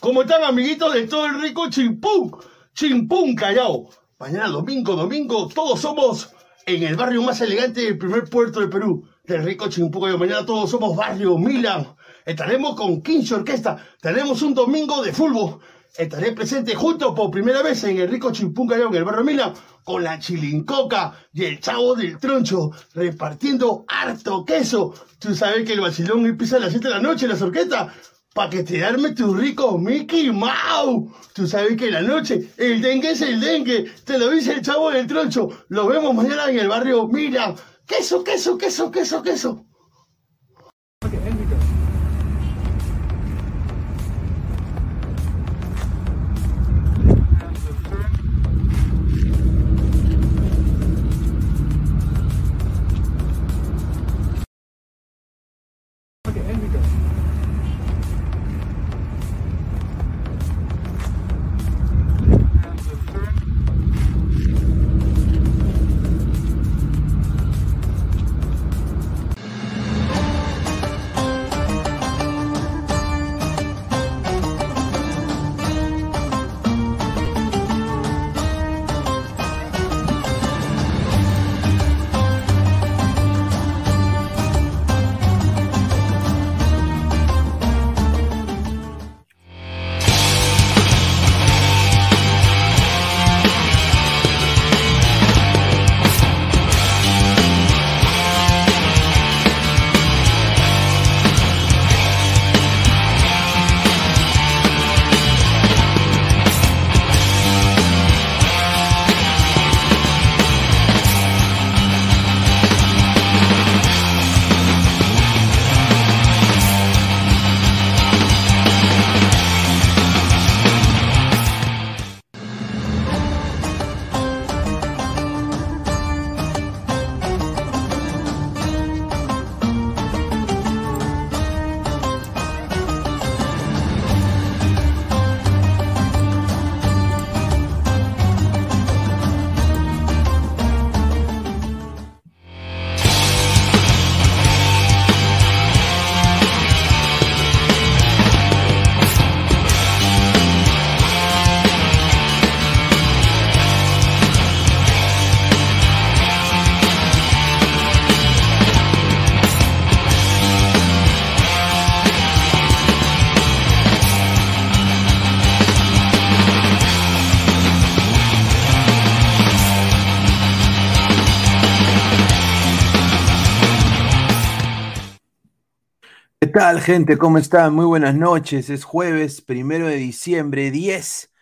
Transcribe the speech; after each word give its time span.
¿Cómo 0.00 0.22
están 0.22 0.44
amiguitos 0.44 0.94
de 0.94 1.08
todo 1.08 1.26
el 1.26 1.40
rico 1.40 1.68
Chimpún? 1.68 2.36
Chimpún 2.72 3.34
Callao. 3.34 3.88
Mañana 4.20 4.46
domingo, 4.48 4.94
domingo, 4.94 5.48
todos 5.48 5.80
somos 5.80 6.30
en 6.66 6.84
el 6.84 6.94
barrio 6.94 7.22
más 7.22 7.40
elegante 7.40 7.80
del 7.80 7.98
primer 7.98 8.30
puerto 8.30 8.60
de 8.60 8.68
Perú, 8.68 9.08
del 9.24 9.42
rico 9.42 9.68
Chimpún 9.68 10.02
Callao. 10.02 10.18
Mañana 10.18 10.46
todos 10.46 10.70
somos 10.70 10.94
barrio 10.94 11.36
Milan. 11.36 11.96
Estaremos 12.24 12.76
con 12.76 13.02
15 13.02 13.34
Orquesta. 13.34 13.84
Tenemos 14.00 14.42
un 14.42 14.54
domingo 14.54 15.02
de 15.02 15.12
fútbol. 15.12 15.58
Estaré 15.96 16.32
presente 16.32 16.74
junto 16.74 17.14
por 17.14 17.30
primera 17.30 17.62
vez 17.62 17.82
en 17.84 17.98
el 17.98 18.08
rico 18.08 18.30
Chimpún 18.32 18.68
Callao, 18.68 18.88
en 18.88 18.94
el 18.94 19.04
barrio 19.04 19.24
Milan, 19.24 19.54
con 19.84 20.04
la 20.04 20.18
chilincoca 20.18 21.14
y 21.32 21.44
el 21.44 21.60
chavo 21.60 21.94
del 21.94 22.18
troncho, 22.18 22.70
repartiendo 22.94 23.84
harto 23.88 24.44
queso. 24.44 24.94
Tú 25.18 25.34
sabes 25.34 25.64
que 25.64 25.72
el 25.72 25.80
vacilón 25.80 26.26
empieza 26.26 26.56
a 26.56 26.60
las 26.60 26.70
7 26.70 26.88
de 26.88 26.94
la 26.94 27.00
noche, 27.00 27.26
las 27.26 27.42
orquestas 27.42 27.92
para 28.34 28.50
que 28.50 28.62
te 28.62 28.84
arme 28.84 29.10
tu 29.12 29.34
rico 29.34 29.78
Mickey 29.78 30.30
Mouse. 30.30 31.10
Tú 31.32 31.48
sabes 31.48 31.76
que 31.76 31.86
en 31.86 31.94
la 31.94 32.02
noche 32.02 32.48
el 32.56 32.80
dengue 32.80 33.10
es 33.10 33.20
el 33.20 33.40
dengue. 33.40 33.90
Te 34.04 34.16
lo 34.18 34.30
dice 34.30 34.52
el 34.52 34.62
chavo 34.62 34.90
del 34.90 35.08
troncho. 35.08 35.48
Lo 35.68 35.88
vemos 35.88 36.14
mañana 36.14 36.48
en 36.48 36.60
el 36.60 36.68
barrio. 36.68 37.08
Mira, 37.08 37.54
queso, 37.86 38.22
queso, 38.22 38.56
queso, 38.56 38.92
queso, 38.92 39.22
queso. 39.22 39.66
Tal, 176.58 176.80
gente? 176.80 177.18
¿Cómo 177.18 177.38
están? 177.38 177.72
Muy 177.72 177.84
buenas 177.86 178.16
noches. 178.16 178.68
Es 178.68 178.82
jueves, 178.82 179.40
primero 179.40 179.86
de 179.86 179.94
diciembre, 179.94 180.72
10 180.72 181.32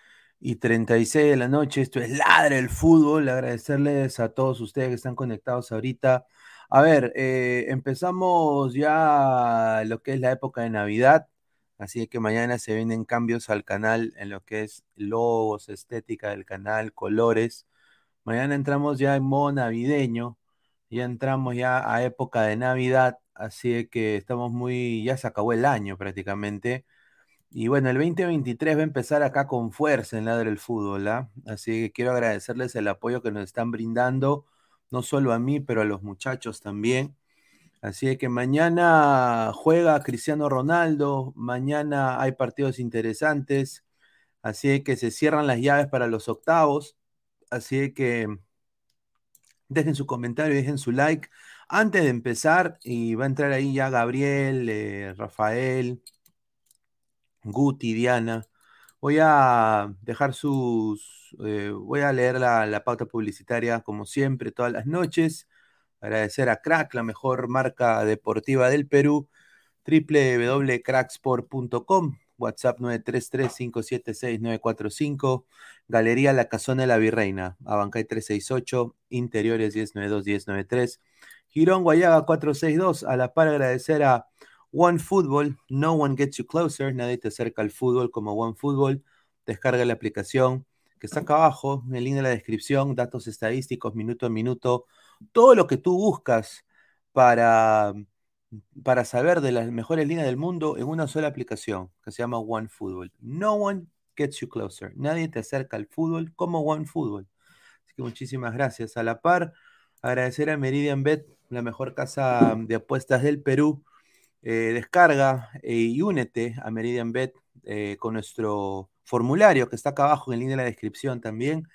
y 0.40 0.56
36 0.56 1.30
de 1.30 1.36
la 1.38 1.48
noche. 1.48 1.80
Esto 1.80 2.00
es 2.00 2.10
Ladre 2.18 2.58
el 2.58 2.68
Fútbol. 2.68 3.30
Agradecerles 3.30 4.20
a 4.20 4.28
todos 4.34 4.60
ustedes 4.60 4.88
que 4.90 4.94
están 4.96 5.14
conectados 5.14 5.72
ahorita. 5.72 6.26
A 6.68 6.82
ver, 6.82 7.14
eh, 7.16 7.64
empezamos 7.68 8.74
ya 8.74 9.82
lo 9.86 10.02
que 10.02 10.12
es 10.12 10.20
la 10.20 10.32
época 10.32 10.60
de 10.60 10.70
Navidad. 10.70 11.28
Así 11.78 12.06
que 12.08 12.20
mañana 12.20 12.58
se 12.58 12.74
vienen 12.74 13.06
cambios 13.06 13.48
al 13.48 13.64
canal 13.64 14.12
en 14.18 14.28
lo 14.28 14.44
que 14.44 14.64
es 14.64 14.84
logos, 14.96 15.70
estética 15.70 16.28
del 16.30 16.44
canal, 16.44 16.92
colores. 16.92 17.66
Mañana 18.24 18.54
entramos 18.54 18.98
ya 18.98 19.16
en 19.16 19.22
modo 19.24 19.52
navideño. 19.52 20.38
Ya 20.90 21.04
entramos 21.04 21.56
ya 21.56 21.90
a 21.90 22.04
época 22.04 22.42
de 22.42 22.56
Navidad. 22.56 23.18
Así 23.38 23.88
que 23.88 24.16
estamos 24.16 24.52
muy, 24.52 25.04
ya 25.04 25.16
se 25.16 25.26
acabó 25.26 25.52
el 25.52 25.64
año 25.64 25.96
prácticamente. 25.98 26.84
Y 27.50 27.68
bueno, 27.68 27.90
el 27.90 27.96
2023 27.98 28.76
va 28.76 28.80
a 28.80 28.84
empezar 28.84 29.22
acá 29.22 29.46
con 29.46 29.72
fuerza 29.72 30.18
en 30.18 30.26
Ladre 30.26 30.50
el 30.50 30.58
Fútbol, 30.58 31.08
¿ah? 31.08 31.30
Así 31.46 31.72
que 31.84 31.92
quiero 31.92 32.12
agradecerles 32.12 32.74
el 32.76 32.88
apoyo 32.88 33.22
que 33.22 33.30
nos 33.32 33.44
están 33.44 33.70
brindando, 33.70 34.46
no 34.90 35.02
solo 35.02 35.32
a 35.32 35.38
mí, 35.38 35.60
pero 35.60 35.82
a 35.82 35.84
los 35.84 36.02
muchachos 36.02 36.60
también. 36.60 37.16
Así 37.82 38.18
que 38.18 38.28
mañana 38.28 39.52
juega 39.54 40.02
Cristiano 40.02 40.48
Ronaldo, 40.48 41.32
mañana 41.36 42.20
hay 42.20 42.32
partidos 42.32 42.78
interesantes, 42.80 43.84
así 44.42 44.82
que 44.82 44.96
se 44.96 45.10
cierran 45.10 45.46
las 45.46 45.60
llaves 45.60 45.86
para 45.88 46.06
los 46.08 46.28
octavos, 46.28 46.96
así 47.50 47.92
que 47.94 48.28
dejen 49.68 49.94
su 49.94 50.06
comentario, 50.06 50.54
dejen 50.54 50.78
su 50.78 50.92
like. 50.92 51.28
Antes 51.68 52.02
de 52.04 52.10
empezar, 52.10 52.78
y 52.84 53.14
va 53.16 53.24
a 53.24 53.26
entrar 53.26 53.50
ahí 53.52 53.74
ya 53.74 53.90
Gabriel, 53.90 54.68
eh, 54.68 55.14
Rafael, 55.16 56.00
Guti, 57.44 57.94
Diana. 57.94 58.46
Voy 59.00 59.18
a 59.20 59.94
dejar 60.02 60.34
sus, 60.34 61.34
eh, 61.44 61.70
voy 61.70 62.00
a 62.00 62.12
leer 62.12 62.38
la, 62.40 62.82
pauta 62.84 63.06
publicitaria 63.06 63.80
como 63.80 64.06
siempre 64.06 64.52
todas 64.52 64.72
las 64.72 64.86
noches. 64.86 65.48
Agradecer 66.00 66.48
a 66.48 66.60
Crack, 66.62 66.94
la 66.94 67.02
mejor 67.02 67.48
marca 67.48 68.04
deportiva 68.04 68.68
del 68.70 68.86
Perú, 68.88 69.28
www.cracksport.com, 69.86 72.18
WhatsApp 72.38 72.80
933-576-945, 72.80 75.46
Galería 75.88 76.32
La 76.32 76.48
Casona 76.48 76.82
de 76.82 76.86
la 76.88 76.98
Virreina, 76.98 77.56
Abancay 77.64 78.04
368, 78.04 78.96
Interiores 79.10 79.76
1092-1093, 79.76 81.00
Girón 81.56 81.84
Guayaga 81.84 82.26
462, 82.26 83.02
a 83.04 83.16
la 83.16 83.32
par 83.32 83.48
agradecer 83.48 84.02
a 84.02 84.28
One 84.72 84.98
Football, 84.98 85.58
No 85.70 85.94
One 85.94 86.14
Gets 86.14 86.36
You 86.36 86.46
Closer, 86.46 86.94
nadie 86.94 87.16
te 87.16 87.28
acerca 87.28 87.62
al 87.62 87.70
fútbol 87.70 88.10
como 88.10 88.34
One 88.34 88.54
Football, 88.54 89.02
descarga 89.46 89.82
la 89.86 89.94
aplicación 89.94 90.66
que 91.00 91.06
está 91.06 91.20
acá 91.20 91.36
abajo, 91.36 91.82
en 91.88 91.96
el 91.96 92.04
link 92.04 92.16
de 92.16 92.20
la 92.20 92.28
descripción, 92.28 92.94
datos 92.94 93.26
estadísticos, 93.26 93.94
minuto 93.94 94.26
a 94.26 94.28
minuto, 94.28 94.84
todo 95.32 95.54
lo 95.54 95.66
que 95.66 95.78
tú 95.78 95.96
buscas 95.96 96.66
para, 97.12 97.94
para 98.84 99.06
saber 99.06 99.40
de 99.40 99.52
las 99.52 99.70
mejores 99.72 100.06
líneas 100.06 100.26
del 100.26 100.36
mundo 100.36 100.76
en 100.76 100.84
una 100.84 101.08
sola 101.08 101.28
aplicación 101.28 101.90
que 102.04 102.10
se 102.10 102.18
llama 102.18 102.38
One 102.38 102.68
Football. 102.68 103.10
No 103.18 103.54
one 103.54 103.86
gets 104.14 104.40
you 104.40 104.48
closer. 104.50 104.92
Nadie 104.94 105.28
te 105.28 105.38
acerca 105.38 105.78
al 105.78 105.86
fútbol 105.86 106.34
como 106.34 106.60
One 106.60 106.84
Football. 106.84 107.26
Así 107.86 107.94
que 107.96 108.02
muchísimas 108.02 108.52
gracias. 108.52 108.98
A 108.98 109.02
la 109.02 109.22
par, 109.22 109.54
agradecer 110.02 110.50
a 110.50 110.56
Meridian 110.56 111.02
Bet, 111.02 111.26
la 111.48 111.62
mejor 111.62 111.94
casa 111.94 112.54
de 112.58 112.76
apuestas 112.76 113.22
del 113.22 113.42
Perú. 113.42 113.84
Eh, 114.48 114.72
descarga 114.74 115.50
eh, 115.64 115.74
y 115.74 116.02
únete 116.02 116.54
a 116.62 116.70
Meridian 116.70 117.10
Bet 117.10 117.34
eh, 117.64 117.96
con 117.98 118.14
nuestro 118.14 118.90
formulario 119.02 119.68
que 119.68 119.74
está 119.74 119.90
acá 119.90 120.04
abajo 120.04 120.30
en 120.30 120.34
el 120.34 120.40
link 120.40 120.50
de 120.50 120.56
la 120.56 120.62
descripción 120.62 121.20
también. 121.20 121.68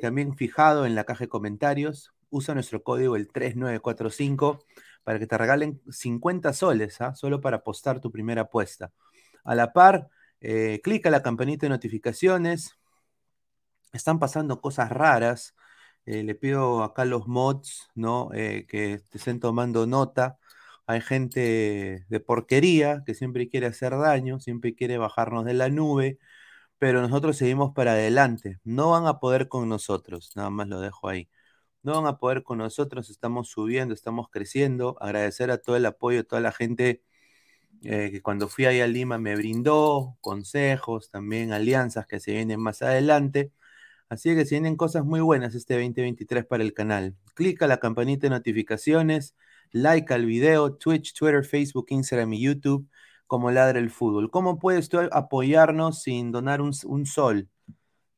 también 0.00 0.34
fijado 0.36 0.86
en 0.86 0.94
la 0.94 1.04
caja 1.04 1.24
de 1.24 1.28
comentarios 1.28 2.12
usa 2.30 2.54
nuestro 2.54 2.82
código 2.82 3.16
el 3.16 3.28
3945 3.28 4.64
para 5.04 5.18
que 5.18 5.26
te 5.26 5.38
regalen 5.38 5.80
50 5.90 6.52
soles, 6.52 7.00
¿ah? 7.00 7.14
solo 7.14 7.40
para 7.40 7.58
apostar 7.58 8.00
tu 8.00 8.10
primera 8.10 8.42
apuesta. 8.42 8.92
A 9.44 9.54
la 9.54 9.72
par, 9.72 10.08
clica 10.82 11.10
la 11.10 11.22
campanita 11.22 11.66
de 11.66 11.70
notificaciones. 11.70 12.76
Están 13.92 14.18
pasando 14.18 14.60
cosas 14.60 14.90
raras. 14.90 15.54
Eh, 16.08 16.22
le 16.24 16.34
pido 16.34 16.82
acá 16.82 17.02
a 17.02 17.04
los 17.04 17.28
mods, 17.28 17.90
¿no? 17.94 18.30
Eh, 18.34 18.66
que 18.68 19.02
estén 19.12 19.40
tomando 19.40 19.86
nota. 19.86 20.38
Hay 20.86 21.00
gente 21.02 22.06
de 22.08 22.20
porquería 22.20 23.02
que 23.06 23.14
siempre 23.14 23.48
quiere 23.48 23.66
hacer 23.66 23.96
daño, 23.98 24.40
siempre 24.40 24.74
quiere 24.74 24.96
bajarnos 24.98 25.44
de 25.44 25.54
la 25.54 25.68
nube, 25.68 26.18
pero 26.78 27.02
nosotros 27.02 27.36
seguimos 27.36 27.74
para 27.74 27.92
adelante. 27.92 28.58
No 28.64 28.90
van 28.90 29.06
a 29.06 29.20
poder 29.20 29.48
con 29.48 29.68
nosotros, 29.68 30.32
nada 30.36 30.50
más 30.50 30.68
lo 30.68 30.80
dejo 30.80 31.08
ahí 31.08 31.28
no 31.82 31.94
van 32.02 32.06
a 32.06 32.18
poder 32.18 32.42
con 32.42 32.58
nosotros, 32.58 33.10
estamos 33.10 33.48
subiendo, 33.50 33.94
estamos 33.94 34.28
creciendo. 34.30 34.96
Agradecer 35.00 35.50
a 35.50 35.58
todo 35.58 35.76
el 35.76 35.86
apoyo, 35.86 36.20
a 36.20 36.22
toda 36.24 36.40
la 36.42 36.52
gente 36.52 37.02
eh, 37.82 38.10
que 38.10 38.22
cuando 38.22 38.48
fui 38.48 38.66
ahí 38.66 38.80
a 38.80 38.86
Lima 38.86 39.18
me 39.18 39.36
brindó 39.36 40.16
consejos, 40.20 41.10
también 41.10 41.52
alianzas 41.52 42.06
que 42.06 42.20
se 42.20 42.32
vienen 42.32 42.60
más 42.60 42.82
adelante. 42.82 43.52
Así 44.08 44.34
que 44.34 44.44
se 44.44 44.54
vienen 44.54 44.76
cosas 44.76 45.04
muy 45.04 45.20
buenas 45.20 45.54
este 45.54 45.74
2023 45.74 46.46
para 46.46 46.62
el 46.62 46.72
canal. 46.72 47.14
Clica 47.34 47.66
la 47.66 47.78
campanita 47.78 48.26
de 48.26 48.30
notificaciones, 48.30 49.34
like 49.70 50.12
al 50.14 50.24
video, 50.24 50.74
Twitch, 50.74 51.12
Twitter, 51.14 51.44
Facebook, 51.44 51.86
Instagram 51.90 52.32
y 52.32 52.42
YouTube, 52.42 52.88
como 53.26 53.50
Ladra 53.50 53.78
el 53.78 53.90
Fútbol. 53.90 54.30
¿Cómo 54.30 54.58
puedes 54.58 54.88
tú 54.88 54.98
apoyarnos 55.12 56.02
sin 56.02 56.32
donar 56.32 56.60
un, 56.62 56.72
sol? 57.06 57.48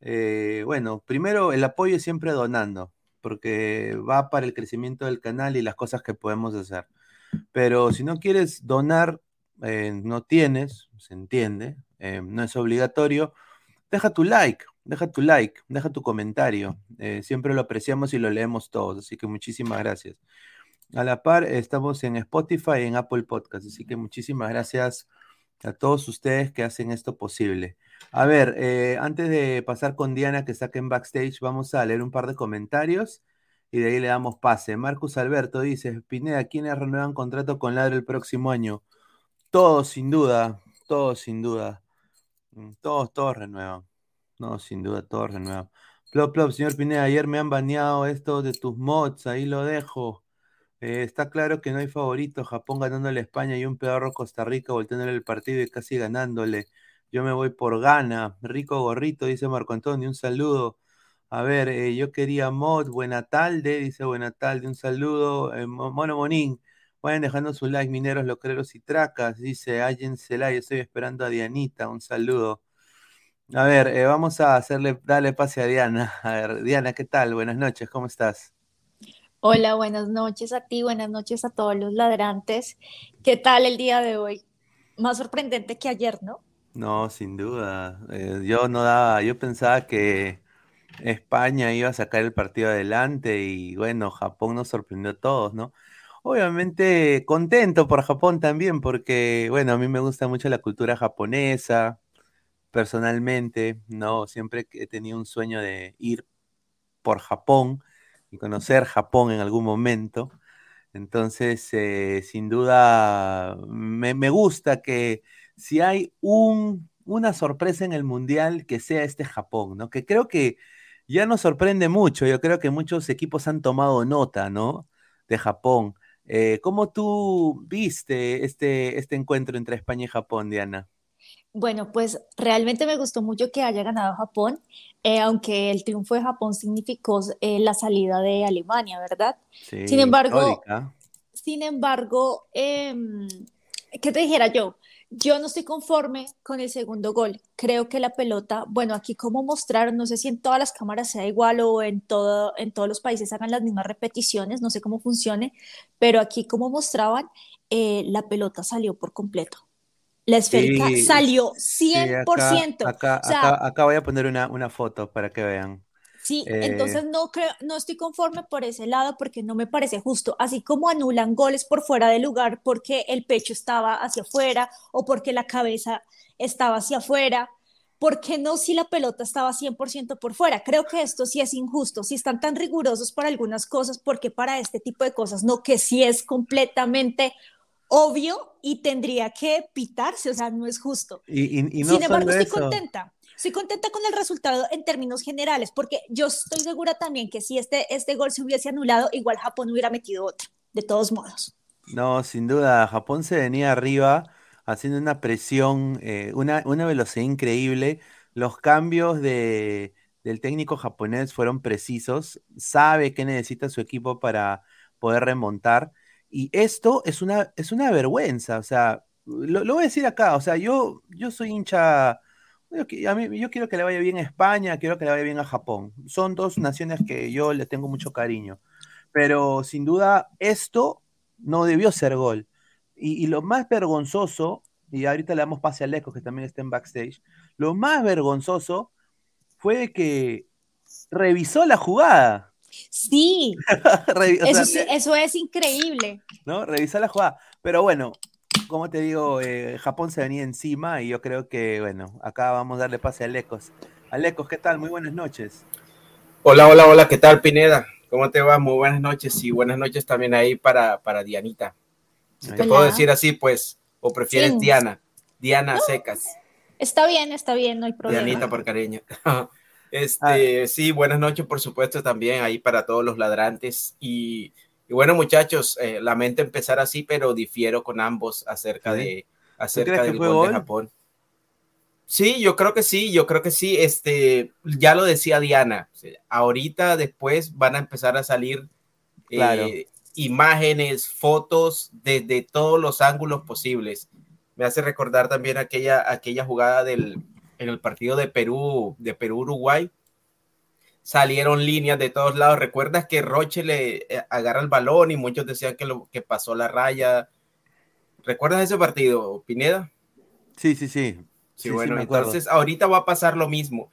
Eh, 0.01 0.63
bueno, 0.65 1.03
primero 1.05 1.53
el 1.53 1.65
apoyo 1.65 1.97
es 1.97 2.03
siempre 2.03 2.33
donando 2.33 2.93
porque 3.21 3.97
va 3.97 4.31
para 4.31 4.47
el 4.47 4.55
crecimiento 4.55 5.07
del 5.07 5.21
canal 5.21 5.57
y 5.57 5.63
las 5.63 5.75
cosas 5.75 6.03
que 6.03 6.15
podemos 6.15 6.55
hacer. 6.55 6.87
Pero 7.53 7.93
si 7.93 8.05
no 8.05 8.17
quieres 8.19 8.67
donar, 8.67 9.21
eh, 9.63 9.93
no 9.93 10.23
tienes, 10.23 10.89
se 10.99 11.15
entiende, 11.15 11.77
eh, 11.99 12.23
no 12.25 12.43
es 12.43 12.57
obligatorio, 12.57 13.35
deja 13.91 14.11
tu 14.11 14.25
like, 14.25 14.65
deja 14.85 15.11
tu 15.11 15.23
like, 15.23 15.61
deja 15.69 15.91
tu 15.91 16.03
comentario. 16.03 16.79
Eh, 16.99 17.23
siempre 17.23 17.55
lo 17.55 17.63
apreciamos 17.63 18.15
y 18.15 18.19
lo 18.19 18.31
leemos 18.31 18.71
todos, 18.71 18.99
así 18.99 19.17
que 19.17 19.27
muchísimas 19.27 19.79
gracias. 19.81 20.17
A 20.95 21.05
la 21.05 21.23
par, 21.23 21.45
estamos 21.45 22.03
en 22.05 22.17
Spotify 22.17 22.81
y 22.81 22.85
en 22.85 22.97
Apple 22.97 23.23
Podcast, 23.25 23.67
así 23.67 23.85
que 23.87 23.97
muchísimas 23.97 24.51
gracias 24.51 25.09
a 25.63 25.73
todos 25.73 26.09
ustedes 26.09 26.53
que 26.53 26.65
hacen 26.65 26.91
esto 26.91 27.17
posible. 27.17 27.77
A 28.13 28.27
ver, 28.27 28.55
eh, 28.59 28.99
antes 29.01 29.29
de 29.29 29.63
pasar 29.63 29.95
con 29.95 30.15
Diana 30.15 30.45
que 30.45 30.53
está 30.53 30.71
en 30.75 30.89
backstage, 30.89 31.41
vamos 31.41 31.75
a 31.75 31.85
leer 31.87 32.03
un 32.03 32.11
par 32.11 32.27
de 32.27 32.35
comentarios 32.35 33.23
y 33.71 33.81
de 33.81 33.89
ahí 33.91 34.01
le 34.01 34.09
damos 34.09 34.37
pase. 34.39 34.77
Marcus 34.77 35.17
Alberto 35.17 35.61
dice, 35.61 36.03
Pineda, 36.03 36.45
¿quiénes 36.45 36.79
renuevan 36.79 37.13
contrato 37.15 37.59
con 37.59 37.75
Ladre 37.75 37.97
el 37.97 38.05
próximo 38.05 38.51
año? 38.51 38.83
Todos, 39.51 39.89
sin 39.91 40.11
duda, 40.11 40.63
todos, 40.89 41.21
sin 41.21 41.43
duda. 41.43 41.83
Mm, 42.53 42.73
todos, 42.83 43.13
todos 43.13 43.37
renuevan. 43.37 43.90
No, 44.41 44.59
sin 44.59 44.83
duda, 44.83 45.03
todos 45.03 45.31
renuevan. 45.33 45.71
Plop, 46.11 46.33
plop, 46.35 46.51
señor 46.53 46.75
Pineda, 46.77 47.05
ayer 47.05 47.27
me 47.27 47.39
han 47.39 47.51
baneado 47.51 48.07
esto 48.07 48.41
de 48.43 48.53
tus 48.53 48.77
mods, 48.79 49.27
ahí 49.27 49.45
lo 49.45 49.65
dejo. 49.65 50.25
Eh, 50.81 51.03
está 51.05 51.31
claro 51.31 51.61
que 51.63 51.73
no 51.73 51.79
hay 51.81 51.89
favorito, 51.89 52.45
Japón 52.45 52.81
ganándole 52.81 53.21
a 53.21 53.25
España 53.25 53.57
y 53.59 53.67
un 53.67 53.79
pedorro 53.79 54.13
Costa 54.13 54.45
Rica 54.45 54.73
volteándole 54.75 55.13
el 55.13 55.25
partido 55.25 55.63
y 55.63 55.69
casi 55.71 55.99
ganándole. 55.99 56.69
Yo 57.13 57.25
me 57.25 57.33
voy 57.33 57.51
por 57.51 57.81
gana. 57.81 58.39
Rico 58.43 58.81
gorrito, 58.83 59.27
dice 59.27 59.49
Marco 59.49 59.75
Antonio, 59.75 60.09
un 60.09 60.15
saludo. 60.15 60.79
A 61.31 61.43
ver, 61.43 61.69
eh, 61.69 61.97
yo 61.97 62.13
quería 62.13 62.51
mod, 62.51 62.89
buena 62.91 63.25
tarde, 63.25 63.79
dice 63.81 64.05
buena 64.05 64.33
tarde, 64.33 64.67
un 64.69 64.77
saludo. 64.77 65.55
Eh, 65.55 65.67
Mono 65.67 66.17
Monín, 66.17 66.61
vayan 67.03 67.23
dejando 67.23 67.55
su 67.55 67.67
like, 67.69 67.91
mineros, 67.91 68.25
locreros 68.27 68.75
y 68.75 68.81
tracas, 68.81 69.39
dice 69.41 69.83
Allen 69.83 70.17
Celay, 70.19 70.57
estoy 70.59 70.81
esperando 70.81 71.25
a 71.27 71.31
Dianita, 71.31 71.89
un 71.89 72.01
saludo. 72.01 72.63
A 73.55 73.65
ver, 73.65 73.89
eh, 73.89 74.07
vamos 74.07 74.41
a 74.41 74.57
hacerle, 74.57 75.01
darle 75.05 75.33
pase 75.33 75.63
a 75.63 75.67
Diana. 75.67 76.13
A 76.25 76.33
ver, 76.33 76.63
Diana, 76.63 76.93
¿qué 76.93 77.05
tal? 77.05 77.35
Buenas 77.35 77.57
noches, 77.57 77.89
¿cómo 77.91 78.07
estás? 78.07 78.55
Hola, 79.41 79.75
buenas 79.75 80.09
noches 80.09 80.53
a 80.53 80.63
ti, 80.67 80.83
buenas 80.83 81.11
noches 81.11 81.45
a 81.45 81.51
todos 81.51 81.77
los 81.77 81.93
ladrantes. 81.93 82.79
¿Qué 83.23 83.37
tal 83.37 83.67
el 83.67 83.77
día 83.77 84.01
de 84.01 84.17
hoy? 84.17 84.43
Más 84.97 85.19
sorprendente 85.19 85.79
que 85.79 85.89
ayer, 85.89 86.19
¿no? 86.23 86.41
No, 86.73 87.11
sin 87.11 87.37
duda. 87.37 88.01
Eh, 88.11 88.43
yo 88.45 88.69
no 88.69 88.83
daba, 88.85 89.23
yo 89.23 89.39
pensaba 89.39 89.87
que 89.87 90.43
España 90.99 91.73
iba 91.75 91.89
a 91.91 91.93
sacar 91.95 92.23
el 92.23 92.33
partido 92.35 92.71
adelante 92.71 93.43
y 93.43 93.77
bueno, 93.77 94.11
Japón 94.11 94.57
nos 94.57 94.69
sorprendió 94.69 95.13
a 95.13 95.15
todos, 95.21 95.55
¿no? 95.55 95.75
Obviamente 96.23 97.25
contento 97.27 97.89
por 97.89 98.03
Japón 98.03 98.41
también, 98.41 98.81
porque 98.83 99.49
bueno, 99.51 99.73
a 99.73 99.79
mí 99.79 99.89
me 99.89 100.01
gusta 100.01 100.29
mucho 100.29 100.49
la 100.51 100.59
cultura 100.59 100.97
japonesa, 100.97 102.01
personalmente, 102.71 103.81
¿no? 103.89 104.27
Siempre 104.27 104.67
he 104.73 104.87
tenido 104.87 105.19
un 105.19 105.27
sueño 105.27 105.61
de 105.61 105.95
ir 105.99 106.27
por 107.03 107.21
Japón 107.21 107.83
y 108.31 108.39
conocer 108.39 108.85
Japón 108.85 109.33
en 109.33 109.41
algún 109.41 109.65
momento. 109.65 110.31
Entonces, 110.93 111.69
eh, 111.75 112.23
sin 112.23 112.49
duda, 112.49 113.57
me 113.69 114.31
gusta 114.31 114.83
que 114.83 115.23
si 115.57 115.81
hay 115.81 116.13
un, 116.21 116.91
una 117.05 117.33
sorpresa 117.33 117.85
en 117.85 117.93
el 117.93 118.05
Mundial 118.05 118.67
que 118.67 118.81
sea 118.81 119.05
este 119.05 119.25
Japón, 119.25 119.77
¿no? 119.79 119.91
Que 119.91 120.05
creo 120.07 120.29
que 120.29 120.57
ya 121.09 121.27
nos 121.27 121.41
sorprende 121.43 121.89
mucho, 121.89 122.27
yo 122.27 122.41
creo 122.41 122.59
que 122.59 122.71
muchos 122.71 123.09
equipos 123.09 123.49
han 123.49 123.63
tomado 123.63 124.05
nota, 124.05 124.51
¿no? 124.51 124.89
De 125.29 125.39
Japón. 125.39 125.95
Eh, 126.27 126.61
¿Cómo 126.63 126.91
tú 126.93 127.65
viste 127.69 128.45
este, 128.45 128.99
este 128.99 129.17
encuentro 129.17 129.57
entre 129.59 129.77
España 129.77 130.05
y 130.05 130.09
Japón, 130.09 130.51
Diana? 130.51 130.89
Bueno, 131.53 131.91
pues 131.91 132.21
realmente 132.37 132.87
me 132.87 132.97
gustó 132.97 133.23
mucho 133.23 133.51
que 133.51 133.63
haya 133.63 133.83
ganado 133.83 134.15
Japón, 134.15 134.61
eh, 135.03 135.19
aunque 135.19 135.71
el 135.71 135.83
triunfo 135.83 136.15
de 136.15 136.23
Japón 136.23 136.55
significó 136.55 137.21
eh, 137.41 137.59
la 137.59 137.75
salida 137.75 138.21
de 138.21 138.45
Alemania, 138.45 139.01
¿verdad? 139.01 139.37
Sí, 139.51 139.89
sin 139.89 139.99
embargo, 139.99 140.63
sin 141.33 141.63
embargo, 141.63 142.47
em, 142.53 143.27
¿qué 144.01 144.13
te 144.13 144.21
dijera 144.21 144.47
yo? 144.47 144.77
Yo 145.13 145.41
no 145.41 145.47
estoy 145.47 145.65
conforme 145.65 146.27
con 146.45 146.61
el 146.61 146.71
segundo 146.71 147.13
gol. 147.13 147.41
Creo 147.57 147.89
que 147.89 147.99
la 147.99 148.11
pelota, 148.11 148.65
bueno, 148.69 148.95
aquí 148.95 149.17
como 149.17 149.43
mostraron, 149.43 149.97
no 149.97 150.07
sé 150.07 150.17
si 150.17 150.29
en 150.29 150.41
todas 150.41 150.61
las 150.61 150.71
cámaras 150.71 151.11
sea 151.11 151.27
igual 151.27 151.59
o 151.61 151.83
en, 151.83 152.01
todo, 152.01 152.53
en 152.57 152.71
todos 152.71 152.89
los 152.89 153.01
países 153.01 153.33
hagan 153.33 153.51
las 153.51 153.63
mismas 153.63 153.87
repeticiones, 153.87 154.63
no 154.63 154.71
sé 154.71 154.81
cómo 154.81 155.01
funcione, 155.01 155.53
pero 155.99 156.21
aquí 156.21 156.45
como 156.45 156.71
mostraban, 156.71 157.29
eh, 157.71 158.05
la 158.07 158.29
pelota 158.29 158.63
salió 158.63 158.95
por 158.95 159.13
completo. 159.13 159.70
La 160.27 160.37
esférica 160.37 160.89
salió 161.05 161.53
100%. 161.57 162.87
acá, 162.87 163.85
voy 163.85 163.97
a 163.97 164.03
poner 164.03 164.27
una, 164.27 164.49
una 164.49 164.69
foto 164.69 165.11
para 165.11 165.31
que 165.31 165.43
vean. 165.43 165.85
Sí, 166.23 166.45
entonces 166.47 167.05
eh, 167.05 167.09
no 167.11 167.31
creo, 167.31 167.49
no 167.63 167.77
estoy 167.77 167.97
conforme 167.97 168.43
por 168.45 168.63
ese 168.63 168.87
lado 168.87 169.17
porque 169.19 169.43
no 169.43 169.55
me 169.55 169.67
parece 169.67 170.01
justo, 170.01 170.37
así 170.39 170.63
como 170.63 170.91
anulan 170.91 171.35
goles 171.35 171.65
por 171.65 171.83
fuera 171.83 172.09
del 172.09 172.23
lugar 172.23 172.61
porque 172.63 173.07
el 173.09 173.25
pecho 173.25 173.55
estaba 173.55 173.95
hacia 173.95 174.23
afuera 174.23 174.71
o 174.93 175.07
porque 175.07 175.33
la 175.33 175.47
cabeza 175.47 176.03
estaba 176.37 176.77
hacia 176.77 176.99
afuera, 176.99 177.49
¿por 177.99 178.21
qué 178.21 178.39
no 178.39 178.59
si 178.59 178.75
la 178.75 178.85
pelota 178.85 179.23
estaba 179.23 179.53
100% 179.55 180.19
por 180.19 180.35
fuera? 180.35 180.63
Creo 180.63 180.85
que 180.85 181.01
esto 181.01 181.25
sí 181.25 181.41
es 181.41 181.55
injusto, 181.55 182.05
si 182.05 182.17
están 182.17 182.39
tan 182.39 182.55
rigurosos 182.55 183.13
para 183.13 183.29
algunas 183.29 183.67
cosas, 183.67 183.99
¿por 183.99 184.21
qué 184.21 184.31
para 184.31 184.59
este 184.59 184.79
tipo 184.79 185.05
de 185.05 185.15
cosas 185.15 185.43
no? 185.43 185.63
Que 185.63 185.79
sí 185.79 186.03
es 186.03 186.23
completamente 186.23 187.33
obvio 187.91 188.55
y 188.63 188.83
tendría 188.83 189.31
que 189.31 189.67
pitarse, 189.75 190.31
o 190.31 190.35
sea, 190.35 190.51
no 190.51 190.67
es 190.67 190.81
justo. 190.81 191.23
Y, 191.27 191.85
Sin 191.85 192.03
embargo, 192.03 192.31
estoy 192.31 192.47
contenta 192.47 193.13
Estoy 193.41 193.53
contenta 193.53 193.89
con 193.89 194.03
el 194.05 194.13
resultado 194.13 194.67
en 194.71 194.85
términos 194.85 195.23
generales, 195.23 195.73
porque 195.75 196.01
yo 196.11 196.27
estoy 196.27 196.61
segura 196.61 196.93
también 196.93 197.31
que 197.31 197.41
si 197.41 197.57
este, 197.57 197.87
este 197.89 198.15
gol 198.15 198.31
se 198.33 198.43
hubiese 198.43 198.69
anulado, 198.69 199.09
igual 199.13 199.39
Japón 199.39 199.71
hubiera 199.71 199.89
metido 199.89 200.27
otro, 200.27 200.51
de 200.75 200.83
todos 200.83 201.11
modos. 201.11 201.57
No, 201.87 202.23
sin 202.23 202.47
duda, 202.47 202.87
Japón 202.87 203.25
se 203.25 203.37
venía 203.37 203.73
arriba 203.73 204.25
haciendo 204.67 204.99
una 204.99 205.23
presión, 205.23 205.99
eh, 206.03 206.33
una, 206.35 206.63
una 206.67 206.85
velocidad 206.85 207.25
increíble. 207.25 208.01
Los 208.35 208.59
cambios 208.59 209.23
de, 209.23 209.95
del 210.23 210.43
técnico 210.43 210.77
japonés 210.77 211.33
fueron 211.33 211.63
precisos, 211.63 212.43
sabe 212.59 213.15
qué 213.15 213.25
necesita 213.25 213.71
su 213.71 213.81
equipo 213.81 214.21
para 214.21 214.65
poder 214.99 215.25
remontar. 215.25 215.93
Y 216.31 216.49
esto 216.53 217.03
es 217.05 217.23
una, 217.23 217.53
es 217.57 217.73
una 217.73 217.91
vergüenza, 217.91 218.59
o 218.59 218.63
sea, 218.63 219.05
lo, 219.27 219.65
lo 219.65 219.75
voy 219.75 219.83
a 219.83 219.87
decir 219.87 220.07
acá, 220.07 220.37
o 220.37 220.41
sea, 220.41 220.57
yo, 220.57 221.03
yo 221.09 221.31
soy 221.31 221.51
hincha 221.51 222.21
yo, 222.71 222.87
quiero 223.51 223.69
que 223.69 223.77
le 223.77 223.83
vaya 223.83 223.99
bien 223.99 224.17
a 224.19 224.23
España, 224.23 224.79
quiero 224.79 224.97
que 224.99 225.05
le 225.05 225.11
vaya 225.11 225.25
bien 225.25 225.39
a 225.41 225.45
Japón. 225.45 225.93
Son 226.07 226.35
dos 226.37 226.57
naciones 226.59 227.01
que 227.07 227.33
yo 227.33 227.53
le 227.53 227.67
tengo 227.67 227.89
mucho 227.89 228.13
cariño. 228.13 228.61
Pero 229.13 229.65
sin 229.65 229.85
duda, 229.85 230.29
esto 230.39 231.03
no 231.39 231.65
debió 231.65 231.91
ser 231.93 232.17
gol. 232.17 232.47
Y, 232.95 233.27
lo 233.29 233.43
más 233.43 233.69
vergonzoso, 233.69 234.63
y 234.93 235.07
ahorita 235.07 235.35
le 235.35 235.41
damos 235.41 235.61
pase 235.61 235.85
a 235.85 235.87
Leco, 235.87 236.13
que 236.13 236.21
también 236.21 236.47
está 236.47 236.61
en 236.61 236.71
backstage, 236.71 237.23
lo 237.57 237.75
más 237.75 238.05
vergonzoso 238.05 238.93
fue 239.59 239.93
que 239.93 240.47
revisó 241.11 241.67
la 241.67 241.77
jugada. 241.77 242.50
Sí, 242.91 243.57
eso, 244.89 245.15
es 245.15 245.35
increíble. 245.35 246.23
¿No? 246.45 246.65
Revisó 246.65 246.99
la 246.99 247.09
jugada. 247.09 247.39
Pero 247.63 247.83
bueno, 247.83 248.13
como 248.69 248.91
te 248.91 249.01
digo, 249.01 249.41
eh, 249.41 249.79
Japón 249.79 250.11
se 250.11 250.21
venía 250.21 250.43
encima 250.43 251.03
y 251.03 251.09
yo 251.09 251.21
creo 251.21 251.49
que, 251.49 251.81
bueno, 251.81 252.19
acá 252.23 252.53
vamos 252.53 252.77
a 252.77 252.81
darle 252.83 252.99
pase 252.99 253.25
a 253.25 253.29
Lecos. 253.29 253.73
Alecos, 254.11 254.49
¿qué 254.49 254.57
tal? 254.57 254.79
Muy 254.79 254.89
buenas 254.89 255.13
noches. 255.13 255.65
Hola, 256.43 256.69
hola, 256.69 256.87
hola, 256.87 257.09
¿qué 257.09 257.19
tal, 257.19 257.41
Pineda? 257.41 257.87
¿Cómo 258.09 258.31
te 258.31 258.41
va? 258.41 258.59
Muy 258.59 258.75
buenas 258.75 259.01
noches 259.01 259.43
y 259.45 259.51
buenas 259.51 259.79
noches 259.79 260.05
también 260.07 260.35
ahí 260.35 260.57
para, 260.57 261.01
para 261.01 261.23
Dianita. 261.23 261.75
Si 262.39 262.53
te 262.53 262.65
puedo 262.65 262.83
decir 262.83 263.11
así, 263.11 263.33
pues, 263.33 263.79
o 264.01 264.13
prefieres 264.13 264.59
Diana, 264.59 265.01
Diana 265.39 265.79
Secas. 265.79 266.25
Está 266.79 267.07
bien, 267.07 267.33
está 267.33 267.55
bien, 267.55 267.79
no 267.79 267.87
hay 267.87 267.93
problema. 267.93 268.25
Dianita 268.25 268.49
por 268.49 268.65
cariño. 268.65 269.03
este, 269.91 270.63
ah. 270.63 270.67
sí, 270.67 270.93
buenas 270.93 271.19
noches, 271.19 271.47
por 271.47 271.61
supuesto, 271.61 272.03
también 272.03 272.43
ahí 272.43 272.59
para 272.59 272.87
todos 272.87 273.05
los 273.05 273.19
ladrantes 273.19 273.97
y 274.01 274.53
y 274.91 274.93
bueno, 274.93 275.15
muchachos, 275.15 275.79
eh, 275.81 276.01
lamento 276.03 276.43
empezar 276.43 276.81
así, 276.81 277.05
pero 277.05 277.33
difiero 277.33 277.85
con 277.85 278.01
ambos 278.01 278.45
acerca 278.49 278.93
de 278.93 279.25
acerca 279.57 280.03
del 280.03 280.19
gol, 280.19 280.49
de 280.49 280.55
Japón. 280.55 280.91
Sí, 282.07 282.41
yo 282.41 282.57
creo 282.57 282.75
que 282.75 282.83
sí, 282.83 283.13
yo 283.13 283.25
creo 283.25 283.41
que 283.41 283.53
sí. 283.53 283.77
Este, 283.77 284.51
ya 284.65 284.97
lo 284.97 285.05
decía 285.05 285.39
Diana, 285.39 285.91
ahorita 286.29 286.97
después 286.97 287.57
van 287.57 287.77
a 287.77 287.79
empezar 287.79 288.17
a 288.17 288.25
salir 288.25 288.69
eh, 289.31 289.87
imágenes, 290.17 291.07
fotos 291.07 291.91
desde 291.93 292.43
todos 292.43 292.81
los 292.81 293.01
ángulos 293.01 293.43
posibles. 293.43 294.09
Me 294.57 294.65
hace 294.65 294.83
recordar 294.83 295.29
también 295.29 295.57
aquella, 295.57 296.11
aquella 296.11 296.45
jugada 296.45 296.83
del, 296.83 297.23
en 297.61 297.69
el 297.69 297.79
partido 297.79 298.17
de 298.17 298.27
Perú, 298.27 298.97
de 298.99 299.15
Perú-Uruguay, 299.15 299.91
salieron 301.03 301.65
líneas 301.65 301.99
de 301.99 302.09
todos 302.09 302.37
lados. 302.37 302.59
¿Recuerdas 302.59 303.07
que 303.07 303.21
Roche 303.23 303.63
le 303.63 304.07
eh, 304.09 304.25
agarra 304.31 304.61
el 304.61 304.69
balón 304.69 305.11
y 305.11 305.17
muchos 305.17 305.45
decían 305.47 305.77
que, 305.77 305.85
lo, 305.85 306.09
que 306.11 306.23
pasó 306.23 306.55
la 306.55 306.69
raya? 306.69 307.29
¿Recuerdas 308.25 308.63
ese 308.63 308.79
partido, 308.79 309.45
Pineda? 309.47 309.93
Sí, 310.57 310.75
sí, 310.75 310.89
sí. 310.89 311.21
Sí, 311.55 311.69
bueno, 311.69 312.01
entonces 312.01 312.49
ahorita 312.49 312.87
va 312.87 312.99
a 312.99 313.05
pasar 313.05 313.37
lo 313.37 313.47
mismo. 313.47 313.91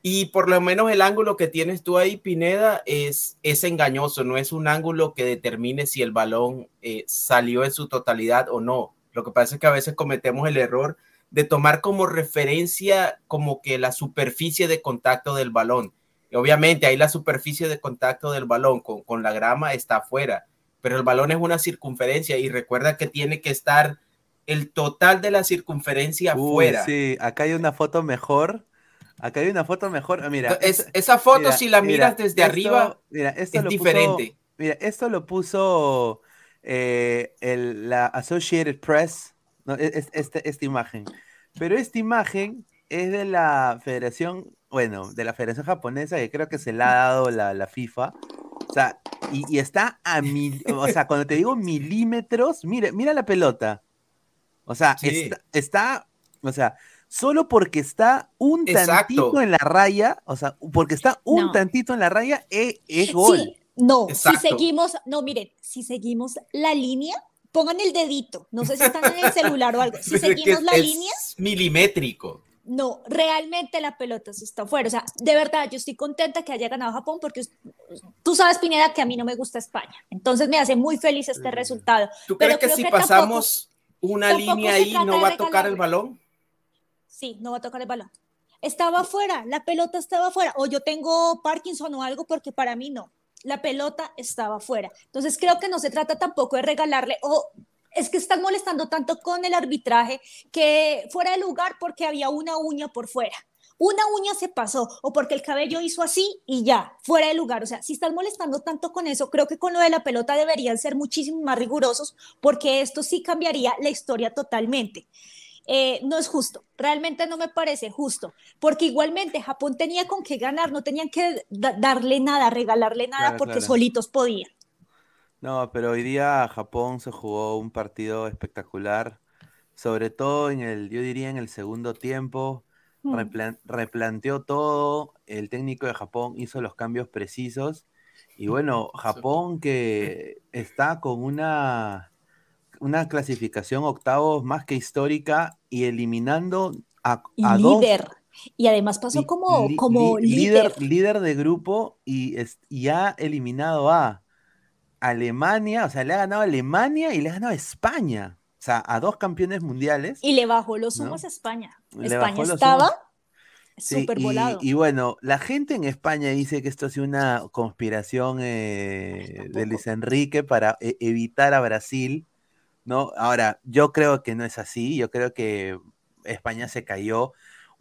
Y 0.00 0.26
por 0.26 0.48
lo 0.48 0.60
menos 0.62 0.90
el 0.90 1.02
ángulo 1.02 1.36
que 1.36 1.46
tienes 1.46 1.82
tú 1.82 1.98
ahí, 1.98 2.16
Pineda, 2.16 2.82
es, 2.86 3.36
es 3.42 3.62
engañoso, 3.62 4.24
no 4.24 4.38
es 4.38 4.52
un 4.52 4.66
ángulo 4.66 5.12
que 5.12 5.26
determine 5.26 5.86
si 5.86 6.00
el 6.00 6.12
balón 6.12 6.68
eh, 6.80 7.04
salió 7.06 7.62
en 7.64 7.72
su 7.72 7.88
totalidad 7.88 8.48
o 8.48 8.62
no. 8.62 8.94
Lo 9.12 9.22
que 9.22 9.30
pasa 9.30 9.54
es 9.54 9.60
que 9.60 9.66
a 9.66 9.72
veces 9.72 9.94
cometemos 9.94 10.48
el 10.48 10.56
error 10.56 10.96
de 11.32 11.42
tomar 11.44 11.80
como 11.80 12.06
referencia 12.06 13.20
como 13.26 13.60
que 13.60 13.78
la 13.78 13.90
superficie 13.90 14.68
de 14.68 14.80
contacto 14.80 15.34
del 15.34 15.50
balón 15.50 15.92
obviamente 16.34 16.86
ahí 16.86 16.96
la 16.96 17.08
superficie 17.08 17.68
de 17.68 17.80
contacto 17.80 18.32
del 18.32 18.44
balón 18.44 18.80
con, 18.80 19.22
la 19.22 19.32
grama 19.32 19.74
está 19.74 19.96
afuera, 19.96 20.46
pero 20.80 20.96
el 20.96 21.02
balón 21.02 21.30
es 21.30 21.36
una 21.38 21.58
circunferencia 21.58 22.36
y 22.38 22.48
recuerda 22.48 22.96
que 22.96 23.06
tiene 23.06 23.40
que 23.40 23.50
estar 23.50 23.98
el 24.46 24.72
total 24.72 25.20
de 25.20 25.30
la 25.30 25.44
circunferencia 25.44 26.32
afuera. 26.32 26.84
Sí, 26.84 27.16
acá 27.20 27.44
hay 27.44 27.52
una 27.52 27.72
foto 27.72 28.02
mejor. 28.02 28.66
Acá 29.18 29.40
hay 29.40 29.48
una 29.48 29.64
foto 29.64 29.88
mejor. 29.88 30.28
Mira, 30.30 30.58
esa 30.60 31.18
foto, 31.18 31.52
si 31.52 31.68
la 31.68 31.80
miras 31.80 32.16
desde 32.16 32.42
arriba, 32.42 32.98
mira, 33.08 33.30
esto 33.30 33.60
es 33.60 33.64
diferente. 33.66 34.36
mira, 34.56 34.76
esto 34.80 35.08
lo 35.08 35.26
puso 35.26 36.22
eh, 36.62 37.34
la 37.40 38.06
Associated 38.06 38.80
Press, 38.80 39.31
es, 39.78 40.08
este, 40.12 40.48
esta 40.48 40.64
imagen. 40.64 41.04
Pero 41.58 41.76
esta 41.76 41.98
imagen 41.98 42.66
es 42.88 43.10
de 43.10 43.24
la 43.24 43.80
Federación 43.82 44.52
bueno, 44.72 45.12
de 45.12 45.24
la 45.24 45.34
Federación 45.34 45.66
Japonesa, 45.66 46.16
que 46.16 46.30
creo 46.30 46.48
que 46.48 46.58
se 46.58 46.72
la 46.72 46.90
ha 46.90 47.08
dado 47.10 47.30
la, 47.30 47.66
FIFA. 47.66 48.14
O 48.68 48.72
sea, 48.72 48.98
y, 49.30 49.58
está 49.58 50.00
a 50.02 50.22
mil, 50.22 50.64
o 50.74 50.88
sea, 50.88 51.06
cuando 51.06 51.26
te 51.26 51.34
digo 51.34 51.54
milímetros, 51.54 52.64
mire, 52.64 52.90
mira 52.90 53.12
la 53.12 53.26
pelota. 53.26 53.82
O 54.64 54.74
sea, 54.74 54.96
está, 55.52 56.08
o 56.40 56.52
sea, 56.52 56.76
solo 57.06 57.48
porque 57.48 57.80
está 57.80 58.30
un 58.38 58.64
tantito 58.64 59.42
en 59.42 59.50
la 59.50 59.58
raya, 59.58 60.22
o 60.24 60.36
sea, 60.36 60.56
porque 60.72 60.94
está 60.94 61.20
un 61.24 61.52
tantito 61.52 61.92
en 61.92 62.00
la 62.00 62.08
raya, 62.08 62.46
es, 62.48 63.12
gol. 63.12 63.40
Sí, 63.40 63.56
no, 63.76 64.06
si 64.08 64.34
seguimos, 64.36 64.96
no, 65.04 65.20
miren, 65.20 65.50
si 65.60 65.82
seguimos 65.82 66.38
la 66.52 66.74
línea, 66.74 67.22
pongan 67.52 67.78
el 67.80 67.92
dedito, 67.92 68.48
no 68.50 68.64
sé 68.64 68.76
si 68.76 68.82
están 68.82 69.04
en 69.16 69.24
el 69.24 69.32
celular 69.32 69.76
o 69.76 69.82
algo, 69.82 69.98
si 70.02 70.18
seguimos 70.18 70.62
la 70.62 70.76
línea. 70.76 71.12
Milimétrico 71.36 72.42
no, 72.64 73.02
realmente 73.06 73.80
la 73.80 73.98
pelota 73.98 74.32
se 74.32 74.44
está 74.44 74.66
fuera. 74.66 74.86
O 74.86 74.90
sea, 74.90 75.04
de 75.16 75.34
verdad, 75.34 75.68
yo 75.70 75.76
estoy 75.76 75.96
contenta 75.96 76.44
que 76.44 76.52
haya 76.52 76.68
ganado 76.68 76.92
Japón 76.92 77.18
porque 77.20 77.42
tú 78.22 78.36
sabes, 78.36 78.58
Pineda, 78.58 78.92
que 78.92 79.02
a 79.02 79.06
mí 79.06 79.16
no 79.16 79.24
me 79.24 79.34
gusta 79.34 79.58
España. 79.58 79.94
Entonces 80.10 80.48
me 80.48 80.58
hace 80.58 80.76
muy 80.76 80.96
feliz 80.96 81.28
este 81.28 81.50
resultado. 81.50 82.08
¿Tú 82.26 82.38
crees 82.38 82.58
que 82.58 82.68
si 82.68 82.84
pasamos 82.84 83.68
una 84.00 84.32
línea 84.32 84.74
ahí 84.74 84.92
no 84.92 85.20
va 85.20 85.28
a 85.28 85.36
tocar 85.36 85.66
el 85.66 85.76
balón? 85.76 86.20
Sí, 87.08 87.36
no 87.40 87.50
va 87.50 87.58
a 87.58 87.60
tocar 87.60 87.80
el 87.80 87.88
balón. 87.88 88.10
Estaba 88.60 89.02
fuera, 89.02 89.44
la 89.44 89.64
pelota 89.64 89.98
estaba 89.98 90.30
fuera. 90.30 90.54
O 90.56 90.66
yo 90.66 90.80
tengo 90.80 91.42
Parkinson 91.42 91.92
o 91.94 92.02
algo 92.02 92.24
porque 92.24 92.52
para 92.52 92.76
mí 92.76 92.90
no. 92.90 93.10
La 93.44 93.62
pelota 93.62 94.12
estaba 94.16 94.60
fuera. 94.60 94.90
Entonces 95.06 95.38
creo 95.38 95.58
que 95.58 95.68
no 95.68 95.78
se 95.78 95.90
trata 95.90 96.18
tampoco 96.18 96.56
de 96.56 96.62
regalarle 96.62 97.18
o 97.22 97.50
es 97.94 98.08
que 98.08 98.16
están 98.16 98.42
molestando 98.42 98.88
tanto 98.88 99.18
con 99.18 99.44
el 99.44 99.54
arbitraje 99.54 100.20
que 100.50 101.08
fuera 101.10 101.32
de 101.32 101.38
lugar 101.38 101.76
porque 101.78 102.06
había 102.06 102.30
una 102.30 102.56
uña 102.56 102.88
por 102.88 103.08
fuera. 103.08 103.36
Una 103.78 104.02
uña 104.16 104.34
se 104.34 104.48
pasó 104.48 104.88
o 105.02 105.12
porque 105.12 105.34
el 105.34 105.42
cabello 105.42 105.80
hizo 105.80 106.02
así 106.02 106.40
y 106.46 106.62
ya, 106.62 106.96
fuera 107.02 107.26
de 107.26 107.34
lugar. 107.34 107.64
O 107.64 107.66
sea, 107.66 107.82
si 107.82 107.94
están 107.94 108.14
molestando 108.14 108.60
tanto 108.60 108.92
con 108.92 109.08
eso, 109.08 109.28
creo 109.28 109.48
que 109.48 109.58
con 109.58 109.72
lo 109.72 109.80
de 109.80 109.90
la 109.90 110.04
pelota 110.04 110.36
deberían 110.36 110.78
ser 110.78 110.94
muchísimo 110.94 111.40
más 111.42 111.58
rigurosos 111.58 112.14
porque 112.40 112.80
esto 112.80 113.02
sí 113.02 113.22
cambiaría 113.22 113.74
la 113.80 113.90
historia 113.90 114.32
totalmente. 114.32 115.08
Eh, 115.66 116.00
no 116.04 116.18
es 116.18 116.28
justo, 116.28 116.64
realmente 116.76 117.26
no 117.26 117.36
me 117.36 117.48
parece 117.48 117.90
justo, 117.90 118.34
porque 118.60 118.86
igualmente 118.86 119.40
Japón 119.42 119.76
tenía 119.76 120.08
con 120.08 120.22
qué 120.24 120.36
ganar, 120.36 120.72
no 120.72 120.82
tenían 120.82 121.08
que 121.08 121.46
darle 121.50 122.20
nada, 122.20 122.50
regalarle 122.50 123.06
nada 123.08 123.36
porque 123.36 123.60
solitos 123.60 124.08
podían. 124.08 124.50
No, 125.40 125.70
pero 125.72 125.90
hoy 125.90 126.02
día 126.02 126.46
Japón 126.48 127.00
se 127.00 127.10
jugó 127.10 127.58
un 127.58 127.70
partido 127.70 128.28
espectacular. 128.28 129.20
sobre 129.76 130.10
todo 130.10 130.52
en 130.52 130.60
el, 130.62 130.90
yo 130.90 131.02
diría 131.02 131.30
en 131.30 131.38
el 131.38 131.48
segundo 131.50 131.94
tiempo, 131.94 132.64
Hmm. 133.04 133.32
replan- 133.32 133.60
replanteó 133.64 134.44
todo, 134.44 135.14
el 135.26 135.50
técnico 135.50 135.88
de 135.88 135.94
Japón 135.96 136.34
hizo 136.38 136.62
los 136.62 136.76
cambios 136.76 137.08
precisos 137.10 137.88
y 138.36 138.48
bueno, 138.48 138.90
Japón 138.96 139.60
que 139.60 140.42
está 140.52 141.00
con 141.00 141.24
una, 141.24 142.11
una 142.82 143.08
clasificación 143.08 143.84
octavos 143.84 144.44
más 144.44 144.64
que 144.64 144.74
histórica 144.74 145.58
y 145.70 145.84
eliminando 145.84 146.72
a, 147.04 147.22
dos 147.58 147.80
líder. 147.80 148.08
Y 148.56 148.66
además 148.66 148.98
pasó 148.98 149.24
como, 149.26 149.68
li- 149.68 149.76
como 149.76 150.18
li- 150.18 150.28
líder. 150.36 150.80
líder 150.82 151.20
de 151.20 151.34
grupo 151.34 151.98
y, 152.04 152.36
es- 152.38 152.58
y 152.68 152.88
ha 152.88 153.14
eliminado 153.18 153.90
a 153.90 154.22
Alemania, 155.00 155.84
o 155.84 155.90
sea, 155.90 156.04
le 156.04 156.14
ha 156.14 156.18
ganado 156.18 156.42
a 156.42 156.44
Alemania 156.44 157.14
y 157.14 157.20
le 157.20 157.30
ha 157.30 157.34
ganado 157.34 157.52
a 157.52 157.56
España, 157.56 158.38
o 158.40 158.62
sea, 158.64 158.82
a 158.86 159.00
dos 159.00 159.16
campeones 159.16 159.62
mundiales. 159.62 160.18
Y 160.22 160.32
le 160.34 160.46
bajó 160.46 160.78
los 160.78 160.98
¿no? 160.98 161.06
humos 161.06 161.24
a 161.24 161.28
España. 161.28 161.82
Le 161.96 162.06
España 162.06 162.42
estaba. 162.42 162.90
Sí, 163.76 164.00
súper 164.00 164.18
y- 164.18 164.22
volado. 164.22 164.58
Y, 164.62 164.74
bueno, 164.74 165.16
la 165.22 165.38
gente 165.38 165.74
en 165.74 165.84
España 165.84 166.28
dice 166.30 166.62
que 166.62 166.68
esto 166.68 166.86
sido 166.90 167.04
una 167.04 167.42
conspiración 167.52 168.38
eh, 168.40 169.46
de 169.50 169.66
Luis 169.66 169.86
Enrique 169.86 170.44
para 170.44 170.76
e- 170.80 170.96
evitar 171.00 171.54
a 171.54 171.60
Brasil, 171.60 172.26
¿no? 172.84 173.12
Ahora, 173.16 173.60
yo 173.64 173.92
creo 173.92 174.22
que 174.22 174.34
no 174.34 174.44
es 174.44 174.58
así, 174.58 174.96
yo 174.96 175.10
creo 175.10 175.34
que 175.34 175.78
España 176.24 176.68
se 176.68 176.84
cayó. 176.84 177.32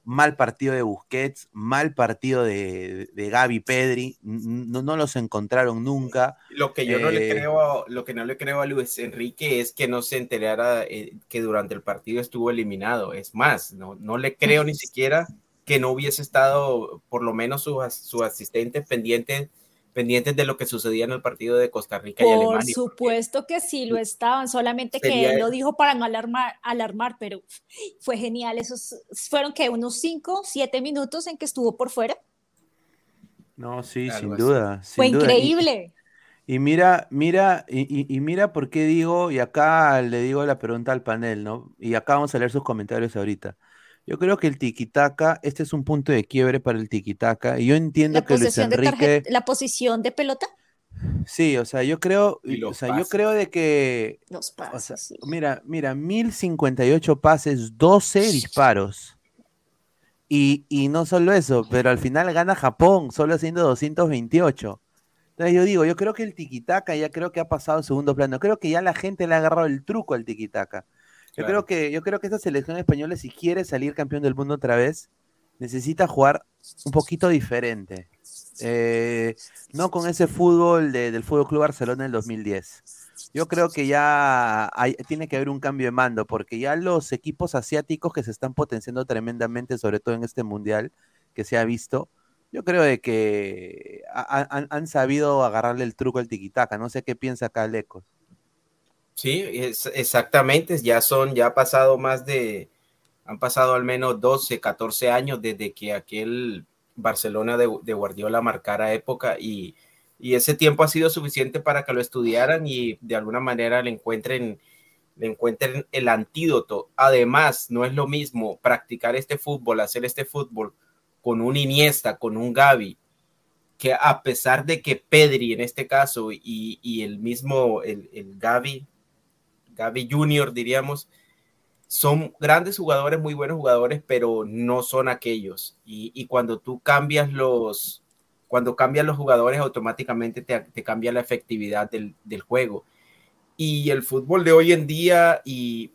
Mal 0.04 0.36
partido 0.36 0.74
de 0.74 0.82
Busquets, 0.82 1.48
mal 1.52 1.94
partido 1.94 2.44
de, 2.44 3.10
de 3.14 3.30
Gaby 3.30 3.60
Pedri, 3.62 4.18
no, 4.24 4.82
no 4.82 4.98
los 4.98 5.16
encontraron 5.16 5.84
nunca. 5.84 6.38
Lo 6.50 6.74
que 6.74 6.86
yo 6.88 7.00
no 7.00 7.12
le 7.12 7.24
Eh, 7.24 7.26
creo, 7.26 7.86
lo 7.88 8.04
que 8.04 8.14
no 8.14 8.26
le 8.26 8.38
creo 8.38 8.60
a 8.62 8.66
Luis 8.66 9.00
Enrique 9.00 9.62
es 9.62 9.72
que 9.74 9.88
no 9.88 10.02
se 10.02 10.18
enterara 10.18 10.84
eh, 10.84 11.14
que 11.30 11.40
durante 11.42 11.74
el 11.74 11.82
partido 11.82 12.20
estuvo 12.20 12.50
eliminado. 12.52 13.14
Es 13.14 13.34
más, 13.34 13.72
no, 13.74 13.96
no 13.96 14.18
le 14.18 14.36
creo 14.36 14.64
ni 14.66 14.76
siquiera 14.76 15.28
que 15.66 15.80
no 15.80 15.92
hubiese 15.92 16.22
estado 16.22 17.02
por 17.10 17.24
lo 17.24 17.34
menos 17.34 17.64
su, 17.64 17.82
as- 17.82 17.96
su 17.96 18.24
asistente 18.24 18.82
pendiente 18.82 19.50
pendientes 19.94 20.36
de 20.36 20.46
lo 20.46 20.58
que 20.58 20.66
sucedía 20.66 21.06
en 21.06 21.12
el 21.12 21.22
partido 21.22 21.58
de 21.58 21.70
Costa 21.72 22.00
Rica 22.00 22.24
y 22.26 22.28
Por 22.28 22.32
Alemania. 22.32 22.76
porque 22.84 22.96
supuesto 22.98 23.48
que 23.48 23.60
sí 23.60 23.86
lo 23.88 23.98
estaban, 23.98 24.48
solamente 24.48 25.02
que 25.02 25.26
él 25.26 25.40
lo 25.40 25.50
dijo 25.50 25.76
para 25.76 25.94
no 25.96 26.06
alarmar, 26.06 26.56
alarmar, 26.62 27.18
pero 27.20 27.42
fue 28.00 28.18
genial. 28.18 28.58
Esos 28.60 28.96
fueron 29.30 29.54
que 29.54 29.70
unos 29.70 30.00
5, 30.00 30.42
7 30.46 30.82
minutos 30.82 31.26
en 31.28 31.38
que 31.38 31.46
estuvo 31.46 31.78
por 31.78 31.90
fuera. 31.90 32.16
No, 33.56 33.84
sí, 33.84 34.12
Algo 34.12 34.34
sin 34.34 34.36
así. 34.36 34.44
duda. 34.44 34.88
Fue 34.96 35.08
duda. 35.08 35.38
Y- 35.38 35.56
increíble. 35.56 35.94
Y 36.48 36.60
mira, 36.60 37.08
mira, 37.12 37.66
y, 37.70 37.82
y- 37.82 38.08
y 38.16 38.22
mira 38.22 38.54
por 38.54 38.70
qué 38.70 38.86
digo, 38.86 39.32
y 39.32 39.40
acá 39.40 40.02
le 40.02 40.22
digo 40.22 40.46
la 40.46 40.60
pregunta 40.60 40.92
al 40.92 41.04
panel, 41.04 41.44
¿no? 41.44 41.76
Y 41.80 41.96
acá 41.96 42.16
vamos 42.16 42.36
a 42.36 42.40
leer 42.40 42.52
sus 42.52 42.64
comentarios 42.64 43.16
ahorita. 43.16 43.58
Yo 44.06 44.18
creo 44.18 44.38
que 44.38 44.48
el 44.48 44.58
tiquitaca, 44.58 45.40
este 45.44 45.64
es 45.64 45.74
un 45.74 45.84
punto 45.84 46.12
de 46.12 46.26
quiebre 46.26 46.60
para 46.60 46.80
el 46.80 46.90
tiquitaca, 46.90 47.60
y 47.60 47.68
yo 47.68 47.76
entiendo 47.76 48.20
La 48.20 48.26
que 48.26 48.38
Luis 48.38 48.58
Enrique, 48.58 48.92
tarjeta, 48.92 49.32
la 49.32 49.46
posición 49.46 50.02
de 50.02 50.12
pelota, 50.12 50.48
sí, 51.26 51.58
o 51.58 51.66
sea, 51.66 51.84
yo 51.84 52.00
creo, 52.00 52.42
o 52.68 52.74
sea, 52.74 52.98
yo 52.98 53.08
creo 53.08 53.32
de 53.32 53.50
que, 53.50 54.20
los 54.30 54.52
o 54.52 54.56
pases. 54.56 54.84
sea, 54.84 54.98
sí. 54.98 55.18
mira, 55.26 55.62
mira, 55.66 55.96
1058 55.96 57.22
pases, 57.22 57.78
12 57.78 58.32
disparos. 58.32 59.18
Y, 60.30 60.66
y 60.70 60.88
no 60.88 61.06
solo 61.06 61.34
eso, 61.34 61.68
pero 61.70 61.90
al 61.90 61.98
final 62.00 62.32
gana 62.34 62.56
Japón, 62.56 63.12
solo 63.12 63.36
haciendo 63.36 63.64
228. 63.64 64.82
Entonces 65.32 65.56
yo 65.56 65.64
digo, 65.66 65.86
yo 65.86 65.96
creo 65.96 66.14
que 66.14 66.24
el 66.24 66.36
tiquitaca 66.36 66.96
ya 66.96 67.10
creo 67.10 67.32
que 67.32 67.40
ha 67.40 67.50
pasado 67.50 67.80
a 67.80 67.84
segundo 67.84 68.16
plano. 68.16 68.40
Creo 68.40 68.58
que 68.60 68.70
ya 68.70 68.82
la 68.82 68.94
gente 68.94 69.28
le 69.28 69.36
ha 69.36 69.40
agarrado 69.40 69.68
el 69.68 69.84
truco 69.84 70.14
al 70.14 70.24
tiquitaca. 70.24 70.86
Yo 71.32 71.46
Claro. 71.46 71.48
creo 71.48 71.66
que, 71.66 71.92
yo 71.92 72.02
creo 72.02 72.20
que 72.20 72.28
esta 72.28 72.40
selección 72.40 72.78
española, 72.78 73.16
si 73.16 73.30
quiere 73.30 73.64
salir 73.64 73.94
campeón 73.94 74.22
del 74.24 74.36
mundo 74.36 74.56
otra 74.56 74.76
vez, 74.76 75.10
necesita 75.60 76.08
jugar 76.08 76.44
un 76.86 76.92
poquito 76.92 77.30
diferente. 77.30 78.10
Eh, 78.60 79.36
no 79.74 79.90
con 79.92 80.08
ese 80.10 80.28
fútbol 80.28 80.92
de- 80.92 81.12
del 81.12 81.24
Fútbol 81.24 81.48
Club 81.48 81.62
Barcelona 81.62 82.04
del 82.04 82.12
2010. 82.12 82.84
Yo 83.34 83.48
creo 83.48 83.70
que 83.70 83.88
ya 83.88 84.70
hay- 84.74 84.96
tiene 85.08 85.28
que 85.28 85.36
haber 85.38 85.50
un 85.50 85.60
cambio 85.60 85.88
de 85.88 85.92
mando, 85.92 86.26
porque 86.26 86.60
ya 86.60 86.76
los 86.76 87.12
equipos 87.12 87.56
asiáticos 87.56 88.12
que 88.14 88.24
se 88.24 88.32
están 88.32 88.54
potenciando 88.54 89.06
tremendamente, 89.06 89.78
sobre 89.78 90.00
todo 90.00 90.16
en 90.16 90.24
este 90.24 90.44
mundial 90.44 90.92
que 91.34 91.44
se 91.44 91.58
ha 91.58 91.64
visto, 91.64 92.10
yo 92.52 92.64
creo 92.66 92.82
de 92.84 93.00
que 93.00 94.02
ha- 94.14 94.48
han, 94.50 94.68
han 94.70 94.88
sabido 94.88 95.46
agarrarle 95.46 95.84
el 95.86 95.96
truco 95.96 96.20
al 96.20 96.28
tiquitaca. 96.28 96.78
No 96.78 96.90
sé 96.90 97.04
qué 97.04 97.16
piensa 97.16 97.46
acá 97.48 97.66
Lecos. 97.68 98.04
Sí, 99.16 99.44
es, 99.54 99.86
exactamente, 99.94 100.78
ya 100.82 101.02
son, 101.02 101.36
ya 101.36 101.48
ha 101.48 101.54
pasado 101.54 101.98
más 101.98 102.26
de, 102.26 102.70
han 103.26 103.40
pasado 103.40 103.74
al 103.76 103.84
menos 103.84 104.20
12, 104.20 104.60
14 104.60 105.12
años 105.12 105.42
desde 105.42 105.74
que 105.74 105.94
aquel 105.94 106.66
Barcelona 106.96 107.58
de, 107.58 107.70
de 107.84 107.94
Guardiola 107.94 108.42
marcara 108.42 108.94
época 108.94 109.38
y, 109.40 109.76
y 110.20 110.36
ese 110.36 110.54
tiempo 110.54 110.84
ha 110.84 110.88
sido 110.88 111.10
suficiente 111.10 111.60
para 111.60 111.84
que 111.84 111.94
lo 111.94 112.02
estudiaran 112.02 112.68
y 112.68 112.98
de 113.02 113.16
alguna 113.16 113.40
manera 113.40 113.82
le 113.82 113.90
encuentren, 113.90 114.60
le 115.16 115.28
encuentren 115.28 115.88
el 115.92 116.08
antídoto. 116.08 116.90
Además, 116.96 117.72
no 117.72 117.86
es 117.86 117.94
lo 117.94 118.08
mismo 118.08 118.60
practicar 118.62 119.16
este 119.16 119.38
fútbol, 119.38 119.80
hacer 119.80 120.06
este 120.06 120.26
fútbol 120.26 120.74
con 121.22 121.42
un 121.42 121.58
Iniesta, 121.58 122.18
con 122.18 122.38
un 122.38 122.54
Gavi, 122.54 122.98
que 123.78 123.94
a 123.94 124.22
pesar 124.22 124.66
de 124.66 124.82
que 124.82 124.96
Pedri 124.96 125.54
en 125.54 125.62
este 125.62 125.88
caso 125.88 126.32
y, 126.32 126.80
y 126.84 127.02
el 127.02 127.18
mismo, 127.18 127.82
el, 127.82 128.10
el 128.14 128.38
Gavi, 128.38 128.86
Gavi 129.82 130.08
Junior, 130.10 130.54
diríamos, 130.54 131.10
son 131.88 132.34
grandes 132.40 132.78
jugadores, 132.78 133.20
muy 133.20 133.34
buenos 133.34 133.58
jugadores, 133.58 134.02
pero 134.06 134.46
no 134.46 134.84
son 134.84 135.10
aquellos. 135.10 135.78
Y, 135.84 136.26
cuando 136.28 136.60
tú 136.60 136.80
cambias 136.80 137.34
los, 137.34 138.04
cuando 138.48 138.76
cambian 138.76 139.08
los 139.08 139.18
jugadores, 139.18 139.60
automáticamente 139.60 140.42
te, 140.42 140.60
te 140.60 140.84
cambia 140.84 141.12
la 141.12 141.20
efectividad 141.20 141.90
del, 141.90 142.16
juego. 142.48 142.86
Y 143.58 143.90
el 143.90 144.04
fútbol 144.04 144.44
de 144.44 144.52
hoy 144.54 144.72
en 144.72 144.88
día 144.88 145.42
y, 145.44 145.92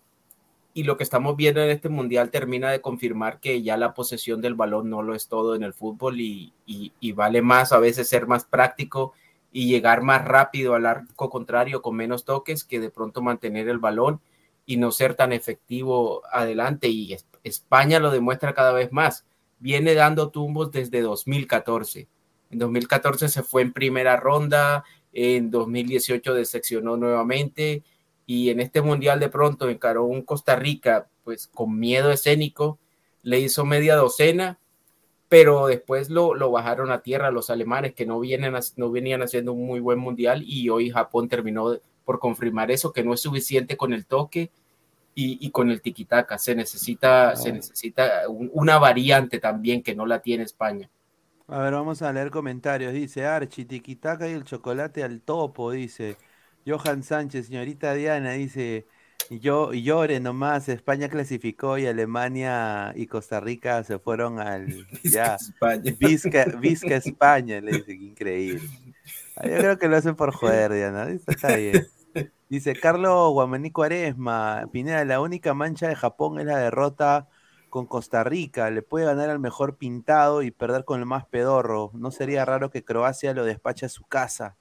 lo 0.75 0.99
que 0.99 1.05
estamos 1.05 1.37
viendo 1.37 1.63
en 1.63 1.71
este 1.71 1.89
mundial 1.89 2.31
termina 2.31 2.71
de 2.71 2.83
confirmar 2.83 3.41
que 3.41 3.63
ya 3.63 3.79
la 3.79 3.95
posesión 3.95 4.43
del 4.43 4.55
balón 4.55 4.91
no 4.91 5.03
lo 5.03 5.15
es 5.15 5.29
todo 5.29 5.55
en 5.55 5.63
el 5.63 5.73
fútbol 5.73 6.21
y, 6.21 6.53
y 6.67 7.13
vale 7.13 7.41
más 7.41 7.73
a 7.73 7.79
veces 7.79 8.07
ser 8.07 8.27
más 8.27 8.45
práctico 8.45 9.15
y 9.57 9.69
llegar 9.69 10.03
más 10.03 10.23
rápido 10.23 10.75
al 10.75 10.85
arco 10.85 11.31
contrario 11.31 11.81
con 11.81 11.97
menos 11.97 12.27
toques 12.27 12.63
que 12.63 12.79
de 12.79 12.91
pronto 12.91 13.23
mantener 13.23 13.71
el 13.71 13.79
balón 13.79 14.21
y 14.67 14.77
no 14.77 14.93
ser 14.93 15.15
tan 15.15 15.33
efectivo 15.33 16.21
adelante. 16.31 16.89
Y 16.89 17.17
España 17.43 17.99
lo 17.99 18.11
demuestra 18.11 18.53
cada 18.53 18.73
vez 18.73 18.93
más. 18.93 19.25
Viene 19.59 19.95
dando 19.95 20.29
tumbos 20.29 20.73
desde 20.73 21.01
2014. 21.01 22.07
En 22.51 22.59
2014 22.59 23.31
se 23.31 23.43
fue 23.43 23.63
en 23.63 23.73
primera 23.73 24.19
ronda, 24.19 24.85
en 25.15 25.51
2018 25.51 26.35
decepcionó 26.35 26.99
nuevamente 26.99 27.83
y 28.27 28.51
en 28.51 28.61
este 28.61 28.83
mundial 28.83 29.21
de 29.21 29.31
pronto 29.31 29.71
encaró 29.71 30.05
un 30.05 30.21
Costa 30.21 30.57
Rica 30.57 31.09
pues 31.25 31.47
con 31.47 31.79
miedo 31.79 32.11
escénico, 32.11 32.79
le 33.23 33.41
hizo 33.41 33.65
media 33.65 33.97
docena 33.97 34.59
pero 35.29 35.67
después 35.67 36.11
lo, 36.11 36.35
lo, 36.35 36.51
bajaron 36.51 36.91
a 36.91 37.03
tierra 37.03 37.31
los 37.31 37.51
alemanes 37.51 37.95
que 37.95 38.07
no, 38.07 38.21
vienen, 38.21 38.55
no 38.77 38.91
venían 38.91 39.23
haciendo 39.23 39.53
un 39.53 39.67
muy 39.67 39.81
buen 39.81 39.99
mundial 39.99 40.43
y 40.47 40.69
hoy 40.69 40.91
Japón 40.91 41.29
terminó 41.29 41.79
por 42.05 42.21
confirmar 42.21 42.71
eso, 42.71 42.93
que 42.93 43.03
no 43.03 43.13
es 43.13 43.21
suficiente 43.21 43.77
con 43.77 43.93
el 43.93 44.07
toque 44.07 44.51
y, 45.15 45.45
y 45.45 45.51
con 45.51 45.71
el 45.71 45.81
tiquitaca, 45.81 46.39
se 46.39 46.55
necesita, 46.55 47.33
oh. 47.33 47.37
se 47.37 47.53
necesita 47.53 48.29
un, 48.29 48.51
una 48.53 48.79
variante 48.79 49.41
también 49.41 49.83
que 49.83 49.95
no 49.95 50.07
la 50.07 50.21
tiene 50.21 50.45
España. 50.45 50.89
A 51.49 51.59
ver, 51.61 51.73
vamos 51.73 52.03
a 52.03 52.13
leer 52.13 52.31
comentarios. 52.31 52.93
Dice 52.93 53.25
Archie, 53.25 53.65
tiquitaca 53.65 54.29
y 54.29 54.33
el 54.33 54.45
chocolate 54.45 55.03
al 55.03 55.21
topo, 55.23 55.71
dice 55.71 56.17
Johan 56.67 57.03
Sánchez, 57.03 57.47
señorita 57.47 57.95
Diana, 57.95 58.33
dice 58.33 58.87
yo 59.31 59.73
llore 59.73 60.21
nomás, 60.21 60.69
España 60.69 61.09
clasificó 61.09 61.79
y 61.79 61.87
Alemania 61.87 62.93
y 62.95 63.07
Costa 63.07 63.41
Rica 63.41 63.83
se 63.85 63.99
fueron 63.99 64.39
al 64.41 64.87
ya 65.03 65.37
España. 65.37 65.95
Vizca, 65.99 66.45
Vizca 66.61 66.97
España, 66.97 67.61
le 67.61 67.73
dice, 67.73 67.93
increíble. 67.93 68.69
Yo 69.45 69.59
creo 69.59 69.79
que 69.79 69.89
lo 69.89 69.97
hacen 69.97 70.17
por 70.17 70.33
joder, 70.33 70.73
Diana, 70.73 71.09
está 71.27 71.57
bien. 71.57 71.87
Dice 72.49 72.75
Carlos 72.75 73.33
Guamaní 73.33 73.71
Cuaresma, 73.71 74.69
Pineda, 74.73 75.05
la 75.05 75.21
única 75.21 75.53
mancha 75.53 75.89
de 75.89 75.97
Japón 75.97 76.39
es 76.39 76.47
la 76.47 76.59
derrota 76.59 77.29
con 77.69 77.87
Costa 77.87 78.25
Rica, 78.25 78.71
le 78.71 78.83
puede 78.83 79.05
ganar 79.05 79.29
al 79.29 79.41
mejor 79.41 79.77
pintado 79.77 80.43
y 80.43 80.51
perder 80.51 80.85
con 80.85 81.01
el 81.01 81.07
más 81.07 81.27
pedorro. 81.27 81.91
No 81.93 82.11
sería 82.11 82.45
raro 82.45 82.71
que 82.71 82.85
Croacia 82.85 83.35
lo 83.35 83.45
despache 83.45 83.85
a 83.85 83.91
su 83.91 84.05
casa. 84.05 84.57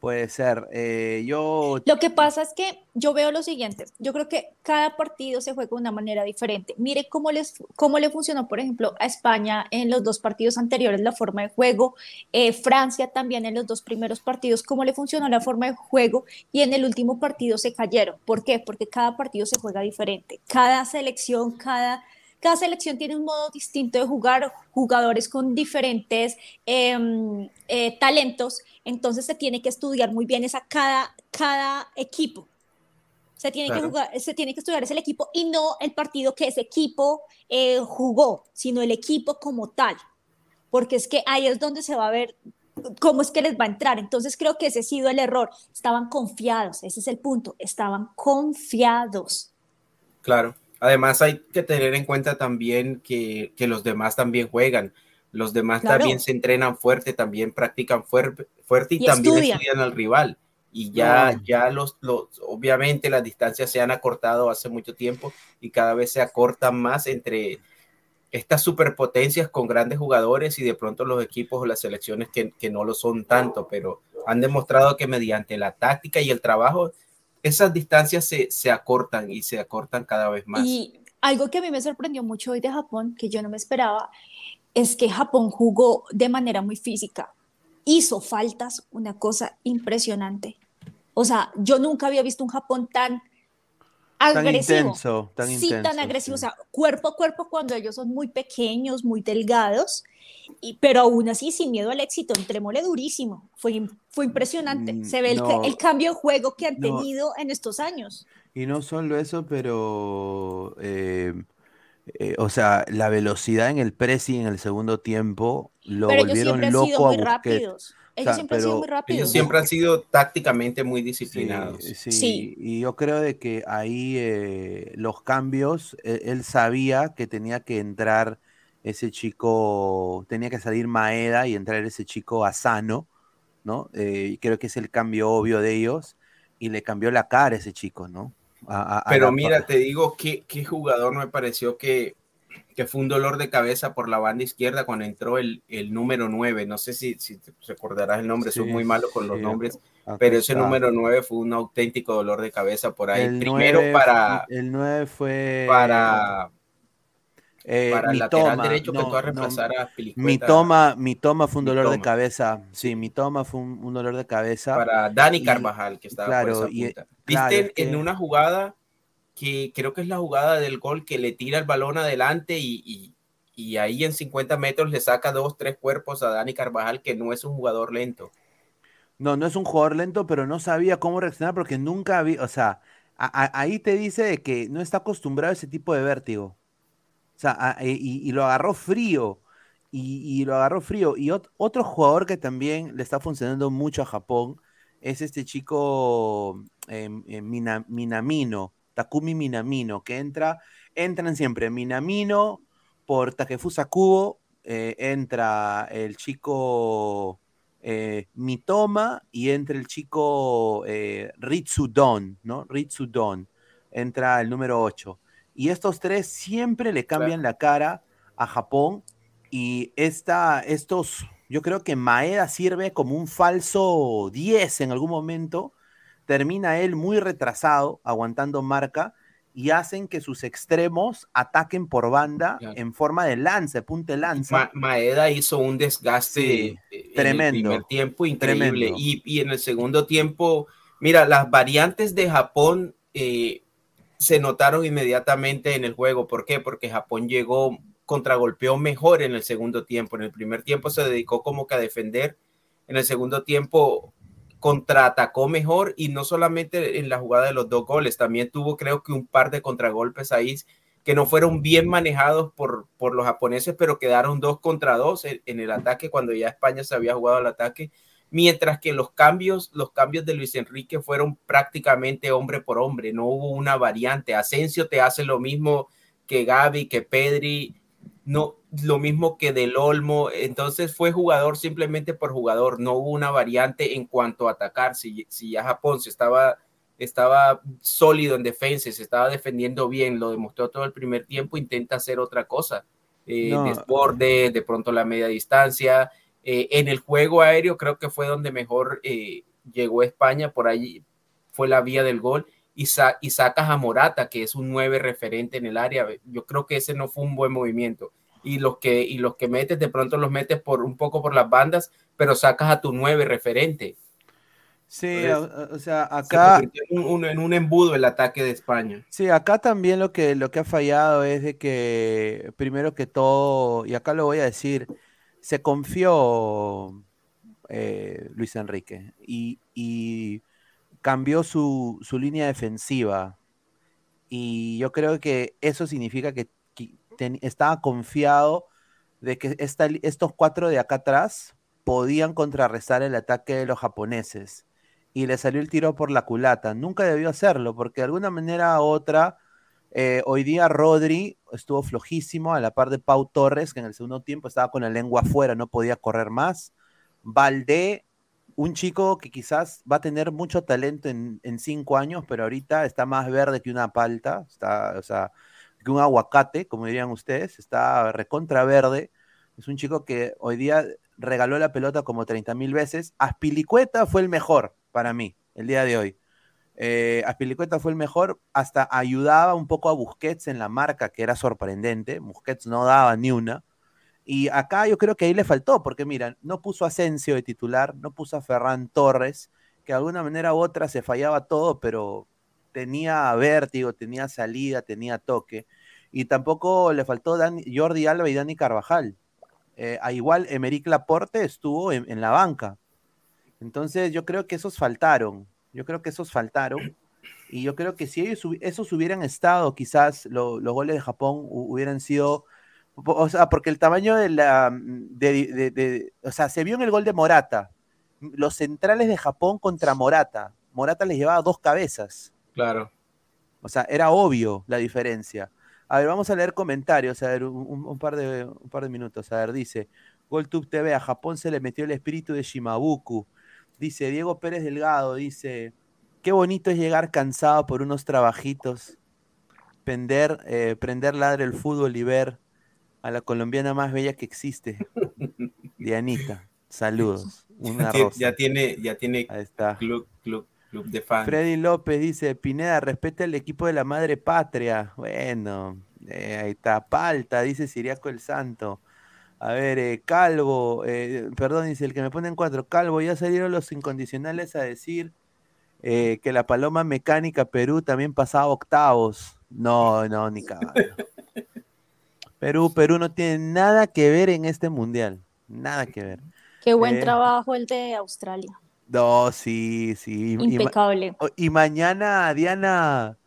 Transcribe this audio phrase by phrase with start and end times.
[0.00, 0.66] Puede ser.
[0.72, 1.76] Eh, yo.
[1.84, 3.84] Lo que pasa es que yo veo lo siguiente.
[3.98, 6.74] Yo creo que cada partido se juega de una manera diferente.
[6.78, 11.02] Mire cómo, les, cómo le funcionó, por ejemplo, a España en los dos partidos anteriores
[11.02, 11.96] la forma de juego.
[12.32, 16.24] Eh, Francia también en los dos primeros partidos, cómo le funcionó la forma de juego.
[16.50, 18.16] Y en el último partido se cayeron.
[18.24, 18.58] ¿Por qué?
[18.58, 20.40] Porque cada partido se juega diferente.
[20.48, 22.02] Cada selección, cada
[22.40, 29.26] cada selección tiene un modo distinto de jugar, jugadores con diferentes em, eh, talentos, entonces
[29.26, 32.48] se tiene que estudiar muy bien esa cada, cada equipo.
[33.36, 36.46] Se tiene, que jugar, se tiene que estudiar ese equipo y no el partido que
[36.46, 39.96] ese equipo eh, jugó, sino el equipo como tal.
[40.70, 42.36] Porque es que ahí es donde se va a ver
[43.00, 43.98] cómo es que les va a entrar.
[43.98, 45.48] Entonces creo que ese ha sido el error.
[45.72, 47.56] Estaban confiados, ese es el punto.
[47.58, 49.52] Estaban confiados.
[50.20, 50.54] Claro.
[50.80, 54.94] Además hay que tener en cuenta también que, los demás también juegan,
[55.30, 58.46] los demás también se entrenan fuerte, también practican fuerte
[58.88, 59.78] y, también estudian.
[59.78, 60.38] al rival.
[60.72, 65.70] Y ya, ya los, los, obviamente las distancias se han acortado hace mucho tiempo y
[65.70, 67.58] cada vez se acortan más entre
[68.30, 72.70] estas superpotencias con grandes jugadores y de pronto los equipos o las selecciones que, que
[72.70, 76.92] no lo son tanto, pero han demostrado que mediante la táctica y el trabajo
[77.42, 80.64] esas distancias se, se, acortan y se acortan cada vez más.
[80.64, 83.56] Y algo que a mí me sorprendió mucho hoy de Japón, que yo no me
[83.56, 84.10] esperaba,
[84.74, 87.32] es que Japón jugó de manera muy física.
[87.84, 90.56] Hizo faltas, una cosa impresionante.
[91.14, 93.22] O sea, yo nunca había visto un Japón tan
[94.20, 94.66] agresivo.
[94.66, 96.34] Tan intenso, tan sí, tan agresivo.
[96.34, 100.04] O sea, cuerpo a cuerpo cuando ellos son muy pequeños, muy delgados,
[100.60, 103.48] y, pero aún así sin miedo al éxito, entrémosle durísimo.
[103.56, 104.92] Fue, fue impresionante.
[104.92, 108.26] Mm, Se ve el, el, cambio de juego que han tenido en estos años.
[108.54, 110.76] Y no solo eso, pero.
[110.80, 111.34] Eh,
[112.18, 116.60] eh, o sea, la velocidad en el pressing en el segundo tiempo lo pero volvieron
[116.72, 117.94] loco sido muy rápidos.
[118.20, 119.18] Ellos siempre han sido muy rápidos.
[119.18, 121.82] Ellos siempre han sido tácticamente muy disciplinados.
[121.84, 122.54] Sí, sí.
[122.58, 127.78] y yo creo de que ahí eh, los cambios, él, él, sabía que tenía que
[127.78, 128.38] entrar
[128.82, 133.06] ese chico, tenía que salir Maeda y entrar ese chico Asano,
[133.64, 133.90] ¿no?
[133.92, 136.16] Eh, creo que es el cambio obvio de ellos
[136.58, 138.32] y le cambió la cara a ese chico, ¿no?
[139.08, 142.14] Pero mira, te digo que qué jugador me pareció que,
[142.80, 146.28] que, fue un dolor de cabeza por la banda izquierda cuando entró el, el número
[146.28, 146.66] 9.
[146.66, 149.78] No sé si, si recordarás el nombre, soy muy malo con los nombres,
[150.18, 153.38] pero ese número 9 fue un auténtico dolor de cabeza por ahí.
[153.38, 154.44] Primero para...
[154.48, 155.66] El 9 fue...
[155.68, 156.50] Para
[157.64, 161.60] eh, para el lateral derecho que tú a reemplazar a Mi toma, mi toma fue
[161.60, 162.62] un dolor de cabeza.
[162.72, 164.76] Sí, mi toma fue un, dolor de cabeza.
[164.76, 167.06] Para Dani Carvajal, que estaba claro, por esa punta.
[167.26, 168.74] Viste en una jugada
[169.40, 172.82] que creo que es la jugada del gol que le tira el balón adelante y,
[172.84, 173.14] y,
[173.56, 177.32] y, ahí en 50 metros le saca dos, tres cuerpos a Dani Carvajal, que no
[177.32, 178.30] es un jugador lento.
[179.16, 182.48] No, no es un jugador lento, pero no sabía cómo reaccionar porque nunca había, o
[182.48, 182.82] sea,
[183.16, 186.58] ahí te dice que no está acostumbrado a ese tipo de vértigo.
[187.36, 189.40] O sea, eh, y, lo agarró frío.
[189.90, 191.16] Y, lo agarró frío.
[191.16, 194.60] Y otro jugador que también le está funcionando mucho a Japón
[195.00, 197.44] es este chico em, em,
[197.88, 200.60] Minamino, Takumi Minamino, que entra,
[200.94, 202.62] entran siempre Minamino
[203.06, 207.40] por Takefusa Kubo, eh, entra el chico
[207.80, 210.84] eh, Mitoma y entra el chico
[211.38, 212.66] Ritsudon, ¿no?
[212.68, 213.48] Ritsudon,
[213.90, 215.18] entra el número 8.
[215.54, 218.02] Y estos tres siempre le cambian la cara
[218.36, 219.04] a Japón.
[219.50, 225.72] Y esta, estos, yo creo que Maeda sirve como un falso 10 en algún momento.
[226.30, 229.14] Termina él muy retrasado, aguantando marca,
[229.52, 234.70] y hacen que sus extremos ataquen por banda en forma de lance, punte lanza.
[234.72, 236.78] Maeda hizo un desgaste
[237.16, 238.92] tremendo, en el primer tiempo increíble.
[238.96, 240.68] Y, y, en el segundo tiempo,
[241.00, 243.64] mira, las variantes de Japón eh,
[244.16, 246.28] se notaron inmediatamente en el juego.
[246.28, 246.60] ¿Por qué?
[246.60, 250.14] Porque Japón llegó, contragolpeó mejor en el segundo tiempo.
[250.14, 252.38] En el primer tiempo se dedicó como que a defender.
[252.86, 254.14] En el segundo tiempo
[254.60, 259.02] contraatacó mejor y no solamente en la jugada de los dos goles, también tuvo creo
[259.02, 260.56] que un par de contragolpes ahí
[261.02, 265.60] que no fueron bien manejados por, por los japoneses, pero quedaron dos contra dos en,
[265.60, 267.90] el ataque cuando ya España se había jugado el ataque
[268.30, 273.26] mientras que los cambios, los cambios de Luis Enrique fueron prácticamente hombre por hombre, no
[273.26, 274.34] hubo una variante.
[274.34, 275.88] Asensio te hace lo mismo
[276.26, 277.79] que Gaby, que Pedri,
[278.24, 283.30] no lo mismo que Del Olmo, entonces fue jugador simplemente por jugador, no hubo una
[283.30, 284.94] variante en cuanto a atacar.
[284.94, 286.58] Si, si ya Japón se estaba,
[286.98, 291.96] estaba sólido en defensa, se estaba defendiendo bien, lo demostró todo el primer tiempo, intenta
[291.96, 292.84] hacer otra cosa.
[293.26, 296.10] Eh, desborde, de pronto la media distancia,
[296.42, 301.04] eh, en el juego aéreo creo que fue donde mejor, eh, llegó España, por allí
[301.50, 302.46] fue la vía del gol,
[302.80, 302.88] y,
[303.20, 306.06] y sacas a Morata, que es un 9 referente en el área.
[306.24, 308.10] Yo creo que ese no fue un buen movimiento.
[308.42, 311.34] Y los que, y los que metes, de pronto los metes por un poco por
[311.34, 313.98] las bandas, pero sacas a tu 9 referente.
[314.86, 316.62] Sí, o, sea, acá.
[316.88, 319.04] En un, en un, embudo el ataque de España.
[319.10, 323.84] Sí, acá también lo que, lo que ha fallado es de que, primero que todo,
[323.84, 324.88] y acá lo voy a decir,
[325.42, 327.04] se confió
[327.68, 330.42] eh, Luis Enrique y, y
[331.02, 333.38] cambió su, su, línea defensiva.
[334.28, 336.50] Y yo creo que eso significa que,
[337.42, 338.66] estaba confiado
[339.20, 344.64] de que estos cuatro de acá atrás podían contrarrestar el ataque de los japoneses
[345.12, 346.74] y le salió el tiro por la culata.
[346.74, 349.38] Nunca debió hacerlo, porque de alguna manera u otra,
[349.90, 353.94] eh, hoy día Rodri estuvo flojísimo a la par de Pau Torres, que en el
[353.94, 356.72] segundo tiempo estaba con la lengua afuera, no podía correr más.
[357.22, 358.06] Valdé,
[358.60, 363.06] un chico que quizás va a tener mucho talento en, cinco años, pero ahorita está
[363.06, 365.32] más verde que una palta, está, o sea,
[365.82, 369.10] que un aguacate, como dirían ustedes, está recontra verde.
[369.56, 370.84] Es un chico que hoy día
[371.16, 373.14] regaló la pelota como 30 mil veces.
[373.18, 376.18] Aspilicueta fue el mejor para mí, el día de hoy.
[376.76, 381.22] Eh, Aspilicueta fue el mejor, hasta ayudaba un poco a Busquets en la marca, que
[381.22, 382.18] era sorprendente.
[382.18, 383.64] Busquets no daba ni una.
[384.32, 387.96] Y acá yo creo que ahí le faltó, porque mira, no puso Asensio de titular,
[387.96, 389.50] no puso a Ferran Torres,
[389.84, 392.28] que de alguna manera u otra se fallaba todo, pero
[392.70, 395.66] tenía vértigo, tenía salida, tenía toque.
[396.12, 397.36] Y tampoco le faltó
[397.74, 399.16] Jordi Alba y Dani Carvajal.
[399.76, 402.78] Eh, a igual, Emerick Laporte estuvo en la banca,
[403.58, 406.96] entonces yo creo que esos faltaron, yo creo que esos faltaron.
[407.48, 411.98] Y yo creo que si ellos, esos hubieran estado, quizás los goles de Japón hubieran
[411.98, 412.44] sido,
[413.04, 417.04] o sea, porque el tamaño de la, de, o sea, se vio en el gol
[417.04, 417.70] de Morata,
[418.20, 422.32] los centrales de Japón contra Morata, Morata les llevaba dos cabezas.
[422.54, 422.90] Claro.
[423.62, 425.50] O sea, era obvio la diferencia.
[425.88, 429.30] A ver, vamos a leer comentarios, a ver, un, par, de, un par de minutos.
[429.32, 429.88] A ver, dice,
[430.28, 433.26] GolTube TV, a Japón se le metió el espíritu de Shimabuku.
[433.78, 435.72] Dice Diego Pérez Delgado, dice,
[436.22, 438.98] qué bonito es llegar cansado por unos trabajitos,
[439.84, 442.38] prender, eh, prender ladre el fútbol y ver
[443.02, 444.78] a la colombiana más bella que existe,
[445.78, 446.48] Dianita.
[446.70, 447.46] Saludos.
[447.58, 449.26] Una ya, tiene, ya tiene
[449.78, 451.26] Club, club, club de fans.
[451.26, 454.92] Freddy López dice, Pineda, respeta el equipo de la madre patria.
[454.96, 456.86] Bueno, eh, ahí está.
[456.86, 458.80] Palta, dice Siriaco el Santo.
[459.40, 462.66] A ver, eh, Calvo, eh, perdón, dice el que me pone en cuatro.
[462.68, 465.12] Calvo, ya salieron los incondicionales a decir
[465.82, 469.38] que la Paloma Mecánica Perú también pasaba octavos.
[469.48, 470.74] No, no, ni cagado.
[472.40, 475.20] Perú, Perú no tiene nada que ver en este mundial.
[475.46, 476.20] Nada que ver.
[476.62, 478.58] Qué buen trabajo el de Australia.
[478.88, 480.32] No, sí, sí.
[480.32, 481.14] Impecable.
[481.36, 483.18] y mañana, Diana,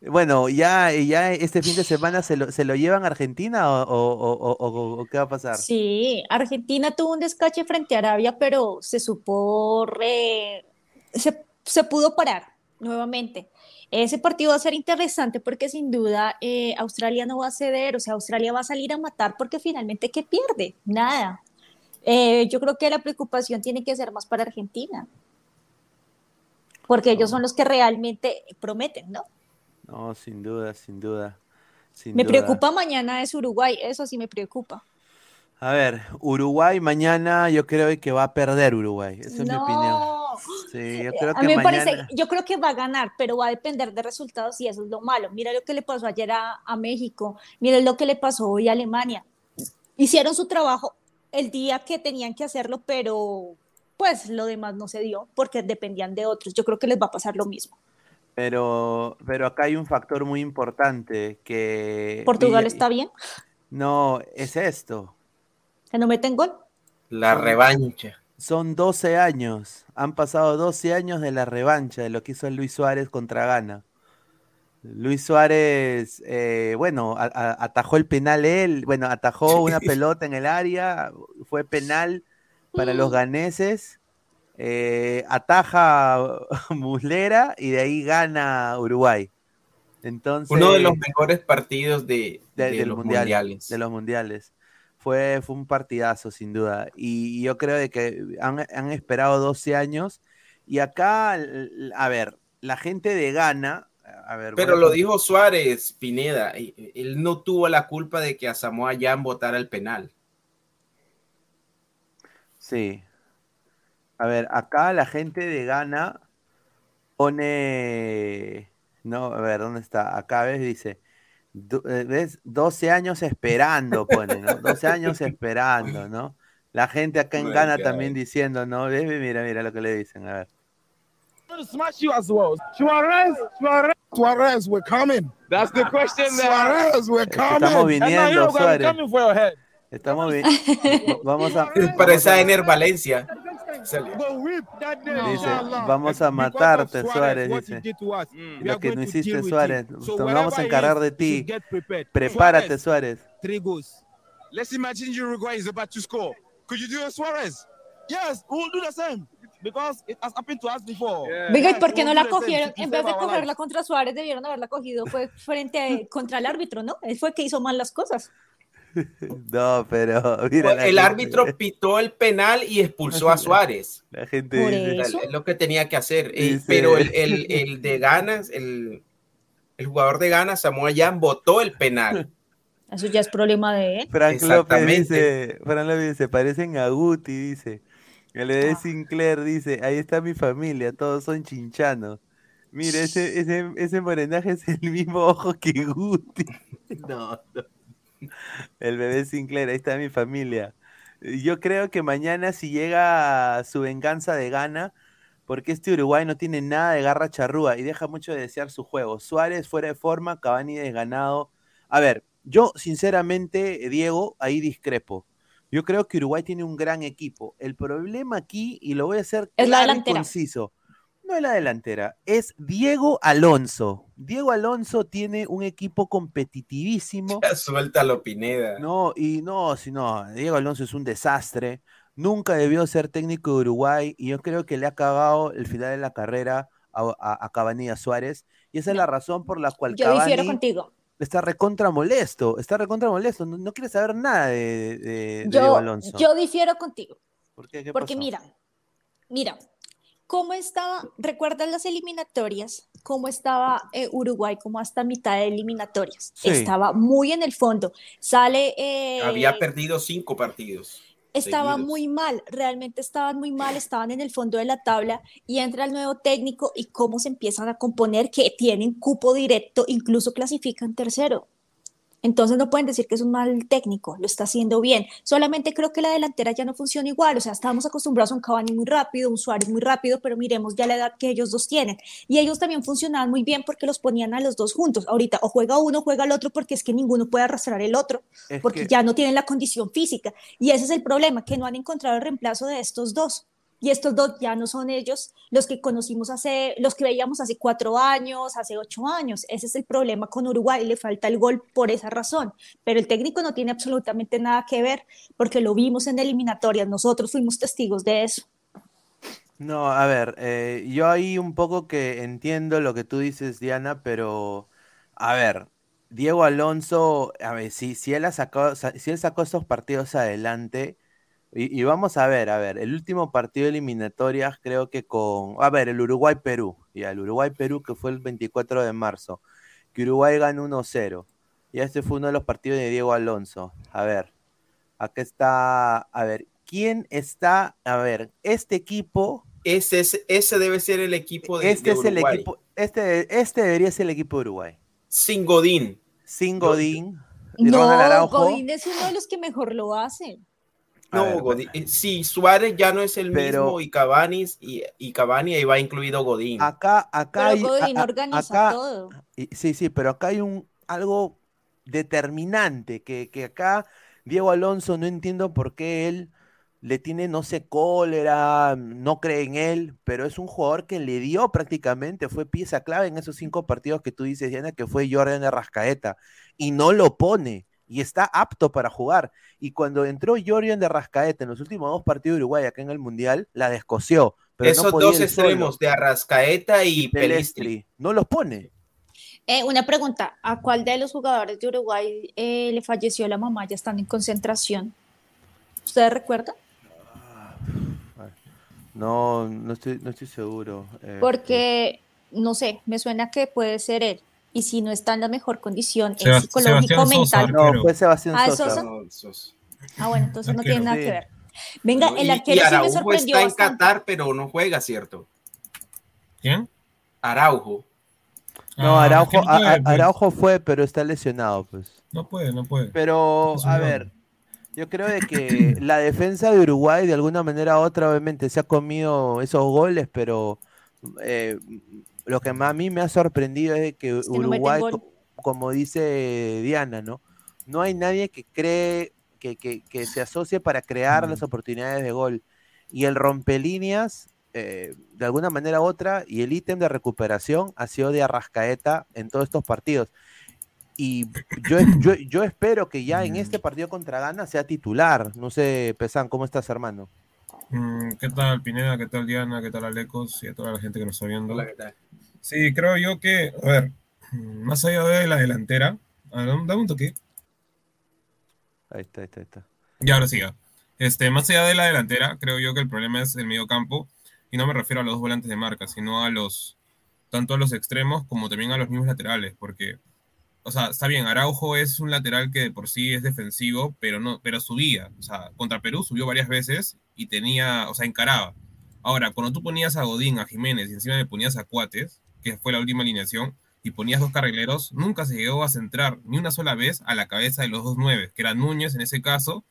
[0.00, 5.06] bueno, ya, ya este fin de semana se lo, se lo llevan a Argentina o,
[5.10, 5.56] qué va a pasar?
[5.56, 9.86] Sí, Argentina tuvo un descache frente a Arabia, pero se supo,
[11.12, 12.44] se, pudo parar
[12.80, 13.48] nuevamente.
[14.02, 17.94] Ese partido va a ser interesante porque sin duda eh, Australia no va a ceder,
[17.94, 20.74] o sea, Australia va a salir a matar porque finalmente, ¿qué pierde?
[20.84, 21.40] Nada.
[22.02, 25.06] Eh, yo creo que la preocupación tiene que ser más para Argentina,
[26.88, 29.22] porque ellos son los que realmente prometen, ¿no?
[29.86, 31.38] No, sin duda, sin duda.
[32.06, 34.84] me preocupa mañana es Uruguay, eso sí me preocupa.
[35.60, 40.23] A ver, Uruguay mañana yo creo que va a perder Uruguay, esa es mi opinión.
[40.70, 43.36] Sí, yo creo que a mí me parece, yo creo que va a ganar, pero
[43.36, 45.30] va a depender de resultados y eso es lo malo.
[45.30, 48.68] Mira lo que le pasó ayer a, a México, mira lo que le pasó hoy
[48.68, 49.24] a Alemania.
[49.96, 50.94] Hicieron su trabajo
[51.32, 53.56] el día que tenían que hacerlo, pero
[53.96, 56.54] pues lo demás no se dio porque dependían de otros.
[56.54, 57.78] Yo creo que les va a pasar lo mismo.
[58.34, 62.22] Pero, pero acá hay un factor muy importante que...
[62.26, 63.08] ¿Portugal está bien?
[63.70, 65.14] No, es esto.
[65.90, 66.52] ¿Que no meten gol?
[67.10, 68.20] La revancha.
[68.36, 69.84] Son 12 años.
[69.94, 73.84] Han pasado 12 años de la revancha de lo que hizo Luis Suárez contra Ghana.
[74.82, 81.10] Luis Suárez, eh, bueno, atajó el penal él, bueno, atajó una pelota en el área,
[81.46, 82.22] fue penal
[82.72, 84.00] para los ganeses
[84.56, 89.30] eh, ataja Muslera y de ahí gana Uruguay.
[90.02, 93.68] Entonces, Uno de los mejores partidos de, los mundiales.
[93.68, 94.52] De los mundiales.
[95.04, 96.88] Fue, fue un partidazo, sin duda.
[96.96, 98.58] Y, yo creo de que han,
[98.90, 100.22] esperado 12 años.
[100.66, 101.34] Y acá,
[101.94, 103.90] a ver, la gente de Ghana.
[104.26, 106.54] A ver, Pero lo dijo Suárez, Pineda.
[106.56, 110.10] Él no tuvo la culpa de que a Samoa Jan votara el penal.
[112.58, 113.02] Sí,
[114.16, 116.18] A ver, acá la gente de Ghana
[117.18, 118.70] pone.
[119.02, 120.16] No, a ver, ¿dónde está?
[120.16, 120.98] Acá ves, dice.
[121.54, 122.40] Eh, ¿Ves?
[122.44, 124.54] 12 años esperando, pone, ¿no?
[124.56, 126.34] 12 años esperando, ¿no?
[126.72, 128.86] La gente acá en Ghana también diciendo, ¿no?
[128.88, 130.48] Mira, mira lo que le dicen, a ver.
[131.70, 132.56] smash you as well.
[132.76, 135.30] Suarez, Suarez, Suarez, we're coming.
[135.48, 136.28] That's the question.
[136.30, 137.62] Suarez, we're coming.
[137.62, 139.54] Estamos viniendo, Suárez.
[139.92, 140.44] Estamos bien.
[141.22, 141.70] Vamos a.
[141.96, 143.28] Para esa Ener Valencia.
[143.80, 144.00] Dice,
[145.86, 147.48] vamos a matarte, Suárez.
[147.48, 147.94] Dice,
[148.60, 149.90] lo que no hiciste, Suárez.
[149.90, 151.46] Nos vamos a encargar de ti.
[152.12, 153.18] Prepárate, Suárez.
[154.52, 156.32] Let's imagine Uruguay is about to score.
[156.66, 157.66] Could you do Suarez?
[158.08, 159.26] Yes, we'll do the same.
[159.62, 161.28] Because it has happened to us before.
[161.50, 162.72] Venga, ¿y por qué no la cogieron?
[162.76, 166.82] En vez de cogerla contra Suárez, debieron haberla cogido fue frente a, contra el árbitro,
[166.82, 166.98] ¿no?
[167.02, 168.30] Él fue el que hizo mal las cosas.
[169.52, 174.04] No, pero el árbitro pitó el penal y expulsó a Suárez.
[174.10, 176.32] La gente Es lo que tenía que hacer.
[176.34, 179.02] Eh, pero el, el, el, de ganas, el,
[179.76, 182.30] el jugador de ganas, Samuel Jan, votó el penal.
[182.90, 184.08] Eso ya es problema de él.
[184.10, 187.82] Frank López dice, Frank López dice, parecen a Guti, dice.
[188.32, 188.76] El de ah.
[188.76, 192.18] Sinclair dice, ahí está mi familia, todos son chinchanos.
[192.72, 196.44] Mire, ese, ese, ese morenaje es el mismo ojo que Guti.
[197.08, 197.62] No, no.
[198.80, 200.74] El bebé Sinclair, ahí está mi familia.
[201.20, 204.92] Yo creo que mañana si llega su venganza de gana,
[205.46, 208.84] porque este Uruguay no tiene nada de garra charrúa y deja mucho de desear su
[208.84, 209.20] juego.
[209.20, 211.50] Suárez fuera de forma, Cavani desganado.
[211.88, 215.26] A ver, yo sinceramente, Diego, ahí discrepo.
[215.70, 217.56] Yo creo que Uruguay tiene un gran equipo.
[217.58, 220.72] El problema aquí, y lo voy a hacer es claro y conciso,
[221.24, 224.06] no es la delantera, es Diego Alonso.
[224.16, 227.40] Diego Alonso tiene un equipo competitivísimo.
[227.54, 228.78] Suéltalo, Pineda.
[228.78, 231.82] No, y no, si no, Diego Alonso es un desastre.
[232.14, 235.90] Nunca debió ser técnico de Uruguay y yo creo que le ha cagado el final
[235.90, 238.44] de la carrera a, a, Suárez.
[238.70, 240.92] Y esa es la razón por la cual yo difiero contigo.
[241.18, 246.16] Está recontra molesto, está recontra molesto, no, quiere saber nada de, Diego Alonso.
[246.18, 247.18] Yo difiero contigo.
[247.54, 247.92] ¿Por qué?
[247.92, 248.42] Porque mira,
[249.28, 249.56] mira,
[250.34, 251.08] ¿Cómo estaba?
[251.16, 252.88] ¿Recuerdan las eliminatorias?
[253.04, 256.34] ¿Cómo estaba eh, Uruguay como hasta mitad de eliminatorias?
[256.42, 257.92] Estaba muy en el fondo.
[258.18, 258.74] Sale...
[258.76, 261.00] Eh, Había perdido cinco partidos.
[261.32, 265.60] Estaba muy mal, realmente estaban muy mal, estaban en el fondo de la tabla y
[265.60, 270.32] entra el nuevo técnico y cómo se empiezan a componer que tienen cupo directo, incluso
[270.32, 271.46] clasifican tercero.
[272.24, 275.06] Entonces no pueden decir que es un mal técnico, lo está haciendo bien.
[275.24, 278.40] Solamente creo que la delantera ya no funciona igual, o sea, estábamos acostumbrados a un
[278.40, 281.68] Cavani muy rápido, un Suárez muy rápido, pero miremos ya la edad que ellos dos
[281.68, 281.98] tienen.
[282.26, 285.04] Y ellos también funcionaban muy bien porque los ponían a los dos juntos.
[285.06, 287.94] Ahorita o juega uno o juega el otro porque es que ninguno puede arrastrar el
[287.94, 288.22] otro,
[288.62, 290.32] porque ya no tienen la condición física.
[290.58, 293.46] Y ese es el problema, que no han encontrado el reemplazo de estos dos
[293.80, 297.58] y estos dos ya no son ellos los que conocimos hace, los que veíamos hace
[297.58, 299.44] cuatro años, hace ocho años.
[299.48, 302.52] Ese es el problema con Uruguay, le falta el gol por esa razón,
[302.84, 305.04] pero el técnico no tiene absolutamente nada que ver
[305.36, 308.42] porque lo vimos en eliminatorias, nosotros fuimos testigos de eso.
[309.58, 314.02] No, a ver, eh, yo ahí un poco que entiendo lo que tú dices, Diana,
[314.02, 314.68] pero
[315.14, 315.68] a ver,
[316.10, 320.98] Diego Alonso, a ver, si, si él ha sacado, si él sacó estos partidos adelante,
[321.56, 325.70] y, vamos a ver, a ver, el último partido de eliminatorias creo que con, a
[325.70, 329.40] ver, el Uruguay-Perú, ya, el Uruguay-Perú que fue el 24 de marzo,
[329.92, 331.24] que Uruguay ganó 1-0.
[331.72, 333.72] Y este fue uno de los partidos de Diego Alonso.
[333.92, 334.32] A ver,
[334.98, 337.76] acá está, a ver, ¿quién está?
[337.84, 339.44] A ver, este equipo...
[339.62, 343.90] Ese, es, ese debe ser el equipo de, este es el equipo, este, este debería
[343.92, 344.78] ser el equipo de Uruguay.
[345.06, 346.00] Sin Godín.
[346.24, 347.16] Sin Godín.
[347.58, 350.44] No, Godín es uno de los que mejor lo hacen.
[351.14, 355.54] No, Godín, eh, sí, Suárez ya no es el mismo y Cavani y, y Cavani
[355.54, 356.60] ahí va incluido Godín.
[356.60, 359.10] Acá, acá pero Godín organiza todo.
[359.52, 361.38] sí, sí, pero acá hay un algo
[361.84, 363.86] determinante que, que acá
[364.24, 366.30] Diego Alonso no entiendo por qué él
[366.84, 371.18] le tiene, no sé, cólera, no cree en él, pero es un jugador que le
[371.18, 375.08] dio prácticamente, fue pieza clave en esos cinco partidos que tú dices, Diana, que fue
[375.10, 376.18] Jordan de Rascaeta,
[376.58, 379.32] y no lo pone y está apto para jugar.
[379.60, 382.90] Y cuando entró Jorian de Arrascaeta en los últimos dos partidos de Uruguay acá en
[382.90, 384.36] el Mundial, la descoció.
[384.56, 387.84] Pero Esos dos extremos de Arrascaeta y, Pelestri.
[387.98, 388.70] no los pone.
[389.46, 393.66] Eh, una pregunta, ¿a cuál de los jugadores de Uruguay eh, le falleció la mamá
[393.66, 394.94] ya estando en concentración?
[395.84, 396.54] ¿Ustedes recuerdan?
[398.94, 400.86] No, no estoy, no estoy seguro.
[401.02, 404.20] Eh, Porque, no sé, me suena que puede ser él
[404.54, 407.52] y si no está en la mejor condición en psicológico mental.
[407.52, 408.82] no, fue Sebastián ah, Sosa.
[409.98, 411.26] Ah, bueno, entonces no tiene nada que ver.
[411.82, 412.16] Venga, ¿no?
[412.16, 413.72] el Y- arquero y sí me Araujo sorprendió está en bastante.
[413.84, 415.26] Qatar, pero no juega, ¿cierto?
[416.40, 416.68] ¿Quién?
[417.20, 417.84] Araujo.
[418.76, 419.86] No, Ah, Araujo, que no puede, a- a- pues.
[419.94, 421.92] Araujo fue, pero está lesionado, pues.
[422.12, 422.86] No puede, no puede.
[422.92, 424.12] Pero, a ver,
[424.74, 428.60] yo creo de que la defensa de Uruguay, de alguna manera u otra, obviamente se
[428.60, 430.58] ha comido esos goles, pero
[431.22, 431.58] eh,
[432.24, 434.82] lo que más a mí me ha sorprendido es que que no meten Uruguay,
[435.36, 437.20] como dice Diana, ¿no?
[437.66, 442.12] No hay nadie que cree, que, que, que se asocie para crear las oportunidades de
[442.12, 442.42] gol.
[442.90, 447.86] Y el rompelíneas, eh, de alguna manera u otra, y el ítem de recuperación ha
[447.86, 450.08] sido de Arrascaeta en todos estos partidos.
[450.96, 451.26] Y
[451.68, 455.36] yo, yo, yo espero que ya en este partido contra Ghana sea titular.
[455.36, 457.08] No sé, Pesan, ¿cómo estás, hermano?
[457.70, 458.96] Mm, ¿Qué tal Pineda?
[458.96, 459.60] ¿Qué tal Diana?
[459.60, 460.42] ¿Qué tal Alecos?
[460.42, 461.52] Y a toda la gente que nos está viendo.
[461.52, 461.94] Hola, ¿qué tal?
[462.44, 463.92] Sí, creo yo que, a ver,
[464.30, 465.96] más allá de la delantera,
[466.30, 467.14] ver, dame un toque.
[468.90, 469.66] Ahí está, ahí está, ahí está.
[470.00, 470.54] Y ahora sí, ya.
[470.98, 474.10] Este, más allá de la delantera, creo yo que el problema es el medio campo.
[474.50, 476.76] Y no me refiero a los dos volantes de marca, sino a los,
[477.30, 479.54] tanto a los extremos como también a los mismos laterales.
[479.58, 479.96] Porque,
[480.64, 484.20] o sea, está bien, Araujo es un lateral que de por sí es defensivo, pero
[484.20, 485.10] no, pero subía.
[485.18, 488.54] O sea, contra Perú subió varias veces y tenía, o sea, encaraba.
[489.02, 492.56] Ahora, cuando tú ponías a Godín, a Jiménez y encima le ponías a Cuates, que
[492.58, 496.50] fue la última alineación, y ponías dos carrileros, nunca se llegó a centrar ni una
[496.52, 499.64] sola vez a la cabeza de los dos nueve, que eran Núñez en ese caso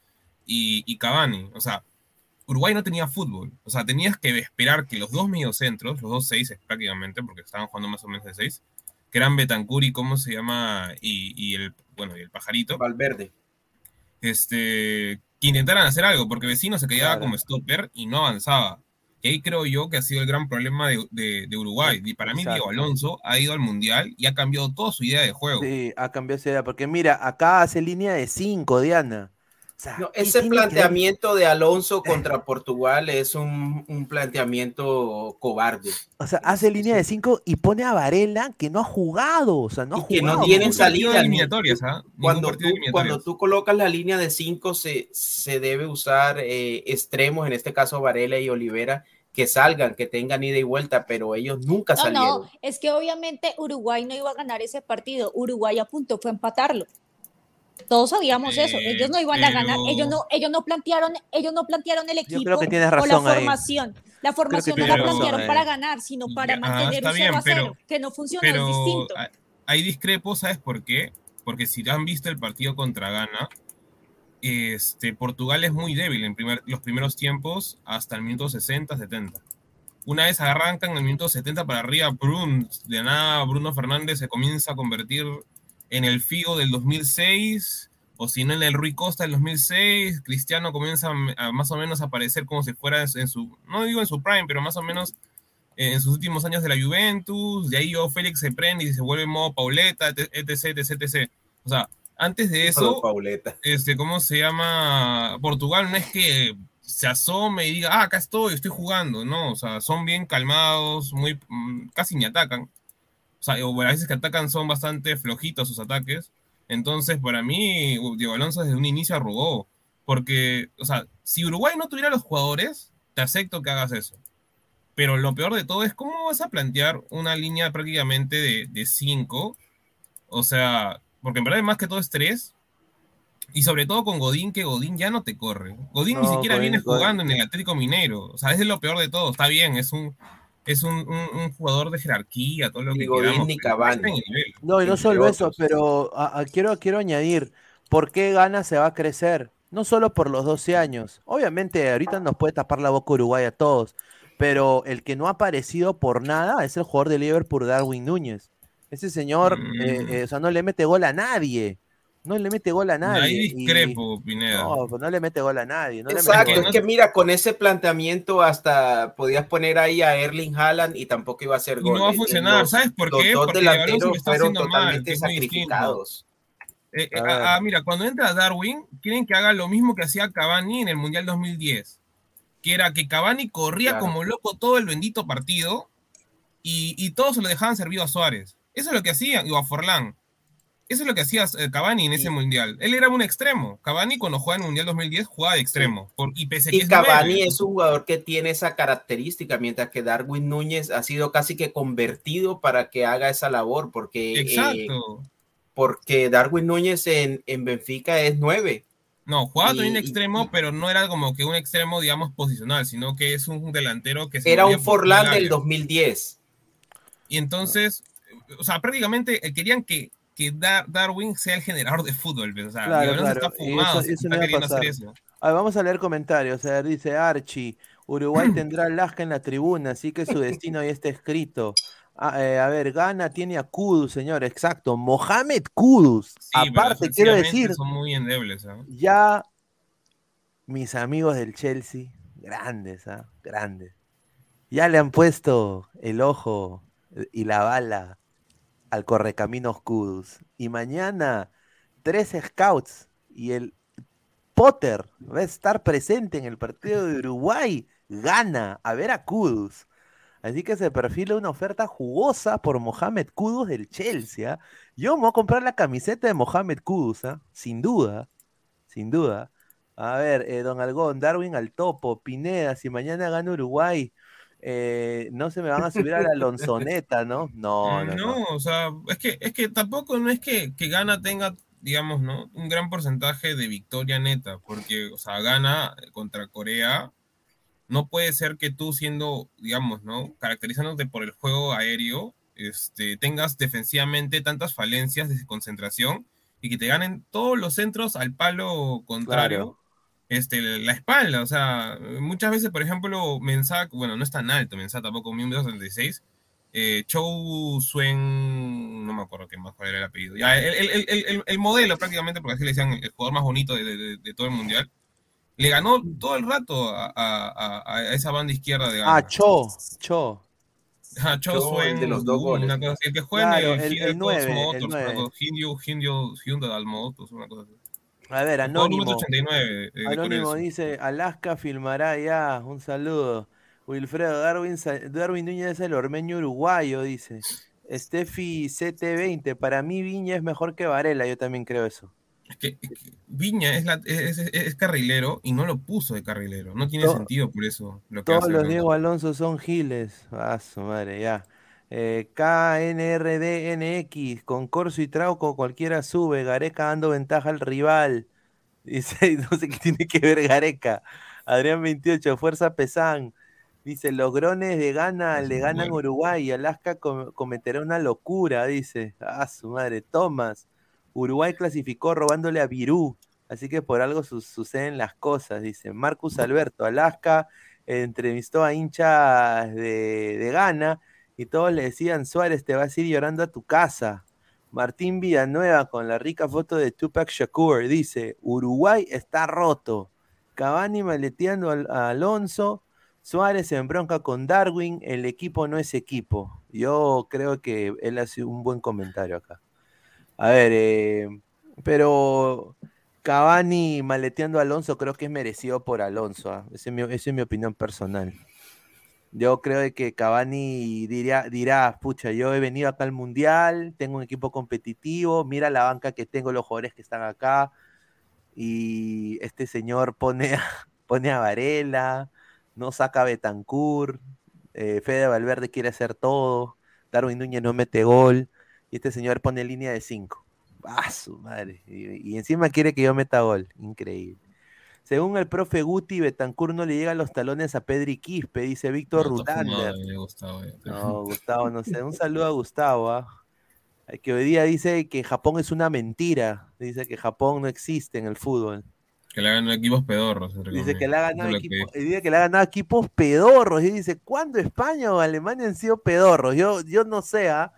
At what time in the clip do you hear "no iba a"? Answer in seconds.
54.06-54.34, 224.30-224.48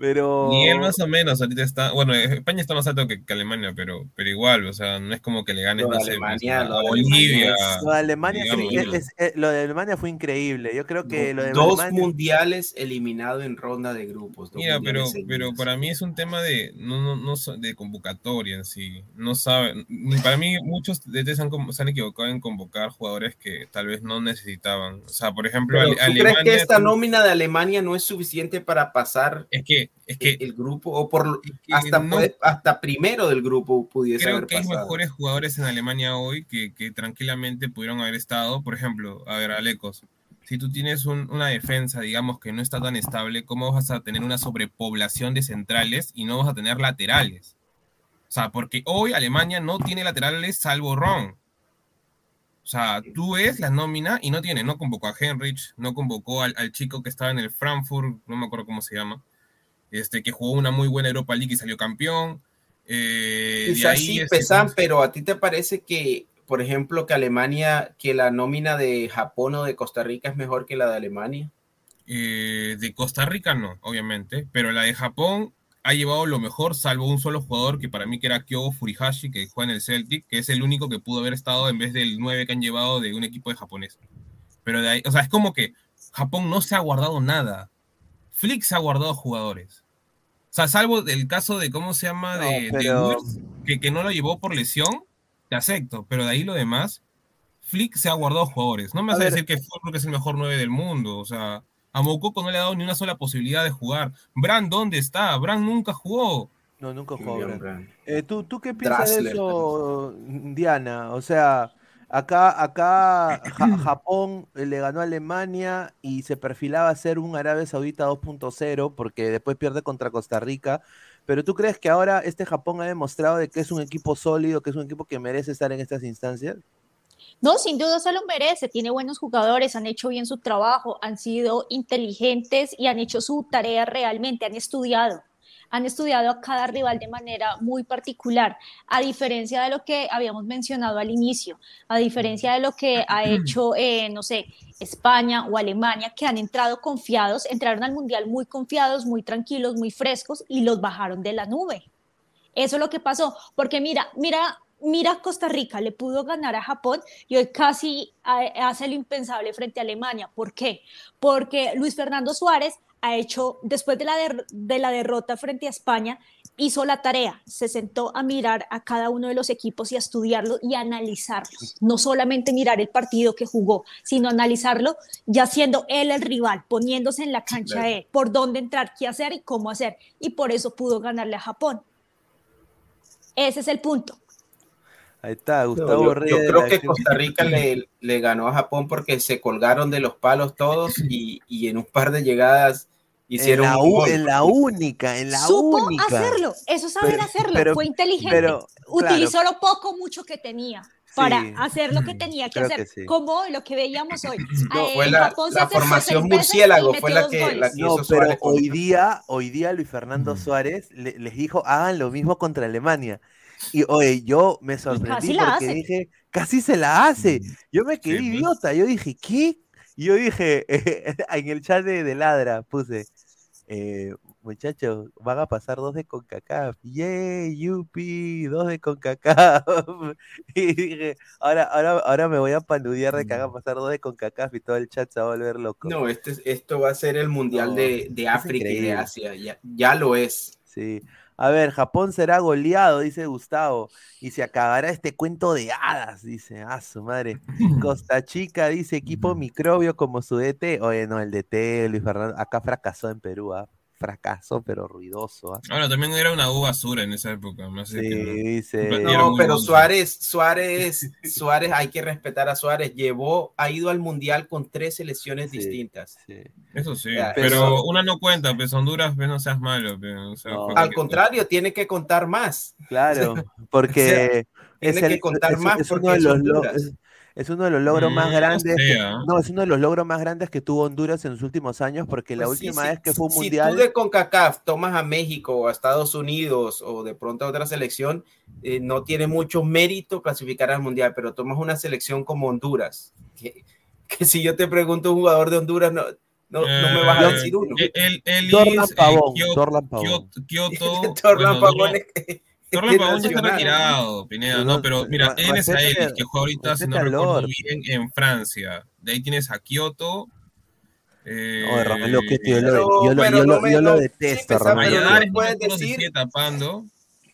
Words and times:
Pero. 0.00 0.48
Ni 0.50 0.66
él 0.66 0.78
más 0.80 0.98
o 0.98 1.06
menos 1.06 1.42
ahorita 1.42 1.62
está, 1.62 1.92
bueno, 1.92 2.14
eh, 2.14 2.24
España 2.24 2.62
está 2.62 2.72
más 2.74 2.86
alto 2.86 3.06
que, 3.06 3.22
que 3.22 3.32
Alemania, 3.34 3.74
pero, 3.76 4.08
pero 4.16 4.30
igual, 4.30 4.64
o 4.64 4.72
sea, 4.72 4.98
no 4.98 5.14
es 5.14 5.20
como 5.20 5.44
que 5.44 5.52
le 5.52 5.60
ganes, 5.60 5.86
no 5.86 5.94
Alemania, 5.94 6.62
a 6.62 6.80
Bolivia. 6.80 7.54
Lo 7.84 7.92
de 7.92 7.98
Alemania, 7.98 8.44
es- 9.18 9.32
lo 9.36 9.50
de 9.50 9.64
Alemania 9.64 9.98
fue 9.98 10.08
increíble. 10.08 10.70
Yo 10.74 10.86
creo 10.86 11.06
que 11.06 11.34
lo 11.34 11.42
de 11.42 11.52
Dos 11.52 11.78
Alemania- 11.78 12.00
mundiales 12.02 12.72
eliminados 12.78 13.44
en 13.44 13.58
ronda 13.58 13.92
de 13.92 14.06
grupos. 14.06 14.50
Mira, 14.54 14.80
pero, 14.80 15.04
pero 15.28 15.52
para 15.54 15.76
mí 15.76 15.90
es 15.90 16.00
un 16.00 16.14
tema 16.14 16.40
de 16.40 16.72
no, 16.76 17.02
no, 17.02 17.16
no 17.16 17.34
de 17.58 17.74
convocatoria 17.74 18.56
en 18.56 18.64
sí. 18.64 19.04
No 19.16 19.34
saben, 19.34 19.84
ni 19.90 20.16
para 20.16 20.38
mí 20.38 20.56
muchos 20.62 21.04
de 21.04 21.18
ustedes 21.20 21.36
se 21.36 21.42
han, 21.42 21.50
se 21.72 21.82
han 21.82 21.88
equivocado 21.88 22.30
en 22.30 22.40
convocar 22.40 22.88
jugadores 22.88 23.36
que 23.36 23.66
tal 23.70 23.88
vez 23.88 24.02
no 24.02 24.22
necesitaban. 24.22 25.02
O 25.04 25.08
sea, 25.10 25.32
por 25.32 25.46
ejemplo, 25.46 25.78
Pero, 25.78 25.90
Ale- 25.90 25.96
¿Tú 25.96 25.98
crees 25.98 26.10
Alemania 26.36 26.44
que 26.44 26.54
esta 26.54 26.78
nómina 26.78 27.22
de 27.22 27.30
Alemania 27.32 27.82
no 27.82 27.94
es 27.94 28.02
suficiente 28.02 28.62
para 28.62 28.94
pasar 28.94 29.46
es 29.50 29.62
que 29.62 29.89
es 30.06 30.18
que 30.18 30.36
el 30.40 30.54
grupo 30.54 30.90
o 30.90 31.08
por 31.08 31.40
que 31.42 31.52
hasta 31.72 32.00
no- 32.00 32.16
puede- 32.16 32.36
hasta 32.42 32.80
primero 32.80 33.28
del 33.28 33.42
grupo 33.42 33.88
pudiese 33.88 34.24
creo 34.24 34.36
haber 34.38 34.48
que 34.48 34.56
hay 34.56 34.66
mejores 34.66 35.10
jugadores 35.10 35.58
en 35.58 35.64
Alemania 35.64 36.16
hoy 36.16 36.44
que, 36.44 36.72
que 36.74 36.90
tranquilamente 36.90 37.68
pudieron 37.68 38.00
haber 38.00 38.14
estado. 38.16 38.62
Por 38.62 38.74
ejemplo, 38.74 39.22
a 39.28 39.36
ver, 39.36 39.52
Alecos, 39.52 40.02
si 40.44 40.58
tú 40.58 40.70
tienes 40.72 41.06
un- 41.06 41.30
una 41.30 41.46
defensa, 41.46 42.00
digamos, 42.00 42.40
que 42.40 42.52
no 42.52 42.60
está 42.60 42.80
tan 42.80 42.96
estable, 42.96 43.44
¿cómo 43.44 43.72
vas 43.72 43.90
a 43.92 44.00
tener 44.00 44.22
una 44.24 44.36
sobrepoblación 44.38 45.32
de 45.32 45.42
centrales 45.42 46.10
y 46.14 46.24
no 46.24 46.38
vas 46.38 46.48
a 46.48 46.54
tener 46.54 46.80
laterales? 46.80 47.56
O 48.28 48.32
sea, 48.32 48.50
porque 48.50 48.82
hoy 48.86 49.12
Alemania 49.12 49.60
no 49.60 49.78
tiene 49.78 50.02
laterales 50.02 50.58
salvo 50.58 50.96
Ron. 50.96 51.36
O 52.62 52.66
sea, 52.70 53.02
tú 53.14 53.34
ves 53.34 53.58
la 53.58 53.70
nómina 53.70 54.18
y 54.22 54.30
no 54.30 54.42
tiene, 54.42 54.62
no 54.62 54.76
convocó 54.78 55.08
a 55.08 55.14
Henrich, 55.18 55.72
no 55.76 55.94
convocó 55.94 56.42
al, 56.42 56.54
al 56.56 56.70
chico 56.72 57.02
que 57.02 57.08
estaba 57.10 57.30
en 57.30 57.38
el 57.40 57.50
Frankfurt, 57.50 58.18
no 58.26 58.36
me 58.36 58.46
acuerdo 58.46 58.66
cómo 58.66 58.80
se 58.82 58.94
llama, 58.94 59.22
este, 59.90 60.22
que 60.22 60.32
jugó 60.32 60.52
una 60.52 60.70
muy 60.70 60.88
buena 60.88 61.08
Europa 61.08 61.34
League 61.34 61.54
y 61.54 61.56
salió 61.56 61.76
campeón. 61.76 62.42
Eh, 62.86 63.66
de 63.68 63.74
Quizás 63.74 63.92
ahí, 63.92 64.06
sí 64.06 64.20
este, 64.20 64.38
pesan, 64.38 64.72
pero 64.74 65.02
a 65.02 65.12
ti 65.12 65.22
te 65.22 65.36
parece 65.36 65.80
que, 65.80 66.26
por 66.46 66.60
ejemplo, 66.60 67.06
que 67.06 67.14
Alemania, 67.14 67.94
que 67.98 68.14
la 68.14 68.30
nómina 68.30 68.76
de 68.76 69.08
Japón 69.08 69.54
o 69.54 69.64
de 69.64 69.76
Costa 69.76 70.02
Rica 70.02 70.30
es 70.30 70.36
mejor 70.36 70.66
que 70.66 70.76
la 70.76 70.88
de 70.90 70.96
Alemania. 70.96 71.50
Eh, 72.06 72.76
de 72.78 72.92
Costa 72.92 73.24
Rica 73.24 73.54
no, 73.54 73.78
obviamente, 73.82 74.46
pero 74.50 74.72
la 74.72 74.82
de 74.82 74.94
Japón 74.94 75.54
ha 75.82 75.94
llevado 75.94 76.26
lo 76.26 76.40
mejor, 76.40 76.74
salvo 76.74 77.08
un 77.08 77.18
solo 77.18 77.40
jugador 77.40 77.78
que 77.78 77.88
para 77.88 78.06
mí 78.06 78.18
que 78.18 78.26
era 78.26 78.44
Kyo 78.44 78.70
Furihashi, 78.72 79.30
que 79.30 79.46
juega 79.46 79.70
en 79.70 79.76
el 79.76 79.82
Celtic, 79.82 80.26
que 80.26 80.38
es 80.38 80.48
el 80.48 80.62
único 80.62 80.88
que 80.88 80.98
pudo 80.98 81.20
haber 81.20 81.32
estado 81.32 81.68
en 81.68 81.78
vez 81.78 81.92
del 81.92 82.18
9 82.18 82.46
que 82.46 82.52
han 82.52 82.60
llevado 82.60 83.00
de 83.00 83.14
un 83.14 83.24
equipo 83.24 83.50
de 83.50 83.56
japonés. 83.56 83.98
Pero 84.62 84.82
de 84.82 84.88
ahí, 84.88 85.02
o 85.06 85.10
sea, 85.10 85.22
es 85.22 85.28
como 85.28 85.52
que 85.52 85.72
Japón 86.12 86.50
no 86.50 86.60
se 86.60 86.74
ha 86.74 86.80
guardado 86.80 87.20
nada. 87.20 87.70
Flick 88.32 88.62
se 88.62 88.74
ha 88.74 88.78
guardado 88.78 89.14
jugadores. 89.14 89.79
O 90.50 90.52
sea, 90.52 90.66
salvo 90.68 90.98
el 91.06 91.28
caso 91.28 91.58
de, 91.58 91.70
¿cómo 91.70 91.94
se 91.94 92.06
llama? 92.06 92.36
No, 92.36 92.42
De, 92.42 92.60
de 92.62 92.70
pero- 92.72 93.16
que, 93.64 93.78
que 93.78 93.90
no 93.90 94.02
lo 94.02 94.10
llevó 94.10 94.38
por 94.40 94.54
lesión, 94.54 95.04
te 95.48 95.56
acepto, 95.56 96.06
pero 96.08 96.24
de 96.24 96.30
ahí 96.30 96.42
lo 96.44 96.54
demás, 96.54 97.02
Flick 97.60 97.94
se 97.96 98.08
ha 98.08 98.14
guardado 98.14 98.46
jugadores. 98.46 98.94
No 98.94 99.02
me 99.02 99.12
vas 99.12 99.20
a 99.20 99.24
decir 99.24 99.44
que 99.44 99.56
porque 99.82 99.98
es 99.98 100.04
el 100.04 100.10
mejor 100.10 100.36
9 100.36 100.56
del 100.56 100.70
mundo, 100.70 101.18
o 101.18 101.24
sea, 101.24 101.62
a 101.92 102.02
Moukoko 102.02 102.42
no 102.42 102.50
le 102.50 102.58
ha 102.58 102.62
dado 102.62 102.74
ni 102.74 102.82
una 102.84 102.94
sola 102.96 103.16
posibilidad 103.16 103.62
de 103.64 103.70
jugar. 103.70 104.12
Bran, 104.34 104.68
¿dónde 104.70 104.98
está? 104.98 105.36
Bran 105.36 105.64
nunca 105.64 105.92
jugó. 105.92 106.50
No, 106.80 106.94
nunca 106.94 107.16
jugó. 107.16 107.36
Brand. 107.38 107.58
Brand. 107.60 107.88
Eh, 108.06 108.22
¿tú, 108.22 108.42
¿Tú 108.42 108.60
qué 108.60 108.74
piensas 108.74 109.22
de 109.22 109.30
eso, 109.30 110.14
Diana? 110.16 111.12
O 111.12 111.20
sea, 111.22 111.72
acá, 112.10 112.62
acá 112.62 113.40
Ja- 113.52 113.76
Japón 113.78 114.48
eh, 114.54 114.66
le 114.66 114.80
ganó 114.80 115.00
a 115.00 115.04
Alemania 115.04 115.94
y 116.02 116.22
se 116.22 116.36
perfilaba 116.36 116.90
a 116.90 116.96
ser 116.96 117.18
un 117.18 117.36
Arabia 117.36 117.66
Saudita 117.66 118.06
2.0 118.06 118.94
porque 118.94 119.30
después 119.30 119.56
pierde 119.56 119.82
contra 119.82 120.10
Costa 120.10 120.40
Rica. 120.40 120.82
Pero 121.26 121.44
¿tú 121.44 121.54
crees 121.54 121.78
que 121.78 121.88
ahora 121.90 122.20
este 122.20 122.46
Japón 122.46 122.80
ha 122.82 122.86
demostrado 122.86 123.36
de 123.38 123.50
que 123.50 123.60
es 123.60 123.70
un 123.72 123.80
equipo 123.80 124.16
sólido, 124.16 124.62
que 124.62 124.70
es 124.70 124.76
un 124.76 124.84
equipo 124.84 125.04
que 125.06 125.18
merece 125.18 125.52
estar 125.52 125.72
en 125.72 125.80
estas 125.80 126.02
instancias? 126.02 126.56
No, 127.40 127.58
sin 127.58 127.78
duda 127.78 127.98
se 128.00 128.12
lo 128.12 128.20
merece, 128.26 128.68
tiene 128.68 128.90
buenos 128.90 129.18
jugadores, 129.18 129.76
han 129.76 129.86
hecho 129.86 130.08
bien 130.08 130.26
su 130.26 130.38
trabajo, 130.38 130.98
han 131.02 131.18
sido 131.18 131.66
inteligentes 131.68 132.74
y 132.78 132.86
han 132.86 132.98
hecho 132.98 133.20
su 133.20 133.46
tarea 133.50 133.84
realmente, 133.84 134.46
han 134.46 134.54
estudiado, 134.54 135.22
han 135.70 135.86
estudiado 135.86 136.30
a 136.30 136.40
cada 136.40 136.66
rival 136.66 136.98
de 136.98 137.08
manera 137.08 137.56
muy 137.60 137.84
particular, 137.84 138.56
a 138.86 139.00
diferencia 139.00 139.62
de 139.62 139.70
lo 139.70 139.84
que 139.84 140.08
habíamos 140.10 140.44
mencionado 140.44 140.98
al 140.98 141.10
inicio, 141.10 141.58
a 141.88 141.98
diferencia 141.98 142.52
de 142.52 142.60
lo 142.60 142.72
que 142.72 143.04
ha 143.08 143.24
hecho, 143.24 143.74
eh, 143.76 144.08
no 144.10 144.22
sé, 144.22 144.46
España 144.80 145.46
o 145.46 145.56
Alemania, 145.56 146.12
que 146.16 146.26
han 146.26 146.38
entrado 146.38 146.80
confiados, 146.80 147.46
entraron 147.46 147.84
al 147.84 147.92
Mundial 147.92 148.26
muy 148.26 148.46
confiados, 148.46 149.06
muy 149.06 149.22
tranquilos, 149.22 149.76
muy 149.76 149.90
frescos 149.90 150.44
y 150.48 150.62
los 150.62 150.80
bajaron 150.80 151.22
de 151.22 151.32
la 151.32 151.46
nube. 151.46 151.84
Eso 152.54 152.76
es 152.76 152.80
lo 152.80 152.90
que 152.90 153.00
pasó, 153.00 153.36
porque 153.54 153.80
mira, 153.80 154.08
mira, 154.16 154.58
mira 154.80 155.20
Costa 155.22 155.48
Rica, 155.48 155.80
le 155.80 155.92
pudo 155.92 156.24
ganar 156.24 156.56
a 156.56 156.62
Japón 156.62 157.00
y 157.28 157.36
hoy 157.36 157.46
casi 157.52 158.12
ha- 158.24 158.68
hace 158.68 158.88
lo 158.88 158.94
impensable 158.94 159.52
frente 159.52 159.78
a 159.80 159.82
Alemania. 159.84 160.28
¿Por 160.34 160.52
qué? 160.52 160.82
Porque 161.20 161.72
Luis 161.76 161.94
Fernando 161.94 162.34
Suárez 162.34 162.74
ha 163.02 163.16
hecho, 163.16 163.58
después 163.62 163.98
de 163.98 164.04
la, 164.04 164.14
de 164.50 164.78
la 164.78 164.90
derrota 164.90 165.36
frente 165.36 165.66
a 165.66 165.70
España, 165.70 166.18
hizo 166.56 166.84
la 166.84 167.00
tarea, 167.00 167.40
se 167.46 167.68
sentó 167.68 168.14
a 168.14 168.22
mirar 168.22 168.66
a 168.70 168.84
cada 168.84 169.08
uno 169.08 169.28
de 169.28 169.34
los 169.34 169.48
equipos 169.48 169.90
y 169.92 169.96
a 169.96 169.98
estudiarlo 169.98 170.58
y 170.62 170.74
a 170.74 170.80
analizarlos. 170.80 171.76
No 171.80 171.96
solamente 171.96 172.52
mirar 172.52 172.80
el 172.80 172.88
partido 172.88 173.34
que 173.34 173.46
jugó, 173.46 173.84
sino 174.02 174.28
analizarlo 174.28 174.96
ya 175.26 175.46
siendo 175.46 175.86
él 175.88 176.10
el 176.10 176.20
rival, 176.20 176.64
poniéndose 176.68 177.22
en 177.22 177.32
la 177.32 177.44
cancha 177.44 177.76
Claro. 177.76 177.88
él, 177.88 178.06
por 178.10 178.30
dónde 178.32 178.58
entrar, 178.58 178.92
qué 178.98 179.06
hacer 179.08 179.32
y 179.32 179.40
cómo 179.40 179.70
hacer. 179.70 179.96
Y 180.18 180.30
por 180.30 180.52
eso 180.52 180.74
pudo 180.74 181.00
ganarle 181.00 181.36
a 181.36 181.40
Japón. 181.40 181.80
Ese 183.36 183.60
es 183.60 183.68
el 183.68 183.80
punto. 183.80 184.18
Ahí 185.22 185.32
está, 185.32 185.64
No, 185.64 185.70
Gustavo 185.70 186.04
yo, 186.04 186.14
Reyes 186.14 186.38
yo 186.38 186.46
creo 186.50 186.64
que 186.66 186.80
Costa 186.86 187.12
Rica 187.14 187.44
le, 187.44 187.88
le 188.00 188.20
ganó 188.20 188.48
a 188.48 188.52
Japón 188.54 188.88
porque 188.88 189.20
se 189.20 189.40
colgaron 189.40 189.90
de 189.90 190.00
los 190.00 190.14
palos 190.14 190.56
todos 190.56 190.94
y, 190.98 191.40
y 191.46 191.68
en 191.68 191.76
un 191.76 191.84
par 191.84 192.10
de 192.10 192.22
llegadas 192.22 192.88
En 193.28 193.34
hicieron 193.36 193.66
la, 193.66 193.76
un 193.78 193.90
gol. 193.90 194.08
en 194.08 194.24
la 194.24 194.42
única, 194.44 195.18
en 195.18 195.30
la 195.30 195.38
Supo 195.40 195.84
única. 195.84 196.04
hacerlo, 196.06 196.54
eso 196.66 196.86
es 196.86 196.92
saber 196.94 197.12
Pero- 197.12 197.22
hacerlo, 197.24 197.52
pero- 197.54 197.74
fue 197.74 197.84
inteligente. 197.86 198.34
pero, 198.34 198.66
Utilizó 198.86 199.42
lo 199.44 199.60
poco 199.60 199.96
mucho 199.96 200.24
que 200.24 200.36
tenía 200.38 200.82
para 201.14 201.40
Sí, 201.42 201.54
hacer 201.58 201.92
lo 201.92 202.02
que 202.02 202.14
tenía 202.14 202.46
que 202.46 202.54
creo 202.60 202.64
hacer, 202.66 202.76
que 202.78 202.86
sí. 202.86 203.04
como 203.04 203.42
lo 203.50 203.62
que 203.62 203.76
veíamos 203.76 204.24
hoy. 204.24 204.36
No, 204.74 204.86
Eh, 204.88 204.90
fue 204.94 205.10
la, 205.10 205.32
la 205.52 205.68
formación 205.68 206.28
murciélago, 206.28 206.94
fue 206.94 207.10
la 207.10 207.28
que, 207.28 207.54
la 207.56 207.70
que 207.70 207.76
No, 207.82 207.96
hizo 208.00 208.04
pero 208.08 208.36
hoy 208.40 208.68
día, 208.70 209.22
hoy 209.26 209.50
día 209.50 209.72
Luis 209.72 209.88
Fernando 209.88 210.36
Suárez 210.36 210.88
le- 210.92 211.18
les 211.18 211.34
dijo, 211.36 211.64
hagan 211.66 211.98
lo 211.98 212.10
mismo 212.10 212.38
contra 212.38 212.64
Alemania. 212.66 213.20
Y 213.72 213.84
oye, 213.88 214.22
yo 214.22 214.58
me 214.62 214.78
sorprendí 214.78 215.28
porque 215.34 215.40
hace. 215.40 215.74
dije, 215.74 216.08
casi 216.30 216.60
se 216.60 216.76
la 216.76 217.06
hace. 217.08 217.40
Yo 217.72 217.84
me 217.84 217.98
quedé 218.00 218.18
Sí, 218.18 218.24
pues. 218.30 218.34
idiota. 218.40 218.72
Yo 218.74 218.86
dije, 218.86 219.16
¿qué? 219.20 219.58
Y 219.96 220.04
yo 220.06 220.14
dije, 220.14 220.64
en 221.30 221.48
el 221.48 221.60
chat 221.60 221.84
de, 221.84 222.04
de 222.04 222.14
Ladra, 222.14 222.62
puse, 222.62 223.06
eh, 223.66 224.12
muchachos, 224.42 225.10
van 225.20 225.38
a 225.38 225.46
pasar 225.46 225.76
dos 225.76 225.94
de 225.94 226.04
CONCACAF. 226.04 226.76
¡Yay! 226.82 227.56
¡Yupi! 227.58 228.46
Dos 228.46 228.66
de 228.68 228.80
CONCACAF. 228.80 229.64
Y 230.54 230.74
dije, 230.74 231.16
ahora, 231.38 231.64
ahora, 231.64 231.98
ahora 231.98 232.28
me 232.28 232.38
voy 232.38 232.52
a 232.52 232.60
paludear 232.60 233.14
de 233.14 233.26
que 233.26 233.34
hagan 233.34 233.52
pasar 233.52 233.76
dos 233.76 233.90
de 233.90 234.00
CONCACAF 234.00 234.54
y 234.54 234.60
todo 234.60 234.76
el 234.76 234.88
chat 234.88 235.10
se 235.12 235.20
va 235.20 235.26
a 235.26 235.30
volver 235.36 235.56
loco. 235.60 235.88
No, 235.88 236.08
este, 236.08 236.32
es- 236.32 236.42
esto 236.44 236.80
va 236.80 236.90
a 236.90 236.94
ser 236.94 237.16
el 237.16 237.28
Mundial 237.28 237.70
No, 237.70 237.74
de, 237.76 238.08
de 238.10 238.28
África 238.28 238.68
y 238.68 238.80
de. 238.80 238.92
Asia. 238.94 239.34
Ya, 239.34 239.58
ya 239.62 239.94
lo 239.94 240.16
es. 240.16 240.58
Sí. 240.64 241.02
A 241.40 241.48
ver, 241.48 241.70
Japón 241.70 242.12
será 242.12 242.38
goleado, 242.38 243.00
dice 243.00 243.24
Gustavo. 243.24 243.88
Y 244.20 244.30
se 244.32 244.42
acabará 244.42 244.90
este 244.90 245.16
cuento 245.16 245.54
de 245.54 245.72
hadas, 245.72 246.22
dice. 246.22 246.60
Ah, 246.62 246.82
su 246.82 247.02
madre. 247.02 247.40
Costa 247.80 248.22
Chica 248.22 248.68
dice 248.68 248.96
equipo 248.96 249.34
microbio 249.34 249.96
como 249.96 250.20
su 250.20 250.36
DT. 250.36 250.82
Oye, 250.82 251.06
no, 251.06 251.18
el 251.18 251.30
DT, 251.30 251.88
Luis 251.88 252.04
Fernando, 252.04 252.38
acá 252.38 252.60
fracasó 252.60 253.08
en 253.08 253.20
Perú, 253.20 253.54
¿ah? 253.54 253.66
Fracasó, 254.00 254.62
pero 254.62 254.88
ruidoso. 254.88 255.52
¿ah? 255.54 255.60
Ahora, 255.68 255.86
también 255.86 256.12
era 256.14 256.32
una 256.32 256.50
U 256.50 256.62
basura 256.62 257.02
en 257.02 257.12
esa 257.12 257.32
época. 257.32 257.68
No 257.68 257.84
sé 257.84 258.62
Sí, 258.62 258.76
¿no? 258.78 258.88
pero 258.88 259.30
bueno. 259.32 259.58
Suárez, 259.58 260.16
Suárez, 260.22 261.12
Suárez, 261.22 261.70
hay 261.70 261.88
que 261.88 262.00
respetar 262.00 262.48
a 262.48 262.56
Suárez. 262.56 262.94
Llevó, 262.94 263.52
ha 263.58 263.70
ido 263.70 263.90
al 263.90 263.98
Mundial 263.98 264.48
con 264.48 264.70
tres 264.70 264.96
selecciones 264.96 265.50
Sí. 265.50 265.58
distintas. 265.58 266.16
sí. 266.26 266.38
Eso 266.72 266.94
sí, 266.96 267.14
Ya, 267.14 267.32
pero 267.34 267.46
eso- 267.56 267.84
una 267.84 268.02
no 268.02 268.18
cuenta, 268.18 268.56
pues 268.56 268.72
Honduras, 268.72 269.12
pues 269.14 269.28
no 269.28 269.38
seas 269.38 269.60
malo. 269.60 269.98
pues, 270.00 270.14
o 270.16 270.36
sea, 270.36 270.52
No. 270.52 270.64
fue 270.66 270.74
Al 270.76 270.94
contrario, 270.94 271.46
tiene 271.46 271.74
que 271.74 271.86
contar 271.86 272.26
más. 272.26 272.74
Claro, 272.88 273.34
porque 273.70 274.46
es, 274.80 274.94
tiene 274.94 275.08
que 275.08 275.14
el- 275.14 275.20
contar 275.20 275.52
es- 275.52 275.58
más 275.58 275.80
es 275.80 275.88
porque 275.88 276.06
uno 276.06 276.12
de 276.12 276.18
es 276.18 276.24
los. 276.42 276.92
Es- 277.34 277.48
uno 277.50 277.64
de 277.64 277.70
los 277.70 277.82
logros 277.82 278.12
más 278.12 278.26
Mm, 278.28 278.30
no 278.32 278.36
grandes. 278.36 278.76
¿ah? 279.00 279.22
no, 279.26 279.38
es 279.38 279.50
uno 279.50 279.60
de 279.62 279.66
los 279.66 279.80
logros 279.80 280.06
más 280.06 280.20
grandes 280.20 280.50
que 280.50 280.60
tuvo 280.60 280.82
Honduras 280.84 281.24
en 281.24 281.32
los 281.32 281.42
últimos 281.42 281.80
años, 281.80 282.06
porque 282.08 282.36
la 282.36 282.46
Pues 282.46 282.58
sí, 282.58 282.68
última 282.68 282.82
sí, 282.82 282.88
vez 282.88 283.00
que 283.00 283.12
fue 283.12 283.26
un 283.26 283.32
si 283.32 283.38
mundial. 283.40 283.70
tú 283.72 283.76
de 283.78 283.92
CONCACAF 283.92 284.58
tomas 284.64 284.94
a 284.94 285.02
México 285.02 285.54
o 285.56 285.68
a 285.68 285.72
Estados 285.72 286.14
Unidos 286.14 286.82
o 286.86 287.02
de 287.02 287.14
pronto 287.14 287.44
a 287.44 287.48
otra 287.48 287.66
selección, 287.66 288.24
eh, 288.62 288.78
no 288.80 289.04
tiene 289.04 289.26
mucho 289.26 289.62
mérito 289.62 290.20
clasificar 290.22 290.70
al 290.70 290.82
mundial, 290.82 291.12
pero 291.14 291.32
tomas 291.34 291.58
una 291.58 291.76
selección 291.76 292.24
como 292.24 292.48
Honduras, 292.48 293.14
que, 293.36 293.64
que 294.06 294.24
si 294.24 294.42
yo 294.42 294.54
te 294.56 294.68
pregunto 294.68 295.12
un 295.12 295.18
jugador 295.20 295.48
de 295.50 295.56
Honduras, 295.58 295.92
no, 295.92 296.02
no, 296.50 296.60
no 296.62 296.88
me 296.92 297.04
vas 297.04 297.18
a 297.24 297.30
Eh, 297.30 297.32
decir 297.34 297.56
uno. 297.56 297.74
El, 297.94 298.22
el, 298.24 298.50
Dorlan 298.50 298.84
eh, 298.84 298.94
Pavón, 298.96 299.34
Dorlan 299.54 299.88
Pavón. 299.88 300.30
Kioto, 300.46 301.14
Torlan 301.22 301.60
bueno, 301.60 301.60
Pavón 301.60 301.92
Dorlan- 301.92 302.42
Torlan 302.70 302.96
Pavón 302.98 303.22
ya 303.22 303.28
está 303.28 303.42
nacional. 303.42 303.52
retirado, 303.52 304.28
Pineda, 304.28 304.58
No, 304.58 304.64
no, 304.64 304.82
pero 304.82 305.06
mira, 305.08 305.28
re- 305.30 305.34
tienes 305.34 305.68
a 305.68 305.72
respete- 305.72 306.02
Ellis, 306.02 306.12
que 306.16 306.22
juega 306.24 306.40
ahorita, 306.40 306.76
si 306.76 306.86
no 306.86 306.98
recuerdo 307.02 307.46
bien, 307.46 307.82
en 307.86 308.10
Francia. 308.12 308.86
De 308.98 309.12
ahí 309.12 309.20
tienes 309.22 309.50
a 309.50 309.58
Kioto. 309.58 310.28
Eh, 311.24 311.68
Oye, 311.70 311.84
Romelo, 311.84 312.20
que 312.28 312.38
tío, 312.38 312.56
yo, 312.60 312.62
Pero- 312.66 312.72
lo, 312.76 313.04
yo, 313.04 313.14
lo, 313.14 313.22
pero 313.22 313.38
yo 313.38 313.44
no 313.44 313.54
lo- 313.56 313.60
me- 313.60 313.72
yo 313.72 313.80
lo 313.80 313.90
no- 313.94 314.00
detesto, 314.00 314.58
no 314.58 314.74
me 314.74 314.90
no 314.90 315.76
si 315.76 315.84
decir- 315.84 315.96
sigue 315.96 316.10
tapando, 316.10 316.84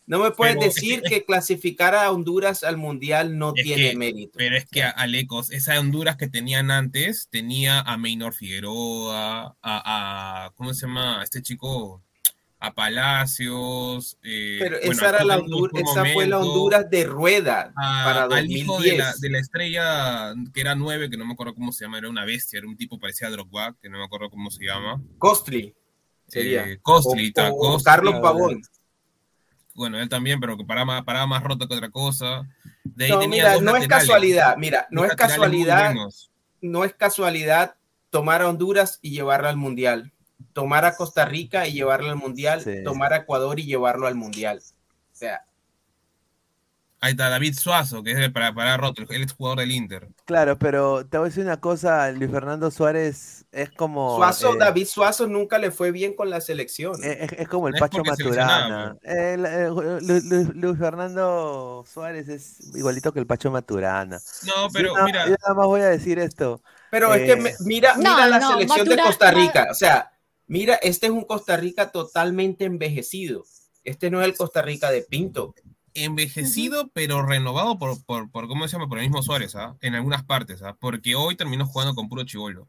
No 0.09 0.19
me 0.19 0.31
puedes 0.31 0.55
Pero- 0.55 0.65
decir 0.67 1.01
que 1.01 1.25
clasificar 1.25 1.93
a 1.93 2.09
Honduras 2.13 2.63
al 2.63 2.77
mundial 2.77 3.37
no 3.37 3.51
tiene 3.51 3.89
que- 3.91 3.97
mérito. 3.97 4.31
pero 4.37 4.55
es 4.55 4.65
que 4.65 4.81
Alecos, 4.81 5.51
esa 5.51 5.77
Honduras 5.81 6.15
que 6.15 6.29
tenían 6.29 6.71
antes, 6.71 7.27
tenía 7.29 7.81
a 7.81 7.97
Maynor 7.97 8.33
Figueroa, 8.33 9.47
a, 9.47 9.55
a- 9.61 10.51
¿cómo 10.55 10.73
se 10.73 10.87
llama? 10.87 11.21
Este 11.23 11.41
chico, 11.41 12.01
a 12.67 12.73
Palacios. 12.73 14.17
eh, 14.23 14.57
Pero 14.59 14.77
bueno, 14.79 14.91
esa, 14.93 15.09
era 15.09 15.23
la 15.23 15.33
Acuña 15.35 15.47
en 15.47 15.51
Hondur- 15.53 15.71
algún 15.77 15.89
esa 15.91 16.05
fue 16.13 16.27
la 16.27 16.39
Honduras 16.39 16.89
de 16.89 17.03
rueda 17.05 17.73
a- 17.75 18.03
para 18.05 18.23
al 18.37 18.51
hijo 18.51 18.73
2010. 18.73 18.91
de 18.97 19.03
la, 19.03 19.13
de 19.19 19.29
la 19.29 19.39
estrella 19.39 20.33
que 20.53 20.61
era 20.61 20.75
nueve, 20.75 21.09
que 21.09 21.17
no 21.17 21.25
me 21.25 21.33
acuerdo 21.33 21.53
cómo 21.55 21.71
se 21.71 21.85
llama, 21.85 21.97
era 21.97 22.09
una 22.09 22.25
bestia, 22.25 22.59
era 22.59 22.67
un 22.67 22.77
tipo 22.77 22.99
parecía 22.99 23.27
a 23.27 23.31
Drogba, 23.31 23.75
que 23.81 23.89
no 23.89 23.97
me 23.97 24.05
acuerdo 24.05 24.29
cómo 24.29 24.49
se 24.51 24.65
llama. 24.65 25.01
Costly 25.17 25.75
sería. 26.27 26.65
Eh, 26.67 26.79
Costly, 26.81 27.29
O- 27.29 27.33
ta, 27.33 27.49
o 27.51 27.57
Costly, 27.57 27.83
Carlos. 27.83 28.15
Pavón. 28.21 28.61
bueno, 29.75 29.99
él 29.99 30.09
también, 30.09 30.39
pero 30.39 30.57
que 30.57 30.65
paraba, 30.65 30.85
más- 30.85 31.03
paraba 31.03 31.27
más 31.27 31.43
roto 31.43 31.67
que 31.67 31.75
otra 31.75 31.89
cosa. 31.91 32.47
De 32.83 33.05
ahí 33.05 33.11
No, 33.11 33.19
tenía 33.19 33.43
mira, 33.43 33.53
dos 33.53 33.61
no 33.63 33.75
es 33.75 33.87
casualidad, 33.87 34.57
mira, 34.57 34.87
no 34.91 35.05
es 35.05 35.15
casualidad, 35.15 35.93
no 36.61 36.83
es 36.83 36.93
casualidad 36.95 37.75
tomar 38.09 38.41
a 38.41 38.49
Honduras 38.49 38.97
y 39.01 39.11
llevarla 39.11 39.49
al 39.49 39.57
Mundial, 39.57 40.13
tomar 40.57 40.85
a 40.85 40.95
Costa 40.95 41.23
Rica 41.23 41.67
y 41.67 41.73
llevarla 41.73 42.09
al 42.09 42.15
Mundial, 42.15 42.61
Sí. 42.63 42.83
tomar 42.83 43.13
a 43.13 43.17
Ecuador 43.17 43.59
y 43.59 43.65
llevarlo 43.65 44.07
al 44.07 44.15
Mundial. 44.15 44.57
O 44.59 45.15
sea, 45.15 45.43
Ahí 46.99 47.11
está 47.11 47.29
David 47.29 47.53
Suazo, 47.55 48.01
que 48.01 48.11
es 48.13 48.17
el 48.17 48.33
para, 48.33 48.51
para 48.55 48.75
roto, 48.75 49.03
el 49.07 49.21
exjugador 49.21 49.59
del 49.59 49.71
Inter. 49.71 50.07
Claro, 50.25 50.57
pero 50.57 51.05
te 51.05 51.19
voy 51.19 51.27
a 51.27 51.29
decir 51.29 51.43
una 51.43 51.59
cosa, 51.59 52.09
Luis 52.11 52.31
Fernando 52.31 52.71
Suárez 52.71 53.45
es 53.51 53.69
como... 53.69 54.15
Suazo, 54.17 54.55
eh, 54.55 54.57
David 54.57 54.87
Suazo 54.87 55.27
nunca 55.27 55.59
le 55.59 55.69
fue 55.69 55.91
bien 55.91 56.15
con 56.15 56.31
la 56.31 56.41
selección. 56.41 56.95
Es, 57.03 57.33
es 57.33 57.47
como 57.47 57.67
el 57.67 57.75
Pacho 57.75 58.03
Maturana. 58.03 58.97
El- 59.03 59.45
eh, 59.45 59.67
Lu- 59.69 59.99
Lu- 60.23 60.51
Luis 60.55 60.79
Fernando 60.79 61.85
Suárez 61.87 62.29
es 62.29 62.75
igualito 62.75 63.13
que 63.13 63.19
el 63.19 63.27
Pacho 63.27 63.51
Maturana. 63.51 64.17
No, 64.47 64.67
pero 64.73 64.87
yo, 64.89 64.93
nada, 64.95 65.05
mira, 65.05 65.25
yo 65.27 65.35
nada 65.39 65.53
más 65.53 65.67
voy 65.67 65.81
a 65.81 65.89
decir 65.89 66.17
esto. 66.17 66.63
Pero 66.89 67.13
es 67.13 67.21
Eh, 67.21 67.25
que 67.27 67.35
me- 67.35 67.53
mira, 67.59 67.93
No, 67.93 67.99
mira 67.99 68.25
la 68.25 68.39
no, 68.39 68.53
selección 68.53 68.89
de 68.89 68.97
Costa 68.97 69.29
Rica. 69.29 69.67
O 69.69 69.75
sea, 69.75 70.11
mira, 70.47 70.75
este 70.75 71.07
es 71.07 71.11
un 71.11 71.23
Costa 71.25 71.57
Rica 71.57 71.91
totalmente 71.91 72.65
envejecido. 72.65 73.45
Este 73.83 74.09
no 74.09 74.21
es 74.21 74.27
el 74.27 74.35
Costa 74.35 74.61
Rica 74.61 74.91
de 74.91 75.01
Pinto. 75.01 75.53
envejecido, 75.93 76.89
pero 76.93 77.25
renovado 77.25 77.79
por, 77.79 78.03
por, 78.05 78.29
por, 78.29 78.47
¿cómo 78.47 78.67
se 78.67 78.73
llama? 78.73 78.87
Por 78.89 78.99
el 78.99 79.05
mismo 79.05 79.23
Suárez, 79.23 79.55
¿ah? 79.55 79.75
En 79.81 79.95
algunas 79.95 80.23
partes, 80.23 80.61
¿ah? 80.61 80.75
Porque 80.79 81.15
hoy 81.15 81.35
terminó 81.35 81.65
jugando 81.65 81.95
con 81.95 82.07
puro 82.09 82.23
chivolo. 82.23 82.67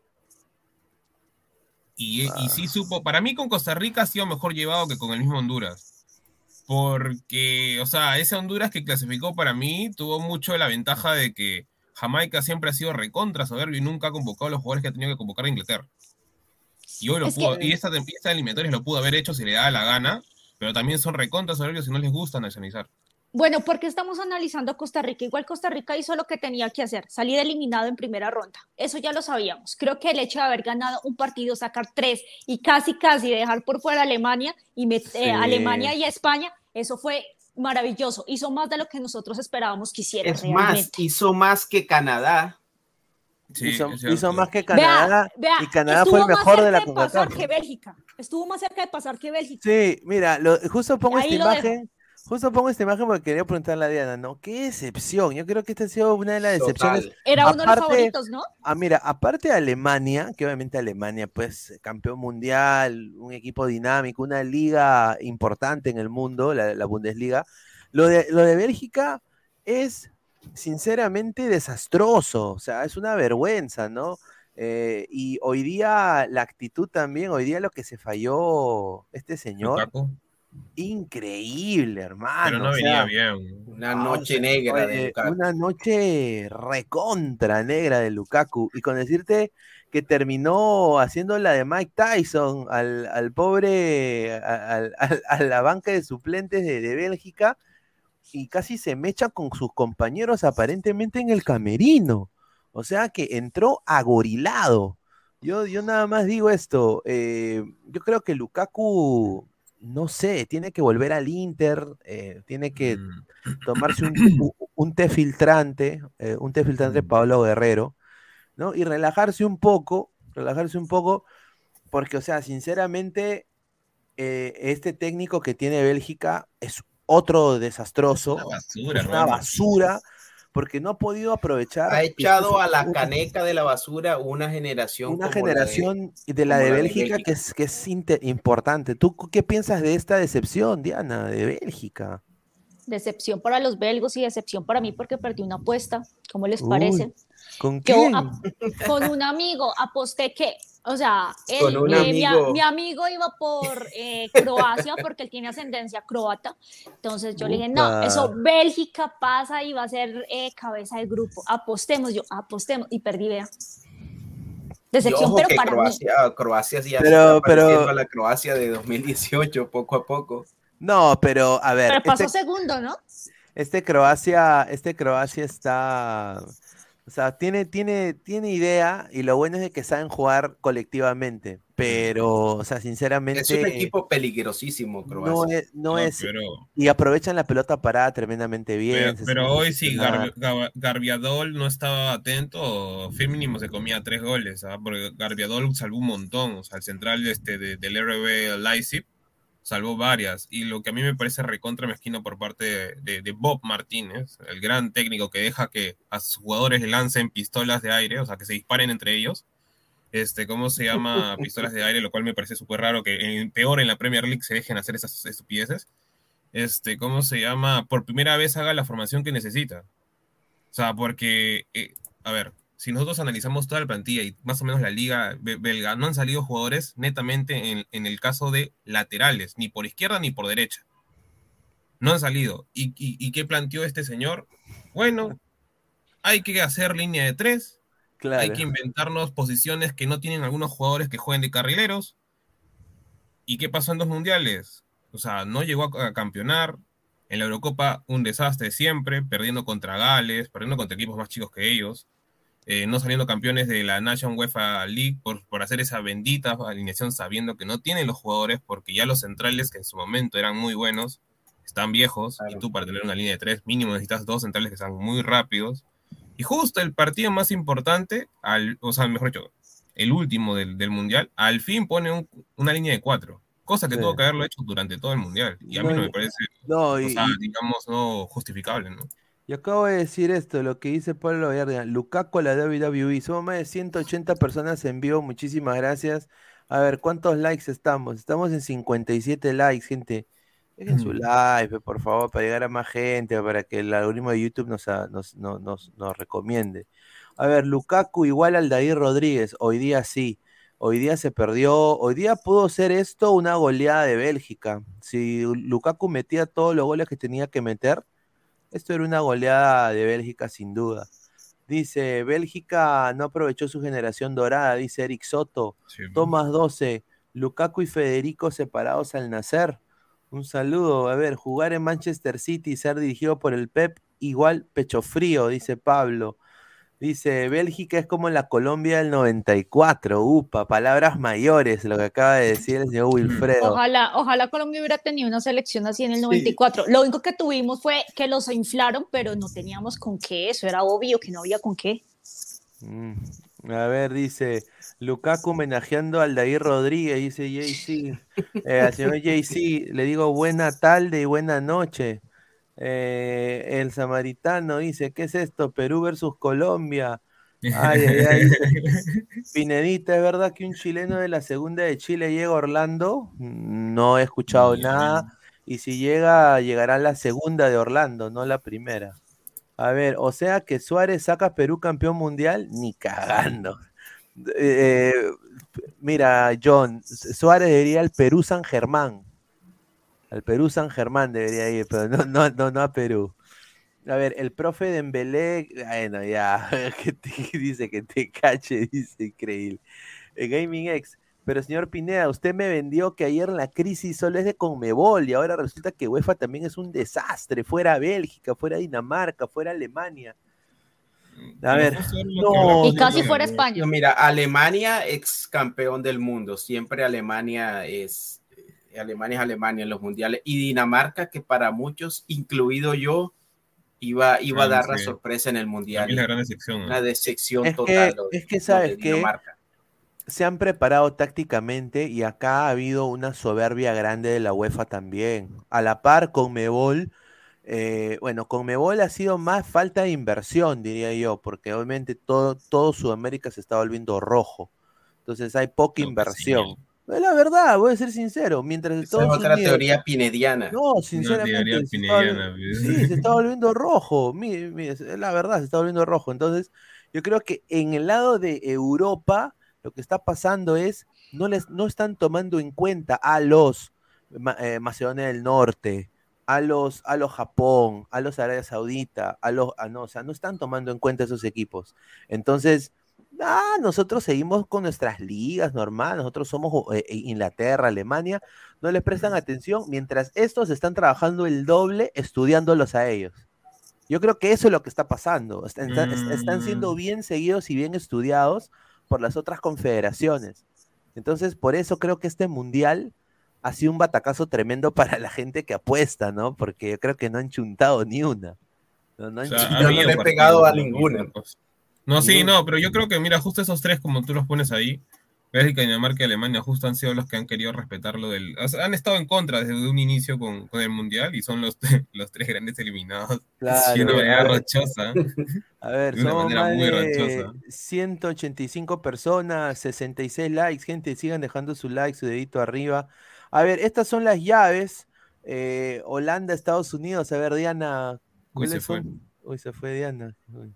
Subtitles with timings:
[1.97, 2.49] Y, y Ah.
[2.49, 5.39] sí supo, para mí con Costa Rica ha sido mejor llevado que con el mismo
[5.39, 6.07] Honduras.
[6.67, 11.67] Porque, o sea, ese Honduras que clasificó para mí tuvo mucho la ventaja de que
[11.95, 14.93] Jamaica siempre ha sido recontra soberbio y nunca ha convocado a los jugadores que ha
[14.93, 15.89] tenido que convocar a Inglaterra.
[17.01, 19.45] Y hoy lo Es pudo, que- y esta, esta eliminatoria lo pudo haber hecho si
[19.45, 20.23] le daba la gana,
[20.59, 22.89] pero también son recontra soberbios y no les gusta nacionalizar.
[23.31, 25.23] Bueno, porque estamos analizando a Costa Rica.
[25.25, 28.59] Igual Costa Rica hizo lo que tenía que hacer, salir eliminado en primera ronda.
[28.77, 29.77] Eso ya lo sabíamos.
[29.77, 33.63] Creo que el hecho de haber ganado un partido, sacar tres y casi, casi dejar
[33.65, 35.29] por fuera a Alemania y met- eh, Sí.
[35.29, 37.23] Alemania y a España, eso fue
[37.55, 38.25] maravilloso.
[38.27, 40.73] Hizo más de lo que nosotros esperábamos que hiciera Es realmente.
[40.73, 42.59] más, hizo más que Canadá.
[43.55, 46.95] Sí, hizo, hizo más que Canadá vea, y Canadá fue el mejor de la cerca
[46.95, 47.39] pasar CONCACAF.
[47.39, 47.97] que Bélgica.
[48.19, 49.61] Estuvo más cerca de pasar que Bélgica.
[49.63, 51.91] Sí, mira, lo- justo pongo esta imagen.
[52.27, 54.39] Justo pongo esta imagen porque quería preguntarle a Diana, ¿no?
[54.39, 55.33] Qué decepción.
[55.35, 57.05] Yo creo que esta ha sido una de las decepciones.
[57.05, 57.17] Total.
[57.25, 58.43] Era uno de los favoritos, ¿no?
[58.63, 64.45] Ah, mira, aparte de Alemania, que obviamente Alemania, pues, campeón mundial, un equipo dinámico, una
[64.45, 67.47] liga importante en el mundo, la, la Bundesliga,
[67.93, 69.23] lo de, lo de Bélgica
[69.65, 70.11] es
[70.55, 74.19] sinceramente desastroso, o sea, es una vergüenza, ¿no?
[74.57, 79.79] Eh, y hoy día la actitud también, hoy día lo que se falló este señor,
[79.79, 80.11] Lukaku,
[80.75, 82.45] increíble, hermano.
[82.51, 83.65] pero no o venía sea, bien.
[83.67, 85.33] Una noche negra de Lukaku.
[85.33, 88.71] Una noche recontra negra de Lukaku.
[88.75, 89.53] Y con decirte
[89.93, 95.63] que terminó haciendo la de Mike Tyson al, al pobre, a, al- al- a la
[95.63, 97.57] banca de suplentes de, de Bélgica
[98.33, 102.31] y casi se mecha con sus compañeros aparentemente en el camerino.
[102.73, 104.99] O sea que entró agorilado.
[105.41, 107.03] Yo, yo nada más digo esto.
[107.05, 109.49] eh, yo creo que Lukaku,
[109.81, 113.23] no sé, tiene que volver al Inter, eh, tiene que Mm.
[113.65, 114.15] tomarse un,
[114.75, 117.97] un té filtrante, eh, un té filtrante Pablo Guerrero,
[118.57, 118.75] ¿no?
[118.75, 121.25] Y relajarse un poco, relajarse un poco,
[121.91, 123.47] porque, o sea, sinceramente,
[124.17, 130.01] este técnico que tiene Bélgica es otro desastroso, Una basura, una
[130.53, 135.15] porque no ha podido aprovechar Ha echado a la caneca de la basura una generación.
[135.15, 137.19] una como la de- generación de la como de la de Bélgica, Bélgica.
[137.25, 137.89] que es, que es
[138.23, 138.95] importante.
[138.95, 142.23] ¿Tú qué piensas de esta decepción, Diana, de Bélgica?
[142.87, 146.03] Decepción para los belgos y decepción para mí porque perdí una apuesta.
[146.33, 147.13] ¿Cómo les Uy, parece?
[147.59, 148.15] ¿Con Yo quién?
[148.15, 148.35] ap-
[148.87, 150.55] con un amigo aposté que,
[150.85, 152.53] o sea, él, eh, mi, amigo.
[152.53, 156.57] mi amigo iba por eh, Croacia porque él tiene ascendencia croata.
[156.87, 161.09] Entonces yo le dije, no, eso Bélgica pasa y va a ser eh, cabeza del
[161.09, 161.43] grupo.
[161.47, 163.49] Apostemos, yo apostemos y perdí, vea.
[164.91, 165.77] Decepción, pero que para mí.
[165.77, 170.47] Croacia, Croacia sí ya Pero- pero- a la Croacia de 2018, poco a poco.
[170.81, 172.97] No, pero a ver, Pero pasó este, segundo, ¿no?
[173.55, 176.41] este Croacia, este Croacia está,
[177.09, 181.61] o sea, tiene, tiene, tiene idea y lo bueno es de que saben jugar colectivamente,
[181.75, 185.59] pero, o sea, sinceramente, Es un equipo peligrosísimo, no Croacia.
[185.61, 186.41] es, no No, es, pero,
[186.77, 189.17] y aprovechan la pelota parada tremendamente bien.
[189.25, 189.97] pero, hoy si.
[189.97, 194.79] Gar- Gar- Garbiadol no estaba atento, Phil mínimo se comía tres goles, ¿ah?
[194.83, 199.07] porque Garbiadol salvó un montón, o sea, el central este de- del RB Leipzig
[199.69, 203.23] salvó varias, y lo que a mí me parece recontra mezquino por parte de, de-
[203.23, 207.83] de Bob Martínez, el gran técnico que deja que a sus jugadores le lancen pistolas
[207.83, 209.45] de aire, o sea, que se disparen entre ellos,
[210.11, 211.37] este, ¿cómo se llama?
[211.43, 214.25] Pistolas de aire, lo cual me parece súper raro que en- peor en la Premier
[214.25, 215.87] League se dejen hacer esas estupideces.
[216.55, 217.85] Este, ¿cómo se llama?
[217.87, 219.85] Por primera vez haga la formación que necesita.
[220.71, 221.95] O sea, porque, eh,
[222.25, 225.57] a ver, si nosotros analizamos toda la plantilla y más o menos la liga be-
[225.59, 230.21] belga, no han salido jugadores netamente en, en el caso de laterales, ni por izquierda
[230.21, 230.87] ni por derecha.
[232.01, 232.67] No han salido.
[232.73, 234.49] ¿Y, y, y qué planteó este señor?
[234.95, 235.39] Bueno,
[236.23, 237.81] hay que hacer línea de tres,
[238.19, 238.43] Claro.
[238.43, 242.17] hay que inventarnos posiciones que no tienen algunos jugadores que jueguen de carrileros.
[243.47, 244.85] ¿Y qué pasó en dos mundiales?
[245.13, 246.77] O sea, no llegó a, a campeonar,
[247.31, 251.71] En la Eurocopa, un desastre siempre, perdiendo contra Gales, perdiendo contra equipos más chicos que
[251.71, 252.07] ellos,
[252.71, 257.13] eh, no saliendo campeones de la National UEFA League por, por hacer esa bendita alineación
[257.13, 260.55] sabiendo que no tienen los jugadores, porque ya los centrales, que en su momento eran
[260.55, 261.21] muy buenos,
[261.65, 264.77] están viejos, y tú para tener una línea de tres mínimo necesitas dos centrales que
[264.77, 265.85] sean muy rápidos.
[266.37, 269.51] Y justo el partido más importante, al, o sea, mejor dicho,
[269.95, 273.95] el último del, del Mundial, al fin pone un- una línea de cuatro, cosa que
[273.95, 274.01] Sí.
[274.03, 275.57] tuvo que haberlo hecho durante todo el Mundial.
[275.61, 279.09] Y a mí No, me parece, no, o sea, digamos, no justificable, ¿no?
[279.49, 283.45] Y acabo de decir esto, lo que dice Pablo Vallardia, Lukaku a la WWE, somos
[283.45, 286.29] más de 180 personas en vivo, muchísimas gracias.
[286.69, 288.17] A ver, ¿cuántos likes estamos?
[288.17, 290.29] Estamos en 57 likes, gente.
[290.77, 294.31] Dejen su like, pe, por favor, para llegar a más gente, para que el algoritmo
[294.33, 296.87] de YouTube nos, a- nos, no- nos, nos recomiende.
[297.37, 300.41] A ver, Lukaku igual al David Rodríguez, hoy día sí.
[300.81, 304.83] Hoy día se perdió, hoy día pudo ser esto una goleada de Bélgica.
[305.01, 308.05] Si Lukaku metía todos los goles que tenía que meter,
[308.71, 311.09] esto era una goleada de Bélgica sin duda.
[311.67, 315.77] Dice, Bélgica no aprovechó su generación dorada, dice Eric Soto.
[316.15, 317.05] Tomás 12,
[317.35, 319.79] Lukaku y Federico separados al nacer.
[320.31, 321.09] Un saludo.
[321.09, 325.49] A ver, jugar en Manchester City y ser dirigido por el Pep, igual pecho frío,
[325.49, 326.39] dice Pablo.
[327.01, 330.21] Dice, Bélgica es como la Colombia del 94.
[330.25, 333.73] Upa, palabras mayores, lo que acaba de decir el señor Wilfredo.
[333.73, 336.87] Ojalá, ojalá Colombia hubiera tenido una selección así en el 94.
[336.89, 340.51] Lo único que tuvimos fue que los inflaron, pero no teníamos con qué.
[340.51, 342.03] Eso era obvio que no había con qué.
[342.81, 343.13] Mm,
[343.71, 344.65] A ver, dice
[344.99, 348.19] Lukaku homenajeando al David Rodríguez, dice JC.
[348.65, 352.23] Eh, al señor JC le digo buena tarde y buena noche.
[352.81, 355.73] Eh, el samaritano dice, ¿qué es esto?
[355.73, 357.21] Perú versus Colombia.
[357.63, 358.51] Ay, ay, ay.
[359.53, 363.33] Pinedita, ¿es verdad que un chileno de la segunda de Chile llega a Orlando?
[363.39, 365.39] No he escuchado nada.
[365.67, 369.17] Y si llega, llegará la segunda de Orlando, no la primera.
[369.77, 373.79] A ver, o sea que Suárez saca Perú campeón mundial, ni cagando.
[374.57, 375.13] Eh,
[376.01, 379.28] mira, John, Suárez debería al Perú San Germán.
[380.31, 383.35] Al Perú San Germán debería ir, pero no, no, no, no a Perú.
[384.07, 386.71] A ver, el profe de Embelé, bueno, ya,
[387.03, 389.81] que te- dice que te cache, dice increíble.
[390.37, 394.45] Eh, Gaming X, pero señor Pineda, usted me vendió que ayer la crisis solo es
[394.45, 399.47] de Conmebol y ahora resulta que UEFA también es un desastre, fuera Bélgica, fuera Dinamarca,
[399.47, 400.37] fuera Alemania.
[401.63, 403.81] A ver, no, Y casi fuera España.
[403.81, 406.57] No, mira, Alemania, ex campeón del mundo.
[406.57, 408.38] Siempre Alemania es
[409.01, 410.41] Alemania es Alemania en los mundiales.
[410.45, 413.35] Y Dinamarca, que para muchos, incluido yo,
[414.01, 416.11] iba, iba a dar la sorpresa en el mundial.
[416.11, 416.81] Es la gran decepción.
[416.81, 416.87] ¿no?
[416.87, 418.15] Una decepción Es que- total.
[418.31, 419.13] de- es que, ¿sabes qué?
[419.15, 419.57] Dinamarca.
[420.27, 425.49] se han preparado tácticamente y acá ha habido una soberbia grande de la UEFA también.
[425.71, 427.11] A la par con Mebol,
[427.65, 432.57] eh, bueno, con Mebol ha sido más falta de inversión, diría yo, porque obviamente todo,
[432.69, 434.71] todo Sudamérica se está volviendo rojo.
[435.21, 436.77] Entonces hay poca inversión.
[437.11, 438.63] Es la verdad, voy a ser sincero.
[438.63, 440.71] Mientras Esa es otra Unidos- teoría pinediana.
[440.71, 441.53] No, sinceramente.
[441.55, 444.33] teoría se está pinediana, volvi- sí, se está volviendo rojo.
[444.35, 446.33] Mire, mire, es la verdad, se está volviendo rojo.
[446.33, 446.71] Entonces,
[447.13, 451.71] yo creo que en el lado de Europa, lo que está pasando es, no, les,
[451.71, 453.93] no están tomando en cuenta a los
[454.59, 456.11] eh, Macedonia del Norte,
[456.45, 460.23] a los, a los Japón, a los Arabia Saudita, a los, a no, o sea,
[460.23, 461.95] no están tomando en cuenta esos equipos.
[462.29, 462.93] Entonces,
[463.41, 468.41] ah, nosotros seguimos con nuestras ligas normal, nosotros somos eh, eh, Inglaterra, Alemania,
[468.81, 473.33] no les prestan atención, mientras estos están trabajando el doble estudiándolos a ellos.
[474.09, 475.67] Yo creo que eso es lo que está pasando.
[475.67, 476.97] Están, están- est- están siendo Mm.
[476.97, 478.71] bien seguidos y bien estudiados
[479.07, 480.65] por las otras confederaciones.
[481.15, 483.13] Entonces, por eso creo que este mundial
[483.61, 486.57] ha sido un batacazo tremendo para la gente que apuesta, ¿no?
[486.57, 488.57] Porque yo creo que no han chuntado ni una.
[489.19, 491.25] No, no han O sea, no le he pegado a ninguna.
[491.25, 491.59] locos.
[492.09, 494.73] No, sí, no, pero yo creo que, mira, justo esos tres, como tú los pones
[494.73, 495.03] ahí,
[495.53, 498.57] Bélgica, Dinamarca y Alemania, justo han sido los que han querido respetar lo del.
[498.59, 501.61] o sea, han estado en contra desde un inicio con, con el Mundial y son
[501.61, 501.79] los,
[502.13, 503.43] los tres grandes eliminados.
[503.59, 504.63] Claro, de una manera a ver.
[504.63, 505.15] rochosa.
[505.81, 507.55] A ver, De una somos manera más muy de rochosa.
[507.69, 513.09] 185 personas, 66 likes, gente, sigan dejando su like, su dedito arriba.
[513.51, 515.09] A ver, estas son las llaves.
[515.45, 517.33] eh, Holanda, Estados Unidos.
[517.33, 518.21] A ver, Diana,
[518.55, 519.03] Uy, se ¿cuáles fue.
[519.43, 520.37] Uy, se fue Diana.
[520.53, 520.75] Uy.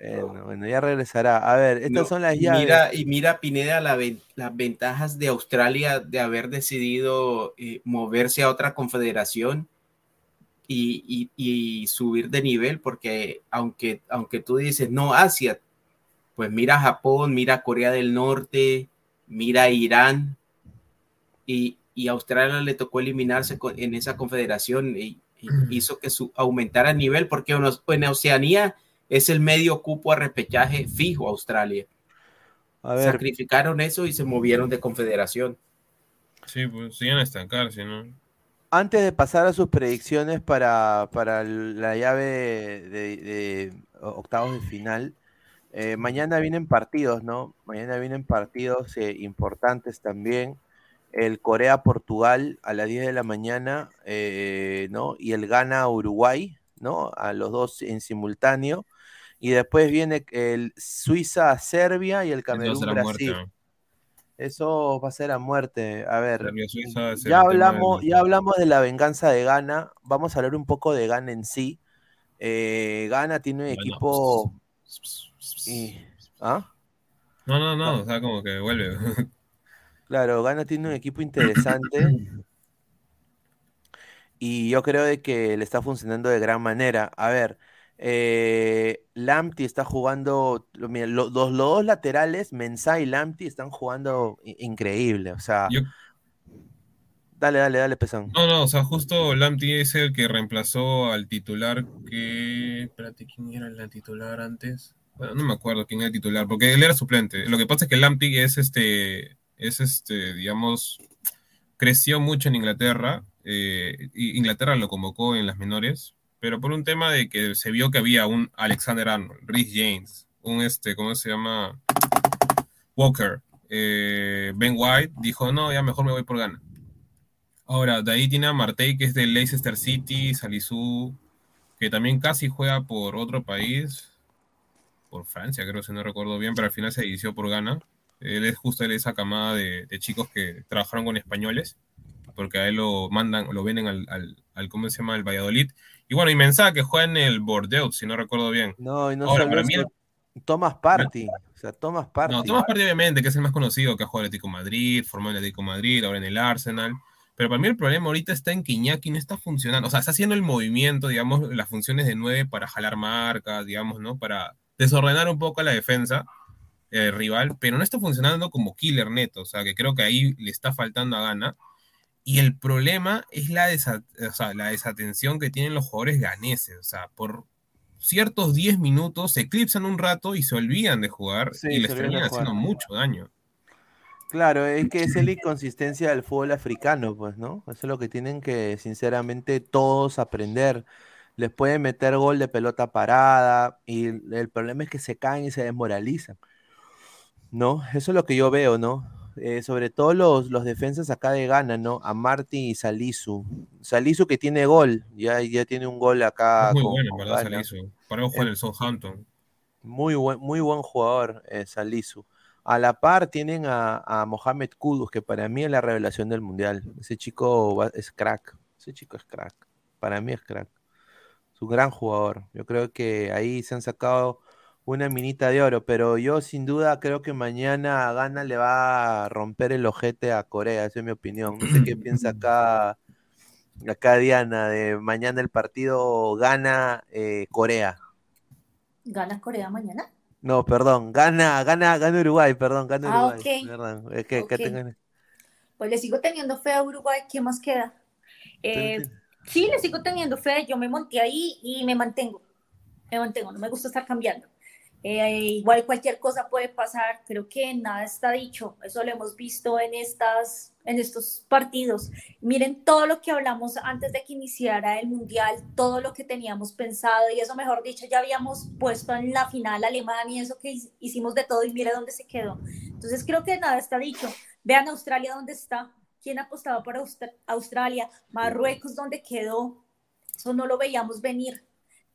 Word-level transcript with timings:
Bueno, 0.00 0.44
bueno, 0.44 0.66
ya 0.68 0.80
regresará. 0.80 1.38
A 1.38 1.56
ver, 1.56 1.78
estas 1.78 1.90
No, 1.90 2.04
son 2.04 2.22
las 2.22 2.38
llaves. 2.38 2.60
Mira, 2.60 2.94
y 2.94 3.04
mira, 3.04 3.40
Pineda, 3.40 3.80
la 3.80 3.96
ven- 3.96 4.22
las 4.36 4.54
ventajas 4.56 5.18
de 5.18 5.28
Australia 5.28 5.98
de 6.00 6.20
haber 6.20 6.48
decidido 6.50 7.54
eh, 7.58 7.80
moverse 7.84 8.42
a 8.42 8.50
otra 8.50 8.74
confederación 8.74 9.66
y, 10.68 11.02
y- 11.08 11.30
y 11.82 11.86
subir 11.88 12.30
de 12.30 12.42
nivel, 12.42 12.78
porque 12.80 13.42
aunque, 13.50 14.02
aunque 14.08 14.40
tú 14.40 14.56
dices, 14.58 14.90
no, 14.90 15.14
Asia, 15.14 15.58
pues 16.36 16.50
mira 16.50 16.78
Japón, 16.78 17.34
mira 17.34 17.62
Corea 17.62 17.90
del 17.90 18.14
Norte, 18.14 18.88
mira 19.26 19.68
Irán, 19.70 20.36
y, 21.46 21.76
y 21.94 22.08
Australia 22.08 22.60
le 22.60 22.74
tocó 22.74 23.00
eliminarse 23.00 23.58
en 23.76 23.94
esa 23.94 24.16
confederación 24.16 24.96
y, 24.96 25.18
hizo 25.70 25.98
que 26.00 26.10
su, 26.10 26.32
aumentara 26.34 26.90
el 26.90 26.98
nivel 26.98 27.28
porque 27.28 27.52
en 27.52 28.04
Oceanía 28.04 28.74
es 29.08 29.28
el 29.28 29.40
medio 29.40 29.82
cupo 29.82 30.12
a 30.12 30.16
repechaje 30.16 30.86
fijo 30.86 31.28
Australia. 31.28 31.86
Sacrificaron 32.82 33.80
eso 33.80 34.06
y 34.06 34.12
se 34.12 34.24
movieron 34.24 34.70
de 34.70 34.80
confederación. 34.80 35.58
Sí, 36.46 36.66
pues 36.66 36.96
siguen 36.96 37.18
a 37.18 37.22
estancarse, 37.22 37.84
¿no? 37.84 38.06
Antes 38.70 39.02
de 39.02 39.12
pasar 39.12 39.46
a 39.46 39.52
sus 39.52 39.68
predicciones 39.68 40.40
para, 40.40 41.08
la 41.44 41.96
llave 41.96 42.22
de, 42.22 43.72
octavos 44.00 44.52
de 44.52 44.60
final, 44.60 45.14
eh, 45.72 45.96
mañana 45.96 46.38
vienen 46.38 46.66
partidos, 46.66 47.22
¿no? 47.22 47.54
Mañana 47.64 47.98
vienen 47.98 48.24
partidos 48.24 48.96
eh, 48.96 49.16
importantes 49.18 50.00
también. 50.00 50.58
El 51.12 51.40
Corea-Portugal 51.40 52.58
a 52.62 52.74
las 52.74 52.88
10 52.88 53.06
de 53.06 53.12
la 53.12 53.22
mañana, 53.22 53.88
eh, 54.04 54.88
¿no? 54.90 55.16
Y 55.18 55.32
el 55.32 55.46
Ghana-Uruguay, 55.46 56.58
¿no? 56.80 57.10
A 57.16 57.32
los 57.32 57.50
dos 57.50 57.82
en 57.82 58.00
simultáneo. 58.02 58.86
Y 59.40 59.50
después 59.50 59.90
viene 59.90 60.24
el 60.32 60.72
Suiza-Serbia 60.76 62.24
y 62.24 62.32
el 62.32 62.42
Camerún-Brasil. 62.42 63.34
Eso 64.36 65.00
va 65.00 65.08
a 65.08 65.12
ser 65.12 65.32
a 65.32 65.38
muerte. 65.38 66.04
A 66.08 66.20
ver, 66.20 66.52
ya 67.24 67.40
hablamos, 67.40 68.02
ya 68.02 68.20
hablamos 68.20 68.56
de 68.56 68.66
la 68.66 68.80
venganza 68.80 69.30
de 69.30 69.42
Ghana. 69.42 69.90
Vamos 70.02 70.34
a 70.34 70.38
hablar 70.38 70.54
un 70.54 70.64
poco 70.64 70.92
de 70.92 71.08
Ghana 71.08 71.32
en 71.32 71.44
sí. 71.44 71.80
Eh, 72.38 73.08
Ghana 73.10 73.40
tiene 73.40 73.64
un 73.64 73.70
equipo. 73.70 74.54
¿ah? 76.40 76.72
No, 77.46 77.58
no, 77.58 77.76
no, 77.76 78.02
o 78.02 78.04
sea, 78.04 78.20
como 78.20 78.42
que 78.42 78.58
vuelve. 78.58 78.96
Claro, 80.06 80.42
Ghana 80.42 80.64
tiene 80.64 80.88
un 80.88 80.94
equipo 80.94 81.20
interesante. 81.20 82.08
y 84.38 84.70
yo 84.70 84.82
creo 84.82 85.04
de 85.04 85.20
que 85.20 85.54
le 85.54 85.62
está 85.62 85.82
funcionando 85.82 86.30
de 86.30 86.38
gran 86.38 86.62
manera. 86.62 87.10
A 87.14 87.28
ver, 87.28 87.58
eh, 87.98 89.04
Lamptey 89.14 89.66
está 89.66 89.84
jugando, 89.84 90.68
los, 90.72 91.32
dos 91.32 91.84
laterales, 91.84 92.52
Mensah 92.52 93.00
y 93.00 93.06
Lamptey, 93.06 93.48
están 93.48 93.70
jugando 93.70 94.38
increíble. 94.44 95.32
O 95.32 95.40
sea, 95.40 95.68
dale, 97.36 97.58
dale, 97.58 97.78
dale, 97.78 97.96
Pesán. 97.96 98.30
No, 98.34 98.46
no, 98.46 98.62
o 98.62 98.68
sea, 98.68 98.84
justo 98.84 99.34
Lamptey 99.34 99.80
es 99.80 99.96
el 99.96 100.12
que 100.12 100.28
reemplazó 100.28 101.10
al 101.12 101.26
titular 101.26 101.84
que. 102.08 102.84
Espérate, 102.84 103.26
¿quién 103.26 103.52
era 103.52 103.66
el 103.66 103.90
titular 103.90 104.40
antes? 104.40 104.94
Bueno, 105.16 105.34
no 105.34 105.44
me 105.44 105.54
acuerdo 105.54 105.84
quién 105.84 106.00
era 106.00 106.06
el 106.06 106.12
titular, 106.12 106.46
porque 106.46 106.72
él 106.72 106.82
era 106.82 106.94
suplente. 106.94 107.48
Lo 107.48 107.58
que 107.58 107.66
pasa 107.66 107.84
es 107.84 107.88
que 107.88 107.96
Lamptey 107.96 108.38
es 108.38 108.56
este, 108.58 109.36
es 109.56 109.80
este, 109.80 110.34
digamos, 110.34 111.00
creció 111.76 112.20
mucho 112.20 112.48
en 112.48 112.54
Inglaterra. 112.54 113.24
Eh, 113.42 114.10
Inglaterra 114.14 114.76
lo 114.76 114.88
convocó 114.88 115.34
en 115.34 115.46
las 115.46 115.58
menores, 115.58 116.14
pero 116.40 116.60
por 116.60 116.72
un 116.72 116.84
tema 116.84 117.10
de 117.10 117.28
que 117.28 117.54
se 117.54 117.70
vio 117.70 117.90
que 117.90 117.98
había 117.98 118.26
un 118.26 118.50
Alexander 118.56 119.08
Arnold, 119.08 119.40
Rhys 119.46 119.72
James, 119.74 120.28
un 120.42 120.62
este, 120.62 120.94
¿cómo 120.94 121.14
se 121.14 121.30
llama? 121.30 121.80
Walker, 122.96 123.40
eh, 123.68 124.52
Ben 124.56 124.74
White, 124.76 125.12
dijo, 125.20 125.52
no, 125.52 125.72
ya 125.72 125.82
mejor 125.82 126.04
me 126.04 126.12
voy 126.12 126.22
por 126.22 126.38
gana. 126.38 126.60
Ahora, 127.66 128.02
de 128.02 128.12
ahí 128.12 128.28
tiene 128.28 128.46
a 128.46 128.52
Martey, 128.52 128.96
que 128.96 129.04
es 129.04 129.14
del 129.14 129.34
Leicester 129.34 129.76
City, 129.76 130.34
Salisu, 130.34 131.14
que 131.78 131.90
también 131.90 132.18
casi 132.18 132.48
juega 132.48 132.82
por 132.82 133.14
otro 133.16 133.42
país, 133.42 134.10
por 135.10 135.26
Francia, 135.26 135.66
creo, 135.68 135.82
si 135.82 135.92
no 135.92 136.02
recuerdo 136.02 136.38
bien, 136.38 136.54
pero 136.54 136.66
al 136.66 136.72
final 136.72 136.92
se 136.92 137.06
inició 137.06 137.34
por 137.34 137.48
gana. 137.48 137.78
Él 138.20 138.44
es 138.44 138.56
justo 138.56 138.86
de 138.86 138.94
esa 138.94 139.12
camada 139.12 139.54
de, 139.54 139.86
chicos 139.98 140.28
que 140.30 140.64
trabajaron 140.68 141.04
con 141.04 141.16
españoles, 141.16 141.76
porque 142.34 142.58
a 142.58 142.68
él 142.68 142.76
lo 142.76 143.10
mandan, 143.10 143.52
lo 143.52 143.62
vienen 143.64 143.86
al, 143.86 144.06
al, 144.08 144.36
al 144.54 144.68
¿cómo 144.68 144.88
se 144.90 144.98
llama? 144.98 145.16
El 145.16 145.22
Valladolid, 145.22 145.70
y 146.08 146.14
bueno, 146.14 146.30
y 146.30 146.36
Mensah 146.36 146.72
que 146.72 146.82
juega 146.82 147.04
en 147.04 147.16
el 147.16 147.40
Bordeaux, 147.40 147.96
si 147.96 148.06
no 148.06 148.16
recuerdo 148.16 148.50
bien. 148.50 148.74
No, 148.78 149.12
y 149.12 149.16
no 149.16 149.28
Ahora, 149.28 149.48
para 149.48 149.62
mí 149.62 149.74
Thomas 150.44 150.74
Party. 150.76 151.26
O 151.28 151.58
sea, 151.58 151.72
Thomas 151.72 152.06
Party. 152.06 152.34
No, 152.34 152.42
Thomas 152.42 152.64
Party, 152.66 152.82
obviamente, 152.82 153.22
que 153.22 153.28
es 153.28 153.36
el 153.36 153.42
más 153.42 153.52
conocido, 153.52 153.96
que 153.96 154.04
ha 154.04 154.06
jugado 154.06 154.22
en 154.22 154.26
el 154.26 154.28
Atlético 154.28 154.48
Madrid, 154.48 155.04
formó 155.04 155.28
en 155.28 155.36
el 155.36 155.38
Atlético 155.38 155.62
Madrid, 155.62 156.04
ahora 156.04 156.18
en 156.18 156.24
el 156.24 156.38
Arsenal. 156.38 156.92
Pero 157.34 157.50
para 157.50 157.60
mí 157.60 157.68
el 157.68 157.76
problema 157.76 158.06
ahorita 158.06 158.32
está 158.32 158.52
en 158.52 158.64
que 158.64 158.72
Iñaki 158.72 159.10
no 159.10 159.18
está 159.18 159.36
funcionando. 159.36 159.86
O 159.88 159.90
sea, 159.90 160.00
está 160.00 160.10
haciendo 160.10 160.34
el 160.34 160.42
movimiento, 160.42 161.08
digamos, 161.08 161.54
las 161.54 161.68
funciones 161.68 162.06
de 162.06 162.16
nueve 162.16 162.46
para 162.46 162.66
jalar 162.66 162.96
marcas, 162.96 163.64
digamos, 163.64 164.00
¿no? 164.00 164.18
Para 164.18 164.56
desordenar 164.76 165.28
un 165.28 165.38
poco 165.38 165.62
la 165.62 165.72
defensa 165.72 166.24
eh, 166.90 167.10
rival, 167.10 167.56
pero 167.60 167.76
no 167.76 167.84
está 167.84 168.00
funcionando 168.00 168.50
como 168.50 168.74
killer 168.74 169.10
neto. 169.10 169.42
O 169.42 169.44
sea, 169.44 169.62
que 169.62 169.74
creo 169.74 169.94
que 169.94 170.02
ahí 170.02 170.34
le 170.38 170.50
está 170.50 170.72
faltando 170.72 171.16
a 171.16 171.20
gana. 171.20 171.56
Y 172.28 172.40
el 172.40 172.58
problema 172.58 173.24
es 173.30 173.48
la, 173.48 173.68
la 174.52 174.66
desatención 174.66 175.38
que 175.38 175.48
tienen 175.48 175.72
los 175.72 175.86
jugadores 175.86 176.20
ganeses. 176.20 176.76
O 176.78 176.82
sea, 176.82 177.08
por 177.14 177.46
ciertos 177.96 178.54
10 178.54 178.78
minutos 178.78 179.32
se 179.32 179.40
eclipsan 179.40 179.86
un 179.86 179.96
rato 179.96 180.34
y 180.34 180.42
se 180.42 180.54
olvidan 180.54 181.00
de 181.00 181.08
jugar 181.08 181.52
y 181.62 181.78
les 181.78 181.94
terminan 181.94 182.24
haciendo 182.24 182.52
mucho 182.52 182.92
daño. 182.92 183.30
Claro, 184.28 184.66
es 184.66 184.90
que 184.90 185.04
es 185.04 185.14
la 185.14 185.30
inconsistencia 185.30 186.10
del 186.10 186.22
fútbol 186.22 186.52
africano, 186.52 187.16
pues, 187.16 187.38
¿no? 187.38 187.64
Eso 187.66 187.78
es 187.80 187.84
lo 187.84 187.98
que 187.98 188.10
tienen 188.10 188.42
que, 188.42 188.76
sinceramente, 188.76 189.60
todos 189.60 190.18
aprender. 190.18 190.84
Les 191.36 191.50
pueden 191.50 191.80
meter 191.80 192.18
gol 192.18 192.38
de 192.38 192.48
pelota 192.48 192.92
parada 192.92 193.80
y 193.86 194.08
el 194.08 194.50
problema 194.52 194.84
es 194.84 194.90
que 194.90 194.98
se 194.98 195.16
caen 195.16 195.46
y 195.46 195.50
se 195.50 195.64
desmoralizan. 195.64 196.36
¿No? 197.50 197.82
Eso 197.94 198.10
es 198.10 198.14
lo 198.14 198.26
que 198.26 198.36
yo 198.36 198.50
veo, 198.50 198.76
¿no? 198.76 199.17
Eh, 199.40 199.62
sobre 199.62 199.90
todo 199.90 200.14
los, 200.14 200.50
los 200.50 200.64
defensas 200.64 201.10
acá 201.10 201.32
de 201.32 201.46
Ghana, 201.46 201.76
¿no? 201.76 202.00
A 202.02 202.14
Martin 202.14 202.64
y 202.64 202.74
Salisu. 202.74 203.44
Salisu 203.80 204.26
que 204.26 204.38
tiene 204.38 204.66
gol, 204.66 205.04
ya, 205.14 205.40
ya 205.42 205.64
tiene 205.64 205.86
un 205.86 205.98
gol 205.98 206.22
acá. 206.22 206.72
muy 206.74 206.82
bueno, 206.82 207.16
¿verdad, 207.16 207.42
Salisu? 207.42 207.90
Para 208.08 208.24
jugar 208.24 208.42
en 208.42 208.48
el 208.48 208.56
Southampton. 208.56 209.26
Muy 209.82 210.14
buen, 210.14 210.38
muy 210.38 210.60
buen 210.60 210.82
jugador, 210.82 211.42
eh, 211.48 211.66
Salisu. 211.66 212.24
A 212.64 212.78
la 212.78 212.94
par 213.00 213.28
tienen 213.28 213.64
a, 213.66 213.98
a, 214.06 214.26
Mohamed 214.26 214.70
Kudus, 214.76 215.10
que 215.10 215.22
para 215.22 215.48
mí 215.48 215.64
es 215.64 215.70
la 215.70 215.80
revelación 215.80 216.28
del 216.28 216.40
mundial. 216.40 216.82
Ese 217.00 217.16
chico 217.16 217.82
es 217.94 218.12
crack. 218.12 218.56
Ese 218.78 218.92
chico 218.92 219.16
es 219.16 219.24
crack. 219.24 219.54
Para 219.98 220.20
mí 220.20 220.32
es 220.32 220.42
crack. 220.42 220.68
Es 221.54 221.62
un 221.62 221.68
gran 221.68 221.90
jugador. 221.90 222.44
Yo 222.52 222.66
creo 222.66 222.92
que 222.92 223.32
ahí 223.32 223.62
se 223.62 223.74
han 223.74 223.82
sacado 223.82 224.40
una 224.88 225.10
minita 225.10 225.50
de 225.50 225.60
oro, 225.60 225.84
pero 225.84 226.16
yo 226.16 226.40
sin 226.40 226.64
duda 226.64 226.98
creo 226.98 227.20
que 227.20 227.34
mañana 227.34 228.10
Gana 228.14 228.42
le 228.42 228.56
va 228.56 229.26
a 229.26 229.28
romper 229.28 229.72
el 229.72 229.84
ojete 229.84 230.32
a 230.32 230.44
Corea, 230.44 230.86
esa 230.86 231.00
es 231.00 231.04
mi 231.04 231.10
opinión. 231.10 231.58
No 231.58 231.66
sé 231.66 231.84
qué 231.84 231.94
piensa 231.94 232.30
acá, 232.30 232.98
acá 233.86 234.16
Diana, 234.16 234.70
de 234.70 234.96
mañana 234.96 235.42
el 235.42 235.50
partido 235.50 236.36
gana 236.36 237.04
eh, 237.12 237.46
Corea. 237.50 237.98
¿Gana 239.04 239.38
Corea 239.42 239.68
mañana? 239.68 240.10
No, 240.40 240.64
perdón, 240.64 241.12
gana, 241.12 241.62
gana, 241.64 241.98
gana 241.98 242.20
Uruguay, 242.20 242.54
perdón, 242.54 242.88
gana 242.88 243.12
ah, 243.12 243.26
Uruguay. 243.26 243.66
Perdón, 243.66 244.08
es 244.12 244.26
que, 244.26 244.94
Pues 245.76 245.90
le 245.90 245.98
sigo 245.98 246.20
teniendo 246.20 246.58
fe 246.62 246.72
a 246.72 246.82
Uruguay, 246.82 247.20
¿qué 247.30 247.42
más 247.42 247.60
queda? 247.60 247.92
Eh, 248.62 249.06
sí, 249.44 249.66
le 249.66 249.78
sigo 249.80 250.02
teniendo 250.02 250.38
fe, 250.38 250.64
yo 250.66 250.78
me 250.78 250.88
monté 250.88 251.20
ahí 251.20 251.58
y 251.62 251.84
me 251.84 251.94
mantengo. 251.94 252.40
Me 253.10 253.18
mantengo, 253.18 253.52
no 253.52 253.58
me 253.58 253.68
gusta 253.68 253.88
estar 253.88 254.06
cambiando. 254.06 254.48
Eh, 255.04 255.38
igual 255.60 255.86
cualquier 255.86 256.18
cosa 256.18 256.48
puede 256.48 256.68
pasar, 256.68 257.22
creo 257.24 257.48
que 257.48 257.72
nada 257.72 258.02
está 258.02 258.32
dicho, 258.32 258.76
eso 258.82 259.04
lo 259.04 259.12
hemos 259.12 259.36
visto 259.36 259.78
en, 259.78 259.94
estas, 259.94 260.74
en 260.84 260.98
estos 260.98 261.44
partidos. 261.48 262.10
Miren 262.40 262.84
todo 262.84 263.06
lo 263.06 263.20
que 263.20 263.30
hablamos 263.30 263.76
antes 263.76 264.12
de 264.12 264.24
que 264.24 264.32
iniciara 264.32 264.98
el 264.98 265.06
Mundial, 265.06 265.62
todo 265.76 266.00
lo 266.00 266.12
que 266.12 266.24
teníamos 266.24 266.72
pensado 266.72 267.30
y 267.30 267.38
eso 267.38 267.54
mejor 267.54 267.82
dicho, 267.84 268.06
ya 268.10 268.18
habíamos 268.18 268.68
puesto 268.80 269.14
en 269.14 269.32
la 269.32 269.48
final 269.48 269.84
Alemania 269.84 270.42
eso 270.42 270.58
que 270.58 270.74
hicimos 270.98 271.34
de 271.34 271.44
todo 271.44 271.62
y 271.62 271.72
mire 271.72 271.92
dónde 271.94 272.10
se 272.10 272.26
quedó. 272.26 272.58
Entonces 272.86 273.24
creo 273.24 273.44
que 273.44 273.58
nada 273.58 273.78
está 273.78 273.98
dicho. 273.98 274.28
Vean 274.64 274.88
Australia 274.88 275.34
dónde 275.34 275.52
está, 275.52 275.92
quién 276.20 276.40
apostaba 276.40 276.82
por 276.82 277.00
Australia, 277.46 278.10
Marruecos 278.30 278.96
dónde 278.96 279.22
quedó, 279.22 279.84
eso 280.36 280.52
no 280.52 280.66
lo 280.66 280.76
veíamos 280.76 281.20
venir 281.20 281.67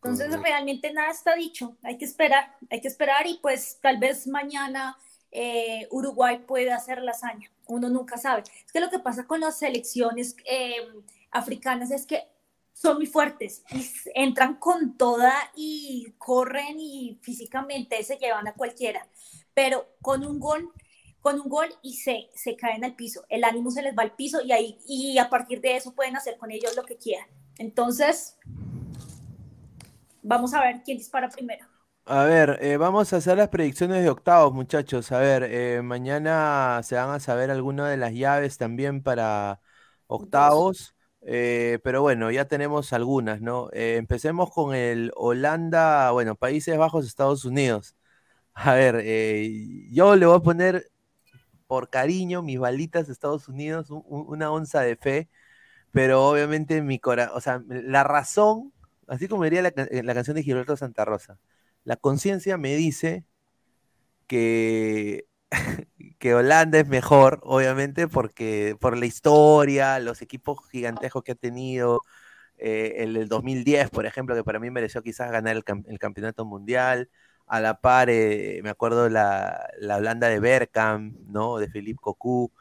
entonces, 0.04 0.41
realmente 0.41 0.91
nada 0.91 1.12
está 1.12 1.36
dicho, 1.36 1.78
hay 1.82 1.97
que 1.97 2.06
esperar, 2.06 2.56
hay 2.70 2.82
que 2.82 2.88
esperar 2.88 3.26
y 3.26 3.39
pues 3.41 3.80
tal 3.82 3.97
vez 3.97 4.28
mañana 4.28 4.97
eh, 5.32 5.88
Uruguay 5.91 6.39
pueda 6.45 6.76
hacer 6.76 7.01
la 7.01 7.12
hazaña, 7.12 7.49
uno 7.68 7.89
nunca 7.89 8.18
sabe. 8.18 8.43
Es 8.66 8.72
que 8.72 8.80
lo 8.80 8.89
que 8.89 8.99
pasa 8.99 9.26
con 9.26 9.39
las 9.39 9.58
selecciones 9.58 10.36
em, 10.45 11.04
africanas 11.32 11.91
es 11.91 12.06
que 12.06 12.28
son 12.74 12.97
muy 12.97 13.06
fuertes 13.06 13.64
y 13.72 13.89
entran 14.14 14.56
con 14.56 14.97
toda 14.97 15.34
y 15.56 16.14
corren 16.18 16.80
y 16.80 17.18
físicamente 17.22 18.04
se 18.04 18.18
llevan 18.18 18.47
a 18.47 18.54
cualquiera, 18.54 19.08
pero 19.54 19.88
con 20.01 20.25
un 20.25 20.39
gol 20.39 20.71
con 21.21 21.39
un 21.39 21.47
gol 21.47 21.70
y 21.82 21.93
se, 21.93 22.30
se 22.36 22.58
caen 22.58 22.84
al 22.84 22.97
piso, 22.97 23.24
el 23.30 23.46
ánimo 23.46 23.71
se 23.71 23.82
les 23.82 23.97
va 23.97 24.04
al 24.04 24.13
piso 24.13 24.42
y 24.42 24.51
ahí 24.51 24.78
y 24.86 25.17
a 25.17 25.30
partir 25.30 25.62
de 25.62 25.78
eso 25.78 25.96
pueden 25.96 26.17
hacer 26.17 26.38
con 26.38 26.51
ellos 26.51 26.75
lo 26.75 26.84
que 26.84 26.97
quieran. 26.97 27.30
Entonces, 27.58 28.36
Vamos 30.24 30.54
a 30.55 30.62
ver 30.62 30.82
quién 30.83 30.97
dispara 30.97 31.29
primero. 31.29 31.66
A 32.05 32.25
ver, 32.25 32.58
eh, 32.62 32.75
vamos 32.78 33.13
a 33.13 33.17
hacer 33.17 33.37
las 33.37 33.47
predicciones 33.47 34.04
de 34.04 34.09
octavos, 34.09 34.54
muchachos. 34.54 35.12
A 35.13 35.20
ver, 35.20 35.43
eh, 35.45 35.82
mañana 35.82 36.82
se 36.83 36.95
van 36.95 37.09
a 37.12 37.20
saber 37.21 37.50
algunas 37.50 37.89
de 37.89 37.95
las 37.97 38.13
llaves 38.13 38.58
también 38.58 39.01
para, 39.01 39.62
octavos. 40.08 40.95
Eh, 41.21 41.79
pero 41.83 42.01
bueno, 42.01 42.29
ya 42.29 42.45
tenemos 42.45 42.91
algunas, 42.91 43.39
¿no? 43.41 43.70
Empecemos 43.71 44.51
con 44.51 44.75
el 44.75 45.12
Holanda, 45.16 46.12
bueno, 46.12 46.36
Países 46.36 46.78
Bajos, 46.78 47.05
Estados 47.08 47.45
Unidos. 47.45 47.95
A 48.54 48.74
ver, 48.75 49.04
yo 49.91 50.16
le 50.17 50.25
voy 50.28 50.37
a 50.37 50.39
poner 50.41 50.91
por 51.67 51.89
cariño 51.89 52.41
mis 52.43 52.59
balitas 52.59 53.08
de 53.08 53.13
Estados 53.13 53.47
Unidos, 53.47 53.89
un- 53.89 54.04
un- 54.08 54.25
una 54.28 54.51
onza 54.51 54.82
de 54.82 54.95
fe, 54.97 55.29
pero 55.91 56.28
obviamente 56.29 56.82
mi 56.83 57.00
corazón, 57.00 57.37
o 57.37 57.41
sea, 57.41 57.63
la 57.67 58.04
razón, 58.05 58.72
así 59.08 59.28
como 59.28 59.43
diría 59.43 59.62
la, 59.62 59.70
eh, 59.70 60.04
la 60.04 60.13
canción 60.13 60.36
de 60.36 60.43
Gilberto 60.43 60.78
Santa 60.78 61.05
Rosa, 61.05 61.39
la 61.84 61.96
conciencia 61.97 62.58
me 62.58 62.75
dice 62.75 63.25
que, 64.28 65.28
que 66.20 66.34
Holanda 66.36 66.80
es 66.80 66.88
mejor, 66.88 67.39
obviamente, 67.43 68.08
porque 68.08 68.75
por 68.80 68.97
la 68.97 69.05
historia, 69.05 70.00
los 70.00 70.21
equipos 70.21 70.59
gigantescos 70.70 71.24
que 71.24 71.34
ha 71.34 71.36
tenido, 71.36 72.01
eh, 72.58 72.96
el 73.00 73.13
del 73.16 73.28
2010, 73.30 73.89
por 73.89 74.05
ejemplo, 74.05 74.36
que 74.36 74.43
para 74.43 74.59
mí 74.59 74.70
mereció 74.71 75.01
quizás 75.04 75.32
ganar 75.32 75.55
el 75.58 76.00
campeonato 76.00 76.46
mundial. 76.46 77.09
A 77.47 77.59
la 77.62 77.80
par, 77.82 78.09
eh, 78.09 78.62
me 78.63 78.70
acuerdo 78.70 79.09
la, 79.09 79.70
la 79.80 79.97
Holanda 79.97 80.30
de 80.30 80.39
Bergkamp, 80.39 81.17
¿no? 81.28 81.58
De 81.59 81.70
Philippe 81.70 82.00
Cocu, 82.01 82.51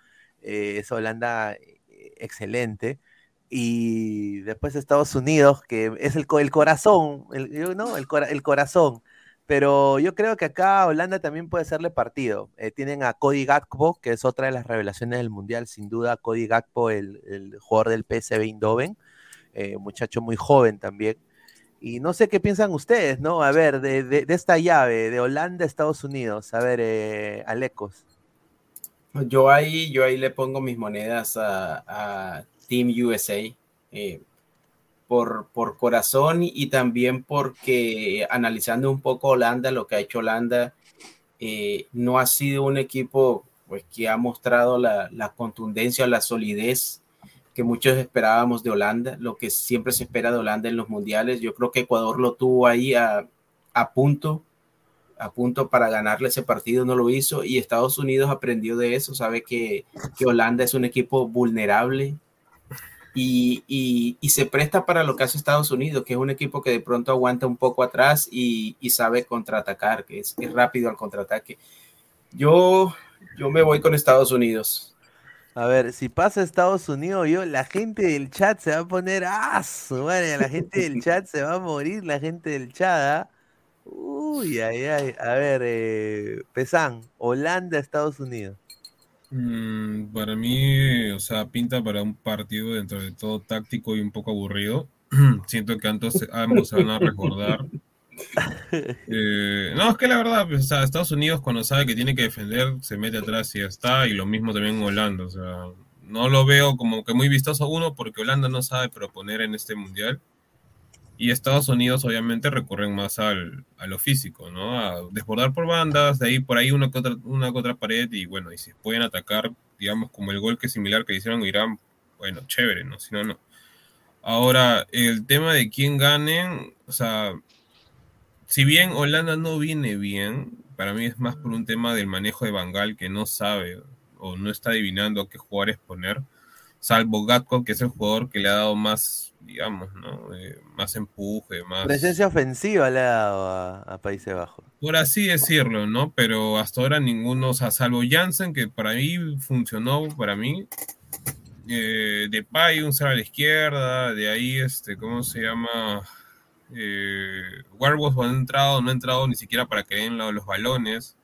eh, 0.43 0.79
esa 0.79 0.97
Holanda 0.97 1.55
eh, 1.55 1.83
excelente. 2.17 3.01
Y 3.55 4.41
después 4.43 4.75
Estados 4.77 5.15
Unidos, 5.15 5.63
que 5.69 5.93
es 6.01 6.17
el, 6.17 6.27
el 6.41 6.51
corazón, 6.51 7.27
el, 7.35 7.77
¿no? 7.77 7.97
El, 7.99 8.07
el 8.31 8.43
corazón. 8.43 9.03
Pero 9.47 9.99
yo 9.99 10.15
creo 10.15 10.37
que 10.39 10.47
acá 10.47 10.87
Holanda 10.87 11.21
también 11.21 11.51
puede 11.51 11.63
hacerle 11.63 11.91
partido. 11.91 12.51
Eh, 12.57 12.71
tienen 12.71 13.03
a 13.03 13.13
Cody 13.15 13.45
Gakpo, 13.45 14.01
que 14.01 14.13
es 14.13 14.25
otra 14.25 14.47
de 14.47 14.53
las 14.53 14.67
revelaciones 14.67 15.19
del 15.19 15.31
Mundial, 15.31 15.67
sin 15.67 15.89
duda. 15.91 16.17
Cody 16.17 16.47
Gakpo, 16.47 16.91
el, 16.91 17.21
el 17.27 17.59
jugador 17.61 17.91
del 17.91 18.05
PSV 18.05 18.43
Eindhoven, 18.45 18.97
eh, 19.55 19.79
muchacho 19.79 20.21
muy 20.23 20.37
joven 20.37 20.79
también. 20.81 21.19
Y 21.81 22.01
no 22.01 22.13
sé 22.15 22.29
qué 22.29 22.41
piensan 22.41 22.73
ustedes, 22.73 23.21
¿no? 23.21 23.43
A 23.43 23.53
ver, 23.53 23.81
de, 23.81 24.05
de- 24.05 24.27
esta 24.35 24.59
llave, 24.59 25.11
de 25.11 25.21
Holanda 25.21 25.65
a 25.65 25.69
Estados 25.69 26.05
Unidos. 26.05 26.55
A 26.55 26.61
ver, 26.61 26.81
eh, 26.83 27.45
Alecos. 27.47 28.07
Yo 29.29 29.51
ahí, 29.51 29.93
yo 29.93 30.05
ahí 30.05 30.17
le 30.17 30.31
pongo 30.31 30.61
mis 30.61 30.79
monedas 30.79 31.37
a 31.37 32.45
Team 32.73 32.89
USA 33.05 33.43
eh, 33.91 34.23
por, 35.07 35.49
por 35.53 35.77
corazón 35.77 36.39
y 36.43 36.69
también 36.69 37.23
porque 37.23 38.27
analizando 38.31 38.91
un 38.91 39.03
poco 39.03 39.29
Holanda, 39.29 39.71
lo 39.71 39.87
que 39.87 39.97
ha 39.97 40.01
hecho 40.01 40.21
Holanda, 40.21 40.73
eh, 41.39 41.87
no 41.93 42.19
ha 42.19 42.25
sido 42.25 42.63
un 42.63 42.79
equipo 42.79 43.45
pues, 43.69 43.85
que 43.95 44.09
ha 44.09 44.17
mostrado 44.17 44.79
la, 44.79 45.11
la 45.13 45.35
contundencia, 45.35 46.07
la 46.07 46.23
solidez 46.23 47.03
que 47.53 47.63
muchos 47.63 47.99
esperábamos 47.99 48.63
de 48.63 48.71
Holanda, 48.71 49.19
lo 49.21 49.37
que 49.37 49.51
siempre 49.51 49.93
se 49.93 50.05
espera 50.05 50.33
de 50.33 50.39
Holanda 50.39 50.71
en 50.71 50.77
los 50.77 50.89
mundiales. 50.89 51.43
Yo 51.43 51.55
creo 51.55 51.73
que 51.73 51.81
Ecuador 51.81 52.19
lo 52.19 52.33
tuvo 52.33 52.67
ahí 52.67 52.95
a, 52.95 53.29
a 53.75 53.93
punto, 53.93 54.43
a 55.19 55.31
punto 55.31 55.69
para 55.69 55.91
ganarle 55.91 56.29
ese 56.29 56.43
partido, 56.43 56.87
no 56.87 56.97
lo 56.97 57.11
hizo 57.11 57.45
y 57.45 57.59
Estados 57.59 57.99
Unidos 57.99 58.31
aprendió 58.31 58.79
de 58.79 58.95
eso, 58.95 59.15
sabe 59.15 59.43
que, 59.43 59.85
que 60.17 60.25
Holanda 60.25 60.65
es 60.65 60.73
un 60.73 60.87
equipo 60.87 61.29
vulnerable 61.29 62.17
y, 63.15 63.63
y, 63.67 64.17
y, 64.21 64.31
se 64.31 64.47
presta 64.47 64.87
para 64.87 65.05
lo 65.05 65.17
que 65.17 65.25
hace 65.25 65.37
Estados 65.37 65.71
Unidos, 65.71 66.05
que 66.05 66.15
es 66.15 66.19
un 66.19 66.31
equipo 66.31 66.63
que 66.63 66.71
de 66.71 66.81
pronto 66.81 67.13
aguanta 67.13 67.47
un 67.47 67.59
poco 67.59 67.83
atrás 67.83 68.27
y, 68.31 68.77
y 68.81 68.91
sabe 68.91 69.25
contraatacar, 69.25 70.05
que 70.05 70.21
es, 70.21 70.35
es, 70.39 70.53
rápido 70.53 70.89
al 70.89 70.97
contraataque. 70.97 71.59
Yo, 72.33 72.95
yo 73.39 73.51
me 73.51 73.63
voy 73.63 73.81
con 73.81 73.95
Estados 73.95 74.33
Unidos. 74.33 74.95
A 75.55 75.67
ver, 75.67 75.93
si 75.93 76.09
pasa 76.09 76.43
Estados 76.43 76.89
Unidos, 76.89 77.29
yo, 77.29 77.45
la 77.45 77.65
gente 77.65 78.07
del 78.07 78.31
chat 78.31 78.59
se 78.59 78.71
va 78.71 78.79
a 78.79 78.89
poner 78.89 79.25
¡ah! 79.27 79.63
Madre, 79.91 80.39
la 80.39 80.49
gente 80.49 80.81
del 80.81 81.03
chat 81.05 81.27
se 81.27 81.43
va 81.43 81.55
a 81.55 81.59
morir, 81.59 82.05
la 82.05 82.19
gente 82.19 82.51
del 82.51 82.73
chat. 82.73 82.89
¿ah? 82.89 83.31
Uy, 83.85 84.61
ay, 84.61 84.87
ay. 84.87 85.15
A 85.21 85.35
ver, 85.35 85.61
eh, 85.63 86.43
Pesán, 86.55 87.03
Holanda, 87.19 87.79
Estados 87.79 88.19
Unidos. 88.19 88.57
Mm, 89.35 90.13
para 90.13 90.37
mí, 90.37 91.11
o 91.11 91.19
sea, 91.19 91.47
pinta 91.47 91.83
para 91.83 92.03
un 92.03 92.15
partido 92.15 92.75
dentro 92.75 93.01
de 93.01 93.13
todo 93.13 93.41
táctico 93.41 93.97
y 93.97 94.01
un 94.01 94.13
poco 94.13 94.31
aburrido. 94.31 94.89
Siento 95.47 95.79
que 95.79 95.89
ambos, 95.89 96.29
ambos 96.31 96.69
se 96.69 96.77
van 96.77 96.91
a 96.91 96.99
recordar. 96.99 97.65
Eh, 98.71 99.73
no, 99.75 99.91
es 99.91 99.97
que 99.97 100.07
la 100.07 100.19
verdad, 100.19 100.47
pues, 100.47 100.65
o 100.65 100.69
sea, 100.69 100.85
Estados 100.85 101.11
Unidos 101.13 101.41
cuando 101.41 101.65
sabe 101.65 101.87
que 101.87 101.95
tiene 101.95 102.15
que 102.15 102.23
defender, 102.23 102.75
se 102.83 102.97
mete 102.97 103.19
atrás 103.19 103.55
y 103.55 103.61
ya 103.61 103.67
está, 103.67 104.07
y 104.07 104.13
lo 104.13 104.27
mismo 104.27 104.53
también 104.53 104.77
en 104.77 104.83
Holanda, 104.83 105.25
o 105.25 105.31
sea, 105.31 105.65
no 106.03 106.29
lo 106.29 106.45
veo 106.45 106.77
como 106.77 107.05
que 107.05 107.15
muy 107.15 107.29
vistoso 107.29 107.67
uno 107.69 107.95
porque 107.95 108.21
Holanda 108.21 108.49
no 108.49 108.63
sabe 108.63 108.91
proponer 108.91 109.41
en 109.41 109.55
este 109.55 109.75
mundial. 109.75 110.21
Y 111.23 111.31
Estados 111.31 111.69
Unidos 111.69 112.05
obviamente 112.05 112.51
recurren 112.51 112.97
más 112.97 113.21
al, 113.21 113.65
a 113.77 113.87
lo 113.87 114.01
físico, 114.01 114.51
¿no? 114.51 114.77
A 114.81 115.03
desbordar 115.13 115.53
por 115.53 115.69
bandas, 115.69 116.19
de 116.19 116.27
ahí 116.27 116.41
por 116.41 116.59
ahí 116.59 116.73
una 116.73 116.91
que 116.91 116.99
otra, 116.99 117.15
una 117.23 117.53
que 117.53 117.75
pared 117.77 118.11
y 118.11 118.27
bueno, 118.27 118.53
y 118.53 118.59
si 118.59 118.73
pueden 118.75 119.03
atacar, 119.03 119.53
digamos, 119.79 120.11
como 120.11 120.33
el 120.33 120.41
gol 120.41 120.59
que 120.59 120.69
similar 120.69 121.05
que 121.05 121.15
hicieron 121.15 121.45
Irán, 121.45 121.79
bueno, 122.19 122.41
chévere, 122.49 122.83
¿no? 122.83 122.99
Si 122.99 123.15
no, 123.15 123.23
no. 123.23 123.39
Ahora, 124.21 124.89
el 124.91 125.25
tema 125.25 125.55
de 125.55 125.71
quién 125.71 125.97
ganen, 125.97 126.75
o 126.89 126.93
sea, 126.93 127.35
si 128.47 128.65
bien 128.65 128.91
Holanda 128.91 129.37
no 129.37 129.61
viene 129.61 129.97
bien, 129.97 130.59
para 130.75 130.93
mí 130.93 131.05
es 131.07 131.21
más 131.21 131.37
por 131.37 131.53
un 131.53 131.67
tema 131.67 131.95
del 131.95 132.09
manejo 132.09 132.47
de 132.47 132.51
Bangal 132.51 132.97
que 132.97 133.09
no 133.09 133.27
sabe 133.27 133.81
o 134.19 134.37
no 134.37 134.51
está 134.51 134.71
adivinando 134.71 135.29
qué 135.29 135.39
jugadores 135.39 135.79
poner, 135.87 136.21
salvo 136.81 137.25
Gatko, 137.27 137.63
que 137.63 137.71
es 137.71 137.81
el 137.81 137.91
jugador 137.91 138.29
que 138.29 138.41
le 138.41 138.49
ha 138.49 138.55
dado 138.55 138.75
más, 138.75 139.32
digamos, 139.45 139.93
¿no? 139.95 140.35
Eh, 140.35 140.59
más 140.77 140.97
empuje, 140.97 141.65
más... 141.65 141.87
Presencia 141.87 142.27
ofensiva 142.27 142.91
le 142.91 143.01
ha 143.01 143.05
dado 143.05 143.49
a, 143.49 143.83
a, 143.83 143.99
Países 143.99 144.35
Bajos. 144.35 144.65
Por 144.81 144.97
así 144.97 145.27
decirlo, 145.27 145.87
¿no? 145.87 146.13
Pero 146.15 146.59
hasta 146.59 146.81
ahora 146.81 147.01
ninguno, 147.01 147.51
o 147.51 147.55
sea, 147.55 147.71
salvo 147.71 148.01
Jansen, 148.09 148.55
que 148.55 148.69
para 148.69 148.95
mí 148.95 149.39
funcionó, 149.39 150.09
para 150.17 150.37
mí, 150.37 150.67
eh, 151.69 152.29
de 152.31 152.43
Pay, 152.43 152.81
un 152.81 152.93
ser 152.93 153.09
a 153.09 153.15
la 153.15 153.21
izquierda, 153.21 154.15
de 154.15 154.29
ahí, 154.29 154.59
este, 154.59 154.97
¿cómo 154.97 155.23
se 155.23 155.43
llama? 155.43 156.03
Eh, 156.75 157.63
Warwolf 157.79 158.17
no 158.17 158.23
ha 158.23 158.31
entrado, 158.31 158.81
no 158.81 158.89
ha 158.89 158.93
entrado 158.93 159.29
ni 159.29 159.35
siquiera 159.35 159.67
para 159.67 159.83
que 159.83 159.97
den 159.97 160.19
los 160.19 160.45
balones. 160.45 161.17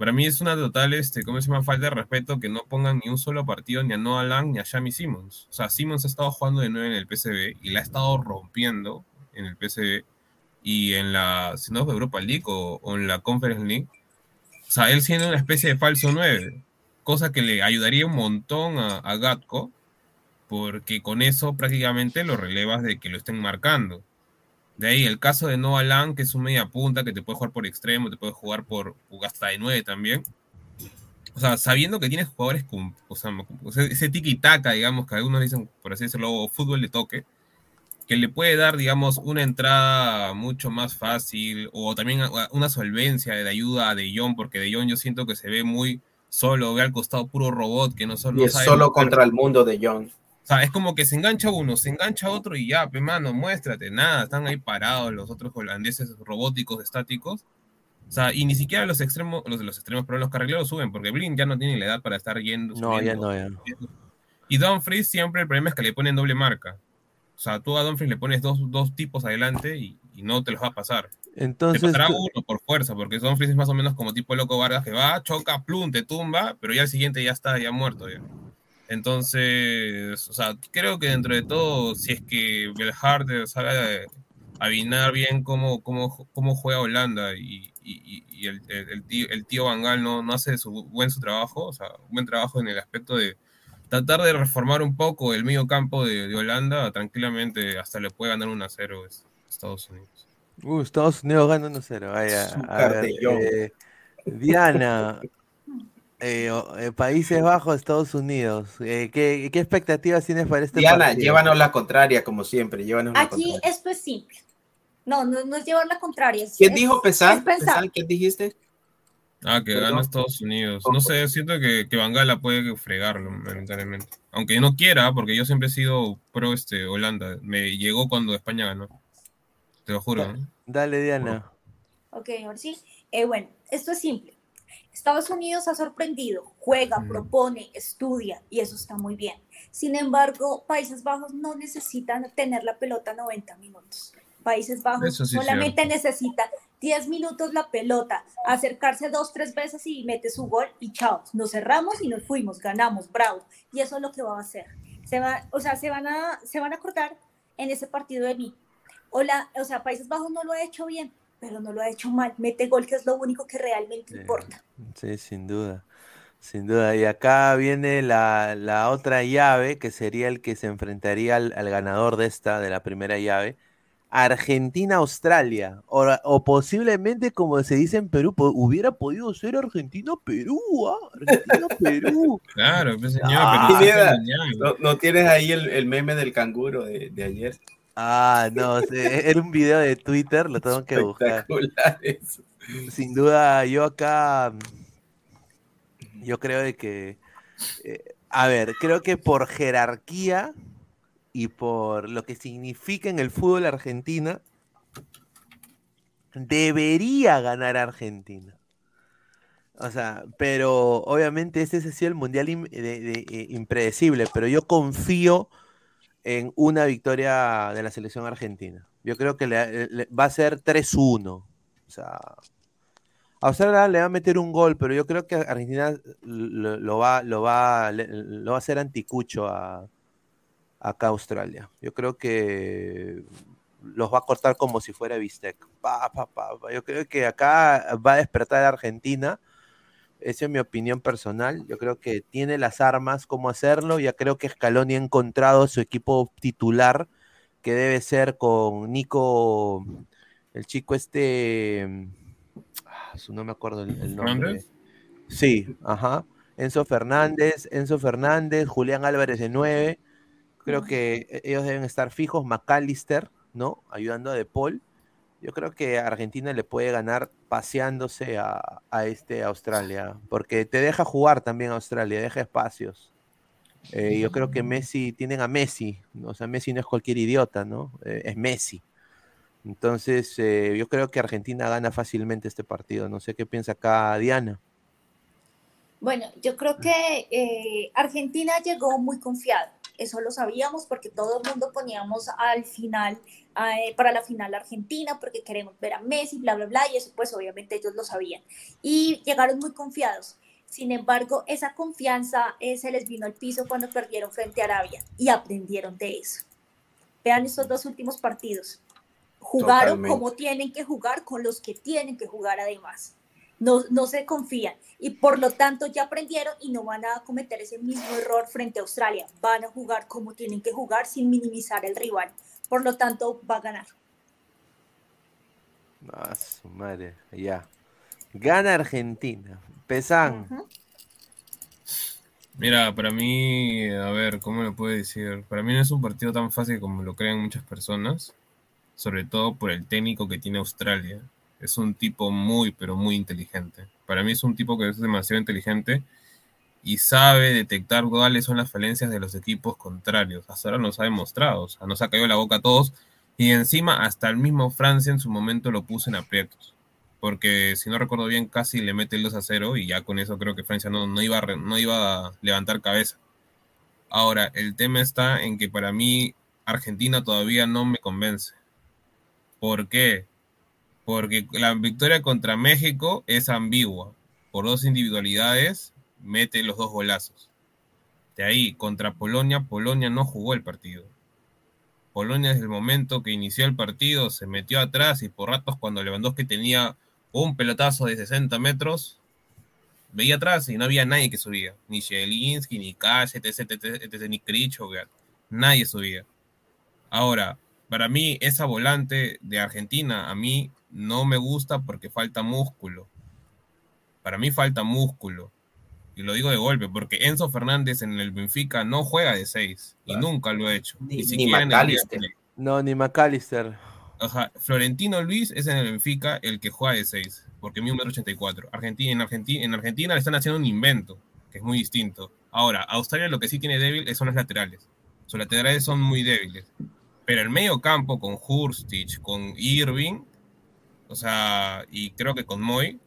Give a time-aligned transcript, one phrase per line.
[0.00, 1.62] Para mí es una total, este, ¿cómo se llama?
[1.62, 4.58] Falta de respeto que no pongan ni un solo partido ni a Noah Lang ni
[4.58, 5.46] a Shami Simmons.
[5.50, 8.16] O sea, Simmons ha estado jugando de nuevo en el PCB y la ha estado
[8.16, 9.04] rompiendo
[9.34, 10.06] en el PCB
[10.62, 13.88] y en la, si no, Europa League o, o en la Conference League.
[14.66, 16.64] O sea, él siendo una especie de falso 9,
[17.02, 19.70] cosa que le ayudaría un montón a, a Gatko,
[20.48, 24.02] porque con eso prácticamente lo relevas de que lo estén marcando.
[24.80, 27.36] De ahí el caso de Noah Lang, que es un media punta que te puede
[27.36, 30.24] jugar por extremo, te puede jugar por hasta de 9 también.
[31.34, 33.30] O sea, sabiendo que tienes jugadores con, o sea,
[33.90, 37.24] ese tiki-taka, digamos, que algunos dicen, por así decirlo, fútbol de toque,
[38.08, 43.46] que le puede dar, digamos, una entrada mucho más fácil o también una solvencia de
[43.50, 46.00] ayuda a De Jong, porque De Jong yo siento que se ve muy
[46.30, 48.40] solo, ve al costado puro robot que no solo...
[48.40, 50.08] Y es solo contra el mundo De Jong.
[50.50, 53.88] Sea, es como que se engancha uno, se engancha otro y ya, pe mano, muéstrate,
[53.88, 57.44] nada, están ahí parados los otros holandeses robóticos, estáticos.
[58.08, 60.90] O sea, y ni siquiera los extremos, los de los extremos, pero los carrileros suben,
[60.90, 62.74] porque Blin ya no tiene la edad para estar yendo.
[62.74, 63.32] No, subiendo.
[63.32, 63.76] ya no, ya.
[64.48, 66.78] Y Dumfries siempre el problema es que le ponen doble marca.
[67.36, 70.50] O sea, tú a Dumfries le pones dos, dos tipos adelante y, y, no te
[70.50, 71.10] los va a pasar.
[71.36, 74.58] Entonces, te pasará uno por fuerza, porque Dumfries es más o menos como tipo loco
[74.58, 78.10] Vargas que va, choca, plum, te tumba, pero ya el siguiente ya está ya muerto.
[78.10, 78.20] Ya.
[78.90, 84.06] Entonces, o sea, creo que dentro de todo, si es que Belhardt sabe
[84.58, 89.66] adivinar bien cómo, cómo, cómo juega Holanda y, y, y el, el, tío, el tío
[89.66, 92.78] Bangal no, no hace su, buen su trabajo, o sea, un buen trabajo en el
[92.80, 93.36] aspecto de,
[93.88, 98.32] tratar de reformar un poco el medio campo de, de Holanda, tranquilamente hasta le puede
[98.32, 100.28] ganar 1 a 0 es- Estados Unidos.
[100.62, 102.12] Uh, Estados Unidos gana 1-0.
[102.12, 103.38] Vaya, Su a ver, cartellón.
[103.40, 103.72] eh,
[104.26, 105.20] Diana,
[106.20, 108.68] eh, eh, Países Bajos, Estados Unidos.
[108.80, 111.22] eh, ¿qué, qué expectativas tienes para este Diana, partido?
[111.24, 112.84] llévanos la contraria, como siempre.
[112.84, 114.36] Llévanos Aquí esto es simple.
[115.04, 116.44] No, no, no es llevar la contraria.
[116.44, 117.42] es- ¿Quién es- dijo pesar?
[117.42, 117.90] ¿Pesar?
[117.90, 118.54] ¿Qué dijiste?
[119.42, 120.84] Ah, que gana Estados Unidos.
[120.92, 124.06] No sé, siento que, que Bangala puede fregarlo, lamentablemente.
[124.32, 127.38] Aunque no quiera, porque yo siempre he sido pro este, Holanda.
[127.40, 128.88] Me llegó cuando España ganó.
[129.84, 130.30] Te lo juro.
[130.34, 130.46] ¿no?
[130.66, 131.50] Dale, Diana.
[132.10, 132.76] Ok, ahora sí.
[133.10, 134.34] Eh, bueno, esto es simple.
[134.92, 137.08] Estados Unidos ha sorprendido, juega, Ujú.
[137.08, 139.40] propone, estudia y eso está muy bien.
[139.70, 144.12] Sin embargo, Países Bajos no necesitan tener la pelota 90 minutos.
[144.42, 146.44] Países Bajos sí solamente necesita
[146.80, 151.50] 10 minutos la pelota, acercarse dos, tres veces y mete su gol y chao, nos
[151.50, 153.44] cerramos y nos fuimos, ganamos, bravo.
[153.72, 154.66] Y eso es lo que va a hacer.
[155.04, 157.18] Se va, o sea, se van a, se van a acordar
[157.58, 158.54] en ese partido de mí.
[159.10, 161.88] O, la- o sea, Países Bajos no lo ha hecho bien, pero no lo ha
[161.90, 162.34] hecho mal.
[162.38, 164.18] Mete gol, que es lo único que realmente Sí.
[164.18, 164.64] importa.
[164.94, 165.84] Sí, sin duda.
[166.40, 166.96] Sin duda.
[166.96, 171.70] Y acá viene la, la otra llave, que sería el que se enfrentaría al, al
[171.70, 173.58] ganador de esta, de la primera llave.
[174.10, 175.82] Argentina-Australia.
[175.86, 180.60] O, o posiblemente, como se dice en Perú, po- hubiera podido ser Argentina-Perú.
[180.88, 180.96] ¿ah?
[181.14, 182.40] Argentina-Perú.
[182.54, 184.58] Claro, pues señor, Ah, pero mundial.
[184.58, 187.60] ¿No, no tienes ahí el, el meme del canguro de, de ayer?
[187.96, 191.46] Ah, no, sé, era un video de Twitter, lo tengo que buscar.
[192.02, 192.42] Eso.
[192.90, 194.52] Sin duda, yo acá,
[196.22, 197.18] yo creo de que,
[197.84, 200.54] eh, a ver, creo que por jerarquía
[201.32, 204.40] y por lo que significa en el fútbol Argentina,
[206.34, 208.56] debería ganar Argentina.
[209.74, 214.46] O sea, pero obviamente ese ha sido el mundial im- de- de- eh, impredecible, pero
[214.46, 215.48] yo confío
[216.24, 218.88] en una victoria de la selección argentina.
[219.04, 221.46] Yo creo que le- le- va a ser 3-1.
[221.86, 222.20] O sea,
[223.42, 227.40] Australia le va a meter un gol, pero yo creo que Argentina lo, va, lo,
[227.42, 229.88] va, lo va a hacer anticucho a,
[230.80, 231.70] acá a Australia.
[231.80, 233.24] Yo creo que
[233.82, 235.56] los va a cortar como si fuera bistec.
[235.80, 236.50] Pa, pa, pa.
[236.72, 239.40] Yo creo que acá va a despertar a Argentina.
[240.22, 241.66] Esa es mi opinión personal.
[241.66, 243.98] Yo creo que tiene las armas como hacerlo.
[244.00, 247.08] Ya creo que Scaloni ha encontrado su equipo titular,
[247.62, 249.84] que debe ser con Nico,
[250.54, 252.08] el chico este,
[252.86, 254.48] ah, su- no me acuerdo el, el nombre.
[254.48, 254.66] ¿Fernández?
[255.28, 256.24] Sí, ajá.
[256.56, 259.98] Enzo Fernández, Enzo Fernández, Julián Álvarez de 9.
[260.64, 262.44] Creo que e- ellos deben estar fijos.
[262.44, 263.82] McAllister, ¿no?
[263.90, 264.82] Ayudando a De Paul.
[265.40, 271.04] Yo creo que Argentina le puede ganar paseándose a, a este Australia, porque te deja
[271.04, 273.12] jugar también Australia, deja espacios.
[273.92, 277.64] Eh, yo creo que Messi, tienen a Messi, o sea, Messi no es cualquier idiota,
[277.64, 277.92] ¿no?
[278.04, 278.82] Eh, es Messi.
[279.64, 283.08] Entonces, eh, yo creo que Argentina gana fácilmente este partido.
[283.08, 284.58] No sé qué piensa acá Diana.
[286.00, 289.70] Bueno, yo creo que eh, Argentina llegó muy confiado.
[289.98, 293.18] Eso lo sabíamos porque todo el mundo poníamos al final,
[293.56, 297.12] eh, para la final Argentina, porque queremos ver a Messi, bla, bla, bla, y eso
[297.16, 298.42] pues obviamente ellos lo sabían.
[298.80, 300.36] Y llegaron muy confiados.
[300.66, 305.04] Sin embargo, esa confianza eh, se les vino al piso cuando perdieron frente a Arabia
[305.18, 306.44] y aprendieron de eso.
[307.24, 308.80] Vean estos dos últimos partidos.
[309.40, 310.08] Jugaron Totalmente.
[310.10, 313.16] como tienen que jugar, con los que tienen que jugar además.
[313.58, 317.60] No, no se confían y por lo tanto ya aprendieron y no van a cometer
[317.60, 319.26] ese mismo error frente a Australia.
[319.42, 322.32] Van a jugar como tienen que jugar sin minimizar el rival.
[322.70, 323.86] Por lo tanto, va a ganar.
[326.12, 327.68] Ah, su madre, ya.
[328.32, 329.58] Gana Argentina.
[329.88, 330.46] Pesan.
[332.56, 335.42] Mira, para mí, a ver, ¿cómo lo puedo decir?
[335.48, 338.32] Para mí no es un partido tan fácil como lo creen muchas personas,
[338.94, 341.20] sobre todo por el técnico que tiene Australia.
[341.58, 343.88] Es un tipo muy, pero muy inteligente.
[344.06, 346.04] Para mí es un tipo que es demasiado inteligente
[346.82, 350.44] y sabe detectar cuáles son las falencias de los equipos contrarios.
[350.48, 352.92] Hasta ahora nos ha demostrado, o sea, nos ha caído la boca a todos
[353.36, 356.74] y encima hasta el mismo Francia en su momento lo puso en aprietos.
[357.20, 360.18] Porque si no recuerdo bien, casi le mete el 2 a 0 y ya con
[360.18, 363.18] eso creo que Francia no, no, iba, no iba a levantar cabeza.
[364.08, 366.34] Ahora, el tema está en que para mí
[366.64, 368.54] Argentina todavía no me convence.
[369.58, 370.26] ¿Por qué?
[371.04, 374.12] Porque la victoria contra México es ambigua.
[374.50, 377.50] Por dos individualidades, mete los dos golazos.
[378.36, 381.04] De ahí, contra Polonia, Polonia no jugó el partido.
[382.12, 386.02] Polonia desde el momento que inició el partido se metió atrás y por ratos cuando
[386.02, 386.96] Lewandowski tenía
[387.32, 389.20] un pelotazo de 60 metros,
[390.12, 391.74] veía atrás y no había nadie que subía.
[391.88, 394.88] Ni Shelinski, ni Cash, etc, etc, etc, ni Kricho,
[395.48, 396.24] nadie subía.
[397.10, 403.08] Ahora, para mí, esa volante de Argentina, a mí no me gusta porque falta músculo.
[404.22, 405.52] Para mí falta músculo.
[406.20, 409.96] Y lo digo de golpe, porque Enzo Fernández en el Benfica no juega de 6
[410.04, 410.98] y nunca lo ha hecho.
[411.00, 411.98] Ni, siquiera en el
[412.56, 413.74] No, ni McAllister.
[414.20, 418.68] Ajá, Florentino Luis es en el Benfica el que juega de 6, porque mide 1,84
[418.70, 421.16] Argentina, en, Argentina, en Argentina le están haciendo un invento,
[421.50, 422.30] que es muy distinto.
[422.50, 424.86] Ahora, Australia lo que sí tiene débil son los laterales.
[425.24, 426.66] Sus laterales son muy débiles.
[427.24, 430.20] Pero el medio campo con Hurstich, con Irving,
[431.08, 433.00] o sea, y creo que con Moy,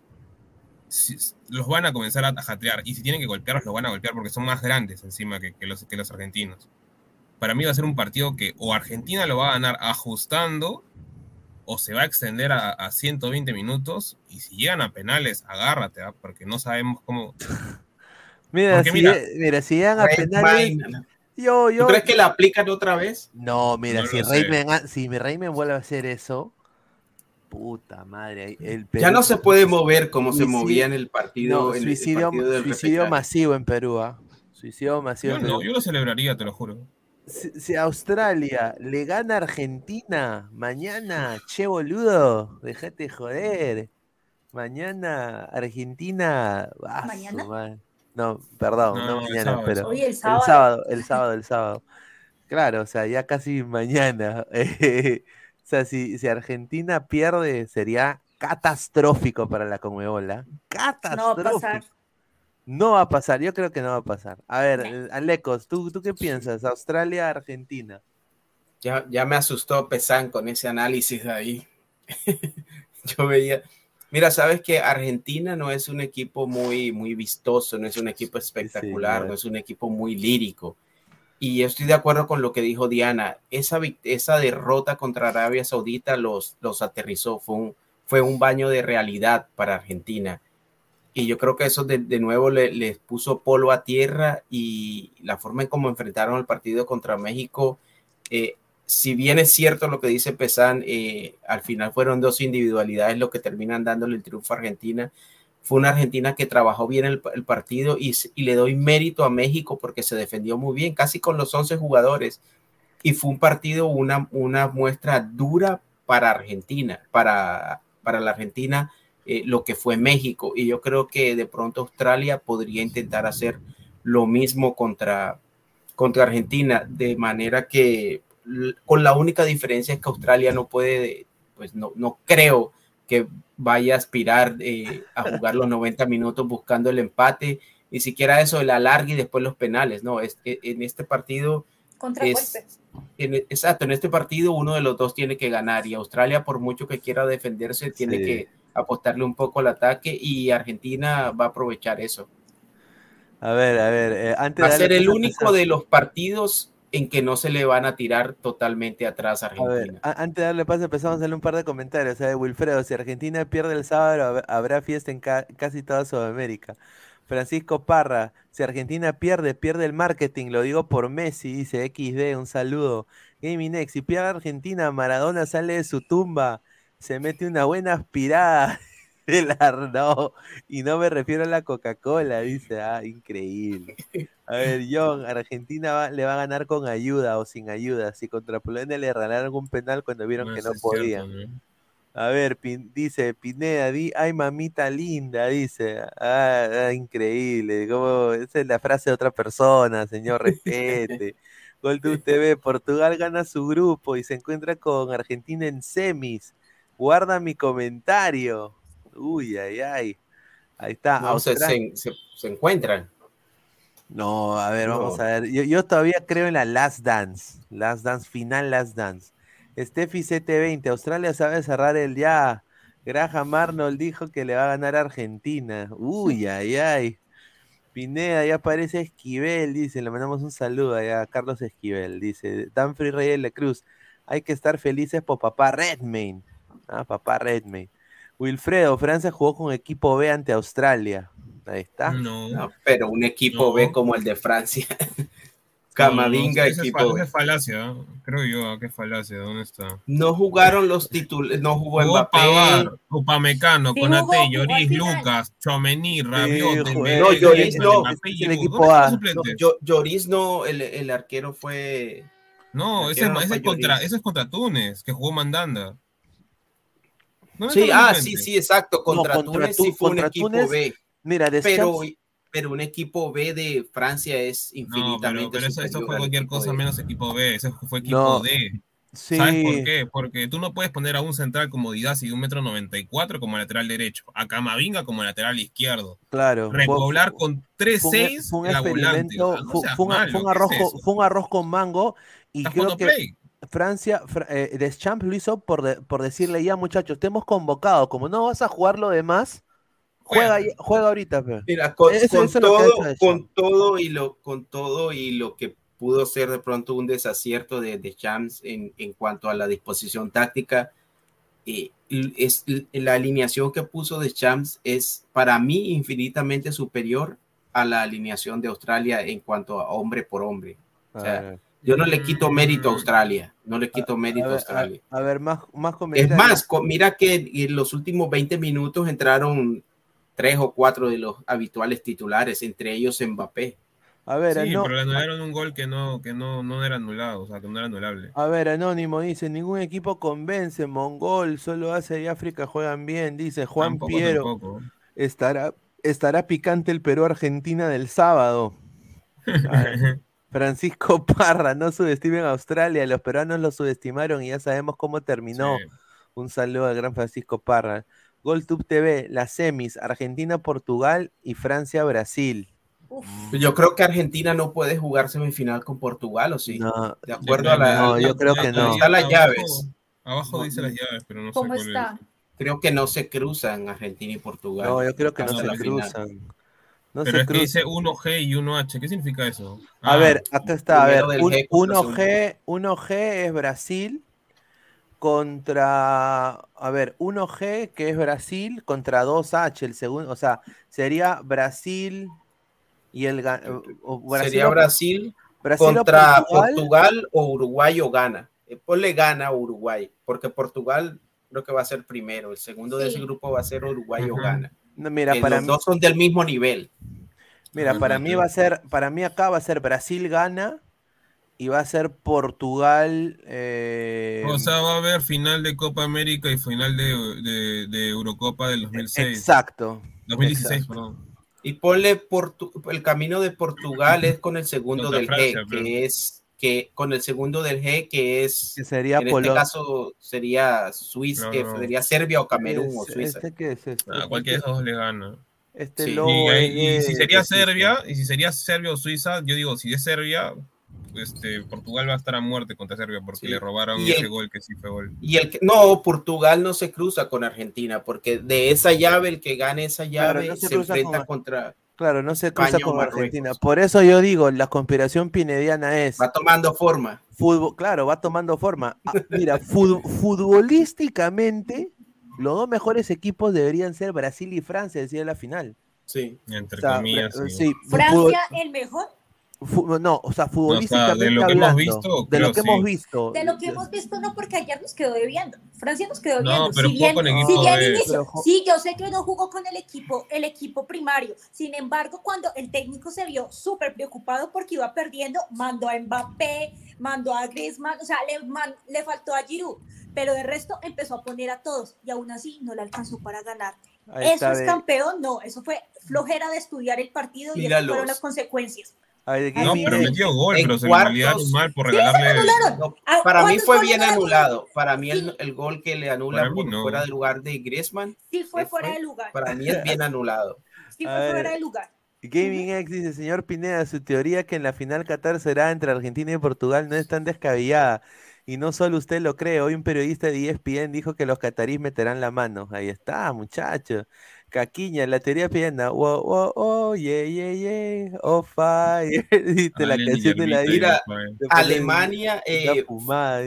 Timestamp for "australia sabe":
220.87-221.63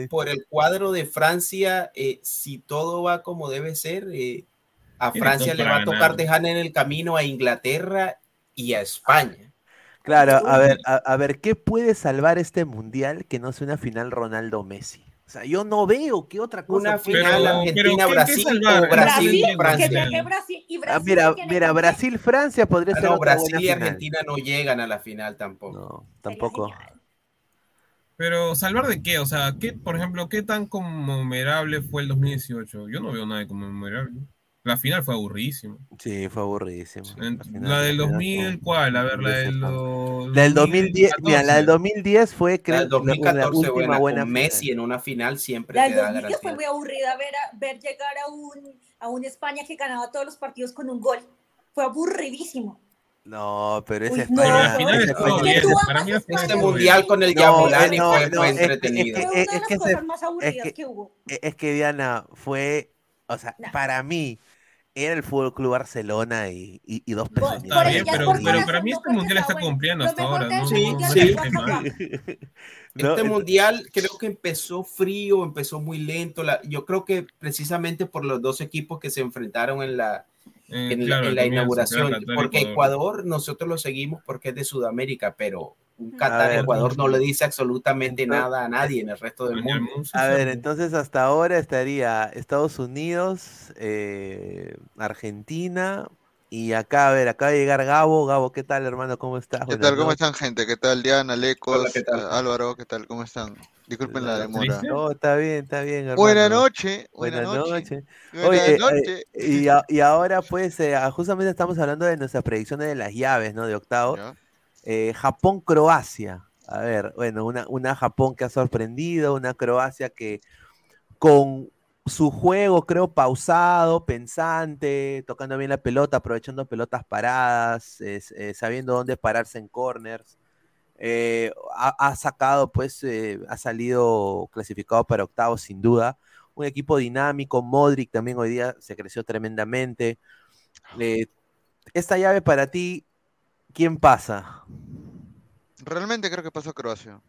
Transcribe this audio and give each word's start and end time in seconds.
por 0.09 0.27
el 0.27 0.45
cuadro 0.49 0.91
de 0.91 1.05
Francia, 1.05 1.91
eh, 1.95 2.19
si 2.23 2.59
todo 2.59 3.03
va 3.03 3.23
como 3.23 3.49
debe 3.49 3.73
ser, 3.75 4.09
eh, 4.11 4.43
a 4.99 5.13
Francia 5.13 5.53
le 5.53 5.63
va 5.63 5.77
a 5.77 5.85
tocar 5.85 6.17
dejar 6.17 6.45
en 6.45 6.57
el 6.57 6.73
camino 6.73 7.15
a 7.15 7.23
Inglaterra 7.23 8.19
y 8.53 8.73
a 8.73 8.81
España. 8.81 9.53
Claro, 10.03 10.45
a 10.45 10.57
ver, 10.57 10.77
a, 10.85 10.95
a 10.95 11.15
ver, 11.15 11.39
¿qué 11.39 11.55
puede 11.55 11.95
salvar 11.95 12.37
este 12.37 12.65
mundial 12.65 13.23
que 13.25 13.39
no 13.39 13.53
sea 13.53 13.63
una 13.63 13.77
final 13.77 14.11
Ronaldo-Messi? 14.11 15.06
O 15.27 15.29
sea, 15.29 15.43
yo 15.43 15.65
no 15.65 15.85
veo 15.85 16.29
qué 16.29 16.39
otra 16.39 16.65
cosa. 16.65 16.89
Una 16.91 16.99
final 16.99 17.45
Argentina-Brasil 17.47 18.61
o 18.65 18.81
Brasil-Francia. 18.89 20.07
Ah, 20.87 20.99
mira, 21.03 21.35
mira, 21.49 21.71
Brasil-Francia 21.73 22.65
podría 22.65 22.95
Ah, 22.95 23.01
ser 23.01 23.09
no, 23.09 23.15
otra 23.17 23.33
Brasil 23.33 23.51
buena 23.51 23.59
y 23.59 23.63
final. 23.63 23.81
Argentina 23.81 24.19
no 24.25 24.37
llegan 24.37 24.79
a 24.79 24.87
la 24.87 24.99
final 24.99 25.35
tampoco. 25.35 25.77
No, 25.77 26.07
tampoco. 26.21 26.71
Pero 28.15 28.55
salvar 28.55 28.87
de 28.87 29.03
qué, 29.03 29.19
o 29.19 29.25
sea, 29.25 29.53
¿qué, 29.59 29.73
por 29.73 29.97
ejemplo, 29.97 30.29
qué 30.29 30.43
tan 30.43 30.65
conmemorable 30.65 31.81
fue 31.81 32.03
el 32.03 32.07
2018? 32.07 32.87
Yo 32.87 33.01
no 33.01 33.11
veo 33.11 33.25
nada 33.25 33.41
de 33.41 33.47
conmemorable. 33.47 34.21
La 34.67 34.75
final 34.77 35.01
fue 35.01 35.13
aburridísima. 35.13 35.77
Sí, 35.97 36.27
fue 36.27 36.43
final- 37.45 37.69
la 37.69 37.81
del 37.81 37.97
la 37.97 38.03
final 38.03 38.11
2000, 38.11 38.59
¿cuál? 38.61 38.97
A 38.97 39.03
ver, 39.03 39.19
la 39.23 39.29
del 39.29 39.61
La 39.61 40.41
del 40.41 40.53
2010, 40.53 41.11
mira, 41.21 41.41
la 41.43 41.55
del 41.55 41.65
2014. 41.65 41.67
2010 41.67 42.33
fue, 42.33 42.61
creo, 42.61 42.75
La 42.75 42.81
del 42.81 42.89
2014 42.89 43.39
la 43.39 43.47
última 43.49 43.71
buena, 43.71 43.97
buena 43.99 44.21
con 44.23 44.31
Messi 44.33 44.71
en 44.71 44.79
una 44.81 44.99
final 44.99 45.39
siempre 45.39 45.75
La 45.77 45.83
del 45.83 45.95
da 45.95 46.01
2010 46.11 46.23
garantía. 46.23 46.39
fue 46.49 46.55
muy 46.55 46.65
aburrida 46.65 47.15
ver, 47.15 47.33
a- 47.35 47.57
ver 47.57 47.79
llegar 47.79 48.13
a 48.25 48.29
un, 48.29 48.51
a 48.99 49.07
un 49.07 49.23
España 49.23 49.63
que 49.65 49.75
ganaba 49.77 50.11
todos 50.11 50.25
los 50.25 50.35
partidos 50.35 50.73
con 50.73 50.89
un 50.89 50.99
gol. 50.99 51.19
Fue 51.73 51.85
aburridísimo. 51.85 52.77
No, 53.23 53.83
pero 53.87 54.05
ese 54.05 54.13
Uy, 54.13 54.19
es 54.21 54.29
Este 56.27 56.55
mundial 56.55 57.05
con 57.07 57.23
el 57.23 57.33
No, 57.35 57.41
Yabulani 57.41 57.97
no, 57.97 58.11
fue, 58.13 58.29
no, 58.29 58.35
fue 58.37 58.49
es 58.49 58.55
que- 58.55 58.63
entretenido. 58.63 59.17
es 59.17 59.25
que- 59.25 59.29
una 59.31 59.39
de 59.39 59.45
las 59.59 59.67
que 59.67 59.77
cosas 59.77 59.91
se- 59.99 60.01
más 60.05 60.17
es 60.17 60.23
aburridas 60.23 60.53
que- 60.73 60.73
Es 61.41 61.55
que 61.55 61.73
Diana 61.73 62.25
fue, 62.33 62.91
o 63.27 63.37
sea, 63.37 63.55
para 63.73 64.01
mí 64.03 64.39
era 65.05 65.13
el 65.13 65.21
Fútbol 65.23 65.53
Club 65.53 65.71
Barcelona 65.71 66.49
y, 66.49 66.81
y, 66.85 67.03
y 67.05 67.13
dos 67.13 67.29
Por- 67.29 67.41
por 67.61 67.87
ella, 67.87 68.03
pero, 68.11 68.31
para 68.65 68.81
mí 68.81 68.91
este 68.91 69.09
mundial 69.11 69.37
está 69.37 69.53
cumpliendo 69.59 70.03
hasta 70.05 70.23
ahora. 70.23 70.47
No, 70.49 70.67
Sí, 70.67 70.95
sí. 71.13 71.35
Este 72.95 73.23
mundial 73.23 73.87
creo 73.93 74.17
que 74.19 74.25
empezó 74.25 74.83
frío, 74.83 75.43
empezó 75.43 75.79
muy 75.79 75.99
lento. 75.99 76.41
La- 76.41 76.59
yo 76.63 76.83
creo 76.85 77.05
que 77.05 77.27
precisamente 77.37 78.07
por 78.07 78.25
los 78.25 78.41
dos 78.41 78.59
equipos 78.59 78.99
que 78.99 79.11
se 79.11 79.21
enfrentaron 79.21 79.83
en 79.83 79.97
la, 79.97 80.25
Eh, 80.69 80.89
en, 80.93 81.05
claro, 81.05 81.25
la- 81.25 81.27
en 81.27 81.27
el 81.29 81.35
la 81.35 81.41
comienzo, 81.43 81.53
inauguración. 81.53 82.07
claro, 82.07 82.25
porque 82.35 82.57
Ecuador. 82.61 82.71
Ecuador 82.71 83.25
nosotros 83.27 83.69
lo 83.69 83.77
seguimos 83.77 84.23
porque 84.25 84.49
es 84.49 84.55
de 84.55 84.63
Sudamérica, 84.63 85.35
pero 85.37 85.75
un 85.97 86.11
Qatar 86.11 86.49
ver, 86.49 86.59
Ecuador 86.59 86.95
no 86.97 87.07
le 87.07 87.19
dice 87.19 87.43
absolutamente 87.43 88.27
nada 88.27 88.65
a 88.65 88.69
nadie 88.69 89.01
en 89.01 89.09
el 89.09 89.17
resto 89.17 89.47
del 89.47 89.63
mundo. 89.63 90.03
A 90.13 90.27
ver, 90.27 90.47
entonces 90.47 90.93
hasta 90.93 91.23
ahora 91.23 91.57
estaría 91.57 92.25
Estados 92.25 92.77
Unidos, 92.77 93.73
eh, 93.77 94.75
Argentina 94.97 96.07
y 96.49 96.73
acá, 96.73 97.09
a 97.09 97.13
ver, 97.13 97.27
acaba 97.27 97.51
de 97.51 97.57
llegar 97.57 97.83
Gabo. 97.83 98.25
Gabo, 98.25 98.51
¿qué 98.51 98.63
tal, 98.63 98.85
hermano? 98.85 99.17
¿Cómo 99.17 99.37
estás? 99.37 99.61
¿Qué 99.61 99.65
Buenas 99.65 99.81
tal? 99.81 99.97
¿Cómo 99.97 100.11
están, 100.11 100.33
gente? 100.33 100.65
¿Qué 100.65 100.77
tal, 100.77 101.03
Diana, 101.03 101.35
Lecos, 101.35 101.77
Hola, 101.77 101.89
¿qué 101.91 102.03
tal? 102.03 102.19
eh, 102.19 102.27
Álvaro? 102.29 102.75
¿Qué 102.75 102.85
tal? 102.85 103.05
¿Cómo 103.07 103.23
están? 103.23 103.55
Disculpen 103.87 104.25
la 104.25 104.39
demora. 104.39 104.81
No, 104.83 105.11
está 105.11 105.35
bien, 105.35 105.63
está 105.63 105.81
bien, 105.81 105.99
hermano. 106.01 106.17
Buenas 106.17 106.49
noches, 106.49 107.07
Buenas 107.11 107.45
buenas 107.45 107.69
noches. 107.69 108.03
Buenas 108.31 108.49
Oye, 108.49 108.75
eh, 108.75 108.77
noches. 108.77 109.25
y, 109.89 109.99
ahora 109.99 110.41
pues 110.41 110.79
eh, 110.79 110.95
justamente 111.11 111.49
estamos 111.49 111.77
hablando 111.79 112.05
de 112.05 112.17
nuestras 112.17 112.43
predicciones 112.43 112.87
de 112.87 112.95
las 112.95 113.13
llaves, 113.13 113.53
¿no? 113.53 113.65
De 113.65 113.75
octavo. 113.75 114.17
Ya. 114.17 114.35
Eh, 114.89 115.13
Japón-Croacia. 115.15 116.45
A 116.67 116.79
ver, 116.81 117.13
bueno, 117.17 117.45
una, 117.45 117.65
una 117.69 117.95
Japón 117.95 118.35
que 118.35 118.45
ha 118.45 118.49
sorprendido, 118.49 119.35
una 119.35 119.53
Croacia 119.53 120.09
que 120.09 120.41
con 121.19 121.69
su 122.05 122.31
juego, 122.31 122.85
creo, 122.85 123.13
pausado, 123.13 124.05
pensante, 124.05 125.23
tocando 125.27 125.57
bien 125.57 125.69
la 125.71 125.77
pelota, 125.81 126.17
aprovechando 126.17 126.67
pelotas 126.67 127.03
paradas, 127.05 128.01
eh, 128.01 128.21
sabiendo 128.55 128.93
dónde 128.95 129.17
pararse 129.17 129.59
en 129.59 129.67
corners. 129.69 130.37
eh, 130.99 131.51
ha, 131.75 131.89
ha 132.09 132.15
sacado, 132.15 132.71
pues, 132.71 133.03
eh, 133.03 133.39
ha 133.49 133.57
salido 133.57 134.49
clasificado 134.53 135.05
para 135.05 135.23
octavos, 135.25 135.61
sin 135.61 135.81
duda. 135.81 136.17
Un 136.55 136.65
equipo 136.65 136.97
dinámico, 136.97 137.61
Modric 137.63 138.11
también 138.11 138.37
hoy 138.39 138.49
día 138.51 138.75
se 138.79 138.95
creció 138.95 139.23
tremendamente. 139.25 140.19
Eh, 140.99 141.27
esta 141.93 142.19
llave 142.19 142.43
para 142.43 142.67
ti, 142.71 143.06
¿quién 143.73 143.97
pasa? 143.97 144.63
Realmente 145.83 146.29
creo 146.29 146.43
que 146.43 146.51
pasa 146.51 146.73
Croacia. 146.73 147.15
O 147.17 147.21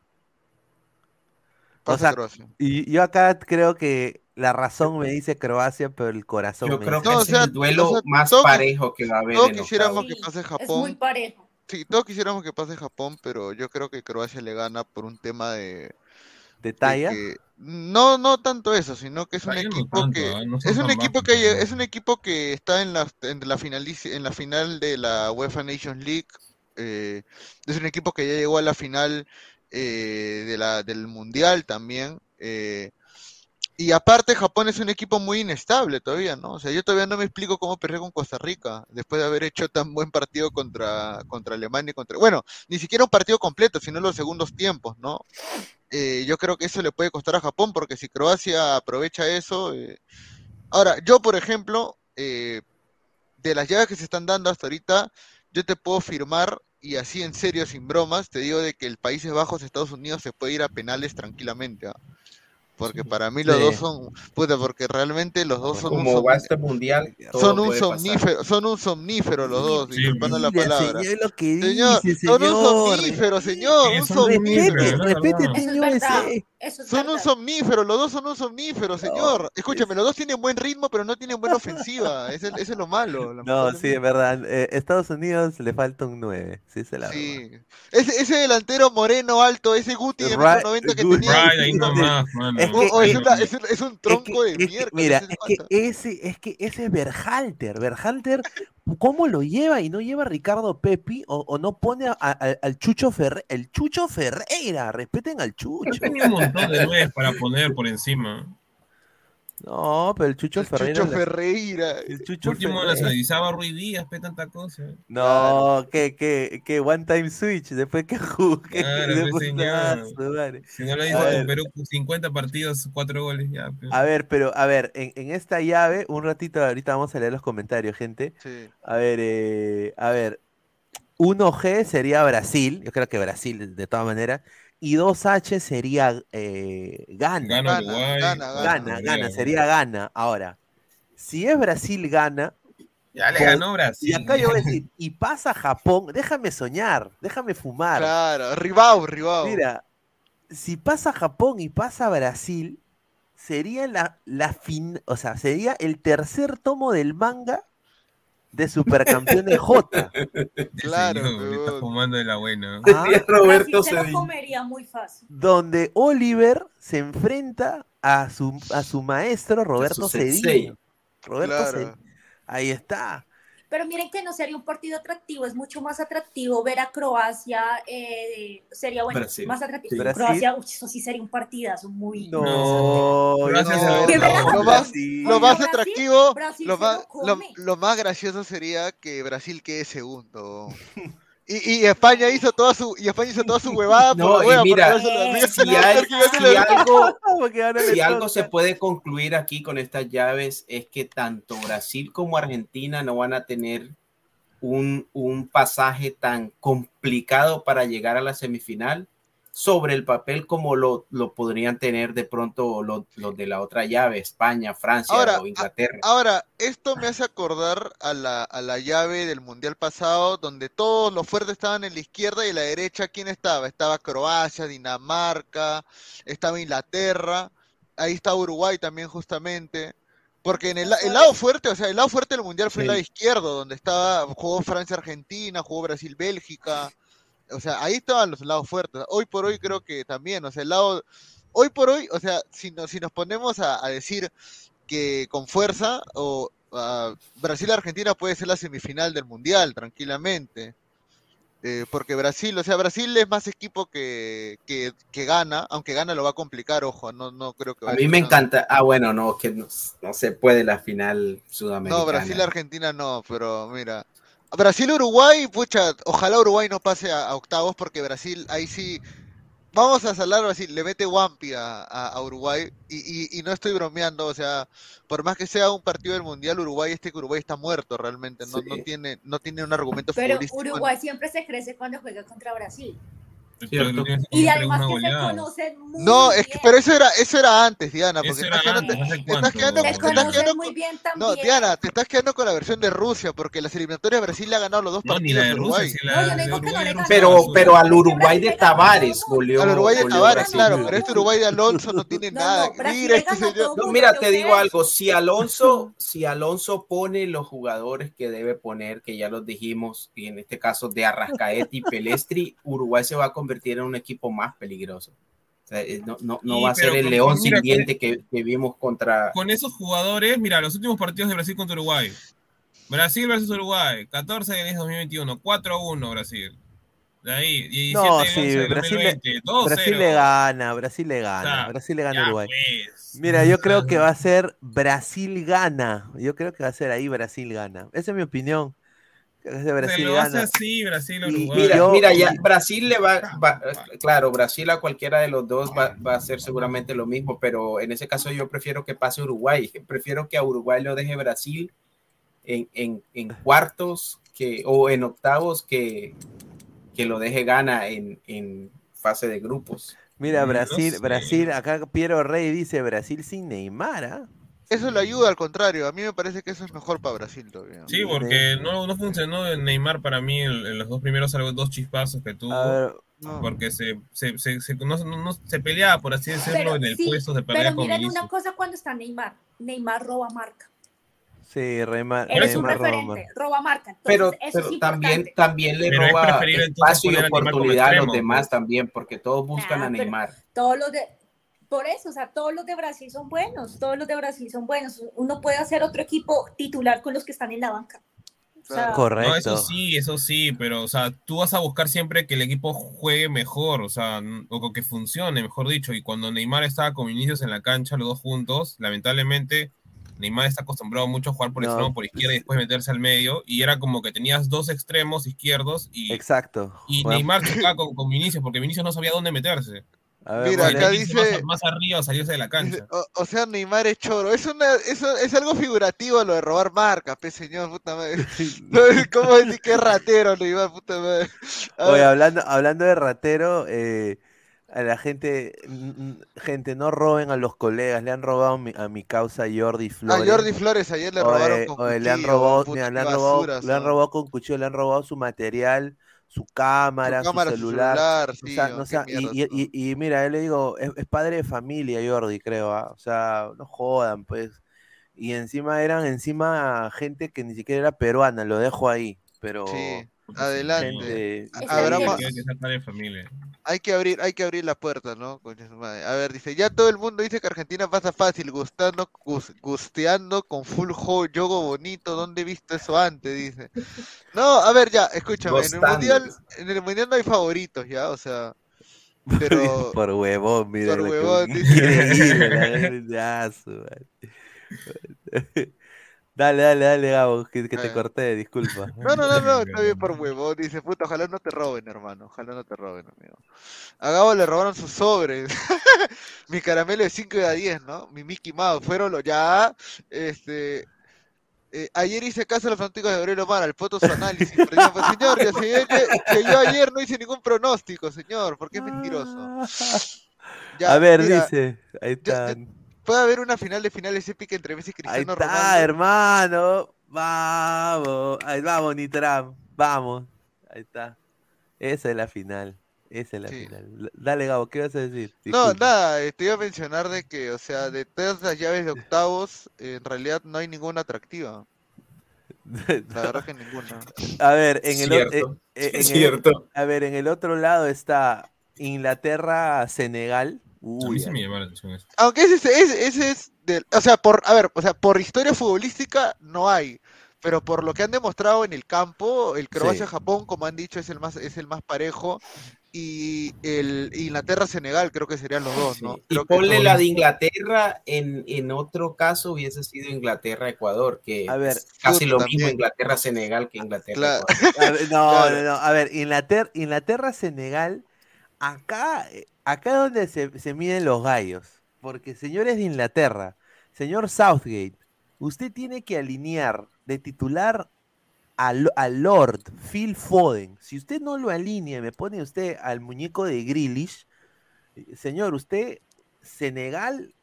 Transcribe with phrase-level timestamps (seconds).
[1.84, 2.48] Pasa sea, Croacia.
[2.58, 6.84] Y yo acá creo que la razón me dice Croacia, pero el corazón Yo me
[6.84, 7.08] creo dice...
[7.08, 9.16] que No, o ese sea, es el duelo o sea, más todos- parejo que va
[9.16, 10.96] a haber Todos quisiéramos que pase Sí, es muy Japón.
[10.96, 11.48] parejo.
[11.68, 15.18] Sí, todos quisiéramos que pase Japón, pero yo creo que Croacia le gana por un
[15.18, 15.94] tema de, ¿De
[16.60, 17.10] de talla?
[17.10, 20.78] que no no tanto eso, sino que es un no equipo tanto, que no es
[20.78, 24.32] un equipo que es un equipo que está en la en la finalici- en la
[24.32, 26.28] final de la UEFA Nations League.
[26.76, 27.22] eh,
[27.66, 29.26] es un equipo que ya llegó a la final
[29.70, 32.18] eh, de la del mundial también.
[32.38, 32.92] eh,
[33.78, 36.54] y aparte Japón es un equipo muy inestable todavía, ¿no?
[36.54, 39.44] O sea, yo todavía no me explico cómo perdió con Costa Rica después de haber
[39.44, 43.78] hecho tan buen partido contra contra Alemania y contra bueno, ni siquiera un partido completo,
[43.80, 45.20] sino los segundos tiempos, ¿no?
[45.90, 49.74] Eh, yo creo que eso le puede costar a Japón, porque si Croacia aprovecha eso.
[49.74, 49.98] eh,
[50.70, 52.62] Ahora, yo, por ejemplo, eh,
[53.38, 55.12] de las llaves que se están dando hasta ahorita,
[55.52, 58.98] yo te puedo firmar, y así en serio, sin bromas, te digo de que el
[58.98, 61.88] Países Bajos, Estados Unidos, se puede ir a penales tranquilamente.
[61.88, 61.96] ¿ah?
[62.78, 63.62] Porque para mí los Sí.
[63.62, 67.58] dos son, puta, porque realmente los dos son un, Como va somni- este mundial, son
[67.58, 67.78] un pasar.
[67.80, 71.00] somnífero, son un somnífero los dos, Sí, disculpando la palabra.
[71.02, 75.04] señor, lo que Señor, dice, son un somnífero, señor, Sí, un son un somnífero.
[75.04, 75.50] Respete, respete.
[75.50, 79.48] Eso señor, Eso es Son un somnífero, los dos son un somnífero, señor.
[79.54, 82.32] Escúchame, los dos tienen buen ritmo, pero no tienen buena ofensiva.
[82.32, 83.32] Ese es lo malo.
[83.44, 84.42] No, sí, es verdad.
[84.44, 86.60] Eh, Estados Unidos le falta un 9.
[86.66, 87.50] Sí, se la Sí.
[87.92, 91.44] Ese, ese delantero moreno alto, ese Guti de Right, metro 90 que tenía.
[91.44, 92.58] Right, ahí nomás, mano.
[92.68, 94.56] Es que- oh, es, es- una- es un- es un Es tronco que- de es
[94.58, 95.04] que, miércoles.
[95.04, 95.38] mira, ese es
[95.68, 97.80] que ese, es que ese es Berhalter.
[97.80, 98.42] Berhalter,
[98.98, 102.56] ¿cómo lo lleva y no lleva a Ricardo Pepi o, o no pone a- a-
[102.62, 103.44] al Chucho Ferreira?
[103.48, 105.90] El Chucho Ferreira, respeten al Chucho.
[106.00, 108.46] Tenía un montón de nueves para poner por encima.
[109.64, 110.94] No, pero el Chucho El Ferreira.
[111.04, 111.90] Chucho Ferreira.
[112.06, 112.92] el Chucho Último Ferreira.
[112.94, 114.84] las analizaba Ruiz Díaz, pe tanta cosa.
[115.08, 118.82] No, que, que, que one time switch, después que jugué.
[118.82, 120.62] Claro, después- madre.
[120.68, 123.70] Si no lo hizo con Perú, 50 partidos, 4 goles, ya.
[123.72, 123.88] pe.
[123.90, 127.32] A ver, pero, a ver, en, en esta llave, un ratito, ahorita vamos a leer
[127.32, 128.34] los comentarios, gente.
[128.42, 128.68] Sí.
[128.82, 130.40] A ver, eh, a ver.
[131.20, 134.42] 1G sería Brasil, yo creo que Brasil de todas maneras.
[134.80, 137.46] Y 2H sería eh, Ghana.
[137.48, 138.20] Gana Gana, Uruguay.
[138.20, 139.30] gana, gana.
[139.30, 140.10] Sería Gana.
[140.14, 140.56] Ahora,
[141.16, 142.54] si es Brasil, gana.
[143.12, 144.10] Ya le Con- ganó Brasil.
[144.10, 147.98] Y acá yo voy a decir, y pasa Japón, déjame soñar, déjame fumar.
[148.00, 149.46] Claro, Ribao, Ribao.
[149.46, 149.84] Mira,
[150.50, 152.80] si pasa Japón y pasa Brasil,
[153.36, 157.64] sería la, la fin, o sea, sería el tercer tomo del manga
[158.52, 160.10] de supercampeón de J.
[160.76, 162.80] Claro, Señor, le está fumando de la buena.
[162.94, 165.28] Ah, Roberto se lo comería muy fácil.
[165.30, 170.08] donde Oliver se enfrenta a su, a su maestro Roberto.
[170.08, 170.76] Cedillo.
[171.22, 171.98] Roberto Claro.
[172.46, 173.26] Ahí está.
[173.68, 177.62] Pero miren que no sería un partido atractivo, es mucho más atractivo ver a Croacia,
[177.86, 179.46] eh, sería bueno, Brasil.
[179.46, 180.02] más atractivo.
[180.02, 180.14] Sí.
[180.14, 184.08] Croacia, uy, eso sí sería un partidazo muy No, No, yo gracias quiero a ver
[184.08, 184.20] Dios.
[184.20, 184.92] la ¿Qué Lo más-.
[185.24, 187.06] Lo atractivo, Brasil lo se más,
[187.56, 190.68] lo más gracioso sería que Brasil quede segundo.
[191.50, 194.64] Y, y España hizo toda su y España hizo toda su huevada por No, y
[194.64, 194.98] mira.
[195.48, 197.16] Si, hay- si algo,
[197.94, 203.02] si algo se puede concluir aquí con estas llaves es que tanto Brasil como Argentina
[203.02, 203.90] no van a tener
[204.60, 209.08] un, un pasaje tan complicado para llegar a la semifinal
[209.60, 213.84] sobre el papel como lo, lo podrían tener de pronto los, los de la otra
[213.86, 215.98] llave, España, Francia Ahora, o Inglaterra.
[216.02, 221.12] Ahora, esto me hace acordar a la, a la llave del Mundial pasado, donde todos
[221.12, 223.66] los fuertes estaban en la izquierda y en la derecha, ¿quién estaba?
[223.66, 225.84] Estaba Croacia, Dinamarca,
[226.24, 227.50] estaba Inglaterra,
[227.96, 229.92] ahí está Uruguay también justamente.
[230.40, 232.82] Porque en el, la- el lado fuerte, o sea, el lado fuerte del Mundial fue
[232.84, 232.88] el Sí.
[232.90, 236.92] lado izquierdo, donde estaba, jugó Francia-Argentina, jugó Brasil-Bélgica,
[237.50, 239.02] o sea, ahí estaban los lados fuertes.
[239.08, 241.02] Hoy por hoy creo que también, o sea, el lado,
[241.52, 244.30] hoy por hoy, o sea, si nos, si nos ponemos a, a decir
[244.86, 246.50] que con fuerza, o
[247.36, 250.74] Brasil-Argentina puede ser la semifinal del Mundial, tranquilamente.
[251.64, 256.14] Eh, porque Brasil, o sea, Brasil es más equipo que, que, que gana, aunque gana
[256.14, 258.64] lo va a complicar, ojo, no, no creo que A mí me encanta.
[258.70, 259.66] Ah, bueno, no, que no,
[260.00, 262.04] no se puede la final sudamericana.
[262.04, 264.06] No, Brasil-Argentina no, pero mira.
[264.56, 269.00] Brasil-Uruguay, pucha, ojalá Uruguay no pase a, a octavos porque Brasil, ahí sí.
[269.74, 272.96] Vamos a salar Brasil, le mete Wampi a, a- a Uruguay y,
[273.36, 274.66] y- y no estoy bromeando, o sea,
[275.06, 278.46] por más que sea un partido del Mundial, Uruguay, este que Uruguay está muerto realmente,
[278.46, 280.60] no, no tiene, no tiene un argumento Pero futbolístico.
[280.76, 282.98] Uruguay siempre se crece cuando juega contra Brasil.
[284.30, 287.92] Y además que se conocen muy No, es que, pero eso era, eso era antes,
[287.92, 289.58] Diana, porque estás era quedando, antes, ¿hace estás cuánto?
[289.58, 291.44] quedando, Se te estás quedando muy con- bien no, también.
[291.44, 294.58] Diana, te estás quedando con la versión de Rusia, porque las eliminatorias Brasil le ha
[294.60, 295.90] ganado los dos No, ni partidos la a de Rusia, Uruguay.
[295.90, 297.02] si No, la no de no.
[297.08, 299.62] Pero, pero al Uruguay de Tavares goleó.
[299.62, 300.54] Al Uruguay de goleó Tavares, Brasil.
[300.54, 302.68] claro, pero este Uruguay de Alonso no tiene No, nada.
[302.76, 303.76] no, Mira este señor.
[303.76, 304.84] No, mira, te digo algo.
[304.84, 310.26] Si Alonso, si Alonso pone los jugadores que debe poner, que ya los dijimos, y
[310.26, 314.30] en este caso de Arrascaeta y Pelestri, Uruguay se va a convertir en un equipo
[314.30, 315.10] más peligroso.
[315.64, 317.62] O sea, eh, no, no, no Sí, va a ser el con- león mira, sin
[317.62, 319.32] diente que, que vimos contra.
[319.32, 322.10] Con esos jugadores, mira, los últimos partidos de Brasil contra Uruguay.
[322.88, 326.56] Brasil versus Uruguay, 14 de 10 2021, 4 a 1 Brasil.
[327.22, 331.08] De ahí, 17 No, sí, 11 del Brasil le- 2020, 2 Brasil le gana, Brasil
[331.08, 332.46] le gana, O sea, Brasil le gana Uruguay.
[332.48, 333.14] pues.
[333.20, 336.10] Mira, yo creo que va a ser Brasil gana.
[336.14, 337.88] Yo creo que va a ser ahí Brasil gana.
[337.92, 338.74] Esa es mi opinión.
[339.50, 340.42] Que Se Brasil lo hace gana.
[340.44, 341.60] así, Brasil, Uruguay.
[341.62, 343.60] Mira, yo- mira, ya Brasil le va, va-
[344.00, 347.80] claro, Brasil a cualquiera de los dos va, va a hacer seguramente lo mismo, pero
[347.80, 351.72] en ese caso yo prefiero que pase Uruguay, prefiero que a Uruguay lo deje Brasil
[352.44, 356.14] en, en, en cuartos que, o en octavos que,
[356.94, 359.96] que lo deje gana en, en fase de grupos.
[360.18, 360.98] Mira, no Brasil, sé.
[360.98, 364.28] Brasil, acá Piero Rey dice Brasil sin Neymar, ¿ah?
[364.70, 365.86] Eso le ayuda al contrario.
[365.88, 367.84] A mí me parece que eso es mejor para Brasil todavía.
[367.88, 371.52] Sí, porque no, no funcionó en Neymar para mí en, en los dos primeros salvo
[371.52, 372.52] dos chispazos que tuvo.
[372.52, 373.40] A ver, No.
[373.40, 376.84] Porque se, se, se, se- no, no- no- se peleaba, por así decirlo, Pero en
[376.84, 378.20] el sí, puesto de pelea Pero con miren Vinicius.
[378.20, 379.34] una cosa cuando está Neymar.
[379.58, 380.70] Neymar roba marca.
[381.42, 383.90] sí, Neymar, Él es un Neymar referente, roba marca.
[383.90, 387.88] Entonces, Pero, eso pero es también, también le Pero roba espacio y a Neymar oportunidad
[387.88, 388.50] a los demás pues.
[388.50, 390.30] también, porque todos buscan Ah, a pero- Neymar.
[390.52, 391.00] Todos los de.
[391.68, 393.78] Por eso, o sea, todos los de Brasil son buenos.
[393.78, 395.02] Todos los de Brasil son buenos.
[395.16, 398.02] Uno puede hacer otro equipo titular con los que están en la banca.
[398.70, 399.30] O sea, Correcto.
[399.30, 402.42] No, eso sí, eso sí, pero, o sea, tú vas a buscar siempre que el
[402.42, 404.20] equipo juegue mejor, o sea,
[404.50, 405.92] o que funcione, mejor dicho.
[405.92, 409.72] Y cuando Neymar estaba con Vinicius en la cancha, los dos juntos, lamentablemente,
[410.18, 413.00] Neymar está acostumbrado mucho a jugar por No, extremo, por izquierda y después meterse al
[413.00, 413.42] medio.
[413.46, 416.74] Y era como que tenías dos extremos izquierdos y, Exacto.
[416.88, 419.84] y Bueno, Neymar chocaba con, con Vinicius porque Vinicius no sabía dónde meterse.
[420.28, 422.86] A ver, Mira, acá dice- más, más arriba salirse de la cancha.
[422.90, 424.32] O, o sea, Neymar es choro.
[424.32, 428.26] Es, una, eso es algo figurativo lo de robar marcas, pe señor, puta madre.
[429.12, 431.30] ¿Cómo decir que es ratero, Neymar, puta madre?
[431.78, 434.18] A Oye, hablando, hablando de ratero, eh,
[434.68, 438.58] a la gente, mm, mm, gente, no roben a los colegas, le han robado a
[438.58, 440.28] mi, a mi causa Jordi a Flores.
[440.30, 443.40] Jordi Flores ayer le robaron Oye, con oye, le han robado, mira, le han robado,
[443.40, 445.96] basura le han robado con cuchillo, le han robado su material,
[446.28, 447.98] su cámara, Su cámara, su su celular.
[448.42, 451.36] o sea, no sea- y, y- y- y mira, él le digo, es, es padre
[451.36, 452.90] de familia Jordi, creo, ¿ah?
[452.92, 454.62] o sea, no jodan, pues.
[455.14, 460.08] y encima eran encima gente que ni siquiera era peruana, lo dejo ahí, pero Sí,
[460.36, 461.48] adelante.
[461.68, 462.28] Habrá familia.
[463.64, 465.40] Hay que abrir, hay que abrir la puerta, ¿no?
[465.44, 470.42] A ver, dice, ya todo el mundo dice que Argentina pasa fácil, gustando, gus- gusteando
[470.42, 470.90] con full
[471.32, 472.16] yogo bonito.
[472.16, 473.36] ¿Dónde he visto eso antes?
[473.36, 473.70] Dice.
[474.32, 478.08] No, a ver, ya, escúchame, en el mundial, en el mundial no hay favoritos, ya,
[478.08, 478.54] o sea,
[479.38, 480.96] pero por huevón, mira.
[480.96, 483.02] Por huevón, dice.
[486.38, 487.92] Dale, dale, dale, Gabo, que, que te Eh.
[487.92, 488.86] corté, disculpa.
[488.96, 490.54] No, no, no, no, está bien por huevón.
[490.56, 492.26] Dice, puta, ojalá no te roben, hermano.
[492.26, 493.36] Ojalá no te roben, amigo.
[493.98, 495.48] A Gabo le robaron sus sobres.
[496.48, 498.06] Mi caramelo de 5 y de 10, ¿no?
[498.12, 498.84] Mi Mickey Mouse.
[498.86, 499.74] Fueron los ya.
[500.10, 500.86] Este.
[501.72, 504.54] eh, ayer hice caso a los fanáticos de Gabriel Omar, al foto su análisis.
[504.70, 508.56] pero yo, pues, señor, ya sé que, que yo ayer no hice ningún pronóstico, señor,
[508.56, 509.58] porque es mentiroso.
[510.78, 512.60] Ya, a ver, mira, dice, ahí ya- está.
[513.08, 515.84] Puede haber una final de finales épica entre Messi y Ahí Cristiano está, Ronaldo.
[515.84, 516.94] hermano.
[517.08, 520.24] Vamos, ahí vamos, Nitram, vamos.
[520.70, 521.16] Ahí está.
[521.78, 522.76] Esa es la final.
[523.08, 524.10] Esa es la final.
[524.12, 525.32] Dale, Gabo, ¿qué vas a decir?
[525.46, 528.84] No, nada, eh, te iba a mencionar de que, o sea, de todas las llaves
[528.84, 531.64] de octavos, en realidad no hay ninguna atractiva.
[532.86, 534.00] La verdad que ninguna.
[534.38, 535.42] A ver, en el, eh,
[535.74, 536.68] eh, el- cierto.
[536.74, 539.86] a ver, en el otro lado está Inglaterra,
[540.80, 541.06] Senegal.
[541.06, 542.06] A mí Uy, sí me llama la atención eso.
[542.16, 545.54] Aunque ese, ese, ese es del, o sea, por, a ver, o sea, por historia
[545.54, 547.00] futbolística no hay,
[547.40, 551.08] pero por lo que han demostrado en el campo, el Croacia-Japón, como han dicho, es
[551.10, 552.40] el más, es el más parejo,
[552.90, 556.16] y el Inglaterra-Senegal creo que serían los dos, ¿no?
[556.16, 561.46] Y Creo que ponle la de Inglaterra, en, en otro caso hubiese sido Inglaterra-Ecuador, que
[561.48, 562.56] A ver, es casi lo también.
[562.58, 564.14] mismo Inglaterra-Senegal que Inglaterra.
[564.16, 564.46] Claro.
[564.78, 565.56] A ver, no, Claro.
[565.56, 565.74] no, no.
[565.74, 568.04] A ver, Inglaterra, Inglaterra, Senegal,
[568.58, 571.82] acá, eh, acá es donde se, se miden los gallos.
[572.00, 573.56] Porque, señores de Inglaterra,
[573.92, 574.98] señor Southgate,
[575.38, 577.90] usted tiene que alinear de titular
[578.56, 580.76] al, al Lord Phil Foden.
[580.80, 584.26] Si usted no lo alinea, me pone usted al muñeco de Grealish,
[584.96, 585.98] eh, señor, usted,
[586.42, 587.34] Senegal,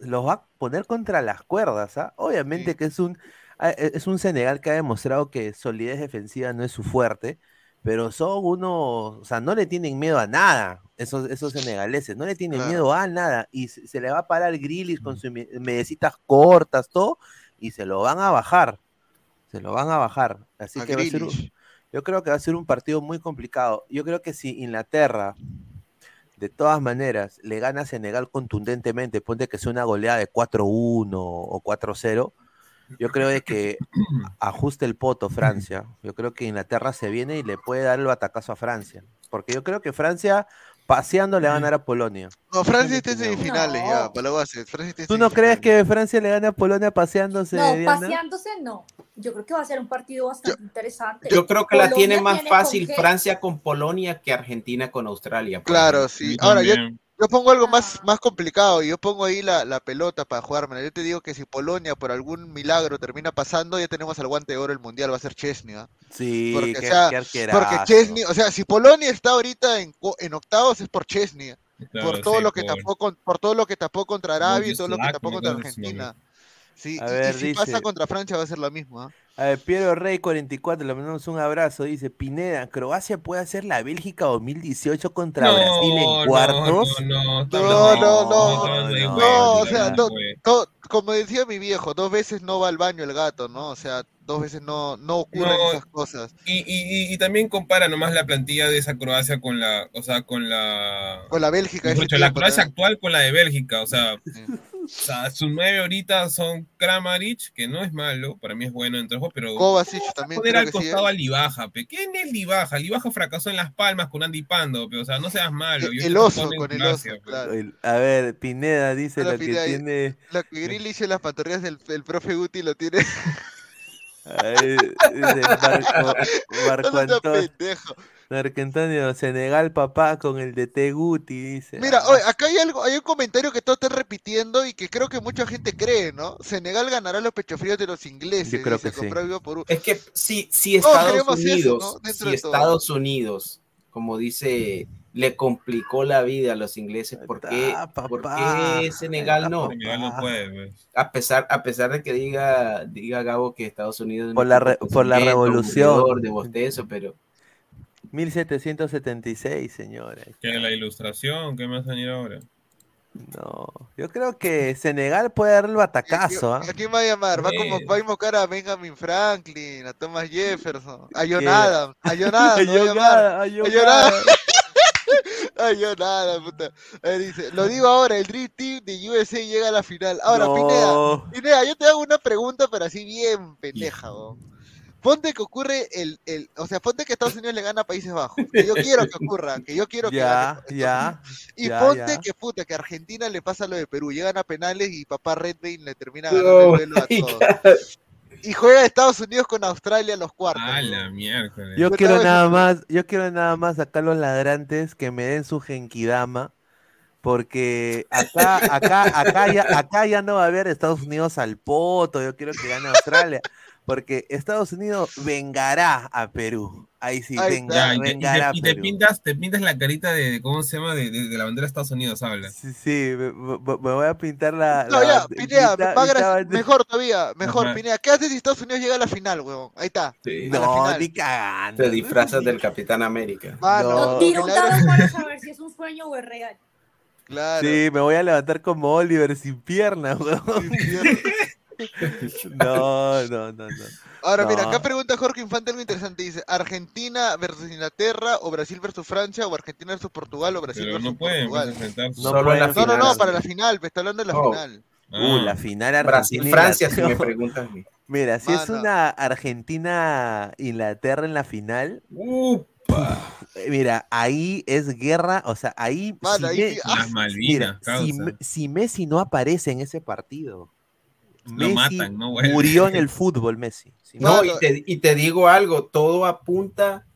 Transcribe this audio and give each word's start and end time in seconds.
los 0.00 0.26
va 0.26 0.32
a 0.34 0.46
poner 0.58 0.86
contra 0.86 1.22
las 1.22 1.42
cuerdas, 1.42 1.98
¿ah? 1.98 2.14
Obviamente 2.16 2.76
que 2.76 2.86
es 2.86 2.98
un, 2.98 3.18
ah, 3.58 3.70
es 3.70 4.06
un 4.06 4.18
Senegal 4.18 4.60
que 4.60 4.70
ha 4.70 4.74
demostrado 4.74 5.30
que 5.30 5.52
solidez 5.54 6.00
defensiva 6.00 6.52
no 6.52 6.64
es 6.64 6.72
su 6.72 6.82
fuerte, 6.82 7.38
pero 7.86 8.10
son 8.10 8.44
unos, 8.44 9.16
o 9.20 9.24
sea, 9.24 9.40
no 9.40 9.54
le 9.54 9.64
tienen 9.66 9.96
miedo 9.96 10.18
a 10.18 10.26
nada, 10.26 10.82
esos, 10.96 11.30
esos 11.30 11.52
senegaleses, 11.52 12.16
no 12.16 12.26
le 12.26 12.34
tienen 12.34 12.58
Claro. 12.58 12.70
miedo 12.72 12.92
a 12.92 13.06
nada, 13.06 13.48
y 13.52 13.68
se, 13.68 13.86
se 13.86 14.00
le 14.00 14.10
va 14.10 14.18
a 14.18 14.26
parar 14.26 14.58
Grilis 14.58 14.98
con 15.00 15.16
sus 15.16 15.30
me- 15.30 15.46
medecitas 15.60 16.14
cortas, 16.26 16.88
todo, 16.88 17.18
y 17.60 17.70
se 17.70 17.86
lo 17.86 18.00
van 18.00 18.18
a 18.18 18.32
bajar, 18.32 18.80
se 19.52 19.60
lo 19.60 19.72
van 19.72 19.88
a 19.90 19.98
bajar, 19.98 20.48
así 20.58 20.80
A 20.80 20.86
que 20.86 20.96
va 20.96 21.02
a 21.02 21.06
ser 21.06 21.22
un- 21.22 21.52
yo 21.92 22.02
creo 22.02 22.24
que 22.24 22.30
va 22.30 22.36
a 22.36 22.40
ser 22.40 22.56
un 22.56 22.66
partido 22.66 23.00
muy 23.00 23.20
complicado, 23.20 23.86
yo 23.88 24.04
creo 24.04 24.20
que 24.20 24.32
si 24.34 24.62
Inglaterra 24.62 25.36
de 26.36 26.48
todas 26.50 26.80
maneras, 26.82 27.38
le 27.42 27.60
gana 27.60 27.82
a 27.82 27.86
Senegal 27.86 28.30
contundentemente, 28.30 29.20
ponte 29.22 29.48
que 29.48 29.58
sea 29.58 29.72
una 29.72 29.84
goleada 29.84 30.18
de 30.18 30.26
4-1 30.26 31.20
o 31.22 31.60
4-0, 31.60 32.34
yo 32.98 33.08
creo 33.10 33.28
de 33.28 33.42
que 33.42 33.78
ajuste 34.40 34.84
el 34.84 34.96
poto 34.96 35.28
Francia. 35.30 35.84
Yo 36.02 36.14
creo 36.14 36.34
que 36.34 36.44
Inglaterra 36.44 36.92
se 36.92 37.10
viene 37.10 37.38
y 37.38 37.42
le 37.42 37.58
puede 37.58 37.82
dar 37.82 37.98
el 37.98 38.06
batacazo 38.06 38.52
a 38.52 38.56
Francia. 38.56 39.04
Porque 39.30 39.52
yo 39.52 39.64
creo 39.64 39.80
que 39.80 39.92
Francia, 39.92 40.46
paseando, 40.86 41.40
le 41.40 41.48
va 41.48 41.54
a 41.54 41.56
ganar 41.56 41.74
a 41.74 41.84
Polonia. 41.84 42.28
No, 42.52 42.62
Francia 42.64 42.96
está 42.96 43.10
en 43.12 43.18
semifinales 43.18 43.82
ya, 43.82 44.04
No. 44.04 44.12
para 44.12 44.22
la 44.22 44.30
base. 44.30 44.64
Francia 44.64 45.06
¿Tú 45.06 45.18
no 45.18 45.30
crees 45.30 45.58
que 45.60 45.84
Francia 45.84 46.20
le 46.20 46.30
gane 46.30 46.46
a 46.46 46.52
Polonia 46.52 46.90
paseándose, 46.92 47.56
No, 47.56 47.74
Diana? 47.74 48.00
paseándose 48.00 48.50
no. 48.62 48.86
Yo 49.16 49.32
creo 49.32 49.44
que 49.44 49.54
va 49.54 49.60
a 49.60 49.64
ser 49.64 49.80
un 49.80 49.88
partido 49.88 50.26
bastante 50.26 50.62
interesante. 50.62 51.28
Yo 51.30 51.46
creo 51.46 51.66
que 51.66 51.76
la 51.76 51.90
tiene 51.90 52.20
más 52.20 52.42
fácil. 52.42 52.88
Francia 52.94 53.40
con 53.40 53.58
Polonia 53.60 54.20
que 54.20 54.32
Argentina 54.32 54.90
con 54.90 55.06
Australia. 55.06 55.58
por 55.60 55.66
Claro, 55.66 56.08
sí. 56.08 56.36
Ahora, 56.40 56.62
yo. 56.62 56.74
Yo 57.18 57.28
pongo 57.28 57.50
algo 57.50 57.66
más, 57.68 57.96
Ah. 57.96 58.00
más 58.04 58.20
complicado. 58.20 58.82
Yo 58.82 58.98
pongo 58.98 59.24
ahí 59.24 59.40
la, 59.42 59.64
la 59.64 59.80
pelota 59.80 60.24
para 60.24 60.42
jugármela. 60.42 60.82
Yo 60.82 60.92
te 60.92 61.02
digo 61.02 61.20
que 61.20 61.34
si 61.34 61.44
Polonia 61.44 61.94
por 61.94 62.12
algún 62.12 62.52
milagro 62.52 62.98
termina 62.98 63.32
pasando, 63.32 63.78
ya 63.78 63.88
tenemos 63.88 64.18
al 64.18 64.26
guante 64.28 64.52
de 64.52 64.58
oro 64.58 64.72
el 64.72 64.78
mundial, 64.78 65.10
va 65.12 65.16
a 65.16 65.20
ser 65.20 65.34
Chesney. 65.34 65.74
¿ah? 65.76 65.88
Sí, 66.10 66.52
Porque, 66.54 66.72
qué, 66.74 66.78
o 66.78 66.90
sea, 66.90 67.10
qué 67.32 67.48
Porque. 67.50 67.76
Chesney, 67.86 68.24
o 68.24 68.34
sea, 68.34 68.50
si 68.50 68.64
Polonia 68.64 69.10
está 69.10 69.30
ahorita 69.30 69.80
en, 69.80 69.92
co- 69.92 70.16
en 70.18 70.34
octavos 70.34 70.80
es 70.80 70.88
por 70.88 71.04
Chesney. 71.06 71.54
Claro, 71.90 72.10
por 72.10 72.20
todo 72.22 72.36
sí, 72.38 72.42
lo 72.42 72.52
que 72.52 72.62
por- 72.62 72.76
tapó 72.76 72.96
con- 72.96 73.16
por 73.16 73.38
todo 73.38 73.54
lo 73.54 73.66
que 73.66 73.76
tapó 73.76 74.06
contra 74.06 74.36
Arabia 74.36 74.72
y 74.72 74.76
todo 74.76 74.88
lo 74.88 74.96
que 74.96 75.12
tapó 75.12 75.30
contra 75.32 75.52
Argentina. 75.52 76.14
Sí, 76.74 76.98
A 77.00 77.30
y- 77.30 77.32
si 77.32 77.46
dice- 77.48 77.54
pasa 77.54 77.80
contra 77.80 78.06
Francia 78.06 78.36
va 78.36 78.42
a 78.42 78.46
ser 78.46 78.58
lo 78.58 78.70
mismo. 78.70 79.00
¿ah? 79.00 79.10
A 79.38 79.44
ver, 79.44 79.58
Piero 79.58 79.94
Rey 79.94 80.18
44, 80.18 80.86
le 80.86 80.94
mandamos 80.94 81.28
un 81.28 81.38
abrazo. 81.38 81.84
Dice, 81.84 82.08
Pineda, 82.08 82.66
¿Croacia 82.68 83.18
puede 83.18 83.42
hacer 83.42 83.66
la 83.66 83.82
Bélgica 83.82 84.24
2018 84.24 85.12
contra 85.12 85.52
Brasil 85.52 85.92
en 85.98 86.26
cuartos? 86.26 87.00
No, 87.04 87.44
no, 87.44 87.44
No, 87.44 87.96
no, 87.96 88.30
no, 88.30 89.18
no, 89.18 89.52
o 89.60 89.66
sea, 89.66 89.90
no, 89.90 90.08
como 90.88 91.12
decía 91.12 91.44
mi 91.44 91.58
viejo, 91.58 91.92
dos 91.92 92.10
veces 92.10 92.40
no 92.40 92.60
va 92.60 92.68
al 92.68 92.78
baño 92.78 93.04
el 93.04 93.12
gato, 93.12 93.46
¿no? 93.48 93.68
O 93.68 93.76
sea, 93.76 94.04
dos 94.24 94.40
veces 94.40 94.62
no, 94.62 94.96
no 94.96 95.18
ocurren 95.18 95.52
No. 95.58 95.70
esas 95.72 95.84
cosas. 95.86 96.34
Y, 96.46 96.60
y, 96.60 96.64
y, 97.10 97.12
y 97.12 97.18
también 97.18 97.48
compara 97.50 97.88
nomás 97.88 98.14
la 98.14 98.24
plantilla 98.24 98.68
de 98.70 98.78
esa 98.78 98.96
Croacia 98.96 99.38
con 99.40 99.60
la, 99.60 99.88
o 99.92 100.02
sea, 100.02 100.22
con 100.22 100.48
la, 100.48 101.20
Con 101.28 101.42
la 101.42 101.50
Bélgica. 101.50 101.90
ese 101.90 102.00
dicho, 102.00 102.16
la 102.16 102.28
tiempo 102.28 102.40
Croacia 102.40 102.62
también. 102.64 102.72
actual 102.72 102.98
con 103.00 103.12
la 103.12 103.18
de 103.18 103.32
Bélgica, 103.32 103.82
o 103.82 103.86
sea, 103.86 104.16
Sí. 104.24 104.44
O 104.86 104.88
sea, 104.88 105.30
sus 105.30 105.50
nueve 105.50 105.80
ahorita 105.80 106.30
son 106.30 106.68
Kramaric, 106.76 107.52
que 107.54 107.68
no 107.68 107.82
es 107.82 107.92
malo, 107.92 108.36
para 108.38 108.54
mí 108.54 108.64
es 108.64 108.72
bueno 108.72 108.98
entre 108.98 109.18
ojos, 109.18 109.30
pero 109.34 109.54
Kovacic 109.56 110.02
también 110.14 110.40
poner 110.40 110.56
al 110.56 110.64
que 110.66 110.72
sí. 110.72 110.78
costado 110.78 111.06
¿eh? 111.06 111.10
a 111.10 111.12
Libaja, 111.12 111.68
pe. 111.68 111.86
¿quién 111.86 112.14
es 112.16 112.32
Libaja? 112.32 112.78
Libaja 112.78 113.10
fracasó 113.10 113.50
en 113.50 113.56
Las 113.56 113.72
Palmas 113.72 114.08
con 114.08 114.22
Andy 114.22 114.42
Pando, 114.42 114.88
pe. 114.88 114.98
o 114.98 115.04
sea, 115.04 115.18
no 115.18 115.30
seas 115.30 115.52
malo. 115.52 115.86
El- 115.88 115.98
yo 116.00 116.06
el 116.06 116.16
oso, 116.16 116.48
con 116.56 116.72
el 116.72 116.82
oso, 116.82 117.10
claro. 117.22 117.52
El- 117.52 117.74
A 117.82 117.92
ver, 117.94 118.38
Pineda 118.38 118.94
dice 118.94 119.20
Hola, 119.20 119.32
lo 119.32 119.38
que 119.38 119.46
tiene... 119.46 120.16
Lo 120.32 120.42
que 120.42 120.64
en 120.66 121.08
las 121.08 121.20
pantorrillas 121.20 121.62
del 121.62 121.78
el 121.88 122.04
profe 122.04 122.34
Guti 122.34 122.62
lo 122.62 122.74
tiene. 122.74 122.98
Ay, 124.24 124.76
dice 124.76 125.40
Marco, 125.62 126.14
Marco 126.68 126.98
Antonio, 126.98 127.48
Antonio, 128.30 129.14
Senegal 129.14 129.72
papá 129.72 130.18
con 130.18 130.38
el 130.38 130.54
de 130.54 130.66
Teguti, 130.66 131.40
dice. 131.54 131.78
Mira, 131.80 132.06
oye, 132.08 132.22
acá 132.26 132.46
hay 132.46 132.58
algo, 132.58 132.82
hay 132.82 132.94
un 132.96 133.00
comentario 133.02 133.52
que 133.52 133.62
todos 133.62 133.78
están 133.80 133.96
repitiendo 133.96 134.66
y 134.66 134.74
que 134.74 134.88
creo 134.88 135.08
que 135.08 135.20
mucha 135.20 135.46
gente 135.46 135.76
cree, 135.76 136.12
¿no? 136.12 136.36
Senegal 136.40 136.90
ganará 136.90 137.20
los 137.20 137.32
pechofríos 137.32 137.78
de 137.78 137.86
los 137.86 138.04
ingleses. 138.06 138.50
Yo 138.52 138.62
creo 138.62 138.78
que 138.78 138.90
sí. 138.90 139.06
Por 139.42 139.64
Es 139.68 139.80
que 139.80 140.00
si, 140.12 140.48
si 140.50 140.76
Estados 140.76 141.14
eso, 141.14 141.32
Unidos, 141.32 142.00
¿no? 142.04 142.12
Si 142.12 142.18
todo. 142.18 142.30
Estados 142.32 142.90
Unidos, 142.90 143.60
como 143.90 144.18
dice, 144.18 144.88
le 145.12 145.36
complicó 145.36 146.04
la 146.04 146.22
vida 146.22 146.52
a 146.52 146.56
los 146.56 146.76
ingleses, 146.76 147.18
¿por 147.26 147.40
qué, 147.40 147.74
por 147.94 148.20
qué 148.22 148.90
Senegal 148.92 149.50
no? 149.50 149.68
Senegal 149.70 150.00
no 150.00 150.16
puede, 150.20 150.50
pe. 150.50 150.72
A 150.94 151.10
pesar, 151.12 151.46
a 151.48 151.62
pesar 151.62 151.90
de 151.92 152.02
que 152.02 152.12
diga, 152.12 152.84
diga 152.84 153.22
Gabo 153.22 153.54
que 153.54 153.64
Estados 153.64 154.00
Unidos 154.00 154.26
es 154.26 154.30
un 154.30 154.34
Por 154.34 154.46
la 154.46 154.56
equipo 154.56 154.70
re- 154.70 154.78
por 154.92 155.06
la 155.06 155.18
revolución. 155.18 156.20
de 156.20 156.28
bostezo, 156.28 156.86
pero 156.86 157.14
1776, 158.12 159.72
señores. 159.72 160.36
Que 160.40 160.58
la 160.58 160.70
ilustración, 160.70 161.56
¿qué 161.56 161.66
más 161.66 161.88
han 161.88 161.98
ido 161.98 162.14
ahora? 162.14 162.40
No, 163.34 163.66
yo 163.96 164.08
creo 164.10 164.38
que 164.38 164.74
Senegal 164.74 165.32
puede 165.32 165.52
dar 165.52 165.64
el 165.64 165.76
batacazo. 165.76 166.54
¿ah? 166.54 166.60
¿A 166.68 166.72
quién 166.72 166.92
va 166.92 167.00
a 167.00 167.04
llamar? 167.04 167.44
Va, 167.44 167.50
como, 167.56 167.78
va 167.86 167.96
a 167.96 167.98
invocar 167.98 168.36
a 168.36 168.46
Benjamin 168.46 168.96
Franklin, 168.96 169.86
a 169.86 169.92
Thomas 169.92 170.28
Jefferson, 170.28 171.08
a 171.14 171.24
John 171.26 171.46
a 171.48 171.94
John 172.04 172.34
Adams, 172.34 172.68
va 172.68 172.72
a 172.72 172.84
llamar. 172.84 173.24
A 173.40 173.46
John. 173.48 173.88
Adams. 176.02 176.38
A 176.38 176.44
puta. 176.44 176.72
Dice, 177.18 177.50
lo 177.52 177.66
digo 177.66 177.86
ahora, 177.86 178.18
el 178.18 178.24
Dream 178.24 178.48
Team 178.54 178.84
de 178.84 179.10
USA 179.10 179.38
llega 179.38 179.68
a 179.68 179.72
la 179.72 179.82
final. 179.82 180.20
Ahora, 180.22 180.52
Pineda, 180.52 180.92
No. 180.92 181.30
Pineda, 181.32 181.64
yo 181.64 181.76
te 181.76 181.86
hago 181.86 182.00
una 182.00 182.18
pregunta, 182.18 182.68
pero 182.70 182.84
así 182.84 183.04
bien 183.04 183.56
pendeja. 183.56 184.10
Ponte 185.06 185.32
que 185.32 185.40
ocurre 185.42 185.88
el, 185.92 186.18
el, 186.26 186.50
o 186.56 186.66
sea, 186.66 186.80
ponte 186.80 187.04
que 187.04 187.12
Estados 187.12 187.36
Unidos 187.36 187.54
le 187.54 187.62
gana 187.62 187.82
a 187.82 187.86
Países 187.86 188.12
Bajos. 188.12 188.44
Que 188.52 188.66
yo 188.66 188.74
quiero 188.74 189.06
que 189.06 189.24
ocurra, 189.24 189.60
que 189.60 189.76
yo 189.76 189.86
quiero 189.86 190.10
que 190.10 190.16
Ya, 190.16 190.54
gane. 190.66 190.78
ya. 190.80 191.22
Y 191.54 191.68
ya, 191.68 191.78
ponte 191.78 192.06
ya. 192.08 192.18
que 192.18 192.34
puta, 192.34 192.64
que 192.64 192.74
a 192.74 192.78
Argentina 192.78 193.28
le 193.28 193.40
pasa 193.40 193.68
lo 193.68 193.76
de 193.76 193.86
Perú, 193.86 194.10
llegan 194.10 194.36
a 194.36 194.42
penales 194.42 194.90
y 194.90 195.04
papá 195.04 195.36
Redmayne 195.36 195.84
le 195.84 195.94
termina 195.94 196.30
ganando 196.32 196.74
el 196.74 196.90
duelo 196.90 196.98
a 196.98 197.06
todos. 197.20 198.00
Y 198.42 198.52
juega 198.52 198.84
Estados 198.84 199.20
Unidos 199.20 199.46
con 199.46 199.62
Australia 199.62 200.14
en 200.14 200.20
los 200.20 200.32
cuartos. 200.32 200.62
A 200.64 200.80
weón. 200.80 200.90
la 200.90 201.10
miércoles. 201.10 201.78
Yo 201.78 201.92
quiero 201.92 202.20
nada 202.20 202.48
más, 202.48 202.84
yo 202.88 203.06
quiero 203.06 203.30
nada 203.30 203.56
más 203.56 203.78
acá 203.78 204.02
los 204.02 204.16
ladrantes 204.16 204.96
que 204.96 205.12
me 205.12 205.24
den 205.24 205.44
su 205.44 205.60
genkidama, 205.60 206.52
porque 207.20 208.06
acá, 208.10 208.56
acá, 208.74 209.20
acá 209.20 209.52
ya, 209.52 209.66
acá 209.78 210.06
ya 210.06 210.22
no 210.22 210.34
va 210.34 210.44
a 210.44 210.46
haber 210.48 210.66
Estados 210.66 211.02
Unidos 211.02 211.38
al 211.38 211.58
poto, 211.58 212.22
yo 212.22 212.36
quiero 212.36 212.52
que 212.52 212.68
gane 212.68 212.88
Australia, 212.88 213.40
porque 213.86 214.26
Estados 214.28 214.72
Unidos 214.72 215.12
vengará 215.24 216.06
a 216.12 216.30
Perú. 216.32 216.86
Ahí 216.98 217.22
sí, 217.22 217.36
Ahí 217.38 217.52
venga- 217.52 217.74
Ya, 217.74 217.94
y 217.94 217.98
te, 218.00 218.00
y 218.00 218.00
te- 218.00 218.08
vengará 218.14 218.48
a 218.48 218.52
y 218.54 218.60
te 218.60 218.70
Perú. 218.70 218.82
pintas, 218.82 219.22
te 219.22 219.34
pintas 219.36 219.60
la 219.60 219.78
carita 219.78 220.12
de, 220.12 220.30
de- 220.32 220.42
¿cómo 220.42 220.62
se 220.64 220.76
llama? 220.76 220.94
De, 220.94 221.10
de- 221.10 221.28
de 221.28 221.38
la 221.38 221.44
bandera 221.44 221.64
de 221.64 221.68
Estados 221.68 221.90
Unidos, 221.92 222.22
habla. 222.22 222.50
Sí, 222.50 222.72
sí, 222.72 223.14
me, 223.16 223.30
voy 223.30 224.06
a 224.06 224.18
pintar 224.18 224.54
la. 224.54 224.88
No, 224.90 225.00
la 225.00 225.06
ya, 225.06 225.26
mitad 225.28 225.78
gra- 225.78 225.94
bande- 225.94 226.46
mejor 226.56 226.84
todavía, 226.84 227.32
mejor, 227.36 227.66
Ajá. 227.66 227.74
Pineda. 227.76 227.98
¿Qué 227.98 228.10
haces 228.10 228.28
si 228.30 228.36
Estados 228.38 228.60
Unidos 228.62 228.80
llega 228.80 228.96
a 228.96 228.98
la 228.98 229.06
final, 229.06 229.40
weón? 229.42 229.70
Ahí 229.76 229.86
está. 229.86 230.14
Sí. 230.24 230.48
a 230.50 230.54
la 230.54 230.58
No, 230.66 230.74
final. 230.84 231.00
ni 231.00 231.12
cagando. 231.12 231.82
Te 231.84 231.90
disfrazas 231.90 232.44
del 232.44 232.60
Capitán 232.60 233.02
América. 233.02 233.56
Mano, 233.60 233.88
No. 233.90 234.12
No, 234.14 234.18
tiro 234.18 234.44
un 234.44 234.50
para 234.86 235.08
saber 235.08 235.38
si 235.38 235.50
es 235.50 235.60
un 235.60 235.72
sueño 235.72 236.06
o 236.06 236.16
es 236.16 236.24
real. 236.24 236.56
Claro. 237.24 237.66
Sí, 237.66 237.90
me 237.92 238.00
voy 238.00 238.14
a 238.14 238.22
levantar 238.22 238.62
como 238.62 238.94
Oliver 238.94 239.34
sin 239.36 239.60
piernas, 239.60 240.18
weón. 240.20 240.70
No, 242.56 243.22
no, 243.28 243.52
no, 243.52 243.68
no. 243.68 243.84
Ahora, 244.22 244.46
mira, 244.46 244.62
No. 244.62 244.68
acá 244.70 244.80
pregunta 244.82 245.16
Jorge 245.16 245.40
Infante 245.40 245.70
algo 245.70 245.80
interesante. 245.82 246.22
Dice, 246.22 246.42
¿Argentina 246.46 247.36
versus 247.36 247.70
Inglaterra 247.70 248.38
o 248.40 248.50
Brasil 248.50 248.80
versus 248.80 249.06
Francia 249.06 249.46
o 249.46 249.54
Argentina 249.54 249.92
versus 249.92 250.10
Portugal 250.10 250.56
o 250.56 250.60
Brasil 250.60 250.84
Pero 250.84 250.94
versus 250.94 251.12
no 251.12 251.18
pueden 251.18 251.48
Portugal? 251.48 251.94
No 252.06 252.14
Solo 252.14 252.52
en 252.54 252.60
la. 252.60 252.66
No, 252.68 252.74
no, 252.74 252.82
final. 252.82 252.98
no, 252.98 253.14
para 253.16 253.32
la 253.32 253.40
final, 253.42 253.78
me 253.80 253.86
está 253.88 254.00
hablando 254.00 254.24
de 254.24 254.32
la 254.32 254.38
Oh. 254.38 254.52
final. 254.52 254.82
Uh, 255.08 255.38
Ah. 255.38 255.42
la 255.44 255.56
final 255.56 255.94
Argentina. 255.94 256.42
Brasil-Francia, 256.42 256.90
si 256.90 257.00
me 257.02 257.14
preguntas. 257.16 257.68
Mira, 258.08 258.38
si 258.40 258.52
es 258.52 258.68
una 258.68 259.08
Argentina-Inglaterra 259.10 261.26
en 261.26 261.34
la 261.34 261.44
final, 261.44 262.02
Upa. 262.10 263.18
mira, 263.68 264.06
ahí 264.10 264.64
es 264.66 264.96
guerra, 264.96 265.42
o 265.46 265.54
sea, 265.56 265.72
ahí, 265.76 266.16
Mano, 266.20 266.48
si 266.48 266.54
ahí 266.54 266.60
Me- 266.60 266.70
sí- 266.74 266.80
Las 266.84 266.98
ah, 267.00 267.06
Malvinas, 267.10 267.76
mira, 267.84 268.36
si, 268.40 268.68
Messi 268.68 269.06
no 269.06 269.18
aparece 269.20 269.70
en 269.72 269.80
ese 269.80 270.00
partido, 270.00 270.72
Messi 271.46 271.74
matan, 271.74 272.18
no 272.18 272.32
murió 272.32 272.88
en 272.88 272.96
el 272.96 273.08
fútbol, 273.08 273.56
Messi. 273.58 273.92
Si 274.02 274.18
no- 274.18 274.44
y 274.44 274.50
te, 274.58 274.82
y 274.86 274.96
te 274.98 275.14
digo 275.14 275.48
algo, 275.48 275.86
todo 275.86 276.26
apunta 276.26 277.06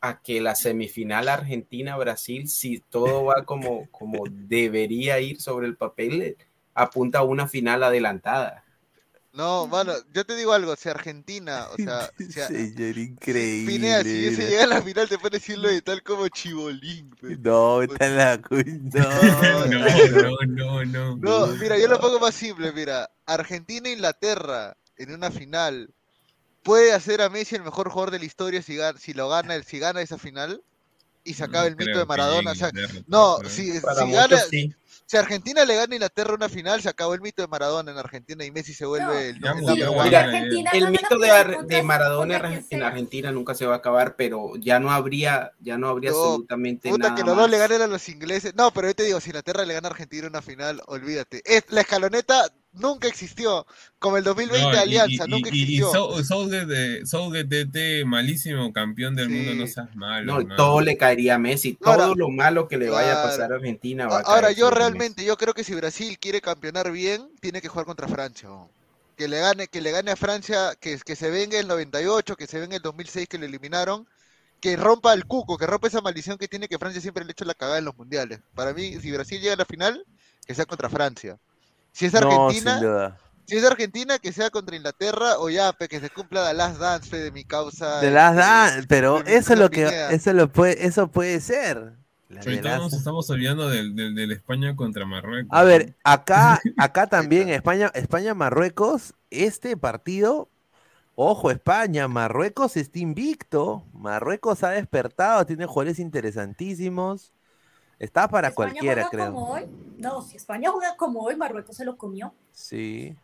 a 0.00 0.22
que 0.22 0.40
la 0.40 0.54
semifinal 0.54 1.28
Argentina-Brasil, 1.28 2.48
si 2.48 2.80
todo 2.80 3.24
va 3.26 3.44
como, 3.44 3.86
como 3.90 4.24
debería 4.30 5.20
ir 5.20 5.40
sobre 5.40 5.66
el 5.66 5.76
papel, 5.76 6.36
apunta 6.74 7.18
a 7.20 7.24
una 7.24 7.48
final 7.48 7.82
adelantada. 7.82 8.64
No, 9.32 9.68
mano, 9.68 9.92
yo 10.12 10.26
te 10.26 10.34
digo 10.34 10.52
algo, 10.52 10.74
si 10.74 10.88
Argentina, 10.88 11.66
o 11.72 11.76
sea, 11.76 12.10
si 12.30 12.40
a- 12.40 12.48
Señor, 12.48 12.98
increíble. 12.98 13.72
Pineda, 13.72 14.02
si 14.02 14.26
ese 14.26 14.38
mira. 14.38 14.48
llega 14.50 14.64
a 14.64 14.66
la 14.66 14.82
final 14.82 15.08
te 15.08 15.18
puede 15.18 15.38
decirlo 15.38 15.68
de 15.68 15.80
tal 15.82 16.02
como 16.02 16.26
chibolín. 16.28 17.10
pe. 17.20 17.36
No, 17.38 17.80
está 17.82 18.06
en 18.06 18.16
la 18.16 18.36
no. 18.38 18.58
No, 18.90 19.66
no, 20.46 20.84
no, 20.84 20.84
no. 20.84 21.16
No, 21.16 21.46
mira, 21.58 21.78
yo 21.78 21.86
lo 21.86 22.00
pongo 22.00 22.18
más 22.18 22.34
simple, 22.34 22.72
mira, 22.72 23.08
Argentina-Inglaterra 23.26 24.76
en 24.96 25.14
una 25.14 25.30
final 25.30 25.90
puede 26.62 26.92
hacer 26.92 27.22
a 27.22 27.28
Messi 27.30 27.54
el 27.56 27.62
mejor 27.62 27.88
jugador 27.88 28.10
de 28.10 28.18
la 28.18 28.24
historia 28.24 28.62
si, 28.62 28.78
si 28.98 29.14
lo 29.14 29.28
gana, 29.28 29.62
si 29.62 29.78
gana 29.78 30.02
esa 30.02 30.18
final 30.18 30.62
y 31.24 31.34
se 31.34 31.44
acaba 31.44 31.62
No 31.62 31.68
el 31.68 31.76
mito 31.76 31.98
de 31.98 32.04
Maradona. 32.04 32.50
O 32.50 32.54
llegue 32.54 32.58
sea, 32.58 32.68
Inglaterra, 32.70 33.04
no, 33.06 33.36
pero- 33.38 33.48
si, 33.48 33.80
Para 33.80 33.94
si 34.00 34.04
muchos 34.06 34.28
gana, 34.28 34.42
sí. 34.50 34.74
Si 35.10 35.16
Argentina 35.16 35.64
le 35.64 35.74
gana 35.74 35.90
a 35.90 35.96
Inglaterra 35.96 36.34
una 36.34 36.48
final, 36.48 36.80
se 36.80 36.88
acabó 36.88 37.14
el 37.14 37.20
mito 37.20 37.42
de 37.42 37.48
Maradona 37.48 37.90
en 37.90 37.98
Argentina 37.98 38.44
y 38.44 38.52
Messi 38.52 38.72
se 38.72 38.86
vuelve 38.86 39.34
No, 39.40 39.50
el, 39.50 39.56
el 40.06 40.14
Argentina 40.14 40.70
mito 40.88 41.18
de, 41.18 41.30
Ar- 41.32 41.66
de 41.66 41.82
Maradona 41.82 42.36
en 42.36 42.62
sea. 42.62 42.86
Argentina 42.86 43.32
nunca 43.32 43.56
se 43.56 43.66
va 43.66 43.74
a 43.74 43.78
acabar, 43.78 44.14
pero 44.14 44.52
ya 44.54 44.78
no 44.78 44.92
habría, 44.92 45.50
ya 45.58 45.76
no 45.78 45.88
habría 45.88 46.12
No, 46.12 46.16
absolutamente 46.16 46.90
Puta, 46.90 47.08
nada 47.08 47.14
que 47.16 47.24
los 47.24 47.36
dos 47.36 47.50
le 47.50 47.58
ganen 47.58 47.82
a 47.82 47.86
los 47.88 48.08
ingleses. 48.08 48.54
No, 48.54 48.70
pero 48.72 48.86
yo 48.86 48.94
te 48.94 49.02
digo, 49.02 49.18
si 49.20 49.30
Inglaterra 49.30 49.64
le 49.64 49.74
gana 49.74 49.88
a 49.88 49.90
Argentina 49.90 50.28
una 50.28 50.42
final, 50.42 50.80
olvídate. 50.86 51.42
Es, 51.44 51.64
la 51.70 51.80
escaloneta 51.80 52.46
nunca 52.72 53.08
existió. 53.08 53.66
Como 53.98 54.16
el 54.16 54.24
2020 54.24 54.66
No, 54.68 54.74
y- 54.74 54.78
Alianza, 54.78 55.24
y, 55.26 55.30
nunca 55.30 55.50
y, 55.52 55.58
y 55.58 55.62
existió. 55.62 55.92
Sou- 55.92 56.24
Southgate, 56.24 56.66
de- 56.66 57.06
Southgate 57.06 57.64
DT, 57.64 58.04
malísimo 58.04 58.72
campeón 58.72 59.14
del 59.16 59.28
Sí. 59.28 59.34
mundo, 59.34 59.54
no 59.54 59.66
seas 59.66 59.94
malo. 59.96 60.42
No, 60.42 60.56
todo 60.56 60.80
le 60.80 60.96
caería 60.96 61.34
a 61.34 61.38
Messi. 61.38 61.76
Ahora- 61.82 62.04
todo 62.04 62.14
lo 62.14 62.30
malo 62.30 62.68
que 62.68 62.78
le 62.78 62.88
vaya 62.90 63.20
a 63.20 63.24
pasar 63.24 63.52
a 63.52 63.56
Argentina 63.56 64.06
va 64.06 64.18
a 64.18 64.20
Ahora, 64.22 64.48
caer 64.48 64.56
yo 64.56 64.70
realmente, 64.70 65.24
yo 65.24 65.36
creo 65.36 65.54
que 65.54 65.64
si 65.64 65.74
Brasil 65.74 66.18
quiere 66.18 66.40
campeonar 66.40 66.90
bien, 66.92 67.28
tiene 67.40 67.60
que 67.60 67.68
jugar 67.68 67.86
contra 67.86 68.08
Francia. 68.08 68.48
¿no? 68.48 68.70
Que 69.16 69.28
le 69.28 69.38
gane, 69.38 69.68
que 69.68 69.80
le 69.82 69.90
gane 69.90 70.10
a 70.12 70.16
Francia, 70.16 70.74
que, 70.80 70.98
que 71.04 71.14
se 71.16 71.28
venga 71.30 71.58
el 71.58 71.68
98, 71.68 72.36
que 72.36 72.46
se 72.46 72.58
venga 72.58 72.76
el 72.76 72.82
2006 72.82 73.28
que 73.28 73.36
lo 73.38 73.44
eliminaron, 73.44 74.06
que 74.60 74.76
rompa 74.76 75.12
el 75.12 75.26
cuco, 75.26 75.58
que 75.58 75.66
rompa 75.66 75.88
esa 75.88 76.00
maldición 76.00 76.38
que 76.38 76.48
tiene 76.48 76.68
que 76.68 76.78
Francia 76.78 77.00
siempre 77.02 77.24
le 77.24 77.30
ha 77.30 77.32
hecho 77.32 77.44
la 77.44 77.54
cagada 77.54 77.78
en 77.78 77.84
los 77.84 77.96
mundiales. 77.96 78.40
Para 78.54 78.72
mí, 78.72 78.98
si 79.00 79.10
Brasil 79.10 79.40
llega 79.40 79.54
a 79.54 79.56
la 79.56 79.64
final, 79.66 80.04
que 80.46 80.54
sea 80.54 80.64
contra 80.66 80.88
Francia. 80.88 81.38
Si 81.92 82.06
es 82.06 82.12
No, 82.14 82.46
Argentina, 82.46 82.78
sin 82.78 82.82
duda. 82.82 83.18
si 83.46 83.56
es 83.56 83.64
Argentina, 83.64 84.18
que 84.18 84.32
sea 84.32 84.50
contra 84.50 84.76
Inglaterra 84.76 85.38
o 85.38 85.50
ya, 85.50 85.72
pe, 85.72 85.88
que 85.88 86.00
se 86.00 86.10
cumpla 86.10 86.42
la 86.44 86.52
last 86.52 86.78
dance 86.80 87.08
fe, 87.08 87.18
de 87.18 87.32
mi 87.32 87.44
causa. 87.44 88.00
De 88.00 88.10
las 88.10 88.32
este, 88.32 88.42
dan, 88.42 88.86
pero 88.88 89.18
eso 89.26 89.52
es 89.54 89.58
lo 89.58 89.70
que, 89.70 89.88
eso 90.10 90.32
lo 90.32 90.50
puede, 90.50 90.86
eso 90.86 91.08
puede 91.08 91.40
ser. 91.40 91.94
Ahorita 92.38 92.78
nos 92.78 92.92
estamos 92.92 93.28
olvidando 93.30 93.68
del, 93.68 93.96
del, 93.96 94.14
del 94.14 94.30
España 94.30 94.76
contra 94.76 95.04
Marruecos. 95.04 95.50
A 95.50 95.64
ver, 95.64 95.96
acá, 96.04 96.60
acá 96.78 97.08
también 97.08 97.48
España, 97.48 97.90
España, 97.94 98.34
Marruecos, 98.34 99.14
este 99.30 99.76
partido, 99.76 100.48
ojo, 101.16 101.50
España, 101.50 102.06
Marruecos 102.06 102.76
está 102.76 103.00
invicto, 103.00 103.84
Marruecos 103.92 104.62
ha 104.62 104.70
despertado, 104.70 105.44
tiene 105.44 105.66
jugadores 105.66 105.98
interesantísimos, 105.98 107.32
está 108.00 108.26
para 108.28 108.48
España 108.48 108.70
cualquiera, 108.72 109.04
juega 109.04 109.10
creo. 109.10 109.32
como 109.34 109.52
hoy. 109.52 109.62
No, 109.98 110.22
si 110.22 110.36
España 110.36 110.70
juega 110.70 110.96
como 110.96 111.20
hoy, 111.20 111.36
Marruecos 111.36 111.76
se 111.76 111.84
lo 111.84 111.96
comió. 111.96 112.34
Sí, 112.50 113.14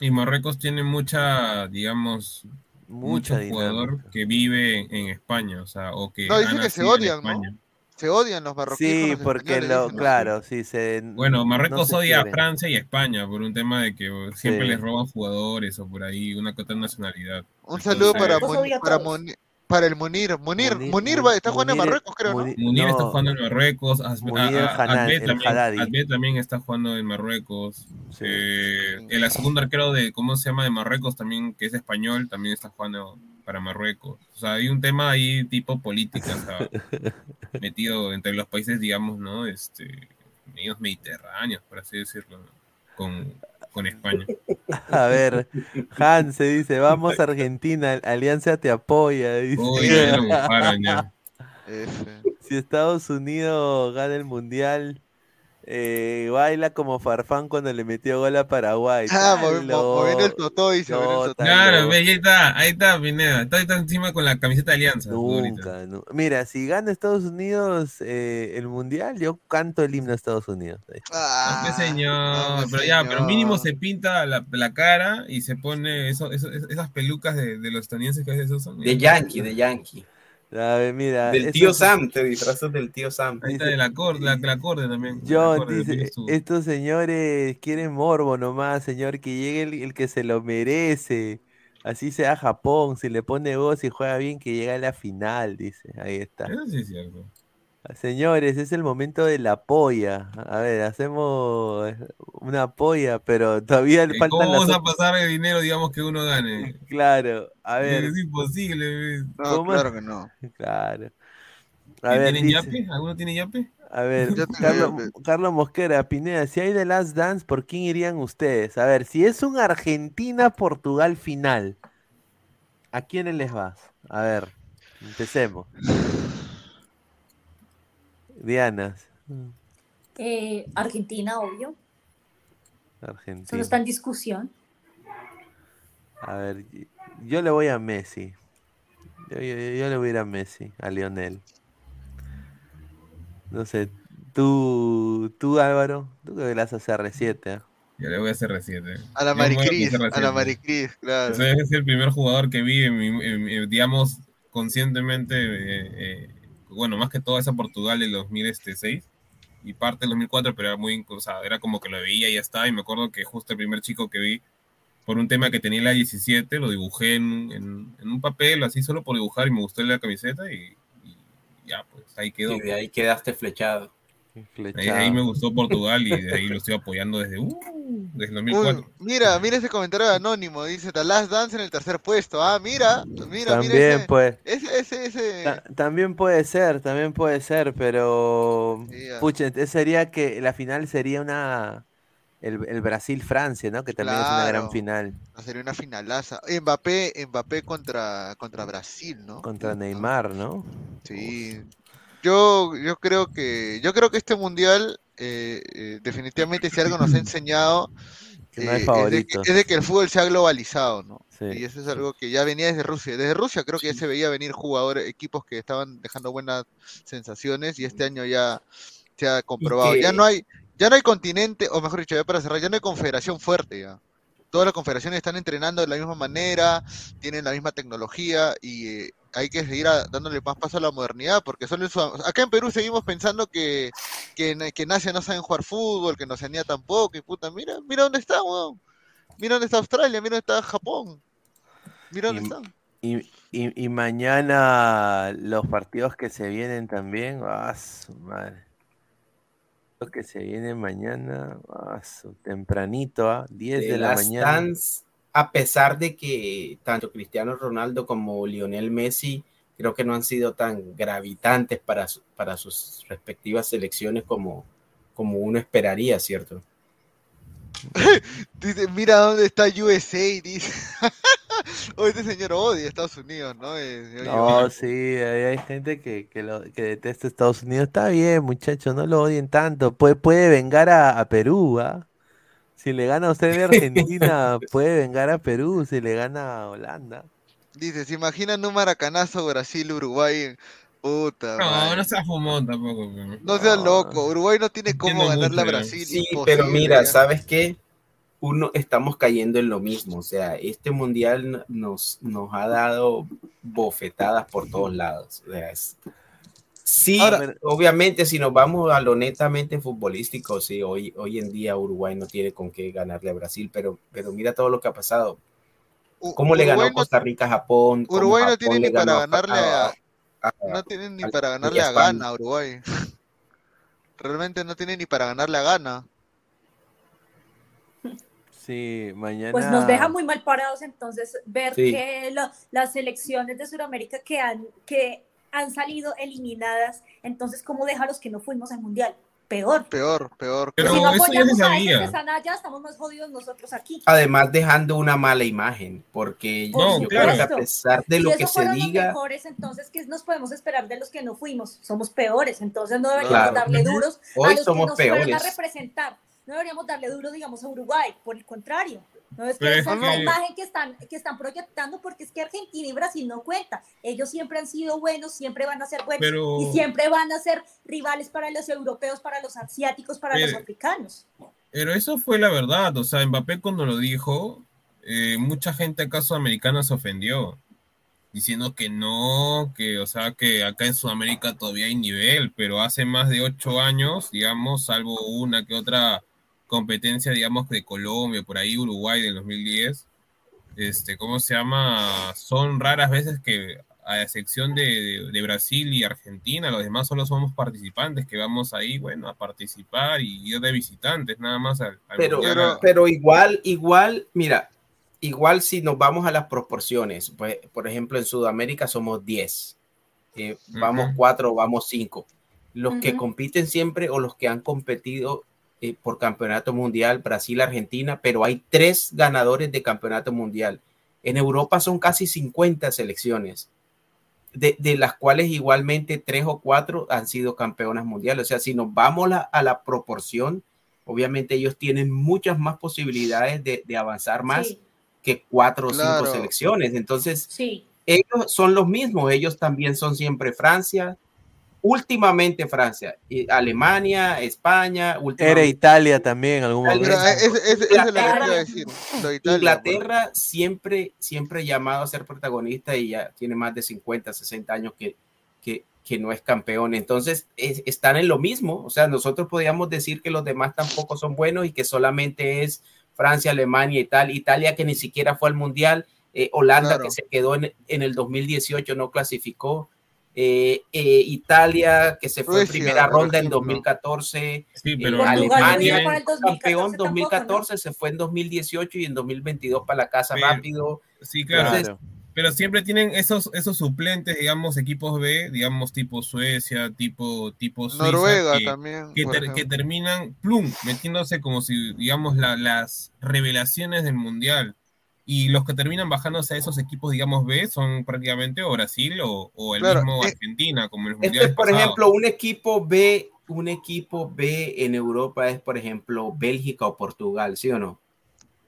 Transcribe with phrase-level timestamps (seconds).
[0.00, 2.44] Y Marruecos tiene mucha, digamos,
[2.88, 6.82] mucha mucho jugador que vive en España, o sea, o que No, dicen que se
[6.82, 7.30] odian, ¿no?
[7.30, 7.54] España.
[7.96, 9.04] Se odian los marroquíes.
[9.04, 9.60] Sí, los porque
[9.94, 11.02] claro, sí, se.
[11.04, 12.26] Bueno, no Marruecos se odia a.
[12.26, 14.70] Francia y a España por un tema de que siempre Sí.
[14.70, 17.44] les roban jugadores o por ahí una que otra nacionalidad.
[17.62, 19.20] Un saludo Entonces, para, a para, todos.
[19.72, 20.36] Para el Munir.
[20.38, 22.44] Munir, Munir- Munir, va- está jugando en Marruecos, creo, ¿no?
[22.44, 25.26] Munir- está jugando en Marruecos, Adbet
[26.08, 27.86] también, está jugando en Marruecos.
[28.10, 28.24] Sí.
[28.26, 30.64] Eh, el segundo arquero de, ¿cómo se llama?
[30.64, 34.18] De Marruecos también, que es español, también está jugando para Marruecos.
[34.36, 36.58] O sea, hay un tema ahí tipo política, o sea,
[37.60, 39.46] metido entre los países, digamos, ¿no?
[39.46, 40.08] Este,
[40.54, 42.62] medios mediterráneos, por así decirlo, ¿no?
[42.94, 43.32] con,
[43.72, 44.26] con España.
[44.90, 45.48] A ver,
[45.98, 49.36] Hans se dice, vamos a Argentina, Alianza te apoya.
[49.38, 49.60] dice.
[49.62, 51.12] Uy, ya lo bufaron ya.
[51.66, 52.04] F.
[52.40, 55.00] Si Estados Unidos gana el mundial,
[55.64, 59.06] Eh, baila como Farfán cuando le metió gol a Paraguay.
[59.10, 63.42] Ah, moviendo el totó, No, moviendo el está Claro, ve, ahí está, ahí está Pineda.
[63.42, 65.10] Está, está encima con la camiseta de Alianza.
[65.10, 70.14] Nunca, nu- Mira, si gana Estados Unidos eh, el mundial, yo canto el himno a
[70.16, 70.80] Estados Unidos.
[71.12, 75.42] Ah, No, pues, señor, no, pero ya, pero mínimo se pinta la, la cara y
[75.42, 78.78] se pone eso, eso- esas pelucas de, de los estadounidenses que a veces usan.
[78.80, 80.04] De Yankee, de Yankee.
[80.52, 81.32] A ver, mira.
[81.32, 83.40] Del tío Sam, te disfrazas del tío Sam.
[83.42, 85.22] Ahí está el acorde, la, la acorde también.
[85.26, 90.24] John acorde, dice, estos señores quieren morbo nomás, señor, que llegue el, el que se
[90.24, 91.40] lo merece.
[91.84, 95.56] Así sea Japón, si le pone voz y juega bien, que llega a la final,
[95.56, 95.92] dice.
[95.98, 96.46] Ahí está.
[96.52, 97.31] Eso sí es cierto.
[97.96, 100.30] Señores, es el momento de la polla.
[100.36, 101.92] A ver, hacemos
[102.40, 105.90] una polla, pero todavía le Eh, faltan ¿Cómo las vamos a pasar el dinero, digamos,
[105.90, 106.78] que uno gane?
[106.88, 108.04] Claro, a ver.
[108.04, 108.86] Es imposible.
[108.96, 109.24] ¿ves?
[109.36, 109.72] No, ¿Cómo?
[109.72, 110.30] claro que no.
[110.56, 111.10] Claro.
[112.02, 112.86] A ver, ¿Tienen dice- yape?
[112.92, 113.72] ¿Alguno tiene yape?
[113.90, 114.28] A ver,
[114.60, 115.10] Carlos.
[115.24, 118.78] Carlos Mosquera, Pineda, si hay The Last Dance, ¿por quién irían ustedes?
[118.78, 121.76] A ver, si es un Argentina-Portugal final,
[122.92, 123.78] ¿a quiénes les vas?
[124.08, 124.48] A ver,
[125.00, 125.66] empecemos.
[128.42, 129.08] Dianas,
[130.18, 131.74] Eh, Argentina, obvio.
[133.00, 133.62] Argentina.
[133.62, 134.50] está en discusión.
[136.20, 136.64] A ver,
[137.24, 138.34] yo le voy a Messi.
[139.30, 141.40] Yo, yo- yo le voy a ir a Messi, a Lionel.
[143.50, 143.88] No sé,
[144.32, 147.66] tú, tú Álvaro, tú que le vas a CR7, ¿ah?
[147.98, 148.96] Yo le voy a hacer reciente.
[149.14, 150.32] A la Maricris, a la.
[150.32, 151.34] Maricris, claro.
[151.34, 154.18] Ese es el primer jugador que vi, en mi- en- en- digamos,
[154.50, 156.41] conscientemente, eh, eh,
[156.74, 159.04] bueno, más que todo esa Portugal del 2006
[159.64, 162.40] y parte del 2004, pero era muy, sea, era como que lo veía y ya
[162.40, 164.42] está, y me acuerdo que justo el primer chico que vi,
[165.06, 168.82] por un tema que tenía la 17, lo dibujé en, en- en un papel, así
[168.82, 171.16] solo por dibujar, y me gustó la camiseta, y, y
[171.68, 172.54] ya, pues ahí quedó.
[172.56, 173.92] Y de ahí quedaste flechado.
[174.74, 177.48] Ahí, ahí me gustó Portugal y de ahí lo estoy apoyando desde, uh,
[178.14, 178.80] desde el 2004.
[178.80, 182.42] Uy, mira, mira ese comentario de anónimo, dice The Last Dance en el tercer puesto.
[182.42, 184.38] Ah, mira, mira, mira También, ese, pues.
[184.44, 185.44] ese, ese, ese.
[185.44, 189.20] Ta- También puede ser, también puede ser, pero ya.
[189.20, 191.84] pucha, sería que la final sería una
[192.40, 193.84] el, el Brasil-Francia, ¿no?
[193.84, 195.14] Que también es una gran final
[195.44, 196.40] Sería una finalaza.
[196.60, 199.42] Mbappé, Mbappé contra, contra Brasil, ¿no?
[199.42, 200.64] contra Neymar, ¿no?
[201.04, 201.60] Sí.
[202.22, 207.12] Yo, yo creo que, yo creo que este mundial, eh, eh, definitivamente si algo nos
[207.14, 207.90] ha enseñado,
[208.52, 209.48] Que no hay eh, es, de que, favoritos.
[209.48, 211.24] es de que el fútbol se ha globalizado, ¿no?
[211.38, 211.46] Sí.
[211.58, 213.16] Y eso es algo que ya venía desde Rusia.
[213.16, 216.64] Desde Rusia creo que ya se veía venir jugadores, equipos que estaban dejando buenas
[217.04, 218.62] sensaciones y este año ya
[219.16, 219.94] se ha comprobado.
[219.96, 220.44] Ya que- no hay,
[220.78, 223.80] ya no hay continente, o mejor dicho, ya para cerrar, ya no hay confederación fuerte
[223.80, 223.98] ya.
[224.50, 226.84] Todas las confederaciones están entrenando de la misma manera,
[227.20, 230.90] tienen la misma tecnología y eh, hay que seguir a- dándole más paso a la
[230.90, 231.90] modernidad, porque solo en
[232.26, 233.90] acá en Perú seguimos pensando que,
[234.36, 237.50] que, en- que en Asia no saben jugar fútbol, que en Oceanía tampoco, y puta,
[237.50, 238.80] mira, mira dónde está, weón.
[239.38, 241.20] Mira dónde está Australia, mira dónde está Japón.
[242.10, 242.74] Mira dónde Y- están.
[243.04, 243.16] Y,
[243.50, 248.64] y, y mañana los partidos que se vienen también, ah, su madre.
[249.98, 254.52] Los que se vienen mañana, ah, su- tempranito, ah, 10 de, de la mañana.
[254.52, 255.02] Dance,
[255.32, 259.44] a pesar de que tanto Cristiano Ronaldo como Lionel Messi
[259.76, 264.64] creo que no han sido tan gravitantes para, su- para sus respectivas selecciones como,
[265.14, 266.62] como uno esperaría, ¿cierto?
[268.60, 270.72] Dice, mira dónde está USA, dice.
[271.96, 273.76] o este señor odia Estados Unidos, ¿no?
[273.78, 277.86] Eh, No, sí, hay, hay gente que, que, lo, que detesta Estados Unidos.
[277.88, 279.96] Está bien, muchachos, no lo odien tanto.
[279.96, 282.08] Puede, puede vengar a, a Perú, ¿ah?
[282.82, 285.86] Si le gana a usted de Argentina, puede vengar a Perú.
[285.88, 287.24] Si le gana a Holanda.
[287.74, 290.56] Dice, ¿se imaginan un maracanazo Brasil-Uruguay?
[291.00, 291.96] Puta, No, madre.
[291.96, 293.10] no seas fumón tampoco.
[293.14, 295.64] pero- No seas loco, Uruguay no tiene cómo ganarle a.
[295.64, 296.04] Brasil.
[296.06, 297.04] Sí, imposible, pero mira.
[297.06, 297.76] ¿sabes qué?
[298.40, 303.26] Uno, estamos cayendo en lo mismo, o sea, este mundial nos, nos ha dado
[303.62, 305.42] bofetadas por todos lados.
[305.48, 305.96] o sea, es-
[306.84, 311.76] sí, Ahora- obviamente, si nos vamos a lo netamente futbolístico, sí, hoy, hoy en día
[311.76, 314.92] Uruguay no tiene con qué ganarle a Brasil, pero, pero mira todo lo que ha
[314.92, 315.38] pasado.
[316.36, 318.04] ¿Cómo le ganó no- Costa Rica a Japón?
[318.06, 319.86] ¿Cómo Uruguay no tiene ni para a- ganarle a,
[320.42, 321.90] a- no tiene ni para ganarle a.
[321.92, 322.80] Ghana a Uruguay.
[324.18, 326.06] Realmente no tiene ni para ganarle a Ghana.
[328.64, 329.50] Sí, mañana.
[329.50, 331.90] Pues nos deja muy mal parados entonces ver Sí.
[331.90, 338.04] que lo- las selecciones de Sudamérica que han, que han salido eliminadas, entonces cómo deja
[338.04, 339.14] a los que no fuimos al Mundial.
[339.48, 339.84] peor.
[339.84, 340.72] Peor, peor.
[340.74, 342.10] Pero si no eso ya se sabía.
[342.34, 344.02] allá, estamos más jodidos nosotros aquí.
[344.06, 348.30] Además, dejando una mala imagen, porque Por yo creo que a pesar de si lo
[348.30, 351.78] que se los diga, mejores, entonces, ¿qué nos podemos esperar de los que no fuimos?
[351.82, 353.54] Somos peores, entonces no deberíamos Claro.
[353.54, 355.44] darle duros Hoy a los somos que nos fueron a peores.
[355.56, 356.16] representar.
[356.46, 359.02] No deberíamos darle duro, digamos, a Uruguay, por el contrario.
[359.36, 362.42] No es que esa es la imagen que están, que están proyectando, porque es que
[362.42, 363.80] Argentina y Brasil no cuentan.
[364.02, 367.38] Ellos siempre han sido buenos, siempre van a ser buenos Pero- y siempre van a
[367.38, 371.26] ser rivales para los europeos, para los asiáticos, para los africanos.
[371.70, 374.62] Pero eso fue la verdad, o sea, Mbappé cuando lo dijo,
[375.04, 377.58] eh, mucha gente acá sudamericana se ofendió,
[378.32, 383.04] diciendo que no, que, o sea, que acá en Sudamérica todavía hay nivel, pero hace
[383.04, 386.22] más de ocho años, digamos, salvo una que otra
[386.76, 390.06] competencia, digamos, de Colombia, por ahí Uruguay del 2010,
[390.76, 392.32] este, ¿cómo se llama?
[392.34, 393.76] Son raras veces que,
[394.06, 398.72] a excepción de, de- de Brasil y Argentina, los demás solo somos participantes que vamos
[398.72, 402.40] ahí, bueno, a participar y ir de visitantes, nada más al, al pero,
[402.80, 404.70] pero, igual, igual, mira,
[405.20, 409.76] igual si nos vamos a las proporciones, pues, por ejemplo, en Sudamérica somos 10,
[410.36, 411.16] eh, vamos Ujú.
[411.16, 412.26] 4, vamos 5.
[412.72, 415.44] Los que compiten siempre o los que han competido
[415.82, 420.80] eh, por campeonato mundial, Brasil, Argentina, pero hay tres ganadores de campeonato mundial.
[421.22, 423.68] En Europa son casi 50 selecciones,
[424.54, 428.44] de, de las cuales igualmente tres o cuatro han sido campeonas mundiales.
[428.44, 430.62] O sea, si nos vamos la- a la proporción,
[431.04, 434.80] obviamente ellos tienen muchas más posibilidades de, de avanzar más Sí,
[435.22, 436.18] que cuatro o Claro.
[436.26, 436.94] cinco selecciones.
[436.94, 437.86] Entonces, sí.
[438.06, 441.16] ellos son los mismos, ellos también son siempre Francia,
[441.82, 447.10] últimamente Francia, y Alemania, España, Era Italia también en algún momento.
[447.10, 448.86] es la que Inglaterra- decir.
[449.34, 449.40] Italia.
[449.56, 454.92] Inglaterra siempre, siempre llamado a ser protagonista y ya tiene más de 50, 60 años
[454.98, 455.16] que,
[455.60, 456.94] que, que no es campeón.
[456.94, 458.84] Entonces, es- están en lo mismo.
[458.84, 462.82] O sea, nosotros podríamos decir que los demás tampoco son buenos y que solamente es
[463.14, 464.30] Francia, Alemania y tal.
[464.30, 466.06] Italia que ni siquiera fue al Mundial.
[466.34, 467.04] eh, Holanda Claro.
[467.04, 469.90] que se quedó en, en el 2018, no clasificó.
[470.34, 473.58] Eh, eh, Italia que se fue en primera ronda en ejemplo.
[473.60, 474.66] 2014.
[474.74, 478.98] Sí, eh, pero no Alemania llegó al 2014 campeón tampoco, 2014, se fue en 2018
[478.98, 481.00] y en 2022 para la casa Pero- rápido.
[481.20, 481.76] sí, claro.
[481.76, 481.96] Entonces,
[482.34, 488.04] Pero siempre tienen esos, esos suplentes, digamos, equipos B, digamos, tipo Suecia, tipo, tipo Suiza,
[488.06, 489.12] Noruega que, también.
[489.14, 494.76] que, ter- que terminan, plum, metiéndose como si, digamos, la- las revelaciones del Mundial.
[495.24, 499.52] Y los que terminan bajándose a esos equipos, digamos, B, son prácticamente o Brasil o,
[499.54, 501.80] o el Claro, mismo eh, Argentina, como en los Este, por pasados.
[501.84, 507.56] ejemplo, un equipo B, un equipo B en Europa es, por ejemplo, Bélgica o Portugal,
[507.56, 508.00] ¿sí o no?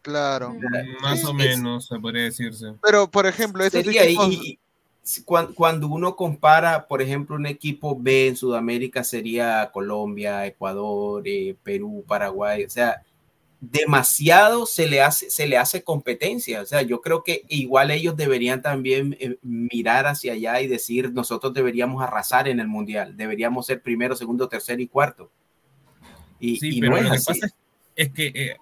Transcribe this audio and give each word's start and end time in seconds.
Claro. 0.02 0.50
Mm, 0.54 1.02
Más 1.02 1.18
es- 1.18 1.24
o 1.24 1.30
es- 1.30 1.34
menos, 1.34 1.86
se 1.86 1.98
podría 1.98 2.24
decirse. 2.24 2.74
Pero, 2.82 3.10
por 3.10 3.26
ejemplo, 3.26 3.64
esos 3.64 3.82
Sería, 3.82 4.04
y- 4.04 4.12
equipos... 4.12 4.28
y- 4.28 4.58
y 5.16 5.22
cuan- 5.24 5.52
cuando 5.54 5.88
uno 5.88 6.14
compara, 6.14 6.86
por 6.86 7.02
ejemplo, 7.02 7.36
un 7.36 7.46
equipo 7.46 7.96
B 7.98 8.28
en 8.28 8.36
Sudamérica 8.36 9.02
sería 9.04 9.70
Colombia, 9.72 10.46
Ecuador, 10.46 11.22
eh, 11.26 11.56
Perú, 11.62 12.04
Paraguay, 12.06 12.64
o 12.64 12.70
sea, 12.70 13.02
demasiado 13.70 14.66
se 14.66 14.86
le 14.86 15.00
hace 15.00 15.30
se 15.30 15.46
le 15.46 15.56
hace 15.56 15.82
competencia, 15.82 16.60
o 16.62 16.66
sea, 16.66 16.82
yo 16.82 17.00
creo 17.00 17.22
que 17.22 17.44
igual 17.48 17.90
ellos 17.90 18.16
deberían 18.16 18.62
también 18.62 19.16
eh, 19.20 19.38
mirar 19.42 20.06
hacia 20.06 20.32
allá 20.32 20.60
y 20.60 20.66
decir, 20.66 21.12
nosotros 21.12 21.54
deberíamos 21.54 22.02
arrasar 22.02 22.48
en 22.48 22.60
el 22.60 22.68
mundial, 22.68 23.16
deberíamos 23.16 23.66
ser 23.66 23.82
primero, 23.82 24.16
segundo, 24.16 24.48
tercero 24.48 24.82
y 24.82 24.88
cuarto. 24.88 25.30
Y, 26.40 26.56
Sí, 26.56 26.76
y 26.76 26.80
pero 26.80 26.92
no 26.92 26.98
es 26.98 27.04
lo 27.04 27.10
que 27.10 27.16
pasa 27.16 27.46
es, 27.96 28.12
que 28.12 28.26
eh, 28.34 28.56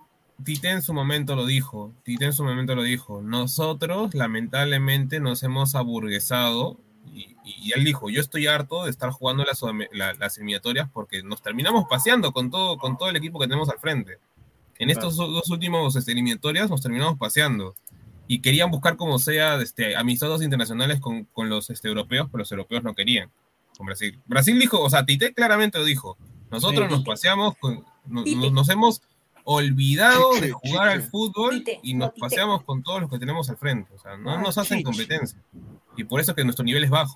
Tite 0.44 0.70
en 0.70 0.82
su 0.82 0.94
momento 0.94 1.34
lo 1.34 1.46
dijo, 1.46 1.92
Tite 2.04 2.26
en 2.26 2.32
su 2.32 2.44
momento 2.44 2.74
lo 2.74 2.82
dijo, 2.82 3.22
nosotros 3.22 4.14
lamentablemente 4.14 5.20
nos 5.20 5.42
hemos 5.42 5.74
aburguesado 5.74 6.78
y, 7.12 7.36
y 7.44 7.72
él 7.72 7.84
dijo, 7.84 8.10
yo 8.10 8.20
estoy 8.20 8.46
harto 8.46 8.84
de 8.84 8.90
estar 8.90 9.10
jugando 9.10 9.44
las, 9.44 9.62
las 10.18 10.36
eliminatorias 10.36 10.88
porque 10.92 11.22
nos 11.22 11.42
terminamos 11.42 11.86
paseando 11.88 12.32
con 12.32 12.50
todo, 12.50 12.76
con 12.78 12.96
todo 12.96 13.08
el 13.10 13.16
equipo 13.16 13.38
que 13.40 13.46
tenemos 13.46 13.68
al 13.68 13.78
frente. 13.78 14.18
En 14.82 14.90
estos 14.90 15.16
dos 15.16 15.48
últimos 15.50 15.94
este, 15.96 16.12
eliminatorias 16.12 16.68
nos 16.70 16.80
terminamos 16.82 17.18
paseando 17.18 17.74
y 18.26 18.40
querían 18.40 18.70
buscar 18.70 18.96
como 18.96 19.18
sea 19.18 19.60
este, 19.60 19.96
amistosos 19.96 20.42
internacionales 20.42 21.00
con, 21.00 21.24
con 21.26 21.48
los 21.48 21.70
este, 21.70 21.88
europeos, 21.88 22.28
pero 22.30 22.40
los 22.40 22.50
europeos 22.52 22.82
no 22.82 22.94
querían 22.94 23.30
con 23.76 23.86
Brasil. 23.86 24.20
Brasil 24.26 24.58
dijo, 24.58 24.80
o 24.80 24.90
sea, 24.90 25.04
Tite 25.04 25.32
claramente 25.34 25.78
lo 25.78 25.84
dijo, 25.84 26.16
nosotros 26.50 26.86
Sí. 26.88 26.94
nos 26.94 27.04
paseamos, 27.04 27.56
con, 27.58 27.84
no- 28.06 28.24
nos 28.50 28.68
hemos 28.68 29.02
olvidado 29.44 30.34
de 30.40 30.52
jugar 30.52 30.88
al 30.88 31.02
fútbol 31.02 31.64
y 31.82 31.94
no, 31.94 32.06
nos 32.06 32.14
paseamos 32.18 32.62
con 32.64 32.82
todos 32.82 33.00
los 33.02 33.10
que 33.10 33.18
tenemos 33.18 33.48
al 33.50 33.56
frente. 33.56 33.92
O 33.94 33.98
sea, 33.98 34.16
no 34.16 34.30
Ah, 34.32 34.38
nos 34.42 34.56
hacen 34.58 34.82
competencia. 34.82 35.38
Y 35.96 36.04
por 36.04 36.20
eso 36.20 36.34
que 36.34 36.44
nuestro 36.44 36.64
nivel 36.64 36.84
es 36.84 36.90
bajo. 36.90 37.14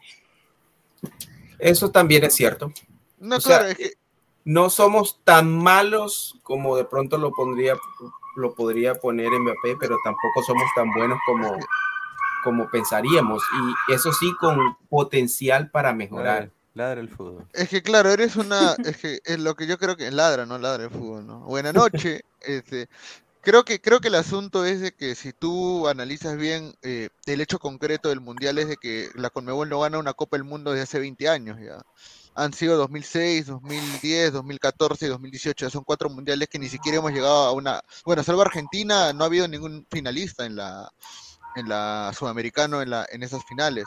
Eso 1.59 1.91
también 1.91 2.25
es 2.25 2.35
cierto. 2.35 2.73
No, 3.19 3.37
o 3.37 3.41
sea, 3.41 3.59
claro, 3.59 3.71
es 3.73 3.79
que... 3.79 3.93
no 4.47 4.71
somos 4.71 5.21
tan 5.25 5.53
malos 5.53 6.39
como 6.45 6.77
de 6.77 6.85
pronto 6.85 7.19
lo 7.19 7.33
pondría 7.33 7.75
lo 8.37 8.55
podría 8.55 8.95
poner 8.95 9.31
Mbappé, 9.31 9.77
pero 9.81 9.97
tampoco 10.05 10.43
somos 10.47 10.65
tan 10.77 10.93
buenos 10.93 11.19
como, 11.27 11.59
como 12.45 12.71
pensaríamos. 12.71 13.43
Y 13.89 13.95
eso 13.95 14.13
sí, 14.13 14.33
con 14.39 14.77
potencial 14.89 15.71
para 15.71 15.93
mejorar. 15.93 16.51
Ladra, 16.75 17.01
el 17.01 17.09
fútbol. 17.09 17.47
Es 17.55 17.71
que 17.71 17.83
claro, 17.83 18.11
eres 18.11 18.37
una, 18.37 18.75
es 18.85 18.99
que 18.99 19.21
es 19.25 19.39
lo 19.41 19.55
que 19.55 19.67
yo 19.67 19.79
creo 19.79 19.97
que 19.97 20.11
ladra, 20.11 20.45
no 20.45 20.59
ladra 20.59 20.85
el 20.85 20.91
fútbol, 20.91 21.27
¿no? 21.27 21.41
Buena 21.41 21.73
noche, 21.73 22.21
este, 22.43 22.91
creo 23.41 23.65
que 23.65 23.81
creo 23.81 24.01
que 24.01 24.09
el 24.09 24.15
asunto 24.17 24.67
es 24.67 24.83
de 24.83 24.93
que 24.93 25.15
si 25.15 25.33
tú 25.33 25.89
analizas 25.89 26.37
bien 26.37 26.75
eh, 26.83 27.09
el 27.25 27.41
hecho 27.41 27.59
concreto 27.59 28.11
del 28.11 28.21
mundial 28.21 28.59
es 28.59 28.69
de 28.69 28.77
que 28.77 29.09
la 29.15 29.31
Conmebol 29.31 29.71
no 29.71 29.81
gana 29.81 29.99
una 29.99 30.13
Copa 30.13 30.37
del 30.37 30.45
Mundo 30.45 30.73
desde 30.73 30.83
hace 30.83 30.99
20 30.99 31.29
años 31.31 31.59
ya. 31.59 31.83
Han 32.37 32.53
sido 32.53 32.77
2006, 32.77 33.47
2010, 33.47 34.33
2014 34.35 35.07
y 35.07 35.09
2018. 35.09 35.67
ya 35.67 35.71
Son 35.71 35.85
cuatro 35.85 36.11
mundiales 36.11 36.49
que 36.49 36.59
ni 36.59 36.69
siquiera 36.69 36.99
hemos 36.99 37.13
llegado 37.13 37.47
a 37.47 37.53
una. 37.53 37.81
Bueno, 38.05 38.23
salvo 38.23 38.43
Argentina, 38.43 39.13
no 39.13 39.25
ha 39.25 39.27
habido 39.27 39.49
ningún 39.49 39.87
finalista 39.91 40.45
en 40.47 40.57
la 40.57 40.91
en 41.57 41.69
la 41.71 42.13
sudamericano 42.17 42.83
en 42.83 42.91
la 42.91 43.07
en 43.11 43.23
esas 43.23 43.43
finales. 43.47 43.87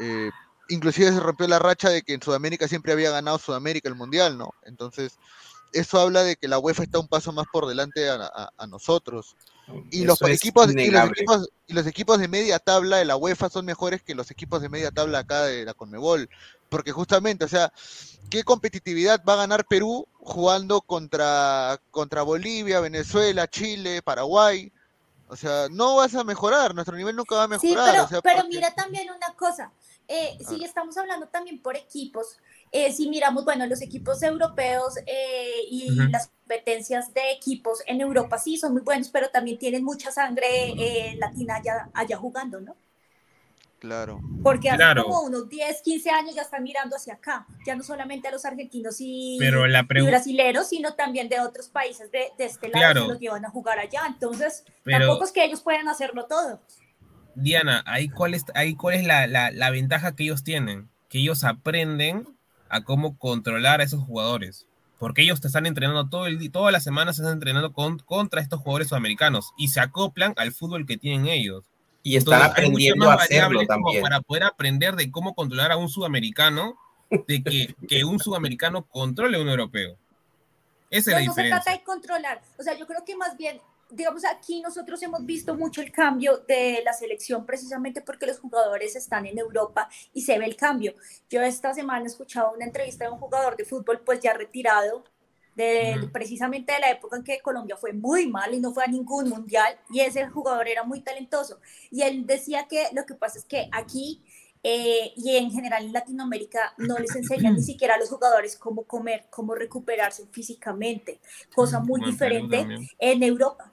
Eh, 0.00 0.30
inclusive 0.70 1.12
se 1.12 1.20
rompió 1.20 1.46
la 1.48 1.58
racha 1.58 1.90
de 1.90 2.02
que 2.02 2.14
en 2.14 2.22
Sudamérica 2.22 2.66
siempre 2.68 2.92
había 2.92 3.10
ganado 3.10 3.38
Sudamérica 3.38 3.88
el 3.88 3.94
mundial, 3.94 4.38
¿no? 4.38 4.54
Entonces, 4.64 5.18
eso 5.72 6.00
habla 6.00 6.22
de 6.22 6.36
que 6.36 6.48
la 6.48 6.58
UEFA 6.58 6.84
está 6.84 6.98
un 6.98 7.08
paso 7.08 7.32
más 7.32 7.46
por 7.52 7.66
delante 7.66 8.08
a, 8.08 8.14
a- 8.14 8.50
a 8.56 8.66
nosotros. 8.66 9.36
Y 9.90 10.04
los, 10.04 10.18
equipos, 10.40 10.66
y, 10.70 10.90
los 10.90 11.02
equipos, 11.18 11.48
y 11.66 11.72
los 11.74 11.86
equipos 11.86 12.18
de 12.18 12.28
media 12.28 12.58
tabla 12.58 12.96
de 12.96 13.04
la 13.04 13.16
UEFA 13.16 13.50
son 13.50 13.66
mejores 13.66 14.02
que 14.02 14.14
los 14.14 14.30
equipos 14.30 14.62
de 14.62 14.70
media 14.70 14.90
tabla 14.90 15.18
acá 15.18 15.42
de 15.42 15.66
la 15.66 15.74
Conmebol. 15.74 16.30
Porque 16.68 16.92
justamente, 16.92 17.44
o 17.44 17.48
sea, 17.48 17.72
¿qué 18.30 18.44
competitividad 18.44 19.22
va 19.26 19.34
a 19.34 19.36
ganar 19.36 19.64
Perú 19.66 20.06
jugando 20.28 20.82
contra, 20.82 21.80
contra 21.90 22.22
Bolivia, 22.22 22.80
Venezuela, 22.80 23.48
Chile, 23.48 24.02
Paraguay. 24.02 24.70
O 25.28 25.36
sea, 25.36 25.68
no 25.70 25.96
vas 25.96 26.14
a 26.14 26.24
mejorar, 26.24 26.74
nuestro 26.74 26.96
nivel 26.96 27.16
nunca 27.16 27.36
va 27.36 27.44
a 27.44 27.48
mejorar. 27.48 27.84
Sí, 27.86 27.90
pero, 27.92 28.04
o 28.04 28.08
sea, 28.08 28.20
pero 28.22 28.36
porque- 28.36 28.48
mira 28.56 28.74
también 28.74 29.08
una 29.10 29.34
cosa, 29.34 29.72
eh, 30.06 30.38
si 30.46 30.64
estamos 30.64 30.96
hablando 30.96 31.28
también 31.28 31.60
por 31.60 31.76
equipos, 31.76 32.38
eh, 32.72 32.92
si 32.92 33.08
miramos, 33.08 33.44
bueno, 33.44 33.66
los 33.66 33.82
equipos 33.82 34.22
europeos 34.22 34.94
eh, 35.06 35.62
y 35.70 35.90
las 36.10 36.28
competencias 36.28 37.12
de 37.12 37.32
equipos 37.32 37.80
en 37.86 38.00
Europa 38.00 38.38
sí 38.38 38.56
son 38.56 38.72
muy 38.72 38.82
buenos, 38.82 39.08
pero 39.08 39.28
también 39.30 39.58
tienen 39.58 39.84
mucha 39.84 40.10
sangre 40.10 40.46
eh, 40.78 41.16
latina 41.18 41.56
allá, 41.56 41.90
allá 41.92 42.16
jugando, 42.16 42.60
¿no? 42.60 42.74
Claro. 43.78 44.20
Porque 44.42 44.68
hace 44.70 44.78
Claro. 44.78 45.04
como 45.04 45.20
unos 45.22 45.48
10, 45.48 45.82
15 45.82 46.10
años 46.10 46.34
ya 46.34 46.42
están 46.42 46.62
mirando 46.64 46.96
hacia 46.96 47.14
acá, 47.14 47.46
ya 47.64 47.76
no 47.76 47.84
solamente 47.84 48.26
a 48.26 48.32
los 48.32 48.44
argentinos 48.44 48.96
y, 48.98 49.36
Pero 49.38 49.66
la 49.68 49.80
y 49.80 49.82
pregu- 49.84 50.06
brasileros, 50.06 50.68
sino 50.68 50.94
también 50.94 51.28
de 51.28 51.38
otros 51.40 51.68
países 51.68 52.10
de, 52.10 52.30
de 52.36 52.44
este 52.46 52.68
lado 52.68 52.78
Claro. 52.80 53.02
que 53.02 53.08
los 53.12 53.20
llevan 53.20 53.44
a 53.44 53.50
jugar 53.50 53.78
allá. 53.78 54.02
Entonces, 54.08 54.64
Pero- 54.82 55.06
tampoco 55.06 55.24
es 55.24 55.32
que 55.32 55.44
ellos 55.44 55.60
puedan 55.60 55.86
hacerlo 55.88 56.26
todo. 56.26 56.60
Diana, 57.34 57.84
ahí 57.86 58.08
cuál 58.08 58.34
es, 58.34 58.44
ahí 58.54 58.74
cuál 58.74 58.96
es 58.96 59.06
la, 59.06 59.26
la- 59.26 59.50
la 59.52 59.70
ventaja 59.70 60.16
que 60.16 60.24
ellos 60.24 60.42
tienen, 60.42 60.88
que 61.08 61.18
ellos 61.18 61.44
aprenden 61.44 62.26
a 62.68 62.82
cómo 62.82 63.16
controlar 63.16 63.80
a 63.80 63.84
esos 63.84 64.02
jugadores. 64.02 64.66
Porque 64.98 65.22
ellos 65.22 65.40
te 65.40 65.46
están 65.46 65.64
entrenando 65.66 66.08
todo 66.08 66.26
el 66.26 66.40
día, 66.40 66.50
todas 66.50 66.72
las 66.72 66.82
semanas 66.82 67.14
se 67.14 67.22
están 67.22 67.34
entrenando 67.34 67.72
con- 67.72 68.00
contra 68.00 68.40
estos 68.40 68.60
jugadores 68.60 68.88
sudamericanos 68.88 69.52
y 69.56 69.68
se 69.68 69.78
acoplan 69.78 70.34
al 70.36 70.50
fútbol 70.50 70.84
que 70.86 70.96
tienen 70.96 71.28
ellos. 71.28 71.67
Y 72.02 72.16
están 72.16 72.34
Entonces, 72.34 72.52
aprendiendo 72.52 73.10
a 73.10 73.14
hacerlo 73.14 73.66
también. 73.66 74.02
Para 74.02 74.20
poder 74.20 74.44
aprender 74.44 74.94
de 74.96 75.10
cómo 75.10 75.34
controlar 75.34 75.72
a 75.72 75.76
un 75.76 75.88
sudamericano, 75.88 76.78
de 77.10 77.42
que, 77.42 77.74
que 77.88 78.04
un 78.04 78.18
sudamericano 78.18 78.86
controle 78.86 79.36
a 79.38 79.40
un 79.40 79.48
europeo. 79.48 79.96
Esa 80.90 81.10
es 81.10 81.16
la 81.16 81.20
No, 81.20 81.26
no 81.26 81.34
se 81.34 81.42
diferencia. 81.42 81.62
trata 81.62 81.78
de 81.78 81.84
controlar. 81.84 82.42
O 82.58 82.62
sea, 82.62 82.76
yo 82.78 82.86
creo 82.86 83.04
que 83.04 83.16
más 83.16 83.36
bien, 83.36 83.60
digamos, 83.90 84.24
aquí 84.24 84.60
nosotros 84.60 85.02
hemos 85.02 85.24
visto 85.26 85.54
mucho 85.54 85.82
el 85.82 85.92
cambio 85.92 86.38
de 86.46 86.80
la 86.84 86.92
selección 86.92 87.44
precisamente 87.44 88.00
porque 88.00 88.26
los 88.26 88.38
jugadores 88.38 88.96
están 88.96 89.26
en 89.26 89.38
Europa 89.38 89.88
y 90.14 90.22
se 90.22 90.38
ve 90.38 90.46
el 90.46 90.56
cambio. 90.56 90.94
Yo 91.28 91.42
esta 91.42 91.74
semana 91.74 92.04
he 92.04 92.08
escuchado 92.08 92.52
una 92.52 92.64
entrevista 92.64 93.04
de 93.04 93.10
un 93.10 93.18
jugador 93.18 93.56
de 93.56 93.64
fútbol 93.64 94.00
pues 94.00 94.20
ya 94.20 94.32
retirado 94.32 95.04
de, 95.66 96.08
precisamente 96.12 96.72
de 96.72 96.80
la 96.80 96.90
época 96.90 97.16
en 97.16 97.24
que 97.24 97.40
Colombia 97.40 97.76
fue 97.76 97.92
muy 97.92 98.26
mal 98.28 98.54
y 98.54 98.60
no 98.60 98.72
fue 98.72 98.84
a 98.84 98.86
ningún 98.86 99.28
mundial 99.28 99.78
y 99.90 100.00
ese 100.00 100.28
jugador 100.28 100.68
era 100.68 100.84
muy 100.84 101.00
talentoso. 101.00 101.60
Y 101.90 102.02
él 102.02 102.26
decía 102.26 102.66
que 102.68 102.86
lo 102.92 103.04
que 103.06 103.14
pasa 103.14 103.38
es 103.38 103.44
que 103.44 103.68
aquí 103.72 104.22
eh, 104.62 105.12
y 105.16 105.36
en 105.36 105.50
general 105.50 105.84
en 105.84 105.92
Latinoamérica 105.92 106.74
no 106.78 106.98
les 106.98 107.14
enseñan 107.14 107.54
ni 107.54 107.62
siquiera 107.62 107.94
a 107.94 107.98
los 107.98 108.08
jugadores 108.08 108.56
cómo 108.56 108.84
comer, 108.84 109.26
cómo 109.30 109.54
recuperarse 109.54 110.26
físicamente, 110.32 111.20
cosa 111.54 111.80
muy 111.80 112.00
diferente 112.00 112.66
en 112.98 113.22
Europa. 113.22 113.72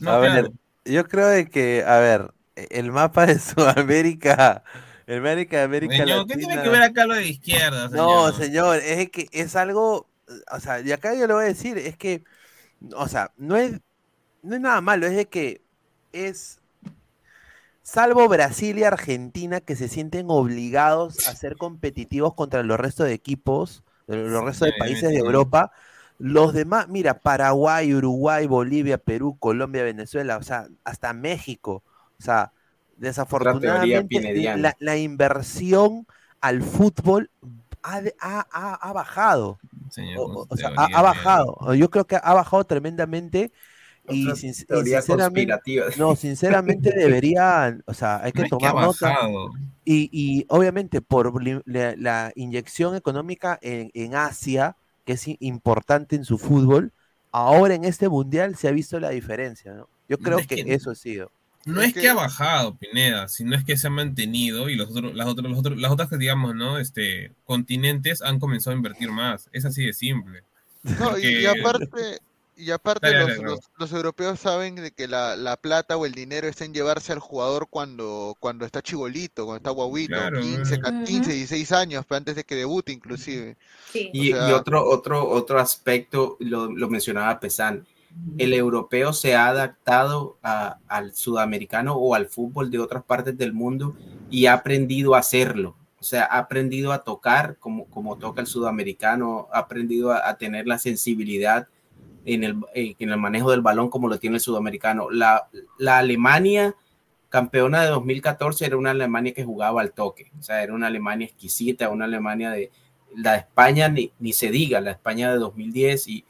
No, 0.00 0.10
a 0.12 0.18
ver, 0.18 0.50
yo 0.84 1.06
creo 1.08 1.28
de 1.28 1.48
que, 1.48 1.84
a 1.86 1.98
ver, 1.98 2.34
el 2.56 2.90
mapa 2.90 3.26
de 3.26 3.38
Sudamérica, 3.38 4.64
el 5.06 5.18
América 5.18 5.58
de 5.58 5.62
América 5.64 5.98
Señor, 5.98 6.26
¿qué 6.26 6.36
tiene 6.36 6.54
Latina- 6.54 6.62
que 6.64 6.68
ver 6.70 6.82
acá 6.82 7.06
lo 7.06 7.14
de 7.14 7.28
izquierda, 7.28 7.88
señor? 7.88 8.06
No, 8.06 8.32
señor, 8.32 8.78
es 8.78 9.10
que 9.10 9.28
es 9.32 9.56
algo, 9.56 10.08
o 10.50 10.60
sea, 10.60 10.80
y 10.80 10.92
acá 10.92 11.14
yo 11.14 11.26
lo 11.26 11.34
voy 11.34 11.44
a 11.44 11.48
decir, 11.48 11.78
es 11.78 11.96
que, 11.96 12.24
o 12.94 13.08
sea, 13.08 13.32
no 13.36 13.56
es, 13.56 13.80
no 14.42 14.54
es 14.54 14.60
nada 14.60 14.80
malo, 14.80 15.06
es 15.06 15.16
de 15.16 15.26
que 15.26 15.62
es, 16.12 16.60
salvo 17.82 18.28
Brasil 18.28 18.78
y 18.78 18.84
Argentina 18.84 19.60
que 19.60 19.76
se 19.76 19.88
sienten 19.88 20.26
obligados 20.28 21.28
a 21.28 21.34
ser 21.34 21.56
competitivos 21.56 22.34
contra 22.34 22.62
los 22.62 22.78
restos 22.78 23.06
de 23.06 23.14
equipos, 23.14 23.82
los 24.06 24.44
restos 24.44 24.68
de 24.68 24.74
países 24.78 25.10
de. 25.10 25.18
Europa, 25.18 25.72
los 26.18 26.52
demás, 26.52 26.88
mira, 26.88 27.20
Paraguay, 27.20 27.94
Uruguay, 27.94 28.46
Bolivia, 28.46 28.98
Perú, 28.98 29.36
Colombia, 29.38 29.82
Venezuela, 29.82 30.36
o 30.36 30.42
sea, 30.42 30.68
hasta 30.84 31.12
México, 31.12 31.82
o 32.18 32.22
sea, 32.22 32.52
desafortunadamente 32.96 34.56
la, 34.56 34.76
la 34.78 34.96
inversión 34.96 36.06
al 36.40 36.62
fútbol 36.62 37.30
ha, 37.82 38.02
ha- 38.20 38.48
ha- 38.52 38.74
ha 38.90 38.92
bajado. 38.92 39.58
Señor, 39.90 40.18
O, 40.20 40.24
con 40.26 40.36
o- 40.36 40.44
su 40.44 40.54
o 40.54 40.56
sea, 40.56 40.68
ha, 40.76 41.02
bajado. 41.02 41.74
Yo 41.74 41.90
creo 41.90 42.06
que 42.06 42.16
ha 42.16 42.34
bajado 42.34 42.64
tremendamente. 42.64 43.52
Y, 44.08 44.34
sin- 44.36 44.54
sinceramente, 44.54 45.52
no, 45.94 46.16
sinceramente 46.16 46.92
deberían, 46.96 47.82
o 47.86 47.94
sea, 47.94 48.22
hay 48.22 48.32
que 48.32 48.42
No 48.42 48.46
es 48.46 48.50
que 48.50 48.56
tomar 48.58 48.76
ha 48.76 48.80
nota. 48.86 49.18
Y, 49.84 50.08
y 50.12 50.46
obviamente 50.48 51.00
por 51.02 51.32
la, 51.66 51.94
la 51.96 52.32
inyección 52.36 52.94
económica 52.96 53.58
en, 53.62 53.90
en 53.94 54.14
Asia, 54.14 54.76
que 55.04 55.14
es 55.14 55.26
i- 55.28 55.36
importante 55.40 56.16
en 56.16 56.24
su 56.24 56.38
fútbol, 56.38 56.92
ahora 57.32 57.74
en 57.74 57.84
este 57.84 58.08
mundial 58.08 58.56
se 58.56 58.68
ha 58.68 58.72
visto 58.72 59.00
la 59.00 59.10
diferencia, 59.10 59.72
¿no? 59.74 59.88
Yo 60.08 60.18
creo 60.18 60.38
Es 60.38 60.46
que 60.46 60.56
que- 60.64 60.74
eso 60.74 60.90
ha 60.90 60.94
sido. 60.94 61.30
No 61.64 61.80
Es 61.80 61.88
es 61.88 61.94
que, 61.94 62.00
que- 62.02 62.08
ha 62.08 62.14
bajado, 62.14 62.74
Pineda, 62.76 63.28
sino 63.28 63.54
es 63.56 63.64
que 63.64 63.76
se 63.76 63.86
ha 63.86 63.90
mantenido 63.90 64.68
y 64.68 64.74
los 64.76 64.90
otros, 64.90 65.14
las, 65.14 65.26
otras, 65.28 65.48
los 65.50 65.58
otros- 65.58 65.78
las 65.78 65.92
otras, 65.92 66.10
digamos, 66.18 66.54
¿no? 66.54 66.78
Este, 66.78 67.32
continentes 67.44 68.20
han 68.22 68.40
comenzado 68.40 68.74
a 68.74 68.76
invertir 68.76 69.10
más. 69.12 69.48
Es 69.52 69.64
así 69.64 69.84
de 69.86 69.92
simple. 69.92 70.42
No, 70.82 71.16
y, 71.18 71.46
aparte, 71.46 72.18
y 72.56 72.70
aparte 72.72 73.06
Dale, 73.06 73.18
los, 73.20 73.28
dale, 73.28 73.42
los- 73.42 73.70
los 73.78 73.92
europeos 73.92 74.40
saben 74.40 74.74
de 74.74 74.90
que 74.90 75.06
la, 75.06 75.36
la 75.36 75.56
plata 75.56 75.96
o 75.96 76.04
el 76.06 76.12
dinero 76.12 76.48
está 76.48 76.64
en 76.64 76.74
llevarse 76.74 77.12
al 77.12 77.20
jugador 77.20 77.68
cuando, 77.70 78.36
cuando 78.40 78.64
está 78.66 78.82
chibolito, 78.82 79.44
cuando 79.44 79.58
está 79.58 79.70
guaguito, 79.70 80.14
Claro, 80.16 80.40
15, 80.40 80.78
mm. 80.78 80.80
ca- 80.80 80.90
Ujú. 80.90 81.04
15, 81.04 81.32
16 81.32 81.70
años, 81.72 82.04
pero 82.08 82.16
antes 82.18 82.34
de 82.34 82.42
que 82.44 82.56
debute 82.56 82.90
inclusive. 82.92 83.56
Sí. 83.92 84.10
Y, 84.12 84.32
O 84.32 84.36
sea- 84.36 84.48
y 84.50 84.52
otro, 84.52 84.84
otro, 84.84 85.28
otro 85.30 85.60
aspecto, 85.60 86.36
lo, 86.40 86.70
lo 86.72 86.88
mencionaba 86.90 87.38
Pesan, 87.38 87.86
el 88.38 88.54
europeo 88.54 89.12
se 89.12 89.34
ha 89.34 89.48
adaptado 89.48 90.38
al 90.42 91.14
sudamericano 91.14 91.94
o 91.94 92.14
al 92.14 92.26
fútbol 92.26 92.70
de 92.70 92.78
otras 92.78 93.04
partes 93.04 93.36
del 93.36 93.52
mundo 93.52 93.96
y 94.30 94.46
ha 94.46 94.54
aprendido 94.54 95.14
a 95.14 95.18
hacerlo. 95.18 95.76
O 95.98 96.04
sea, 96.04 96.24
ha 96.24 96.38
aprendido 96.38 96.92
a 96.92 97.04
tocar 97.04 97.58
como, 97.58 97.86
como 97.86 98.18
toca 98.18 98.40
el 98.40 98.46
sudamericano, 98.46 99.48
ha 99.52 99.60
aprendido 99.60 100.12
a, 100.12 100.36
tener 100.36 100.66
la 100.66 100.78
sensibilidad 100.78 101.68
en 102.24 102.44
el, 102.44 102.56
eh, 102.74 102.94
en 102.98 103.10
el 103.10 103.18
manejo 103.18 103.50
del 103.50 103.60
balón 103.60 103.88
como 103.88 104.08
lo 104.08 104.18
tiene 104.18 104.36
el 104.36 104.42
sudamericano. 104.42 105.10
La, 105.10 105.48
la 105.78 105.98
Alemania 105.98 106.74
campeona 107.28 107.82
de 107.82 107.88
2014 107.88 108.66
era 108.66 108.76
una 108.76 108.90
Alemania 108.90 109.32
que 109.32 109.44
jugaba 109.44 109.80
al 109.80 109.92
toque, 109.92 110.30
o 110.38 110.42
sea, 110.42 110.62
era 110.62 110.74
una 110.74 110.88
Alemania 110.88 111.26
exquisita, 111.26 111.88
una 111.88 112.04
Alemania 112.04 112.50
de, 112.50 112.70
la 113.16 113.36
España 113.36 113.88
ni, 113.88 114.12
ni 114.18 114.32
se 114.32 114.50
diga, 114.50 114.80
la 114.80 114.92
España 114.92 115.30
de 115.30 115.38
2010, 115.38 116.08
y, 116.08 116.24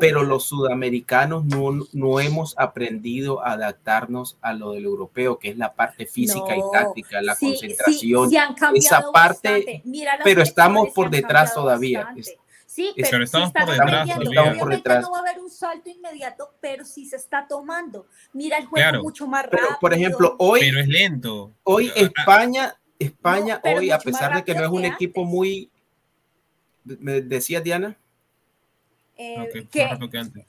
pero 0.00 0.22
los 0.22 0.44
sudamericanos 0.44 1.44
no, 1.44 1.86
no 1.92 2.20
hemos 2.20 2.54
aprendido 2.58 3.44
a 3.44 3.52
adaptarnos 3.52 4.38
a 4.40 4.52
lo 4.52 4.72
del 4.72 4.84
europeo, 4.84 5.38
que 5.38 5.50
es 5.50 5.56
la 5.56 5.74
parte 5.74 6.06
física 6.06 6.56
No, 6.56 6.68
y 6.68 6.72
táctica, 6.72 7.22
la 7.22 7.34
sí, 7.34 7.46
concentración. 7.46 8.30
sí 8.30 8.36
han 8.36 8.54
cambiado 8.54 8.76
esa 8.76 9.12
parte, 9.12 9.82
pero 10.24 10.42
estamos 10.42 10.90
por 10.90 11.10
detrás 11.10 11.54
todavía. 11.54 12.04
bastante. 12.04 12.38
Sí, 12.66 12.92
pero, 12.94 13.08
pero 13.10 13.24
estamos 13.24 13.50
por 13.52 13.66
detrás. 13.70 14.08
Estamos 14.08 14.58
por 14.58 14.70
detrás. 14.70 15.02
no 15.02 15.10
va 15.10 15.18
a 15.18 15.20
haber 15.22 15.40
un 15.40 15.50
salto 15.50 15.88
inmediato, 15.90 16.54
pero 16.60 16.84
sí 16.84 17.06
se 17.06 17.16
está 17.16 17.46
tomando. 17.48 18.06
Mira 18.34 18.58
el 18.58 18.66
juego 18.66 18.88
Claro. 18.88 19.02
mucho 19.02 19.26
más 19.26 19.46
Pero, 19.50 19.62
rápido. 19.62 19.78
por 19.80 19.94
ejemplo, 19.94 20.36
hoy, 20.38 20.60
Pero 20.60 20.80
es 20.80 20.86
lento. 20.88 21.52
hoy 21.64 21.88
Ah, 21.88 21.92
ah, 21.96 22.00
España, 22.00 22.76
España 22.98 23.54
No, 23.56 23.60
pero 23.64 23.80
hoy, 23.80 23.90
a 23.90 23.98
pesar 23.98 24.34
de 24.34 24.44
que 24.44 24.54
no 24.54 24.62
es 24.64 24.70
un 24.70 24.82
que 24.82 24.88
equipo 24.88 25.22
antes. 25.22 25.34
muy, 25.34 25.70
me 26.84 27.20
decía 27.22 27.60
Diana, 27.60 27.96
eh, 29.18 29.38
ok, 29.42 29.54
más 29.56 29.70
que 29.70 29.84
rápido 29.90 30.10
que 30.10 30.18
antes. 30.18 30.46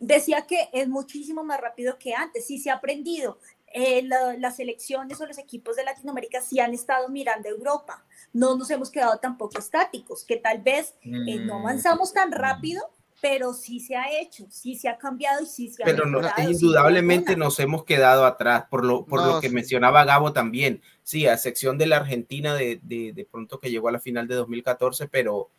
decía 0.00 0.46
que 0.46 0.68
es 0.72 0.88
muchísimo 0.88 1.44
más 1.44 1.60
rápido 1.60 1.98
que 1.98 2.14
antes, 2.14 2.46
sí 2.46 2.58
se 2.58 2.70
ha 2.70 2.74
aprendido. 2.74 3.38
Eh, 3.72 4.02
la- 4.04 4.34
las 4.38 4.56
selecciones 4.56 5.20
o 5.20 5.26
los 5.26 5.38
equipos 5.38 5.76
de 5.76 5.84
Latinoamérica 5.84 6.40
sí 6.40 6.58
han 6.60 6.72
estado 6.72 7.08
mirando 7.08 7.48
a 7.48 7.52
Europa. 7.52 8.04
No 8.32 8.56
nos 8.56 8.70
hemos 8.70 8.90
quedado 8.90 9.18
tampoco 9.18 9.58
estáticos, 9.58 10.24
que 10.24 10.36
tal 10.36 10.62
vez 10.62 10.94
eh, 11.26 11.38
no 11.40 11.58
Mm, 11.58 11.60
avanzamos 11.60 12.12
tan 12.14 12.32
rápido, 12.32 12.82
pero 13.20 13.52
sí 13.52 13.80
se 13.80 13.96
ha 13.96 14.10
hecho, 14.20 14.46
sí 14.50 14.76
se 14.76 14.88
ha 14.88 14.96
cambiado 14.96 15.42
y 15.42 15.46
sí 15.46 15.68
se 15.70 15.82
ha 15.82 15.86
pero 15.86 16.06
no- 16.06 16.20
indudablemente 16.52 17.34
duda 17.34 17.44
nos 17.46 17.58
hemos 17.60 17.84
quedado 17.84 18.24
atrás 18.24 18.64
por 18.70 18.84
lo, 18.84 19.04
por 19.06 19.20
No, 19.20 19.26
lo 19.34 19.40
que 19.40 19.48
sí. 19.48 19.54
mencionaba 19.54 20.04
Gabo 20.04 20.32
también. 20.32 20.82
Sí, 21.02 21.26
a 21.26 21.34
excepción 21.34 21.78
de 21.78 21.86
la 21.86 21.96
Argentina 21.98 22.54
de, 22.54 22.80
de, 22.82 23.12
de 23.12 23.24
pronto 23.24 23.58
que 23.60 23.70
llegó 23.70 23.88
a 23.88 23.92
la 23.92 24.00
final 24.00 24.28
de 24.28 24.34
2014, 24.36 25.08
pero 25.08 25.50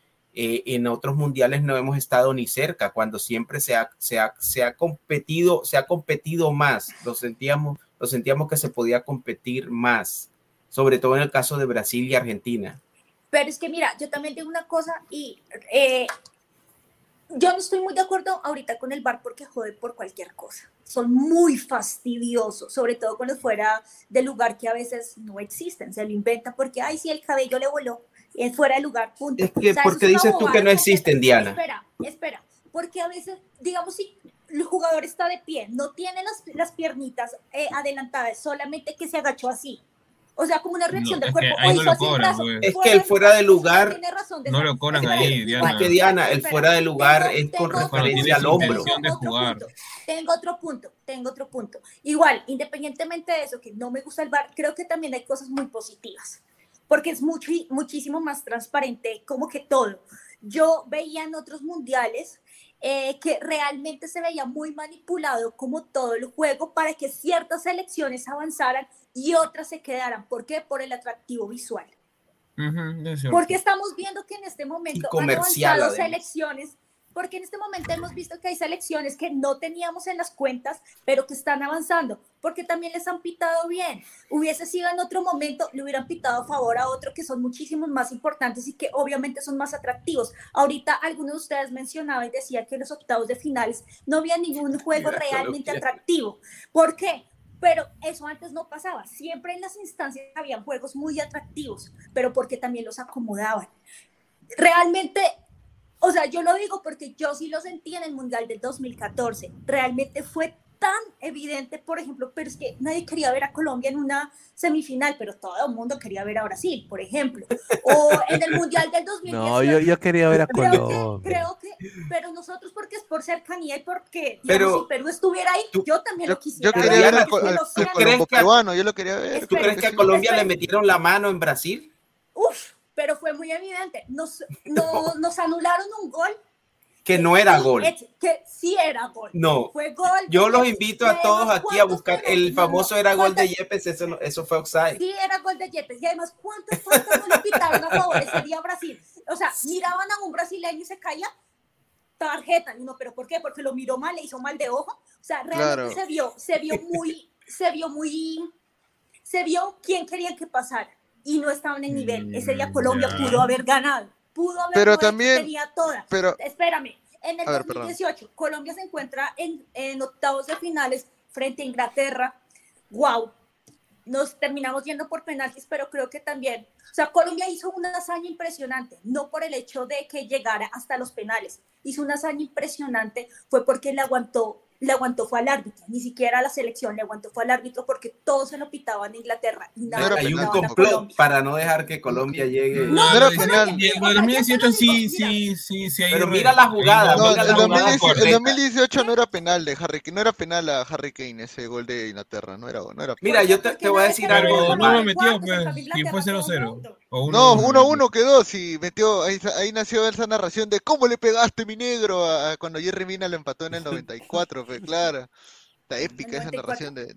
eh, 0.41 0.64
en 0.68 0.88
otros 0.88 1.18
mundiales 1.18 1.64
no 1.64 1.76
hemos 1.76 1.98
estado 1.98 2.34
ni 2.34 2.48
cerca, 2.48 2.91
cuando 2.91 3.20
siempre 3.20 3.60
se 3.60 3.76
ha, 3.76 3.90
se 3.98 4.20
ha, 4.20 4.34
se 4.40 4.64
ha 4.64 4.74
competido, 4.74 5.66
se 5.66 5.76
ha 5.76 5.86
competido 5.86 6.53
más, 6.53 6.94
lo 7.03 7.14
sentíamos, 7.14 7.78
lo 7.99 8.07
sentíamos 8.07 8.48
que 8.48 8.56
se 8.56 8.70
podía 8.70 9.03
competir 9.03 9.70
más, 9.70 10.30
sobre 10.70 10.98
todo 10.98 11.18
en 11.18 11.24
el 11.24 11.30
caso 11.30 11.57
de 11.57 11.66
Brasil 11.66 12.07
y 12.07 12.16
Argentina. 12.16 12.80
Pero 13.30 13.49
es 13.49 13.60
que 13.60 13.68
mira, 13.68 13.90
yo 13.99 14.10
también 14.10 14.34
digo 14.34 14.48
una 14.48 14.66
cosa 14.66 15.03
y 15.10 15.40
eh, 15.74 16.07
yo 17.36 17.52
no 17.52 17.57
estoy 17.57 17.82
muy 17.82 17.94
de 17.94 17.99
acuerdo 17.99 18.40
ahorita 18.45 18.80
con 18.80 18.94
el 18.94 19.02
bar 19.02 19.22
porque 19.22 19.44
jode 19.44 19.74
por 19.74 19.94
cualquier 19.94 20.34
cosa. 20.36 20.72
Son 20.86 21.14
muy 21.14 21.57
fastidiosos, 21.57 22.74
sobre 22.74 22.95
todo 22.95 23.18
cuando 23.18 23.36
fuera 23.36 23.84
del 24.07 24.24
lugar 24.24 24.57
que 24.57 24.70
a 24.70 24.74
veces 24.74 25.18
no 25.18 25.41
existen. 25.41 25.94
Se 25.94 26.02
lo 26.06 26.11
inventan 26.11 26.56
porque, 26.56 26.82
ay, 26.82 26.98
sí, 26.98 27.11
el 27.11 27.20
cabello 27.20 27.60
le 27.60 27.68
voló. 27.68 28.06
Es 28.44 28.56
fuera 28.56 28.76
de 28.76 28.82
lugar, 28.82 29.14
punto. 29.18 29.44
Es 29.44 29.52
que, 29.52 29.72
O 29.72 29.74
sea, 29.74 29.84
¿por 29.84 29.94
eso 29.94 29.99
qué 29.99 30.06
es 30.07 30.11
dices 30.14 30.34
tú 30.40 30.45
que 30.52 30.64
no 30.64 30.70
existen. 30.72 31.20
Diana? 31.22 31.49
Espera, 31.52 31.86
espera, 32.03 32.44
porque 32.72 33.02
a 33.02 33.07
veces, 33.07 33.38
digamos, 33.60 33.95
si 33.95 34.18
el 34.49 34.64
jugador 34.64 35.03
está 35.06 35.28
de 35.28 35.38
pie, 35.45 35.68
no 35.70 35.91
tiene 35.91 36.24
las, 36.24 36.44
las 36.56 36.72
piernitas 36.72 37.36
eh, 37.52 37.68
adelantadas, 37.74 38.38
solamente 38.41 38.95
que 38.98 39.07
se 39.07 39.18
agachó 39.18 39.49
así. 39.49 39.82
O 40.41 40.45
sea, 40.45 40.61
como 40.61 40.76
una 40.76 40.88
reacción 40.88 41.20
No, 41.20 41.26
del 41.26 41.34
cuerpo. 41.34 41.56
no 41.74 41.84
lo 41.84 41.98
cobran, 41.98 42.22
brazo, 42.38 42.44
pues. 42.44 42.60
Es 42.61 42.74
que 42.82 42.91
el 42.94 43.02
fuera 43.02 43.34
de 43.36 43.44
lugar 43.44 43.90
tiene 43.90 44.10
razón 44.10 44.41
de 44.41 44.49
No 44.52 44.64
lo 44.64 44.78
cobran 44.78 45.06
ahí, 45.06 45.44
Diana. 45.44 45.72
Es 45.72 45.76
que 45.78 45.90
Diana, 45.90 46.30
el 46.30 46.41
fuera 46.48 46.72
de 46.72 46.82
lugar 46.82 47.24
tengo- 47.24 47.34
es 47.36 47.52
con 47.60 47.70
tengo- 47.72 47.82
referencia 47.99 48.36
al 48.38 48.45
hombro. 48.45 48.84
de 48.86 49.11
otro 49.11 49.68
Tengo 50.06 50.34
otro 50.34 50.57
punto, 50.57 50.94
tengo 51.03 51.30
otro 51.30 51.49
punto. 51.49 51.82
Igual, 52.03 52.41
independientemente 52.48 53.34
de 53.34 53.44
eso, 53.44 53.60
que 53.60 53.72
no 53.74 53.91
me 53.91 53.99
gusta 53.99 54.24
el 54.24 54.30
bar, 54.30 54.49
creo 54.56 54.74
que 54.74 54.86
también 54.86 55.14
hay 55.14 55.26
cosas 55.26 55.49
muy 55.49 55.66
positivas, 55.68 56.41
porque 56.90 57.11
es 57.11 57.22
mucho, 57.22 57.52
muchísimo 57.70 58.20
más 58.20 58.44
transparente, 58.44 59.24
como 59.26 59.48
que 59.48 59.60
todo. 59.60 60.03
Yo 60.41 60.86
veía 60.88 61.24
en 61.24 61.36
otros 61.36 61.61
mundiales 61.61 62.41
eh, 62.82 63.20
que 63.20 63.40
realmente 63.40 64.07
se 64.07 64.22
veía 64.22 64.45
muy 64.45 64.74
manipulado 64.74 65.56
como 65.56 65.84
todo 65.84 66.16
el 66.16 66.26
juego 66.26 66.74
para 66.74 66.95
que 66.95 67.07
ciertas 67.07 67.64
selecciones 67.64 68.28
avanzaran 68.28 68.88
y 69.14 69.36
otras 69.36 69.70
se 69.70 69.82
quedaran. 69.84 70.28
¿Por 70.28 70.48
qué? 70.48 70.61
Por 70.61 70.82
el 70.82 70.91
atractivo 70.91 71.48
visual. 71.48 71.86
Ujú, 72.57 73.07
es 73.07 73.22
cierto. 73.22 73.38
Porque 73.38 73.53
estamos 73.53 73.95
viendo 73.95 74.26
que 74.26 74.36
en 74.36 74.45
este 74.45 74.66
momento 74.66 75.07
han 75.20 75.30
avanzado 75.30 75.84
además. 75.84 75.95
selecciones, 75.95 76.78
porque 77.20 77.36
en 77.36 77.44
este 77.44 77.58
momento 77.58 77.91
hemos 77.91 78.14
visto 78.14 78.40
que 78.40 78.48
hay 78.48 78.56
selecciones 78.56 79.18
que 79.18 79.30
no 79.30 79.60
teníamos 79.60 80.08
en 80.08 80.16
las 80.16 80.32
cuentas, 80.32 80.82
pero 81.04 81.28
que 81.28 81.34
están 81.34 81.62
avanzando, 81.62 82.22
porque 82.40 82.64
también 82.64 82.94
les 82.94 83.10
han 83.10 83.22
pitado 83.22 83.68
bien. 83.68 84.02
Hubiese 84.30 84.66
sido 84.66 84.88
en 84.88 85.02
otro 85.02 85.22
momento, 85.22 85.68
le 85.74 85.84
hubieran 85.84 86.08
pitado 86.08 86.44
a 86.44 86.48
favor 86.48 86.78
a 86.78 86.88
otro 86.88 87.14
que 87.14 87.26
son 87.26 87.41
muchísimos 87.41 87.90
más 87.90 88.14
importantes 88.14 88.70
y 88.70 88.74
que 88.78 88.90
obviamente 88.94 89.41
son 89.41 89.58
más 89.58 89.74
atractivos. 89.74 90.32
Ahorita 90.54 90.94
algunos 90.94 91.34
de 91.34 91.38
ustedes 91.40 91.72
mencionaba 91.74 92.26
y 92.26 92.30
decía 92.30 92.66
que 92.66 92.76
en 92.76 92.80
los 92.80 92.91
octavos 92.91 93.28
de 93.28 93.36
finales 93.36 93.84
no 94.06 94.20
había 94.20 94.38
ningún 94.38 94.80
juego 94.80 95.10
Mira, 95.10 95.20
realmente 95.20 95.72
atractivo. 95.72 96.40
¿Por 96.72 96.96
qué? 96.96 97.26
Pero 97.60 97.86
eso 98.02 98.28
antes 98.28 98.54
no 98.54 98.70
pasaba. 98.70 99.06
Siempre 99.06 99.56
en 99.56 99.60
las 99.60 99.76
instancias 99.76 100.26
habían 100.36 100.64
juegos 100.64 100.96
muy 100.96 101.20
atractivos, 101.20 101.91
pero 102.14 102.32
porque 102.32 102.56
también 102.56 102.86
los 102.86 102.98
acomodaban. 102.98 103.68
Realmente, 104.58 105.22
o 106.00 106.12
sea, 106.12 106.26
yo 106.26 106.42
lo 106.44 106.54
digo 106.56 106.82
porque 106.84 107.14
yo 107.16 107.36
sí 107.36 107.48
lo 107.48 107.62
sentí 107.62 107.96
en 107.96 108.04
el 108.04 108.14
Mundial 108.14 108.48
del 108.48 108.60
2014. 108.60 109.52
Realmente 109.66 110.24
fue 110.24 110.56
tan 110.80 110.94
evidente, 111.20 111.78
por 111.78 112.00
ejemplo, 112.00 112.32
pero 112.34 112.50
es 112.50 112.56
que 112.56 112.78
nadie 112.80 113.06
quería 113.06 113.34
ver 113.34 113.44
a 113.44 113.52
Colombia 113.52 113.90
en 113.90 113.98
una 113.98 114.32
semifinal, 114.56 115.18
pero 115.20 115.36
todo 115.36 115.68
el 115.68 115.76
mundo 115.76 116.00
quería 116.00 116.24
ver 116.24 116.38
a 116.38 116.44
Brasil, 116.46 116.86
por 116.88 117.02
ejemplo. 117.02 117.46
O 117.84 118.12
en 118.30 118.42
el 118.44 118.52
Mundial 118.56 118.90
del 118.90 119.04
2018. 119.04 119.30
No, 119.50 119.62
yo, 119.62 119.80
yo 119.80 120.00
quería 120.00 120.30
ver 120.30 120.40
a 120.40 120.48
Creo 120.48 120.72
que, 120.72 120.78
Colombia. 120.78 121.32
creo 121.32 121.58
que, 121.62 121.70
pero 122.08 122.32
nosotros 122.32 122.72
porque 122.74 122.96
es 122.96 123.04
por 123.04 123.24
cercanía 123.24 123.76
y 123.76 123.84
porque, 123.84 124.40
digamos, 124.42 124.48
Pero 124.48 124.80
si 124.80 124.86
Perú 124.88 125.08
estuviera 125.10 125.52
ahí, 125.52 125.64
yo 125.86 126.02
también 126.02 126.30
Yo, 126.30 126.36
lo 126.36 126.40
quisiera 126.40 126.70
yo 126.70 126.72
Pero 126.74 126.84
quería 126.86 127.00
ver 127.02 127.12
Diana, 127.12 127.24
al, 127.24 127.30
co- 127.30 127.42
que 127.42 127.48
al- 127.50 127.56
lo 127.56 127.62
al 127.62 127.68
sigan. 127.68 127.84
¿crees 127.94 128.06
Colombo 128.06 128.26
que- 128.28 128.36
peruano, 128.38 128.74
yo 128.76 128.84
lo 128.86 128.94
quería 128.96 129.16
ver. 129.18 129.48
¿Tú 129.48 129.56
crees 129.58 129.78
que 129.82 129.88
a. 129.88 129.96
Colombia 129.96 130.32
le 130.38 130.46
metieron 130.46 130.88
la 130.88 130.98
mano 130.98 131.28
en 131.30 131.40
Brasil? 131.42 131.94
Uf, 132.34 132.72
pero 133.00 133.16
fue 133.16 133.32
muy 133.32 133.50
evidente. 133.50 134.04
Nos, 134.10 134.44
no- 134.66 135.16
nos 135.16 135.40
anularon 135.40 135.88
un 136.04 136.12
gol. 136.12 136.36
Que 137.06 137.18
no 137.18 137.38
era 137.38 137.58
sí, 137.58 137.64
gol. 137.64 137.86
es- 137.86 138.06
que 138.20 138.44
sí 138.46 138.76
era 138.78 139.08
gol. 139.08 139.30
No. 139.32 139.70
Fue 139.72 139.94
gol. 139.94 140.20
Yo 140.28 140.50
los 140.50 140.68
invito 140.68 141.06
a 141.08 141.22
todos 141.22 141.50
aquí 141.50 141.56
a 141.56 141.62
¿cuántos 141.62 141.90
buscar. 141.92 142.20
fueron? 142.20 142.38
El 142.38 142.54
famoso 142.54 142.96
no, 142.96 143.00
era 143.00 143.14
gol 143.16 143.30
de 143.36 143.36
¿cuántos- 143.46 143.58
Yepes, 143.58 143.88
eso, 143.88 144.20
eso 144.20 144.46
fue 144.46 144.58
offside. 144.58 144.98
Sí, 144.98 145.12
era 145.24 145.38
gol 145.40 145.58
de 145.58 145.70
Yepes. 145.70 146.02
Y 146.02 146.06
además, 146.08 146.36
¿cuántos, 146.42 146.78
cuántos 146.80 147.20
no 147.20 147.36
le 147.38 147.42
pitaron 147.42 147.84
a 147.86 147.90
favor 147.90 148.18
ese 148.18 148.42
día 148.42 148.58
a 148.58 148.62
Brasil? 148.62 149.02
O 149.30 149.36
sea, 149.38 149.54
miraban 149.64 150.12
a 150.12 150.26
un 150.26 150.34
brasileño 150.34 150.82
y 150.82 150.86
se 150.86 151.00
caía 151.00 151.28
tarjeta. 152.18 152.76
Y 152.78 152.82
uno, 152.82 152.98
¿pero 153.00 153.16
por 153.16 153.28
qué? 153.28 153.40
Porque 153.40 153.62
lo 153.64 153.74
miró 153.74 153.98
mal, 153.98 154.14
le 154.14 154.24
hizo 154.24 154.40
mal 154.40 154.58
de 154.58 154.68
ojo. 154.70 154.92
O 154.92 155.24
sea, 155.24 155.42
realmente 155.44 155.74
Claro. 155.74 155.92
se 155.94 156.06
vio, 156.06 156.34
se 156.36 156.60
vio 156.60 156.76
muy, 156.82 157.32
se 157.48 157.72
vio 157.72 157.88
muy, 157.88 158.52
se 159.24 159.46
vio 159.46 159.80
quién 159.82 160.06
querían 160.06 160.36
que 160.36 160.48
pasara. 160.48 160.90
Y 161.30 161.40
no 161.40 161.50
estaban 161.50 161.84
en 161.84 161.94
nivel. 161.96 162.34
Ese 162.36 162.54
día 162.56 162.68
Mm, 162.68 162.74
Colombia 162.74 163.10
pudo 163.18 163.42
haber 163.42 163.64
ganado. 163.64 164.08
Pudo 164.34 164.60
haber 164.62 164.74
Pero 164.74 164.98
también- 164.98 165.38
tenía 165.44 165.72
todas. 165.76 166.06
pero- 166.10 166.36
Espérame, 166.40 166.96
en 167.22 167.40
el 167.40 167.48
A 167.48 167.52
ver, 167.52 167.62
perdón. 167.66 167.88
2018, 167.88 168.32
Colombia 168.36 168.74
se 168.74 168.82
encuentra 168.82 169.34
en, 169.38 169.66
en 169.74 170.02
octavos 170.02 170.48
de 170.48 170.56
finales 170.56 171.06
frente 171.30 171.62
a 171.62 171.66
Inglaterra. 171.66 172.36
¡Wow! 172.90 173.32
Nos 174.06 174.40
terminamos 174.40 174.84
yendo 174.86 175.08
por 175.08 175.24
penaltis, 175.24 175.68
pero 175.70 175.90
creo 175.92 176.10
que 176.10 176.20
también, 176.20 176.66
o 176.92 176.94
sea, 176.96 177.12
Colombia 177.12 177.48
hizo 177.48 177.70
una 177.70 177.90
hazaña 177.96 178.28
impresionante, 178.28 178.98
no 179.04 179.30
por 179.30 179.44
el 179.44 179.54
hecho 179.54 179.86
de 179.86 180.08
que 180.10 180.28
llegara 180.28 180.68
hasta 180.74 180.98
los 180.98 181.12
penales, 181.12 181.60
hizo 181.84 182.02
una 182.02 182.16
hazaña 182.16 182.42
impresionante, 182.42 183.30
fue 183.50 183.64
porque 183.66 183.94
le 183.94 184.02
aguantó, 184.02 184.64
le 184.82 184.94
aguantó 184.94 185.28
fue 185.28 185.40
al 185.40 185.48
árbitro, 185.50 185.84
ni 185.90 186.00
siquiera 186.00 186.40
a 186.40 186.42
la 186.42 186.50
selección, 186.50 186.96
le 186.96 187.02
aguantó 187.02 187.30
fue 187.32 187.44
al 187.44 187.52
árbitro 187.52 187.86
porque 187.86 188.16
todos 188.24 188.50
se 188.50 188.58
lo 188.58 188.70
pitaban 188.70 189.12
a 189.14 189.18
Inglaterra 189.18 189.70
y 189.76 189.86
nada 189.88 190.16
Hay 190.16 190.34
un 190.34 190.46
complot 190.46 191.16
para 191.16 191.42
no 191.42 191.56
dejar 191.56 191.86
que 191.86 192.00
Colombia 192.00 192.46
llegue. 192.46 192.86
No, 192.88 192.94
No 193.12 193.18
era 193.18 193.30
no, 193.30 193.38
penal. 193.38 193.76
Y 193.78 193.88
el 193.88 194.00
2018 194.00 194.72
sí, 194.72 195.10
sí, 195.10 195.56
sí, 195.58 195.90
sí. 195.90 196.04
hay 196.04 196.14
Pero 196.14 196.28
mira 196.28 196.54
la 196.54 196.68
jugada, 196.68 197.16
No, 197.18 197.30
mira 197.32 197.44
la 197.44 197.54
jugada 197.56 197.68
2018, 197.68 197.94
el 197.94 198.00
correcta. 198.00 198.32
2018 198.40 199.04
no 199.04 199.14
era 199.14 199.26
penal 199.28 199.66
de 199.66 199.78
Harry, 199.80 200.02
no 200.14 200.22
era 200.22 200.32
penal 200.32 200.70
a 200.70 200.82
Harry 200.84 201.12
Kane 201.12 201.44
ese 201.44 201.68
gol 201.68 201.86
de 201.86 202.08
Inglaterra, 202.10 202.58
no 202.58 202.70
era, 202.70 202.80
no 202.96 203.04
era 203.04 203.16
Mira, 203.22 203.44
yo 203.44 203.60
te, 203.60 203.72
te 203.76 203.90
voy 203.90 204.04
a 204.04 204.08
decir 204.08 204.28
Pero 204.30 204.48
algo. 204.48 204.76
no 204.78 204.94
lo 204.94 205.04
metió, 205.04 205.40
pues, 205.42 205.60
y 205.96 206.04
fue 206.10 206.22
0-0. 206.22 206.82
O 207.12 207.26
uno- 207.26 207.56
No, 207.56 207.62
1-1 207.62 208.10
quedó, 208.12 208.44
sí, 208.44 208.78
metió, 208.80 209.24
ahí, 209.24 209.40
ahí 209.58 209.72
nació 209.72 210.08
esa 210.08 210.28
narración 210.28 210.70
de 210.70 210.80
cómo 210.80 211.08
le 211.08 211.18
pegaste 211.18 211.66
mi 211.66 211.76
negro 211.76 212.24
a- 212.24 212.52
a 212.52 212.58
cuando 212.58 212.80
Jerry 212.80 213.06
Mina 213.06 213.28
lo 213.28 213.36
empató 213.36 213.66
en 213.66 213.74
el 213.74 213.84
94, 213.84 214.66
pues 214.70 214.82
claro. 214.82 215.28
Está 215.82 216.00
épica 216.00 216.38
esa 216.38 216.46
94. 216.52 216.62
narración 216.62 216.96
de... 216.96 217.16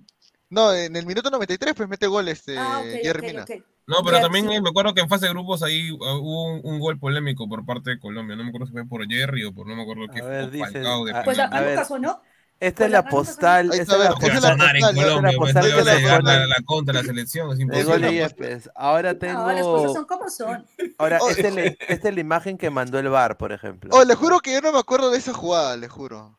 No, 0.50 0.72
en 0.74 0.94
el 0.96 1.06
minuto 1.06 1.30
93 1.30 1.74
pues 1.74 1.88
mete 1.88 2.06
gol 2.06 2.28
este 2.28 2.58
Ah, 2.58 2.80
ok, 2.80 2.86
Jerry 3.02 3.20
ok, 3.20 3.26
Mina. 3.26 3.42
ok. 3.44 3.50
No, 3.86 3.96
pero 4.04 4.16
Ya, 4.18 4.22
también 4.22 4.48
sí. 4.48 4.54
eh, 4.54 4.60
me 4.60 4.68
acuerdo 4.70 4.94
que 4.94 5.00
en 5.00 5.08
fase 5.08 5.26
de 5.26 5.32
grupos 5.32 5.62
ahí 5.62 5.90
uh, 5.90 5.96
hubo 5.96 6.54
un, 6.54 6.60
un 6.64 6.78
gol 6.80 6.98
polémico 6.98 7.48
por 7.48 7.64
parte 7.66 7.90
de 7.90 7.98
Colombia. 7.98 8.36
No 8.36 8.44
me 8.44 8.50
acuerdo 8.50 8.66
si 8.66 8.72
fue 8.72 8.86
por 8.86 9.06
Jerry 9.08 9.44
o 9.44 9.52
por 9.52 9.66
no 9.66 9.74
me 9.74 9.82
acuerdo 9.82 10.04
qué 10.12 10.20
A 10.20 10.22
fue. 10.22 10.30
ver, 10.30 10.44
o 10.44 10.50
dice- 10.50 10.64
Falcao 10.72 11.04
de 11.04 11.12
a- 11.12 11.24
Pues 11.24 11.36
penal. 11.38 11.52
a 11.52 11.56
A 11.56 11.60
mí 11.60 11.66
ver. 11.66 11.74
nunca 11.76 11.88
sonó. 11.88 12.22
Esta 12.60 12.68
es 12.68 12.74
Pues 12.76 12.90
la 12.92 13.02
no 13.02 13.08
postal. 13.10 13.66
Esta 13.72 13.82
es 13.82 13.88
la 13.88 13.94
postal, 13.96 14.06
la 14.06 14.14
pues, 14.14 15.36
postal 15.36 15.70
no 15.72 15.84
de 15.84 16.22
la 16.38 16.46
la, 16.46 16.56
contra 16.64 16.94
la 16.94 17.02
selección, 17.02 17.50
es 17.52 17.58
imposible. 17.58 18.14
Yepes. 18.14 18.70
Ahora 18.76 19.18
tengo. 19.18 19.40
No, 19.40 19.52
las 19.52 19.62
cosas 19.62 19.92
son 19.94 20.04
como 20.04 20.30
son. 20.30 20.64
Ahora, 20.98 21.18
Oh, 21.22 21.30
esta 21.30 21.48
es, 21.48 21.54
la, 21.56 21.62
esta 21.64 22.08
es 22.08 22.14
la 22.14 22.20
imagen 22.20 22.56
que 22.58 22.70
mandó 22.70 23.00
el 23.00 23.08
bar, 23.08 23.36
por 23.36 23.50
ejemplo. 23.52 23.90
Oh, 23.92 24.04
le 24.04 24.14
juro 24.14 24.38
que 24.38 24.52
yo 24.52 24.60
no 24.60 24.70
me 24.70 24.78
acuerdo 24.78 25.10
de 25.10 25.18
esa 25.18 25.32
jugada, 25.34 25.76
le 25.76 25.88
juro. 25.88 26.38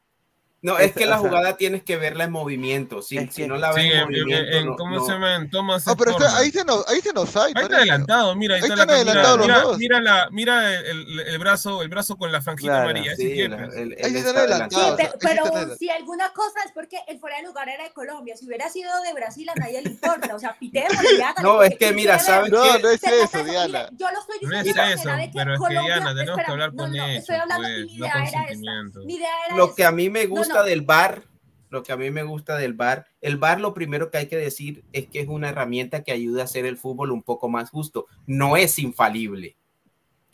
No, 0.64 0.80
es 0.80 0.86
Este, 0.88 1.02
que 1.02 1.06
la 1.08 1.20
o 1.20 1.22
sea, 1.22 1.30
jugada 1.30 1.58
tienes 1.58 1.84
que 1.84 1.98
verla 1.98 2.24
en 2.24 2.32
movimiento. 2.32 3.02
Si, 3.02 3.18
es 3.18 3.34
si 3.34 3.42
que- 3.44 3.48
no 3.50 3.58
la 3.58 3.74
ves 3.74 3.84
Sí, 3.84 3.92
en 3.92 3.98
en, 3.98 4.04
movimiento, 4.06 4.58
en- 4.58 4.66
no- 4.66 4.76
¿cómo 4.78 4.96
no. 4.96 5.06
se 5.06 5.12
llama? 5.12 5.36
En 5.36 5.50
Thomas 5.50 5.84
Ah, 5.88 5.96
pero 5.98 6.12
está, 6.12 6.38
ahí 6.38 6.52
se 6.52 6.64
nos, 6.64 6.88
ahí 6.88 7.02
se 7.02 7.12
nos 7.14 7.30
sabe. 7.30 7.52
Ahí 7.56 7.64
está 7.64 7.78
adelantado, 7.78 8.36
mira, 8.36 8.56
ahí, 8.56 8.62
Ahí 8.62 8.70
está 8.70 8.76
la 8.78 8.84
están 8.84 8.96
adelantados 8.96 9.40
mira, 9.40 9.48
los 9.54 9.58
mira, 9.58 9.70
dos. 9.70 9.78
mira 9.78 10.00
la, 10.02 10.28
mira 10.32 10.80
el, 10.80 11.20
el 11.20 11.38
brazo, 11.38 11.82
el 11.82 11.90
brazo 11.90 12.18
con 12.18 12.32
la 12.32 12.42
franjita 12.42 12.72
Claro. 12.72 12.84
amarilla, 12.90 13.16
Sí, 13.18 13.42
es 13.42 13.50
la- 13.50 13.58
Yepes. 13.58 13.76
el- 13.76 13.98
Ahí 14.06 14.16
están 14.16 14.38
adelantados. 14.38 15.00
Sí, 15.02 15.08
pero 15.20 15.76
si 15.78 15.90
alguna 15.90 16.32
cosa 16.32 16.60
es 16.66 16.72
porque 16.72 16.98
el 17.10 17.20
fuera 17.20 17.38
de 17.38 17.44
lugar 17.44 17.68
era 17.68 17.84
de 17.84 17.92
Colombia. 17.92 18.38
Si 18.38 18.48
hubiera 18.48 18.70
sido 18.70 18.90
de 19.02 19.14
Brasil, 19.14 19.50
a 19.50 19.56
nadie 19.56 19.82
le 19.82 19.90
importa. 19.90 20.34
O 20.34 20.40
sea, 20.40 20.56
pitémosle 20.58 21.18
y 21.18 21.22
hágale, 21.22 21.42
No, 21.42 21.62
es 21.62 21.72
que 21.72 21.78
¿quién 21.78 21.96
mira, 21.96 22.18
¿sabes? 22.20 22.50
No, 22.52 22.64
no 22.80 22.90
es 22.90 23.04
eso, 23.04 23.44
Diana. 23.44 23.90
Yo 23.98 24.08
lo 24.12 24.20
estoy 24.20 24.38
No 24.48 24.50
diciendo 24.50 24.60
es 24.60 24.64
de 24.66 24.74
manera 24.74 24.94
eso, 24.94 25.04
que 25.04 25.38
pero 25.38 25.54
es 25.56 25.60
que 25.60 25.70
Diana, 25.84 26.16
tenemos 26.16 26.40
que 26.46 26.52
hablar 26.52 26.74
no, 26.74 26.84
con 26.84 26.92
no, 26.96 27.04
hechos, 27.06 27.18
estoy 27.20 27.36
hablando, 27.36 27.68
pues, 27.68 27.80
y 27.80 27.86
mi 27.86 27.98
no 27.98 28.06
idea 28.06 28.14
era 28.16 28.24
esta. 28.26 28.48
sentimientos. 28.48 29.06
Mi 29.06 29.14
idea 29.16 29.30
era 29.48 29.56
Lo 29.58 29.76
que 29.76 29.84
a 29.86 29.92
mí 29.92 30.10
me 30.10 30.24
No, 30.28 30.36
gusta 30.54 30.70
del 30.70 30.82
bar, 30.82 31.24
lo 31.70 31.82
que 31.82 31.92
a 31.92 31.98
mí 31.98 32.12
me 32.12 32.24
gusta 32.24 32.56
del 32.58 32.74
bar, 32.74 33.08
el 33.22 33.38
bar 33.38 33.60
lo 33.60 33.74
primero 33.74 34.12
que 34.12 34.20
hay 34.20 34.28
que 34.28 34.38
decir 34.38 34.84
es 34.94 35.08
que 35.08 35.22
es 35.22 35.28
una 35.28 35.50
herramienta 35.50 36.04
que 36.04 36.12
ayuda 36.12 36.42
a 36.42 36.46
hacer 36.46 36.66
el 36.66 36.78
fútbol 36.78 37.12
un 37.12 37.24
poco 37.24 37.50
más 37.50 37.72
justo. 37.72 38.06
No 38.28 38.56
es 38.58 38.78
infalible. 38.78 39.58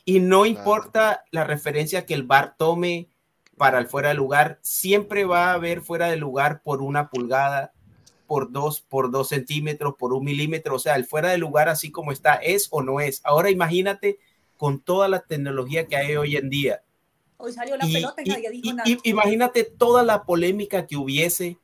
Y 0.03 0.19
no 0.19 0.45
importa 0.45 1.23
la 1.31 1.43
referencia 1.43 2.05
que 2.05 2.13
el 2.13 2.23
bar 2.23 2.55
tome 2.57 3.07
para 3.55 3.79
el 3.79 3.87
fuera 3.87 4.09
de 4.09 4.15
lugar, 4.15 4.57
siempre 4.61 5.25
va 5.25 5.51
a 5.51 5.53
haber 5.53 5.81
fuera 5.81 6.07
de 6.07 6.15
lugar 6.15 6.61
por 6.63 6.81
una 6.81 7.09
pulgada, 7.09 7.73
por 8.25 8.51
dos, 8.51 8.79
por 8.79 9.11
dos 9.11 9.29
centímetros, 9.29 9.95
por 9.97 10.13
un 10.13 10.23
milímetro. 10.23 10.75
O 10.75 10.79
sea, 10.79 10.95
el 10.95 11.05
fuera 11.05 11.29
de 11.29 11.37
lugar 11.37 11.67
así 11.67 11.91
como 11.91 12.11
está, 12.11 12.35
es 12.35 12.67
o 12.71 12.81
no 12.81 13.01
es. 13.01 13.21
Ahora 13.23 13.49
imagínate 13.49 14.17
con 14.55 14.79
toda 14.81 15.07
la 15.09 15.19
tecnología 15.19 15.87
que 15.87 15.97
hay 15.97 16.15
hoy 16.15 16.37
en 16.37 16.49
día. 16.49 16.83
Hoy 17.41 17.53
salió 17.53 17.77
la 17.77 17.87
Y- 17.87 17.93
pelota 17.93 18.21
y, 18.21 18.27
y- 18.29 18.31
nadie 18.33 18.49
dijo 18.51 18.69
y- 18.69 18.73
nada. 18.73 18.89
y- 18.89 19.09
imagínate 19.09 19.63
toda 19.63 20.03
la 20.03 20.23
polémica 20.23 20.85
que 20.85 20.97
hubiese, 20.97 21.57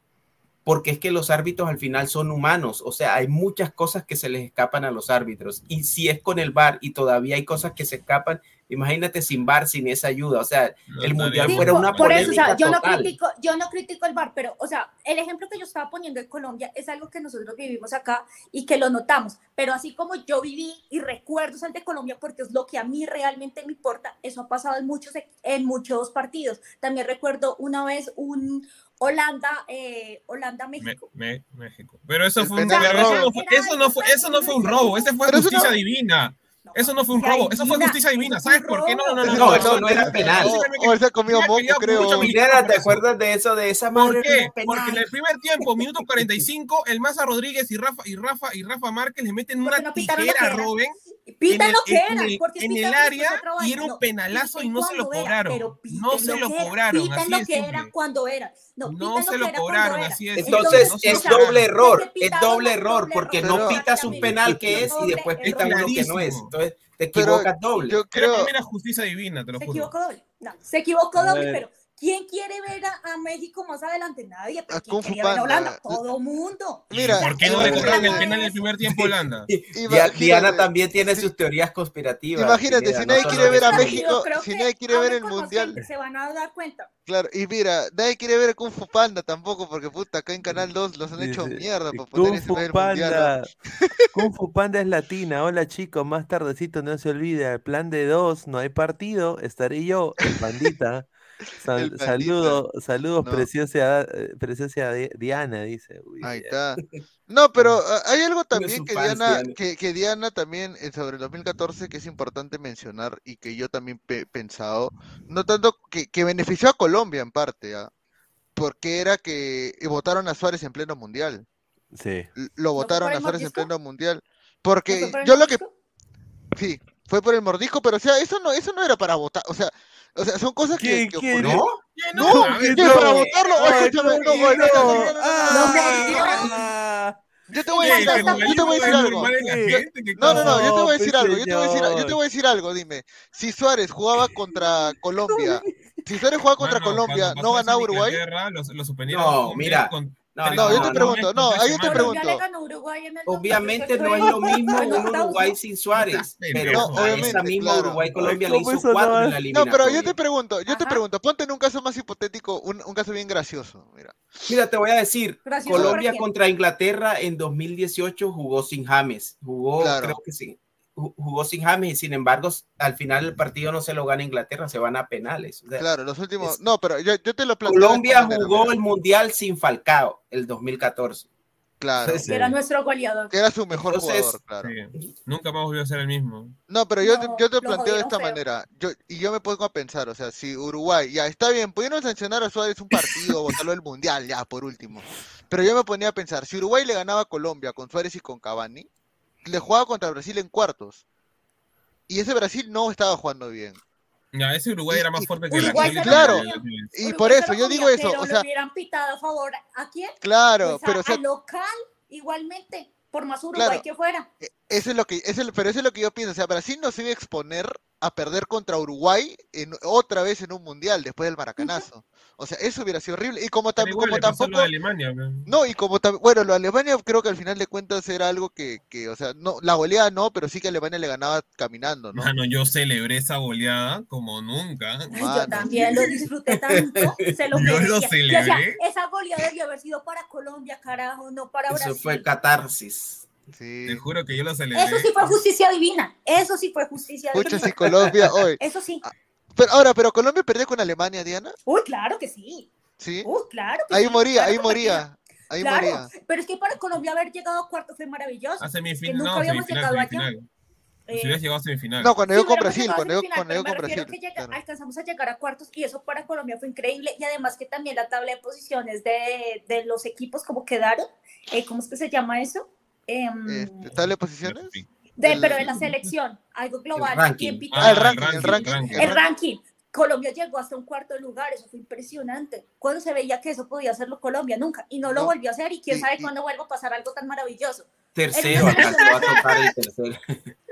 porque 0.64 0.90
es 0.92 1.00
que 1.00 1.12
los 1.12 1.30
árbitros 1.30 1.70
al 1.70 1.78
final 1.78 2.08
son 2.08 2.32
humanos, 2.32 2.82
o 2.84 2.92
sea, 2.92 3.16
hay 3.16 3.28
muchas 3.28 3.72
cosas 3.74 4.06
que 4.06 4.16
se 4.16 4.30
les 4.30 4.44
escapan 4.46 4.86
a 4.86 4.92
los 4.92 5.10
árbitros. 5.10 5.64
Y 5.68 5.84
si 5.84 6.08
es 6.10 6.22
con 6.22 6.40
el 6.40 6.52
VAR 6.52 6.80
y 6.82 6.92
todavía 6.92 7.36
hay 7.36 7.44
cosas 7.46 7.74
que 7.74 7.86
se 7.86 7.98
escapan, 7.98 8.42
Imagínate 8.68 9.22
sin 9.22 9.46
VAR, 9.46 9.68
sin 9.68 9.88
esa 9.88 10.08
ayuda. 10.08 10.40
O 10.40 10.44
sea, 10.44 10.74
el 11.04 11.14
mundial 11.14 11.48
Sí, 11.48 11.56
fuera 11.56 11.72
por- 11.72 11.80
una 11.82 11.94
por 11.94 12.12
eso, 12.12 12.32
o 12.32 12.34
sea, 12.34 12.58
yo 12.58 12.68
no 12.72 12.80
total. 12.82 13.00
critico, 13.00 13.28
yo 13.42 13.56
no 13.58 13.70
critico 13.70 14.06
el 14.08 14.14
VAR, 14.14 14.32
pero, 14.34 14.56
o 14.58 14.66
sea, 14.68 14.90
el 15.04 15.20
ejemplo 15.20 15.48
que 15.50 15.60
yo 15.60 15.66
estaba 15.66 15.90
poniendo 15.90 16.20
de 16.20 16.28
Colombia 16.28 16.72
es 16.74 16.90
algo 16.90 17.10
que 17.10 17.22
nosotros 17.22 17.56
vivimos 17.56 17.94
acá 17.94 18.26
y 18.52 18.66
que 18.66 18.78
lo 18.78 18.90
notamos, 18.90 19.38
pero 19.54 19.72
así 19.74 19.94
como 19.94 20.16
yo 20.16 20.42
viví 20.42 20.74
y 20.90 21.00
recuerdo 21.00 21.64
el 21.66 21.74
de 21.74 21.84
Colombia 21.84 22.18
porque 22.20 22.42
es 22.42 22.52
lo 22.52 22.66
que 22.66 22.80
a 22.80 22.84
mí 22.84 23.06
realmente 23.06 23.64
me 23.66 23.74
importa, 23.74 24.18
eso 24.24 24.42
ha 24.42 24.48
pasado 24.48 24.78
en 24.78 24.88
muchos, 24.88 25.14
en 25.44 25.66
muchos 25.66 26.10
partidos. 26.10 26.60
También 26.80 27.06
recuerdo 27.06 27.56
una 27.58 27.86
vez 27.86 28.12
un 28.16 28.68
Holanda, 28.98 29.66
eh, 29.68 30.24
Holanda, 30.26 30.68
México. 30.68 31.10
Me- 31.14 31.44
México. 31.54 32.00
Pero 32.08 32.26
eso 32.26 32.46
fue 32.46 32.64
un 32.64 32.70
robo. 32.70 32.80
no 32.82 33.44
eso 33.52 33.78
no 33.78 33.92
fue, 33.92 34.04
eso 34.14 34.30
no 34.30 34.42
fue 34.42 34.56
un 34.56 34.64
robo, 34.64 34.98
ese 34.98 35.14
fue 35.14 35.28
Pero 35.28 35.38
eso 35.40 35.50
justicia 35.50 35.70
no- 35.70 35.76
divina. 35.76 36.36
Eso 36.74 36.94
no 36.94 37.06
fue 37.06 37.16
un 37.16 37.24
robo, 37.24 37.52
eso 37.52 37.66
fue 37.66 37.78
justicia 37.78 38.10
divina. 38.10 38.40
¿Sabes 38.40 38.62
por 38.62 38.86
qué? 38.86 38.96
No, 38.96 39.14
no, 39.14 39.26
no, 39.26 39.34
no. 39.34 39.56
Eso 39.56 39.80
no 39.80 39.88
era 39.88 40.12
penal. 40.12 40.48
O, 40.48 40.88
o 40.88 40.94
él 40.94 41.00
se 41.00 41.06
ha 41.06 41.10
comido 41.12 41.42
moco, 41.42 41.62
creo. 41.80 42.20
¿te 42.68 42.76
acuerdas 42.76 43.18
de 43.18 43.34
eso, 43.34 43.56
de 43.56 43.70
esa 43.70 43.92
madre? 43.92 44.22
¿Por 44.22 44.24
qué? 44.24 44.66
Porque 44.66 44.90
en 44.90 44.98
el 44.98 45.06
primer 45.06 45.38
tiempo, 45.38 45.76
minuto 45.76 46.02
45, 46.06 46.86
el 46.88 47.00
Maza 47.00 47.26
Rodríguez 47.26 47.70
y 47.72 47.78
Rafa 47.78 48.04
y 48.06 48.16
Rafa 48.16 48.50
y 48.54 48.64
Rafa 48.64 48.92
Márquez 48.92 49.24
le 49.24 49.34
meten 49.34 49.62
una 49.62 49.94
tijera 49.94 50.34
a. 50.40 50.50
Robin 50.50 50.90
Pitan 51.40 51.62
en 51.62 51.68
el- 51.70 51.74
lo 51.74 51.80
que 51.86 51.96
en 51.96 52.14
era, 52.14 52.24
el- 52.26 52.38
porque 52.38 52.66
en 52.66 52.78
el 52.78 52.94
área 52.94 53.42
y 53.42 53.48
vaina. 53.58 53.74
era 53.74 53.82
un 53.82 53.88
No, 53.88 54.00
penalazo 54.00 54.62
y 54.62 54.70
no 54.70 54.84
se 54.84 54.96
lo 54.96 55.12
era, 55.12 55.22
cobraron. 55.22 55.54
pero 55.54 55.80
No 55.84 56.20
se 56.20 56.38
lo 56.38 56.50
que 56.50 56.56
cobraron, 56.64 57.02
piten 57.02 57.20
así 57.20 57.32
lo 57.32 57.38
es 57.38 57.48
que 57.48 57.60
era 57.60 57.90
cuando 57.92 58.28
era. 58.28 58.54
No, 58.76 59.24
se 59.24 59.32
que 59.32 59.38
lo 59.40 59.52
cobraron, 59.54 60.00
así 60.02 60.30
es. 60.30 60.38
Entonces 60.38 60.90
no 60.90 61.00
se 61.00 61.10
es 61.10 61.24
doble 61.24 61.64
error, 61.66 62.12
es 62.14 62.32
doble 62.40 62.74
error, 62.74 63.10
porque 63.12 63.42
no 63.42 63.68
pitas 63.68 64.04
un 64.04 64.20
penal 64.20 64.60
que 64.60 64.84
es 64.84 64.94
y 65.04 65.08
después 65.14 65.38
pitan 65.44 65.74
uno 65.74 65.86
que 65.88 66.04
no 66.04 66.20
es. 66.20 66.36
Entonces 66.36 66.76
te 66.98 67.08
Pero 67.08 67.22
equivocas 67.38 67.60
doble. 67.60 67.92
Yo 67.92 68.06
creo. 68.06 68.38
mí 68.44 68.50
era 68.50 68.62
justicia 68.62 69.04
divina, 69.04 69.44
te 69.44 69.52
lo 69.52 69.60
Se 69.60 69.66
juro. 69.66 69.78
equivocó 69.80 70.00
doble. 70.02 70.24
No, 70.40 70.54
se 70.62 70.78
equivocó 70.78 71.24
doble, 71.26 71.52
pero 71.52 71.70
¿quién 71.98 72.26
quiere 72.26 72.56
ver 72.62 72.86
a, 72.86 73.14
a 73.14 73.18
México 73.18 73.66
más 73.66 73.82
adelante? 73.84 74.26
Nadie. 74.26 74.64
Pero 74.68 74.82
¿quién 74.82 75.02
quería 75.02 75.24
ver 75.24 75.40
a. 75.40 75.44
Holanda? 75.44 75.80
Todo 75.82 76.20
mundo. 76.20 76.86
¿Y 76.92 76.98
Mira, 76.98 77.20
¿Por 77.20 77.38
qué 77.38 77.50
no 77.50 77.62
le 77.62 77.74
cobraron 77.74 78.06
el 78.06 78.16
penal 78.16 78.40
en 78.40 78.46
el 78.46 78.52
primer 78.52 78.78
tiempo 78.78 79.04
a 79.04 79.06
Holanda? 79.06 79.46
Diana 80.18 80.56
también 80.56 80.90
tiene 80.90 81.16
sí. 81.16 81.22
sus 81.22 81.36
teorías 81.36 81.72
conspirativas. 81.72 82.46
Imagínate, 82.46 82.94
si 82.94 83.06
nadie 83.06 83.24
quiere 83.24 83.50
ver 83.50 83.64
a. 83.64 83.72
México, 83.72 84.24
si 84.44 84.56
nadie 84.56 84.76
quiere 84.76 84.98
ver 84.98 85.14
el 85.14 85.24
mundial. 85.24 85.76
Se 85.86 85.98
van 85.98 86.16
a 86.16 86.32
dar 86.34 86.54
cuenta. 86.54 86.90
Claro, 87.06 87.30
y 87.32 87.46
mira, 87.46 87.84
nadie 87.96 88.18
quiere 88.18 88.38
ver 88.38 88.56
Kung 88.56 88.72
Fu 88.72 88.88
Panda 88.88 89.22
tampoco, 89.22 89.70
porque 89.70 89.92
puta, 89.92 90.20
acá 90.20 90.34
en 90.34 90.42
Canal 90.42 90.74
2 90.74 90.98
los 90.98 91.12
han 91.12 91.22
hecho 91.22 91.46
mierda 91.46 91.92
para 91.92 92.10
poner 92.10 92.28
Kung 92.28 92.38
ese 92.38 92.48
Fu 92.48 92.56
del 92.56 92.74
mundial. 92.74 93.14
¿no? 93.16 93.22
Panda. 93.22 93.44
Kung 94.12 94.34
Fu 94.34 94.52
Panda 94.52 94.82
es 94.82 94.88
latina. 94.88 95.44
Hola 95.44 95.68
chicos, 95.68 96.04
más 96.06 96.28
tardecito 96.28 96.82
no 96.82 96.98
se 96.98 97.10
olvide. 97.10 97.52
El 97.52 97.62
plan 97.62 97.92
de 97.92 98.08
dos, 98.08 98.48
no 98.48 98.58
hay 98.58 98.70
partido. 98.70 99.40
Estaré 99.40 99.86
yo, 99.86 100.16
el 100.18 100.36
pandita. 100.36 101.08
Sal- 101.64 101.98
saludo, 101.99 102.72
saludos, 102.82 103.26
No. 103.26 103.32
preciosa, 103.32 104.02
eh, 104.02 104.34
preciosa 104.40 104.91
Di- 104.94 105.10
Diana, 105.18 105.64
dice. 105.64 105.99
Uy, 106.06 106.22
Ahí 106.24 106.40
está. 106.40 106.76
No, 107.28 107.52
pero 107.52 107.80
ah, 107.86 108.02
hay 108.06 108.22
algo 108.22 108.44
también 108.45 108.86
que 108.86 108.94
fans, 108.94 109.18
Diana, 109.18 109.34
Diana. 109.40 109.53
que, 109.56 109.76
que 109.76 109.94
Diana 109.94 110.32
también 110.32 110.76
eh, 110.80 110.91
sobre 110.94 111.16
el 111.16 111.22
2014 111.22 111.90
que 111.90 111.98
es 111.98 112.06
importante 112.06 112.60
mencionar 112.60 113.20
y 113.24 113.38
que 113.38 113.56
yo 113.56 113.68
también 113.70 113.99
he 114.07 114.26
pensado, 114.26 114.91
no 115.28 115.44
tanto 115.45 115.76
que, 115.90 116.07
que 116.07 116.24
benefició 116.24 116.70
a 116.70 116.74
Colombia 116.74 117.22
en 117.22 117.32
parte, 117.32 117.76
¿ah? 117.76 117.90
porque 118.53 118.99
era 118.99 119.18
que 119.18 119.74
eh, 119.80 119.88
votaron 119.88 120.28
a 120.28 120.34
Suárez 120.34 120.64
en 120.64 120.72
pleno 120.72 120.95
mundial. 120.95 121.45
Sí. 121.94 122.24
Lo 122.56 122.74
votaron 122.74 123.12
a 123.12 123.20
Suárez 123.20 123.41
en 123.41 123.52
pleno 123.52 123.78
mundial. 123.80 124.22
¿No 124.24 124.32
Porque 124.62 125.12
yo 125.26 125.36
lo 125.36 125.45
que 125.48 125.57
sí, 126.57 126.80
fue 127.07 127.22
por 127.22 127.36
el 127.36 127.41
mordisco, 127.41 127.82
pero 127.82 127.98
o 127.98 127.99
sea, 127.99 128.18
eso 128.20 128.40
no, 128.40 128.52
eso 128.52 128.74
no 128.74 128.84
era 128.84 128.95
para 128.95 129.16
votar, 129.16 129.44
o 129.48 129.53
sea, 129.53 129.70
o 130.16 130.24
sea, 130.24 130.40
son 130.40 130.54
cosas 130.54 130.78
que, 130.78 131.08
que 131.10 131.18
ocurren. 131.18 131.44
¿No? 131.44 131.66
No, 132.14 132.60
que 132.60 132.76
para 132.76 133.12
votarlo. 133.12 133.66
Escúchame, 133.66 134.20
no, 134.20 134.38
bueno. 134.38 134.66
Yo 137.50 137.64
te 137.64 137.72
voy 137.72 137.88
a 137.88 137.96
decir 137.96 138.26
yo 138.26 138.56
te 138.56 138.62
voy 138.64 138.78
a 138.78 138.80
decir 138.80 138.96
algo. 138.96 139.28
No, 140.20 140.34
no, 140.34 140.44
no, 140.44 140.64
yo 140.64 140.74
te 140.74 140.82
voy 140.82 140.96
a 140.96 140.98
decir 140.98 141.16
algo, 141.16 141.38
yo 141.38 141.46
te 141.46 141.54
voy 141.54 141.64
a 141.64 141.68
decir, 141.68 141.82
yo 141.98 142.06
te 142.06 142.14
voy 142.14 142.22
a 142.22 142.24
decir 142.24 142.46
algo, 142.48 142.74
dime. 142.74 143.04
Si 143.32 143.52
Suárez 143.52 143.92
jugaba 143.92 144.28
contra 144.30 144.92
Colombia, 145.00 145.62
si 146.06 146.18
Suárez 146.18 146.40
jugaba 146.40 146.58
contra 146.58 146.80
Colombia, 146.80 147.34
¿no 147.42 147.54
ganaba 147.54 147.78
Uruguay? 147.78 148.14
No, 149.14 149.54
mira, 149.56 149.90
no, 150.36 150.53
No, 150.53 150.70
yo 150.72 150.82
te 150.82 150.91
pregunto, 150.91 151.34
no, 151.34 151.52
ahí 151.53 151.70
yo 151.72 151.78
te 151.80 151.91
pregunto. 151.91 152.20
Obviamente 153.26 153.98
2018 153.98 154.03
no 154.03 154.16
es 154.16 154.32
lo 154.32 154.41
mismo 154.41 154.82
en 154.82 154.94
un 154.94 155.07
Uruguay 155.07 155.56
sin 155.56 155.78
Suárez, 155.78 156.38
pero. 156.53 156.74
No, 156.74 156.98
a 156.98 157.10
esa 157.16 157.41
misma 157.44 157.72
claro. 157.74 157.88
Uruguay 157.88 158.12
Colombia 158.12 158.49
le 158.49 158.56
¿Cómo 158.62 158.72
hizo 158.74 158.88
no 158.88 158.94
cuatro 158.94 159.22
en 159.24 159.30
la 159.32 159.40
No, 159.40 159.40
pero 159.40 159.40
yo 159.40 159.40
eliminatoria. 159.40 160.03
te 160.03 160.14
pregunto, 160.16 160.62
yo 160.62 160.78
te 160.78 160.86
pregunto, 160.86 161.22
ponte 161.22 161.44
en 161.45 161.52
un 161.52 161.57
caso 161.57 161.82
más 161.82 161.95
hipotético, 161.98 162.60
un, 162.60 162.82
un 162.86 162.94
caso 162.94 163.12
bien 163.14 163.28
gracioso, 163.28 163.90
mira. 163.95 164.14
Mira, 164.49 164.70
te 164.70 164.76
voy 164.78 164.91
a 164.91 164.95
decir, 164.95 165.40
Gracioso 165.45 165.82
Colombia 165.82 166.14
contra 166.18 166.49
Inglaterra 166.49 167.20
en 167.20 167.38
2018 167.38 168.32
jugó 168.34 168.62
sin 168.64 168.84
James, 168.86 169.38
jugó, 169.44 169.84
Claro. 169.84 170.06
creo 170.07 170.18
que 170.26 170.32
sí, 170.34 170.60
jugó 170.96 171.44
sin 171.46 171.64
James 171.64 171.92
y 171.92 171.96
sin 171.96 172.14
embargo 172.14 172.50
al 172.80 172.96
final 172.96 173.26
el 173.26 173.36
partido 173.36 173.72
no 173.72 173.82
se 173.82 173.94
lo 173.94 174.06
gana 174.06 174.24
Inglaterra, 174.24 174.70
se 174.70 174.80
van 174.80 174.96
a 174.96 175.08
penales. 175.08 175.62
O 175.64 175.70
sea, 175.70 175.80
Claro, 175.80 176.04
los 176.04 176.18
últimos, 176.20 176.54
es- 176.56 176.60
no, 176.62 176.80
pero 176.80 177.00
yo, 177.00 177.14
yo 177.16 177.36
te 177.36 177.46
lo 177.46 177.58
planteo 177.58 177.82
Colombia 177.82 178.24
jugó 178.26 178.72
el 178.72 178.80
mundial 178.80 179.32
sin 179.32 179.58
Falcao, 179.58 180.24
el 180.32 180.48
2014. 180.48 181.28
Claro, 181.78 182.06
Entonces, 182.06 182.30
era 182.30 182.48
nuestro 182.48 182.84
goleador. 182.86 183.28
que 183.30 183.38
era 183.38 183.52
su 183.52 183.66
mejor 183.68 183.96
Entonces, 183.96 184.22
jugador, 184.22 184.42
claro. 184.46 184.70
Sí. 184.70 185.16
Nunca 185.26 185.52
más 185.52 185.64
volvió 185.66 185.82
a 185.82 185.86
ser 185.86 186.00
el 186.00 186.08
mismo. 186.08 186.50
No, 186.70 186.88
pero 186.88 187.04
yo, 187.04 187.20
te- 187.20 187.28
No, 187.28 187.36
yo 187.38 187.50
te 187.50 187.56
lo 187.58 187.62
planteo 187.62 187.94
de 187.96 188.00
esta 188.00 188.18
feo. 188.18 188.28
manera, 188.28 188.66
yo, 188.80 188.90
y 189.10 189.20
yo 189.20 189.32
me 189.34 189.42
pongo 189.42 189.66
a 189.66 189.74
pensar, 189.74 190.08
o 190.08 190.16
sea, 190.16 190.32
si 190.32 190.56
Uruguay, 190.56 191.12
ya 191.12 191.28
está 191.28 191.50
bien, 191.50 191.74
pudieron 191.74 192.02
sancionar 192.02 192.42
a 192.44 192.50
Suárez 192.50 192.80
un 192.80 192.88
partido, 192.88 193.44
votarlo 193.68 193.72
del 193.72 193.82
Mundial, 193.82 194.26
ya, 194.26 194.46
por 194.46 194.64
último, 194.64 195.02
pero 195.50 195.64
yo 195.64 195.76
me 195.76 195.84
ponía 195.84 196.08
a 196.08 196.14
pensar, 196.14 196.46
si 196.46 196.56
Uruguay 196.58 196.86
le 196.86 196.94
ganaba 196.94 197.22
a 197.22 197.26
Colombia 197.26 197.74
con 197.74 197.90
Suárez 197.90 198.16
y 198.16 198.22
con 198.22 198.40
Cavani, 198.40 198.88
le 199.46 199.60
jugaba 199.60 199.86
contra 199.86 200.12
Brasil 200.12 200.38
en 200.38 200.50
cuartos, 200.50 201.06
y 202.08 202.20
ese 202.20 202.34
Brasil 202.34 202.72
no 202.72 202.92
estaba 202.92 203.16
jugando 203.18 203.50
bien, 203.50 203.74
Ya, 204.38 204.54
ese 204.54 204.72
Uruguay 204.74 204.98
Y- 204.98 205.00
era 205.00 205.12
más 205.12 205.22
y- 205.24 205.26
fuerte 205.28 205.50
que 205.50 205.58
Uruguay 205.58 205.94
la 205.94 206.04
Claro. 206.04 206.44
y 206.44 206.48
Uruguay 206.50 207.14
por 207.18 207.32
eso 207.32 207.54
yo 207.54 207.70
digo 207.70 207.88
eso, 207.88 208.10
pero 208.10 208.22
o 208.22 208.26
sea, 208.26 208.42
hubieran 208.42 208.74
pitado 208.74 209.16
a 209.16 209.20
favor 209.20 209.54
a 209.76 209.90
quién? 209.90 210.12
claro, 210.20 210.72
Pues 210.72 210.84
a- 210.84 210.86
pero 210.86 211.00
o 211.00 211.04
sea, 211.04 211.16
al 211.16 211.22
local 211.22 211.76
igualmente, 212.10 212.92
por 213.12 213.26
más 213.26 213.44
Uruguay 213.44 213.68
Claro. 213.68 213.82
que 213.82 213.94
fuera. 213.94 214.30
E- 214.40 214.50
Eso 214.68 214.90
es 214.90 214.96
lo 214.98 215.06
que, 215.06 215.22
eso 215.24 215.42
es- 215.42 215.52
pero 215.56 215.70
eso 215.70 215.80
es 215.80 215.86
lo 215.86 215.94
que 215.94 216.02
yo 216.02 216.12
pienso. 216.12 216.32
O 216.32 216.36
sea, 216.36 216.48
Brasil 216.48 216.80
no 216.82 216.92
se 216.92 217.02
iba 217.04 217.10
a 217.12 217.14
exponer 217.14 217.72
a 218.06 218.14
perder 218.15 218.48
contra 218.48 218.77
Uruguay 218.77 219.36
en, 219.52 219.73
otra 219.84 220.22
vez 220.23 220.41
en 220.41 220.52
un 220.53 220.64
mundial 220.64 221.03
después 221.03 221.27
del 221.27 221.38
maracanazo. 221.38 222.06
O 222.38 222.45
sea, 222.45 222.57
eso 222.60 222.84
hubiera 222.84 222.99
sido 222.99 223.15
horrible. 223.15 223.44
Y 223.44 223.48
como, 223.48 223.72
tam- 223.73 223.88
igual 223.88 224.07
como 224.10 224.18
lo 224.18 224.22
tampoco. 224.22 224.57
de 224.60 224.65
Alemania. 224.65 225.14
man. 225.14 225.44
No, 225.45 225.65
y 225.65 225.73
como 225.73 225.99
tam- 225.99 226.19
bueno, 226.19 226.44
lo 226.44 226.52
de 226.53 226.57
Alemania 226.57 226.98
creo 227.03 227.22
que 227.22 227.30
al 227.30 227.38
final 227.38 227.57
de 227.57 227.68
cuentas 227.68 228.07
era 228.10 228.27
algo 228.30 228.49
que, 228.49 228.80
que, 228.90 229.07
o 229.10 229.15
sea, 229.15 229.34
no, 229.36 229.56
la 229.61 229.76
goleada 229.76 230.11
no, 230.11 230.32
pero 230.32 230.49
sí 230.49 230.60
que 230.60 230.68
Alemania 230.68 230.99
le 230.99 231.07
ganaba 231.07 231.41
caminando, 231.56 232.11
¿no? 232.11 232.23
Mano, 232.23 232.44
yo 232.45 232.65
celebré 232.65 233.18
esa 233.18 233.38
goleada 233.38 234.03
como 234.07 234.41
nunca. 234.41 234.99
Ay. 234.99 235.22
Yo 235.22 235.48
también 235.48 235.95
lo 235.95 236.02
disfruté 236.07 236.57
tanto, 236.57 237.15
se 237.36 237.48
lo 237.48 237.57
Yo 237.65 237.80
lo 237.80 237.98
o 237.98 237.99
sea, 238.02 238.10
celebré. 238.10 238.77
esa 238.88 239.07
goleada 239.07 239.45
debió 239.48 239.64
haber 239.65 239.80
sido 239.80 240.03
para 240.03 240.27
Colombia, 240.27 240.80
carajo, 240.82 241.32
no 241.32 241.49
para 241.49 241.69
Eso 241.69 241.76
Brasil. 241.86 242.02
fue 242.03 242.22
catarsis. 242.22 243.25
Sí. 243.54 243.86
Te 243.88 243.96
juro 243.98 244.26
que 244.26 244.36
yo 244.36 244.44
lo 244.44 244.56
celebré. 244.56 244.84
Eso 244.86 244.98
sí 245.00 245.10
fue 245.14 245.24
justicia 245.28 245.70
divina. 245.70 246.16
Eso 246.26 246.58
sí 246.58 246.72
fue 246.74 246.86
justicia 246.88 247.32
divina. 247.34 247.60
si 247.60 247.72
Colombia, 247.74 248.30
hoy. 248.34 248.58
Eso 248.60 248.82
sí. 248.82 249.02
Pero 249.56 249.72
ahora, 249.72 249.94
pero 249.94 250.12
Colombia 250.12 250.44
perdió 250.44 250.66
con 250.66 250.80
Alemania, 250.80 251.24
Diana, 251.24 251.54
Uy, 251.64 251.82
claro 251.86 252.18
que 252.20 252.28
sí. 252.28 252.72
¿sí? 252.98 253.24
Uy, 253.26 253.42
claro 253.50 253.84
que 253.88 253.96
Ahí 253.96 254.06
sí, 254.06 254.10
moría, 254.10 254.34
claro 254.34 254.50
ahí 254.52 254.58
que 254.58 254.64
moría, 254.64 255.18
ahí 255.50 255.62
Claro, 255.62 255.88
moría. 255.88 256.10
pero 256.28 256.42
es 256.42 256.48
que 256.48 256.58
para 256.58 256.78
Colombia 256.78 257.12
haber 257.14 257.32
llegado 257.32 257.64
a 257.64 257.70
cuarto 257.70 257.96
fue 257.96 258.06
maravilloso. 258.08 258.64
A 258.64 258.70
semifinal, 258.70 259.18
nunca 259.18 259.32
no, 259.32 259.38
habíamos 259.38 259.66
semifinal, 259.66 259.92
llegado 259.94 260.00
allá. 260.00 260.10
semifinal. 260.10 260.50
Eh, 261.08 261.14
Si 261.20 261.26
hubieras 261.28 261.42
llegado 261.42 261.60
a 261.60 261.64
semifinal. 261.64 262.04
No, 262.04 262.16
cuando 262.16 262.34
sí, 262.34 262.40
llegó 262.40 262.50
con 262.50 262.60
Brasil, 262.60 262.92
cuando 262.96 263.14
llegó, 263.14 263.22
cuando 263.34 263.48
pero 263.54 263.62
llegó 263.62 263.64
con 263.64 263.78
Brasil. 263.78 264.06
que 264.08 264.18
llega- 264.18 264.34
claro. 264.34 264.54
alcanzamos 264.54 264.98
a 264.98 265.04
llegar 265.04 265.30
a 265.30 265.38
cuartos 265.38 265.70
y 265.74 265.84
eso 265.84 266.02
para 266.04 266.26
Colombia 266.26 266.58
fue 266.58 266.68
increíble 266.68 267.16
y 267.20 267.24
además 267.24 267.56
que 267.58 267.66
también 267.68 267.96
la 267.96 268.10
tabla 268.10 268.32
de 268.32 268.38
posiciones 268.40 269.04
de, 269.04 269.64
de 269.68 269.86
los 269.86 270.06
equipos 270.08 270.44
como 270.44 270.66
quedaron, 270.66 271.06
eh, 271.52 271.64
¿cómo 271.64 271.80
es 271.82 271.88
que 271.88 271.96
se 271.96 272.10
llama 272.10 272.42
eso? 272.42 272.68
Em, 273.07 273.49
Este, 273.49 273.90
¿Tabla 273.91 274.14
de 274.14 274.18
posiciones? 274.18 274.65
de, 275.15 275.32
el- 275.34 275.40
pero 275.41 275.56
de 275.56 275.65
la 275.65 275.76
selección, 275.76 276.40
algo 276.53 276.82
global. 276.82 277.11
El 277.14 277.18
ranking. 277.18 277.38
¿quién 277.38 277.60
pitó? 277.60 277.76
Ah, 277.77 277.91
el 277.91 277.98
Ah, 277.98 277.99
ranking, 278.02 278.27
el 278.27 278.36
el 278.36 278.44
ranking, 278.44 278.95
el 278.99 279.11
ranking. 279.15 279.57
Colombia 279.91 280.32
llegó 280.34 280.57
hasta 280.57 280.76
un 280.76 280.84
cuarto 280.84 281.18
lugar, 281.19 281.53
eso 281.53 281.68
fue 281.69 281.80
impresionante. 281.80 282.68
¿Cuándo 282.77 282.99
se 282.99 283.14
veía 283.14 283.40
que 283.40 283.52
eso 283.52 283.69
podía 283.69 283.91
hacerlo 283.91 284.19
Colombia? 284.19 284.57
Nunca. 284.57 284.86
Y 284.90 284.99
no 284.99 285.14
lo 285.14 285.22
No. 285.22 285.27
volvió 285.27 285.49
a 285.49 285.53
hacer 285.53 285.72
y 285.72 285.80
quién 285.80 285.98
Y- 285.98 286.02
sabe 286.02 286.15
y- 286.15 286.22
cuándo 286.22 286.41
vuelva 286.41 286.65
a 286.65 286.68
pasar 286.68 286.94
algo 286.94 287.14
tan 287.14 287.27
maravilloso. 287.27 287.86
Tercero, 288.11 288.68
alcanzó 288.68 288.99
a 288.99 289.22
tocar 289.48 289.57
el 289.57 289.73
tercero. 289.73 290.18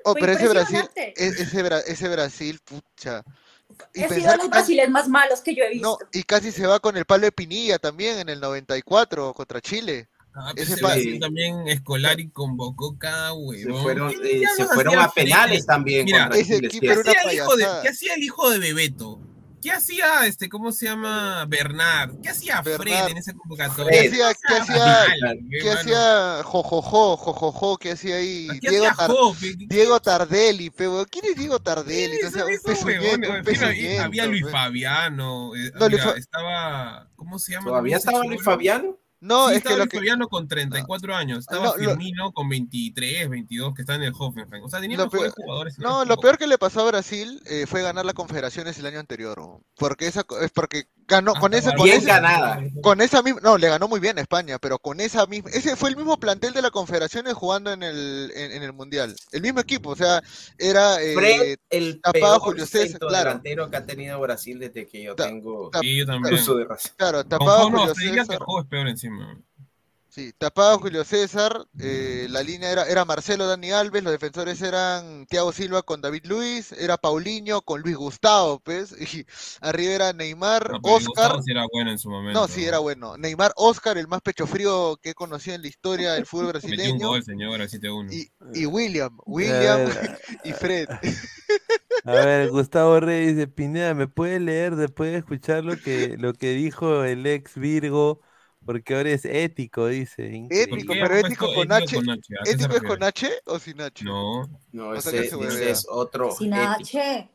Oh, 0.04 0.12
Fue 0.12 0.20
pero 0.22 0.34
ese 0.34 0.48
Brasil, 0.50 0.82
e- 0.96 1.14
ese, 1.16 1.92
ese 1.92 2.10
Brasil, 2.10 2.60
pucha. 2.66 3.24
Y 3.94 4.02
He 4.02 4.04
sido 4.04 4.10
pensar 4.10 4.38
los 4.38 4.46
que 4.46 4.50
casi- 4.50 4.50
brasileños 4.50 4.92
más 4.92 5.08
malos 5.08 5.42
que 5.42 5.56
yo 5.56 5.64
he 5.64 5.76
no, 5.80 5.98
visto. 5.98 6.08
y 6.12 6.24
casi 6.24 6.52
se 6.52 6.68
va 6.68 6.82
con 6.82 6.98
el 6.98 7.06
palo 7.06 7.24
de 7.24 7.32
Pinilla 7.32 7.80
también 7.80 8.20
en 8.20 8.28
el 8.28 8.42
94 8.42 9.34
contra 9.34 9.62
Chile. 9.62 10.10
Ah, 10.36 10.52
Ese 10.56 10.74
ese 10.74 10.82
Brasil 10.84 11.20
también 11.20 11.68
Escolari 11.68 12.30
convocó 12.30 12.98
cada 12.98 13.34
huevón. 13.34 13.82
fueron, 13.84 14.10
¿Qué 14.10 14.16
eh, 14.32 14.40
diablos 14.40 14.68
se 14.68 14.74
fueron 14.74 14.98
a 15.00 15.10
penales 15.10 15.66
también 15.66 16.06
Mira, 16.06 16.28
Ese 16.34 16.56
es 16.56 16.64
equipo 16.64 16.80
cierto. 16.86 17.02
era 17.02 17.12
una 17.12 17.12
¿Qué 17.12 17.20
hacía, 17.20 17.32
el 17.32 17.36
hijo 17.38 17.56
de. 17.56 17.66
¿Qué 17.84 17.90
hacía 17.90 18.14
el 18.16 18.24
hijo 18.24 18.50
de 18.50 18.58
Bebeto? 18.60 19.20
¿Qué 19.62 19.72
hacía 19.72 20.26
este, 20.26 20.50
cómo 20.50 20.74
se 20.74 20.88
llama? 20.88 21.46
Bernard. 21.46 22.20
¿Qué 22.22 22.28
hacía 22.30 22.62
Fred 22.64 22.80
Bernard. 22.80 23.12
en 23.12 23.18
esa 23.18 23.32
¿Qué 23.32 23.38
convocatoria? 23.38 24.02
hacía, 24.02 24.34
qué 24.48 24.56
hacía, 24.58 25.06
qué 25.62 25.72
hacía 25.72 26.42
Jojojo, 26.44 27.16
Jojojo, 27.16 27.78
qué 27.78 27.92
hacía 27.92 28.16
ahí 28.18 28.48
¿Qué 28.60 28.72
Diego, 28.72 28.88
hacía 28.88 29.08
Tar-? 29.08 29.16
¿Qué- 29.40 29.58
qué- 29.58 29.66
Diego 29.70 30.00
Tardelli, 30.02 30.70
pe, 30.72 30.90
weón. 30.90 31.06
¿quién 31.10 31.26
es 31.26 31.36
Diego 31.38 31.60
Tardelli? 31.60 32.18
¿Quién 32.18 32.28
O 32.28 32.32
sea, 32.32 32.44
es 32.50 32.82
un 32.84 32.90
En 32.90 34.02
había- 34.02 34.26
Luis. 34.26 34.44
Fabiano. 34.52 35.56
eh, 35.56 35.72
No, 35.80 35.88
Luis 35.90 36.04
Fa- 36.04 36.18
estaba. 36.18 37.08
¿Cómo 37.16 37.40
se 37.40 37.54
llama? 37.54 37.68
¿Todavía 37.68 37.98
¿Cómo 38.00 38.02
se 38.02 38.10
estaba? 38.10 38.26
Luis 38.26 38.44
Fabiano? 38.44 38.98
No, 39.24 39.48
Sí, 39.48 39.54
es 39.54 39.58
estaba 39.60 39.76
que 39.76 39.80
lo 39.80 39.88
que, 39.88 40.28
con 40.28 40.48
34 40.48 41.16
años. 41.16 41.40
Estaba 41.40 41.66
No, 41.66 41.78
lo- 41.78 41.90
Firmino 41.92 42.32
con 42.34 42.50
23, 42.50 43.30
22, 43.30 43.74
que 43.74 43.82
está 43.84 43.96
en 43.96 44.04
el 44.04 44.14
Hoffenheim. 44.18 44.64
O 44.64 44.70
sea, 44.70 44.82
tenía 44.82 44.98
Lo 44.98 45.06
mejores 45.06 45.34
peor- 45.34 45.46
jugadores. 45.46 45.80
no, 45.80 46.04
lo 46.06 46.18
peor 46.18 46.38
que 46.38 46.46
le 46.48 46.58
pasó 46.58 46.82
a 46.82 46.88
Brasil 46.92 47.42
eh, 47.46 47.66
fue 47.66 47.82
ganar 47.82 48.06
la 48.06 48.14
Confederaciones 48.14 48.78
el 48.78 48.86
año 48.86 49.00
anterior, 49.00 49.40
porque 49.78 50.08
esa 50.08 50.26
es 50.42 50.52
porque 50.52 50.84
ganó 51.08 51.34
Ah, 51.36 51.40
con 51.40 51.54
esa 51.54 51.74
con 51.74 51.86
Bien 51.86 51.98
ese- 51.98 52.08
ganada. 52.08 52.60
con 52.82 53.02
esa 53.02 53.22
misma, 53.22 53.42
no, 53.42 53.58
le 53.58 53.68
ganó 53.70 53.88
muy 53.88 54.00
bien 54.00 54.18
a 54.18 54.22
España, 54.22 54.58
pero 54.60 54.80
con 54.80 55.00
esa 55.00 55.26
misma, 55.26 55.50
ese 55.52 55.76
fue 55.76 55.90
el 55.90 55.96
mismo 55.98 56.18
plantel 56.20 56.54
de 56.54 56.62
la 56.62 56.72
Confederaciones 56.72 57.34
jugando 57.34 57.72
en 57.72 57.84
el 57.84 58.32
en, 58.36 58.52
en 58.54 58.64
el 58.64 58.74
mundial, 58.74 59.16
el 59.32 59.42
mismo 59.42 59.60
equipo, 59.60 59.90
o 59.92 59.96
sea, 59.96 60.22
era 60.58 61.02
eh, 61.02 61.14
Fred, 61.14 61.58
el 61.70 62.02
tapado 62.02 62.22
peor 62.22 62.40
Julio 62.42 62.66
César, 62.66 63.00
claro. 63.00 63.30
delantero 63.30 63.70
que 63.70 63.78
ha 63.78 63.86
tenido 63.86 64.20
Brasil 64.20 64.60
desde 64.60 64.88
que 64.88 65.04
yo 65.04 65.16
Ta- 65.16 65.26
tengo 65.28 65.70
ta- 65.70 65.80
Sí, 65.80 65.98
yo 65.98 66.06
también. 66.06 66.36
uso 66.36 66.56
de 66.56 66.66
razón. 66.66 66.92
claro, 66.98 67.24
tapado 67.26 67.70
Julio 67.70 67.94
diría 67.94 68.12
que 68.22 68.26
César, 68.28 68.40
Jo 68.42 68.62
es 68.62 68.68
peor 68.68 68.88
encima. 68.88 69.38
Sí, 70.14 70.34
tapado 70.38 70.80
Julio 70.80 71.04
César, 71.04 71.66
eh, 71.80 72.28
la 72.30 72.44
línea 72.44 72.72
era, 72.72 72.84
era 72.84 73.06
Marcelo 73.06 73.48
Dani 73.48 73.72
Alves, 73.72 74.04
los 74.04 74.12
defensores 74.14 74.62
eran 74.62 75.26
Thiago 75.28 75.52
Silva 75.52 75.82
con 75.82 76.02
David 76.02 76.26
Luis, 76.26 76.72
era 76.74 76.98
Paulinho 76.98 77.62
con 77.62 77.82
Luis 77.82 77.96
Gustavo, 77.96 78.60
pues, 78.60 78.92
y 79.14 79.26
arriba 79.62 79.94
era 79.94 80.14
Neymar, 80.14 80.72
No, 80.72 80.80
Oscar, 80.84 81.42
sí 81.44 81.52
era 81.52 81.66
bueno 81.72 81.92
en 81.92 81.98
su 82.00 82.10
momento. 82.10 82.42
no, 82.42 82.48
sí, 82.48 82.66
era 82.66 82.80
bueno, 82.80 83.18
Neymar, 83.18 83.54
Oscar, 83.56 83.98
el 83.98 84.08
más 84.08 84.22
pecho 84.22 84.46
frío 84.46 84.98
que 85.02 85.12
he 85.12 85.14
conocido 85.16 85.56
en 85.56 85.62
la 85.64 85.68
historia 85.68 86.14
del 86.14 86.26
fútbol 86.26 86.54
Metió 86.64 86.94
un 86.94 87.00
brasileño, 87.00 87.10
gol, 87.10 87.24
señor, 87.24 87.62
al 87.62 87.70
7-1. 87.70 88.12
y, 88.14 88.28
y 88.54 88.66
William, 88.66 89.18
William 89.26 89.84
ver, 89.86 90.20
y 90.44 90.54
Fred. 90.54 90.88
a 92.04 92.14
ver, 92.14 92.50
Gustavo 92.50 93.00
Rey 93.00 93.28
dice, 93.28 93.48
Pineda, 93.48 93.94
¿me 93.94 94.08
puede 94.08 94.40
leer 94.40 94.76
después 94.76 95.12
de 95.12 95.18
escuchar 95.20 95.64
lo 95.64 95.80
que, 95.80 96.18
lo 96.18 96.34
que 96.34 96.52
dijo 96.54 97.04
el 97.04 97.26
ex 97.26 97.56
Virgo? 97.58 98.22
Porque 98.66 98.96
ahora 98.96 99.10
es 99.12 99.26
ético, 99.26 99.88
dice. 99.88 100.24
¿Por 100.24 100.34
Increíble. 100.34 100.74
Ético, 100.76 100.94
pero 100.94 101.16
ético 101.16 101.54
con 101.54 101.72
ético 101.72 101.74
H, 101.74 101.96
con 101.96 102.10
¿Ético 102.46 102.76
es 102.76 102.84
con? 102.84 103.04
H 103.04 103.30
o 103.46 103.60
sin 103.60 103.82
H? 103.82 104.06
No. 104.06 104.50
No, 104.72 104.96
ese, 104.96 105.20
es 105.70 105.86
otro. 105.90 106.32
Sin 106.32 106.54
ético. 106.54 106.70
H. 107.00 107.30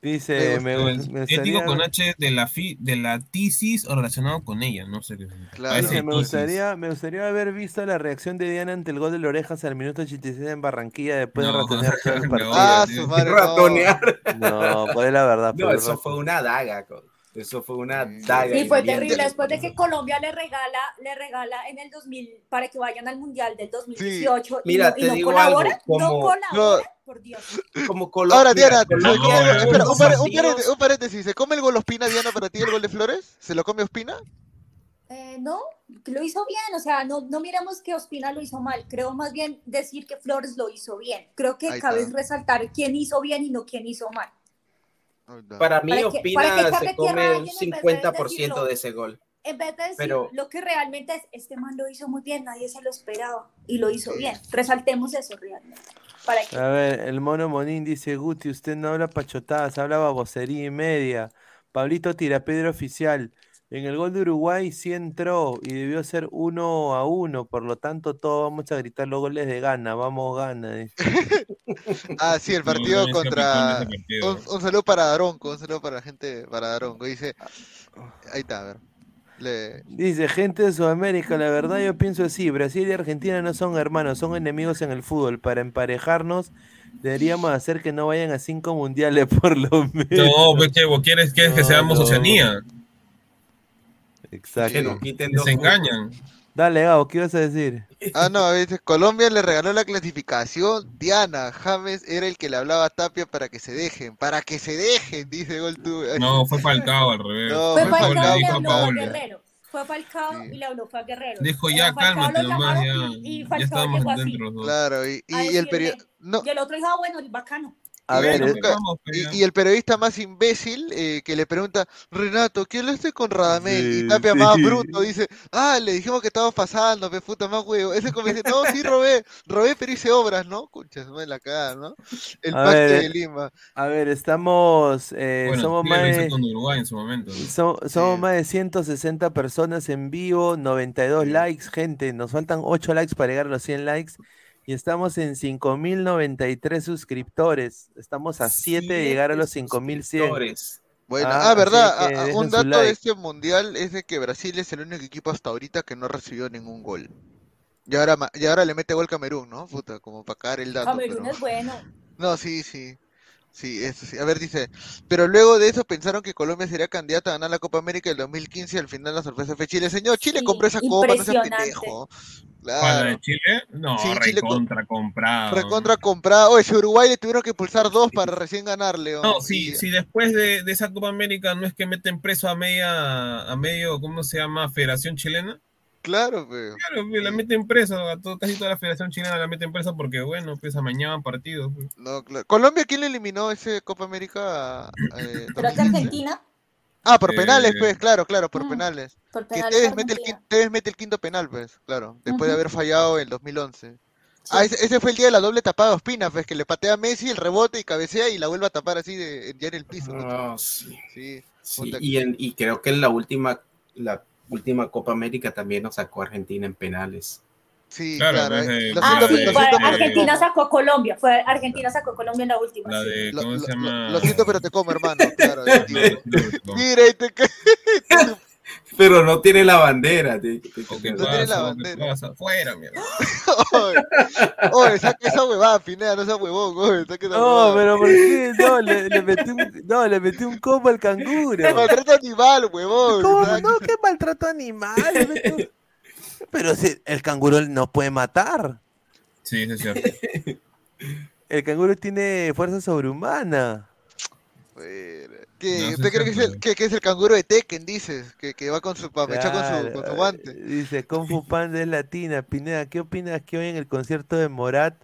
Dice, 0.00 0.58
me, 0.60 0.76
me 0.76 0.92
ético 0.94 1.18
gustaría, 1.20 1.64
con 1.64 1.80
H 1.80 2.14
de 2.18 2.30
la, 2.32 2.48
fi, 2.48 2.76
de 2.80 2.96
la 2.96 3.20
tesis 3.20 3.86
o 3.86 3.94
relacionado 3.94 4.42
con 4.42 4.64
ella, 4.64 4.84
no 4.84 5.00
sé 5.00 5.16
qué. 5.16 5.28
Claro. 5.52 5.80
Dice, 5.80 6.02
me 6.02 6.12
gustaría, 6.16 6.74
me 6.74 6.88
gustaría 6.90 7.28
haber 7.28 7.52
visto 7.52 7.86
la 7.86 7.98
reacción 7.98 8.36
de 8.36 8.50
Diana 8.50 8.72
ante 8.72 8.90
el 8.90 8.98
gol 8.98 9.12
de 9.12 9.20
las 9.20 9.28
orejas 9.28 9.62
al 9.64 9.76
minuto 9.76 10.02
86 10.02 10.48
en 10.48 10.60
Barranquilla 10.60 11.18
después 11.18 11.46
de 11.46 11.52
No, 11.52 11.60
ratonear 11.60 11.94
todo 12.02 12.14
el 12.14 12.22
no. 12.22 12.30
partido. 12.30 12.52
Ah, 12.52 12.84
tío. 12.88 13.02
su 13.02 13.08
madre, 13.08 13.30
no. 13.30 13.36
Ratonear. 13.36 14.20
No, 14.40 14.86
pues 14.92 15.06
es 15.06 15.12
la 15.12 15.24
verdad. 15.24 15.54
No, 15.54 15.70
eso 15.70 15.96
fue 15.96 16.16
una 16.16 16.42
daga. 16.42 16.84
co- 16.84 17.04
Eso 17.34 17.62
fue 17.62 17.76
una 17.76 18.04
Sí. 18.04 18.26
daga. 18.26 18.52
Sí, 18.54 18.68
fue 18.68 18.82
terrible. 18.82 19.22
Después 19.24 19.48
de 19.48 19.58
que 19.58 19.74
Colombia 19.74 20.18
le 20.20 20.32
regala, 20.32 20.78
le 21.00 21.14
regala 21.14 21.66
en 21.68 21.78
el 21.78 21.90
2000 21.90 22.44
para 22.50 22.68
que 22.68 22.78
vayan 22.78 23.08
al 23.08 23.18
Mundial 23.18 23.56
del 23.56 23.70
2018 23.70 24.60
y 24.64 24.68
Mira, 24.68 24.92
y 24.96 25.00
te 25.00 25.06
no 25.08 25.14
digo 25.14 25.30
colabora, 25.32 25.70
algo, 25.70 25.98
no 25.98 26.08
como- 26.08 26.20
colabora, 26.20 26.94
por 27.06 27.20
Dios. 27.22 27.42
Como 27.86 28.10
Colombia. 28.10 28.38
Ahora, 28.38 28.52
Diana, 28.54 28.84
Colombia- 28.84 29.12
no, 29.16 29.54
no, 29.54 29.60
espera, 29.62 29.84
no, 29.84 30.22
un, 30.24 30.28
un 30.30 30.36
paréntesis, 30.36 30.70
un 30.70 30.78
paréntesis, 30.78 31.24
¿se 31.24 31.32
come 31.34 31.54
el 31.54 31.62
gol 31.62 31.76
Ospina, 31.76 32.06
Diana, 32.06 32.30
para 32.32 32.50
ti 32.50 32.60
el 32.60 32.70
gol 32.70 32.82
de 32.82 32.88
Flores? 32.90 33.36
¿Se 33.40 33.54
lo 33.54 33.64
come 33.64 33.82
Ospina? 33.82 34.18
Eh, 35.08 35.36
no, 35.40 35.58
lo 36.06 36.22
hizo 36.22 36.44
bien, 36.46 36.74
o 36.74 36.78
sea, 36.80 37.04
no, 37.04 37.22
no 37.22 37.40
miremos 37.40 37.82
que 37.82 37.94
Ospina 37.94 38.32
lo 38.32 38.40
hizo 38.40 38.60
mal, 38.60 38.86
creo 38.88 39.12
más 39.12 39.32
bien 39.32 39.60
decir 39.66 40.06
que 40.06 40.16
Flores 40.16 40.56
lo 40.56 40.68
hizo 40.70 40.96
bien. 40.98 41.28
Creo 41.34 41.58
que 41.58 41.68
Ahí 41.68 41.80
cabe 41.80 42.02
está. 42.02 42.16
resaltar 42.16 42.72
quién 42.72 42.94
hizo 42.96 43.20
bien 43.20 43.42
y 43.44 43.50
no 43.50 43.64
quién 43.66 43.86
hizo 43.86 44.08
mal. 44.10 44.28
Para 45.58 45.80
mí, 45.82 45.90
Para 45.90 46.00
que- 46.02 46.06
Ospina 46.18 46.42
para 46.42 46.70
que 46.80 46.86
se 46.88 46.96
come 46.96 47.12
un 47.12 47.36
en 47.36 47.44
vez 47.44 47.54
de 47.54 47.66
50% 47.66 48.28
decirlo. 48.28 48.64
de 48.64 48.72
ese 48.74 48.90
gol. 48.92 49.20
En 49.44 49.58
vez 49.58 49.76
de 49.76 49.82
decir 49.82 49.96
Pero- 49.98 50.28
lo 50.32 50.48
que 50.48 50.60
realmente 50.60 51.14
es, 51.14 51.22
este 51.32 51.56
man 51.56 51.76
lo 51.76 51.88
hizo 51.88 52.06
muy 52.08 52.22
bien, 52.22 52.44
nadie 52.44 52.68
se 52.68 52.80
lo 52.82 52.90
esperaba 52.90 53.50
y 53.66 53.78
lo 53.78 53.90
hizo 53.90 54.14
bien. 54.16 54.36
Resaltemos 54.50 55.14
eso 55.14 55.36
realmente. 55.36 55.80
Para 56.24 56.42
que 56.44 56.56
A 56.56 56.68
ver, 56.68 57.00
el 57.00 57.20
mono 57.20 57.48
Monín 57.48 57.84
dice, 57.84 58.14
Guti, 58.16 58.48
usted 58.50 58.76
no 58.76 58.88
habla 58.88 59.10
pachotadas, 59.10 59.78
habla 59.78 59.98
babosería 59.98 60.64
y 60.64 60.70
media. 60.70 61.30
Pablito 61.72 62.14
Tirapedro 62.14 62.70
oficial. 62.70 63.32
En 63.72 63.86
el 63.86 63.96
gol 63.96 64.12
de 64.12 64.20
Uruguay 64.20 64.70
sí 64.70 64.92
entró 64.92 65.58
y 65.62 65.72
debió 65.72 66.04
ser 66.04 66.28
uno 66.30 66.94
a 66.94 67.06
uno, 67.06 67.46
por 67.46 67.62
lo 67.62 67.76
tanto 67.76 68.14
todos 68.14 68.50
vamos 68.50 68.70
a 68.70 68.76
gritar 68.76 69.08
los 69.08 69.20
goles 69.20 69.46
de 69.46 69.60
gana, 69.60 69.94
vamos 69.94 70.36
gana. 70.36 70.74
dice. 70.74 70.94
Ah, 72.18 72.38
sí, 72.38 72.54
el 72.54 72.64
partido 72.64 73.06
no, 73.06 73.12
contra... 73.14 73.78
partido. 73.78 74.32
Un, 74.32 74.56
un 74.56 74.60
saludo 74.60 74.82
para 74.82 75.06
Daronco, 75.06 75.52
un 75.52 75.58
saludo 75.58 75.80
para 75.80 75.96
la 75.96 76.02
gente, 76.02 76.46
para 76.50 76.68
Daronco. 76.68 77.06
Dice, 77.06 77.34
ahí 78.30 78.40
está, 78.40 78.60
a 78.60 78.64
ver. 78.64 78.76
Le... 79.38 79.82
Dice, 79.84 80.28
gente 80.28 80.64
de 80.64 80.72
Sudamérica, 80.74 81.38
la 81.38 81.48
verdad 81.48 81.82
yo 81.82 81.96
pienso 81.96 82.24
así, 82.24 82.50
Brasil 82.50 82.86
y 82.86 82.92
Argentina 82.92 83.40
no 83.40 83.54
son 83.54 83.78
hermanos, 83.78 84.18
son 84.18 84.36
enemigos 84.36 84.82
en 84.82 84.90
el 84.90 85.02
fútbol. 85.02 85.40
Para 85.40 85.62
emparejarnos 85.62 86.52
deberíamos 87.00 87.50
hacer 87.50 87.80
que 87.80 87.92
no 87.92 88.06
vayan 88.06 88.32
a 88.32 88.38
cinco 88.38 88.74
mundiales 88.74 89.28
por 89.40 89.56
lo 89.56 89.88
menos. 89.94 90.28
No, 90.28 90.54
pues 90.58 90.72
quieres, 91.02 91.32
quieres 91.32 91.54
que 91.54 91.64
seamos 91.64 91.98
no. 91.98 92.04
Oceanía. 92.04 92.62
Exacto. 94.32 94.72
Que 94.72 94.82
nos 94.82 95.00
quiten 95.00 95.30
dos 95.32 95.44
se 95.44 95.52
engañan. 95.52 96.10
Dale, 96.54 96.82
Gabo, 96.82 97.08
¿qué 97.08 97.18
ibas 97.18 97.34
a 97.34 97.40
decir? 97.40 97.84
Ah, 98.14 98.28
no, 98.28 98.52
dice, 98.52 98.80
Colombia 98.80 99.30
le 99.30 99.42
regaló 99.42 99.72
la 99.72 99.84
clasificación. 99.84 100.90
Diana, 100.98 101.52
James 101.52 102.02
era 102.08 102.26
el 102.26 102.36
que 102.36 102.50
le 102.50 102.56
hablaba 102.56 102.84
a 102.86 102.90
Tapia 102.90 103.26
para 103.26 103.48
que 103.48 103.60
se 103.60 103.72
dejen, 103.72 104.16
para 104.16 104.42
que 104.42 104.58
se 104.58 104.76
dejen, 104.76 105.30
dice 105.30 105.60
Gol 105.60 105.76
tú. 105.80 106.02
No, 106.18 106.44
fue 106.46 106.58
Falcao 106.60 107.12
al 107.12 107.20
revés. 107.20 107.52
No, 107.52 107.74
fue 107.74 107.82
fue 107.82 107.90
Falcao 107.90 108.14
Falcao 108.14 108.38
y 108.38 108.44
habló 108.44 108.70
a 108.70 108.74
Paolo. 108.74 109.00
Guerrero. 109.02 109.42
Fue 109.70 109.84
Falcao 109.86 110.32
Sí. 110.32 110.48
y 110.52 110.56
le 110.58 110.64
habló 110.66 110.86
fue 110.88 111.00
a 111.00 111.02
Guerrero. 111.04 111.40
Dijo, 111.42 111.70
ya, 111.70 111.94
Falcao 111.94 112.14
cálmate 112.14 112.42
nomás, 112.42 112.78
ya. 112.80 112.92
y, 113.22 113.22
y 113.22 113.42
Ya 113.42 113.48
Falcao 113.48 113.64
estábamos 113.64 114.16
dentro 114.16 114.44
los 114.44 114.54
dos. 114.54 114.64
Claro, 114.64 115.08
y, 115.08 115.24
y, 115.28 115.36
y 115.52 115.56
el 115.56 115.68
periodista... 115.68 116.04
No, 116.18 116.42
Y 116.44 116.48
el 116.50 116.58
otro 116.58 116.76
dijo, 116.76 116.88
ah, 116.88 116.96
bueno, 116.98 117.18
bacano. 117.30 117.76
A 118.08 118.20
Y 118.20 118.22
ver, 118.22 118.42
eh, 118.42 118.46
nunca- 118.46 118.76
pues, 119.04 119.16
ya. 119.22 119.32
Y, 119.32 119.38
y 119.38 119.42
el 119.42 119.52
periodista 119.52 119.96
más 119.96 120.18
imbécil 120.18 120.88
eh, 120.92 121.22
que 121.24 121.36
le 121.36 121.46
pregunta, 121.46 121.86
Renato, 122.10 122.66
¿quién 122.66 122.84
lo 122.86 122.92
estoy 122.92 123.12
con 123.12 123.30
Radamel? 123.30 123.90
Sí, 123.92 124.00
y 124.00 124.06
Tapia 124.08 124.32
sí. 124.32 124.38
más 124.38 124.60
bruto 124.60 125.00
dice, 125.00 125.26
ah, 125.52 125.78
le 125.80 125.92
dijimos 125.92 126.20
que 126.20 126.26
estamos 126.28 126.52
pasando, 126.54 127.10
pe 127.10 127.20
puta 127.20 127.48
más 127.48 127.64
huevo. 127.64 127.92
Ese 127.94 128.12
como 128.12 128.28
dice, 128.28 128.42
no, 128.44 128.66
sí 128.66 128.82
robé, 128.82 129.24
robé 129.46 129.76
pero 129.76 129.92
hice 129.92 130.10
obras, 130.10 130.46
¿no? 130.46 130.68
Concha, 130.68 131.04
me 131.10 131.26
la 131.26 131.38
cagada, 131.40 131.74
¿no? 131.76 131.96
El 132.42 132.56
A 132.56 132.62
pacto 132.62 132.70
ver, 132.70 132.90
de 132.96 133.08
Lima. 133.08 133.50
a 133.74 133.86
ver, 133.86 134.08
estamos, 134.08 135.12
eh, 135.16 135.46
Bueno, 135.48 135.62
somos 135.62 135.84
más 135.84 136.02
de, 136.02 136.28
con 136.28 136.42
Uruguay 136.44 136.80
en 136.80 136.86
su 136.86 136.96
momento. 136.96 137.32
¿no? 137.38 137.48
so- 137.48 137.78
somos 137.88 138.16
Sí. 138.16 138.20
más 138.20 138.32
de 138.34 138.44
160 138.44 139.32
personas 139.32 139.88
en 139.88 140.10
vivo, 140.10 140.56
92 140.56 141.26
likes, 141.26 141.64
gente, 141.72 142.12
nos 142.12 142.30
faltan 142.32 142.60
8 142.62 142.94
likes 142.94 143.14
para 143.14 143.32
llegar 143.32 143.46
a 143.46 143.50
los 143.50 143.62
100 143.62 143.84
likes 143.84 144.14
y 144.66 144.72
estamos 144.74 145.18
en 145.18 145.34
5093 145.36 146.84
suscriptores, 146.84 147.90
estamos 147.96 148.40
a 148.40 148.48
7 148.48 148.92
de 148.92 149.04
llegar 149.04 149.32
a 149.32 149.36
los 149.36 149.50
5100. 149.50 150.20
suscriptores. 150.28 150.82
Bueno, 151.08 151.28
Ah, 151.30 151.50
ah, 151.50 151.54
verdad, 151.54 151.98
así 151.98 152.14
que 152.14 152.20
ah, 152.20 152.26
ah, 152.32 152.36
un 152.38 152.48
dato 152.50 152.78
de 152.80 152.90
este 152.90 153.14
mundial 153.14 153.76
es 153.76 153.92
de 153.92 154.02
que 154.04 154.18
Brasil 154.18 154.58
es 154.58 154.72
el 154.72 154.80
único 154.80 155.04
equipo 155.04 155.30
hasta 155.30 155.50
ahorita 155.50 155.82
que 155.82 155.94
no 155.96 156.08
recibió 156.08 156.48
ningún 156.48 156.82
gol. 156.82 157.10
Y 157.84 157.96
ahora, 157.96 158.16
y 158.34 158.46
ahora 158.46 158.64
le 158.64 158.74
mete 158.74 158.94
gol 158.94 159.08
Camerún, 159.08 159.50
¿no? 159.50 159.66
Puta, 159.66 159.98
como 159.98 160.24
para 160.24 160.38
cagar 160.38 160.60
el 160.60 160.72
dato. 160.72 160.86
Camerún 160.90 161.18
pero- 161.18 161.30
es 161.32 161.40
bueno. 161.40 161.72
No, 162.16 162.36
sí, 162.36 162.62
sí. 162.62 162.96
Sí, 163.52 163.84
eso 163.84 164.06
sí. 164.06 164.16
A 164.18 164.24
ver, 164.24 164.38
dice, 164.38 164.68
pero 165.08 165.28
luego 165.28 165.58
de 165.58 165.68
eso 165.68 165.84
pensaron 165.84 166.22
que 166.22 166.32
Colombia 166.32 166.66
sería 166.66 166.88
candidata 166.88 167.30
a 167.30 167.32
ganar 167.34 167.50
la 167.50 167.58
Copa 167.58 167.78
América 167.78 168.08
del 168.08 168.16
2015 168.16 168.76
y 168.76 168.80
al 168.80 168.88
final 168.88 169.14
la 169.14 169.22
sorpresa 169.22 169.54
fue 169.56 169.66
Chile. 169.66 169.90
Señor, 169.90 170.16
Chile 170.18 170.38
Sí, 170.40 170.44
compró 170.44 170.68
esa 170.68 170.80
copa, 170.80 171.08
no 171.08 171.22
seas 171.22 171.28
impresionante. 171.28 171.56
pendejo. 171.56 172.08
¿Cuál, 172.62 172.80
la 172.80 172.80
Claro. 172.80 173.10
de 173.10 173.20
Chile? 173.20 173.62
No, 173.70 173.98
Sí, 173.98 174.08
Chile 174.22 174.40
co- 174.40 174.46
recontra 174.48 174.86
comprado. 174.86 175.54
Recontra 175.54 175.96
comprada. 175.98 176.48
Oye, 176.48 176.64
si 176.64 176.74
Uruguay 176.74 177.10
le 177.10 177.16
tuvieron 177.18 177.42
que 177.42 177.52
pulsar 177.52 177.90
dos 177.90 178.10
para 178.10 178.34
recién 178.34 178.64
ganarle. 178.64 179.16
No, 179.22 179.32
¿o? 179.34 179.40
sí, 179.42 179.74
sí, 179.76 179.90
después 179.90 180.32
de, 180.32 180.62
de 180.62 180.72
esa 180.72 180.90
Copa 180.92 181.08
América 181.10 181.54
no 181.54 181.66
es 181.66 181.74
que 181.74 181.86
meten 181.86 182.20
preso 182.22 182.48
a 182.48 182.56
media, 182.56 183.42
a 183.42 183.56
medio, 183.56 184.00
¿cómo 184.00 184.22
se 184.24 184.38
llama? 184.38 184.70
Federación 184.70 185.16
chilena. 185.16 185.60
Claro, 186.02 186.46
pero. 186.50 186.74
Claro, 186.88 187.08
pues, 187.08 187.22
la 187.22 187.30
meten 187.30 187.66
preso, 187.66 187.96
a 188.08 188.20
todo, 188.20 188.38
casi 188.38 188.56
toda 188.56 188.70
la 188.70 188.76
Federación 188.76 189.10
chilena 189.10 189.38
la 189.38 189.46
meten 189.46 189.72
preso 189.72 189.96
porque, 189.96 190.20
bueno, 190.20 190.56
pues 190.56 190.74
amañaban 190.76 191.22
partidos. 191.22 191.72
pues. 191.74 191.88
No, 191.96 192.24
claro. 192.24 192.44
Colombia, 192.46 192.84
¿quién 192.84 193.00
le 193.00 193.06
eliminó 193.06 193.50
ese 193.50 193.80
Copa 193.82 194.04
América? 194.04 194.90
Eh, 195.16 195.46
que 195.46 195.52
2015? 195.62 195.96
Argentina. 195.96 196.42
Ah, 197.04 197.18
por 197.18 197.32
Eh, 197.32 197.36
penales, 197.36 197.74
pues, 197.78 197.96
claro, 197.98 198.26
claro, 198.26 198.48
por 198.50 198.64
Mm, 198.64 198.68
penales. 198.70 199.16
por 199.32 199.42
Que 199.46 199.54
penales 199.54 199.74
Tevez 199.76 199.96
mete, 199.96 200.12
el, 200.12 200.18
Argentina. 200.18 200.38
quin- 200.40 200.48
Tevez 200.48 200.70
mete 200.70 200.90
el 200.90 200.96
quinto 200.96 201.18
penal, 201.18 201.48
pues, 201.48 201.80
claro, 201.86 202.16
después 202.24 202.48
de 202.48 202.54
haber 202.54 202.68
fallado 202.70 203.18
en 203.18 203.28
2011. 203.28 203.96
Ah, 204.50 204.64
ese, 204.64 204.84
ese 204.84 204.98
fue 204.98 205.12
el 205.12 205.16
día 205.16 205.26
de 205.26 205.32
la 205.32 205.40
doble 205.40 205.62
tapada 205.62 205.90
de 205.90 205.96
Ospina, 205.96 206.28
pues, 206.30 206.44
que 206.46 206.56
le 206.56 206.66
patea 206.66 206.94
a 206.94 206.96
Messi, 206.96 207.30
el 207.30 207.36
rebote 207.36 207.78
y 207.78 207.84
cabecea 207.84 208.28
y 208.28 208.38
la 208.38 208.48
vuelve 208.48 208.66
a 208.66 208.70
tapar 208.70 208.98
así 208.98 209.14
de, 209.14 209.54
ya 209.58 209.68
en 209.68 209.74
el 209.74 209.84
piso. 209.84 210.12
No, 210.12 210.58
sí. 210.58 210.98
Sí, 211.14 211.42
Sí, 211.64 211.92
y, 212.00 212.16
en- 212.16 212.34
y 212.38 212.54
creo 212.54 212.82
que 212.82 212.90
en 212.90 213.00
la 213.00 213.08
última, 213.08 213.60
la 213.94 214.22
última 214.52 214.88
Copa 214.90 215.12
América 215.12 215.50
también 215.50 215.82
nos 215.82 215.94
sacó 215.96 216.22
Argentina 216.22 216.66
en 216.66 216.74
penales. 216.74 217.42
sí, 217.88 218.18
Claro, 218.18 218.58
eh, 218.58 218.92
Ah, 219.02 219.26
sí, 219.28 219.36
fue 219.52 219.66
Argentina 219.82 220.36
sacó 220.36 220.62
a 220.62 220.70
Colombia, 220.70 221.16
fue 221.18 221.42
Argentina 221.46 221.90
sacó 221.90 222.10
a 222.12 222.14
Colombia 222.16 222.42
en 222.44 222.48
la 222.48 222.58
última. 222.58 222.90
La 222.90 223.02
de, 223.02 223.32
Lo, 223.32 223.42
¿cómo 223.42 223.54
lo- 223.54 223.58
se 223.60 223.66
lo- 223.66 223.74
llama? 223.74 224.08
lo 224.10 224.20
siento, 224.20 224.46
pero 224.46 224.60
te 224.60 224.70
como, 224.70 224.90
hermano. 224.90 225.24
Claro, 225.36 225.64
Mira, 226.76 227.08
y 227.08 227.14
te 227.14 227.32
Pero 228.96 229.24
no 229.24 229.40
tiene 229.40 229.64
la 229.64 229.76
bandera. 229.78 230.38
te- 230.40 230.58
te- 230.58 230.68
te- 230.68 230.80
¿O 230.94 231.00
qué 231.00 231.12
No 231.12 231.24
tiene 231.26 231.46
la 231.46 231.62
bandera. 231.62 232.06
pasa? 232.08 232.34
Fuera, 232.34 232.76
mierda. 232.76 233.00
Oye, 233.72 234.02
oye, 234.72 234.98
saca 234.98 235.28
esa 235.28 235.44
huevada, 235.44 235.78
Pineda, 235.78 236.14
no 236.16 236.22
esa 236.22 236.36
huevón, 236.36 236.74
oye, 236.76 237.04
saca 237.06 237.26
esa 237.26 237.36
No, 237.38 237.42
huevada. 237.70 237.74
pero 237.74 237.96
¿por 237.98 238.08
qué? 238.08 238.52
No, 238.58 238.80
le, 238.82 239.08
le 239.08 239.22
metí 239.22 239.50
un, 239.50 239.82
no, 239.86 240.06
le 240.06 240.20
metí 240.20 240.44
un 240.44 240.58
combo 240.58 240.90
al 240.90 240.98
canguro. 241.00 241.62
Maltrato 241.74 242.12
animal, 242.12 242.68
huevón. 242.72 243.22
¿Cómo 243.22 243.46
no? 243.60 243.78
¿Qué 243.78 243.94
maltrato 244.02 244.46
animal? 244.46 244.94
Le 245.14 245.26
metí 245.26 245.50
un- 245.50 245.68
Pero 246.50 246.74
si 246.74 247.00
el 247.06 247.22
canguro 247.22 247.60
no 247.62 247.90
puede 247.90 248.10
matar. 248.10 248.78
Sí, 249.42 249.62
eso 249.62 249.72
es 249.74 249.80
cierto. 249.80 250.60
El 251.48 251.64
canguro 251.64 251.96
tiene 251.96 252.52
fuerza 252.54 252.80
sobrehumana. 252.80 253.88
Bueno, 254.74 255.34
¿Qué, 255.70 255.94
¿Usted 255.94 256.10
cree 256.12 256.24
que 256.24 256.30
es, 256.32 256.38
el, 256.38 256.58
que, 256.58 256.74
que 256.74 256.84
es 256.86 256.92
el 256.92 257.00
canguro 257.00 257.34
de 257.34 257.44
Tekken, 257.44 257.86
dices? 257.86 258.34
Que, 258.36 258.54
que 258.54 258.70
va 258.70 258.80
con 258.80 258.96
su, 258.96 259.10
pa 259.12 259.26
mechar 259.28 259.52
con 259.52 259.64
su, 259.64 259.90
con 259.90 260.04
su 260.04 260.12
Claro, 260.12 260.14
guante. 260.14 260.54
Dice, 260.54 261.06
Kung 261.06 261.28
Fu 261.28 261.46
Panda 261.46 261.80
es 261.80 261.88
latina. 261.88 262.42
Pineda, 262.42 262.88
¿qué 262.88 263.00
opinas 263.00 263.42
que 263.42 263.58
hoy 263.58 263.66
en 263.68 263.76
el 263.76 263.86
concierto 263.88 264.36
de 264.36 264.48
Morat 264.48 265.02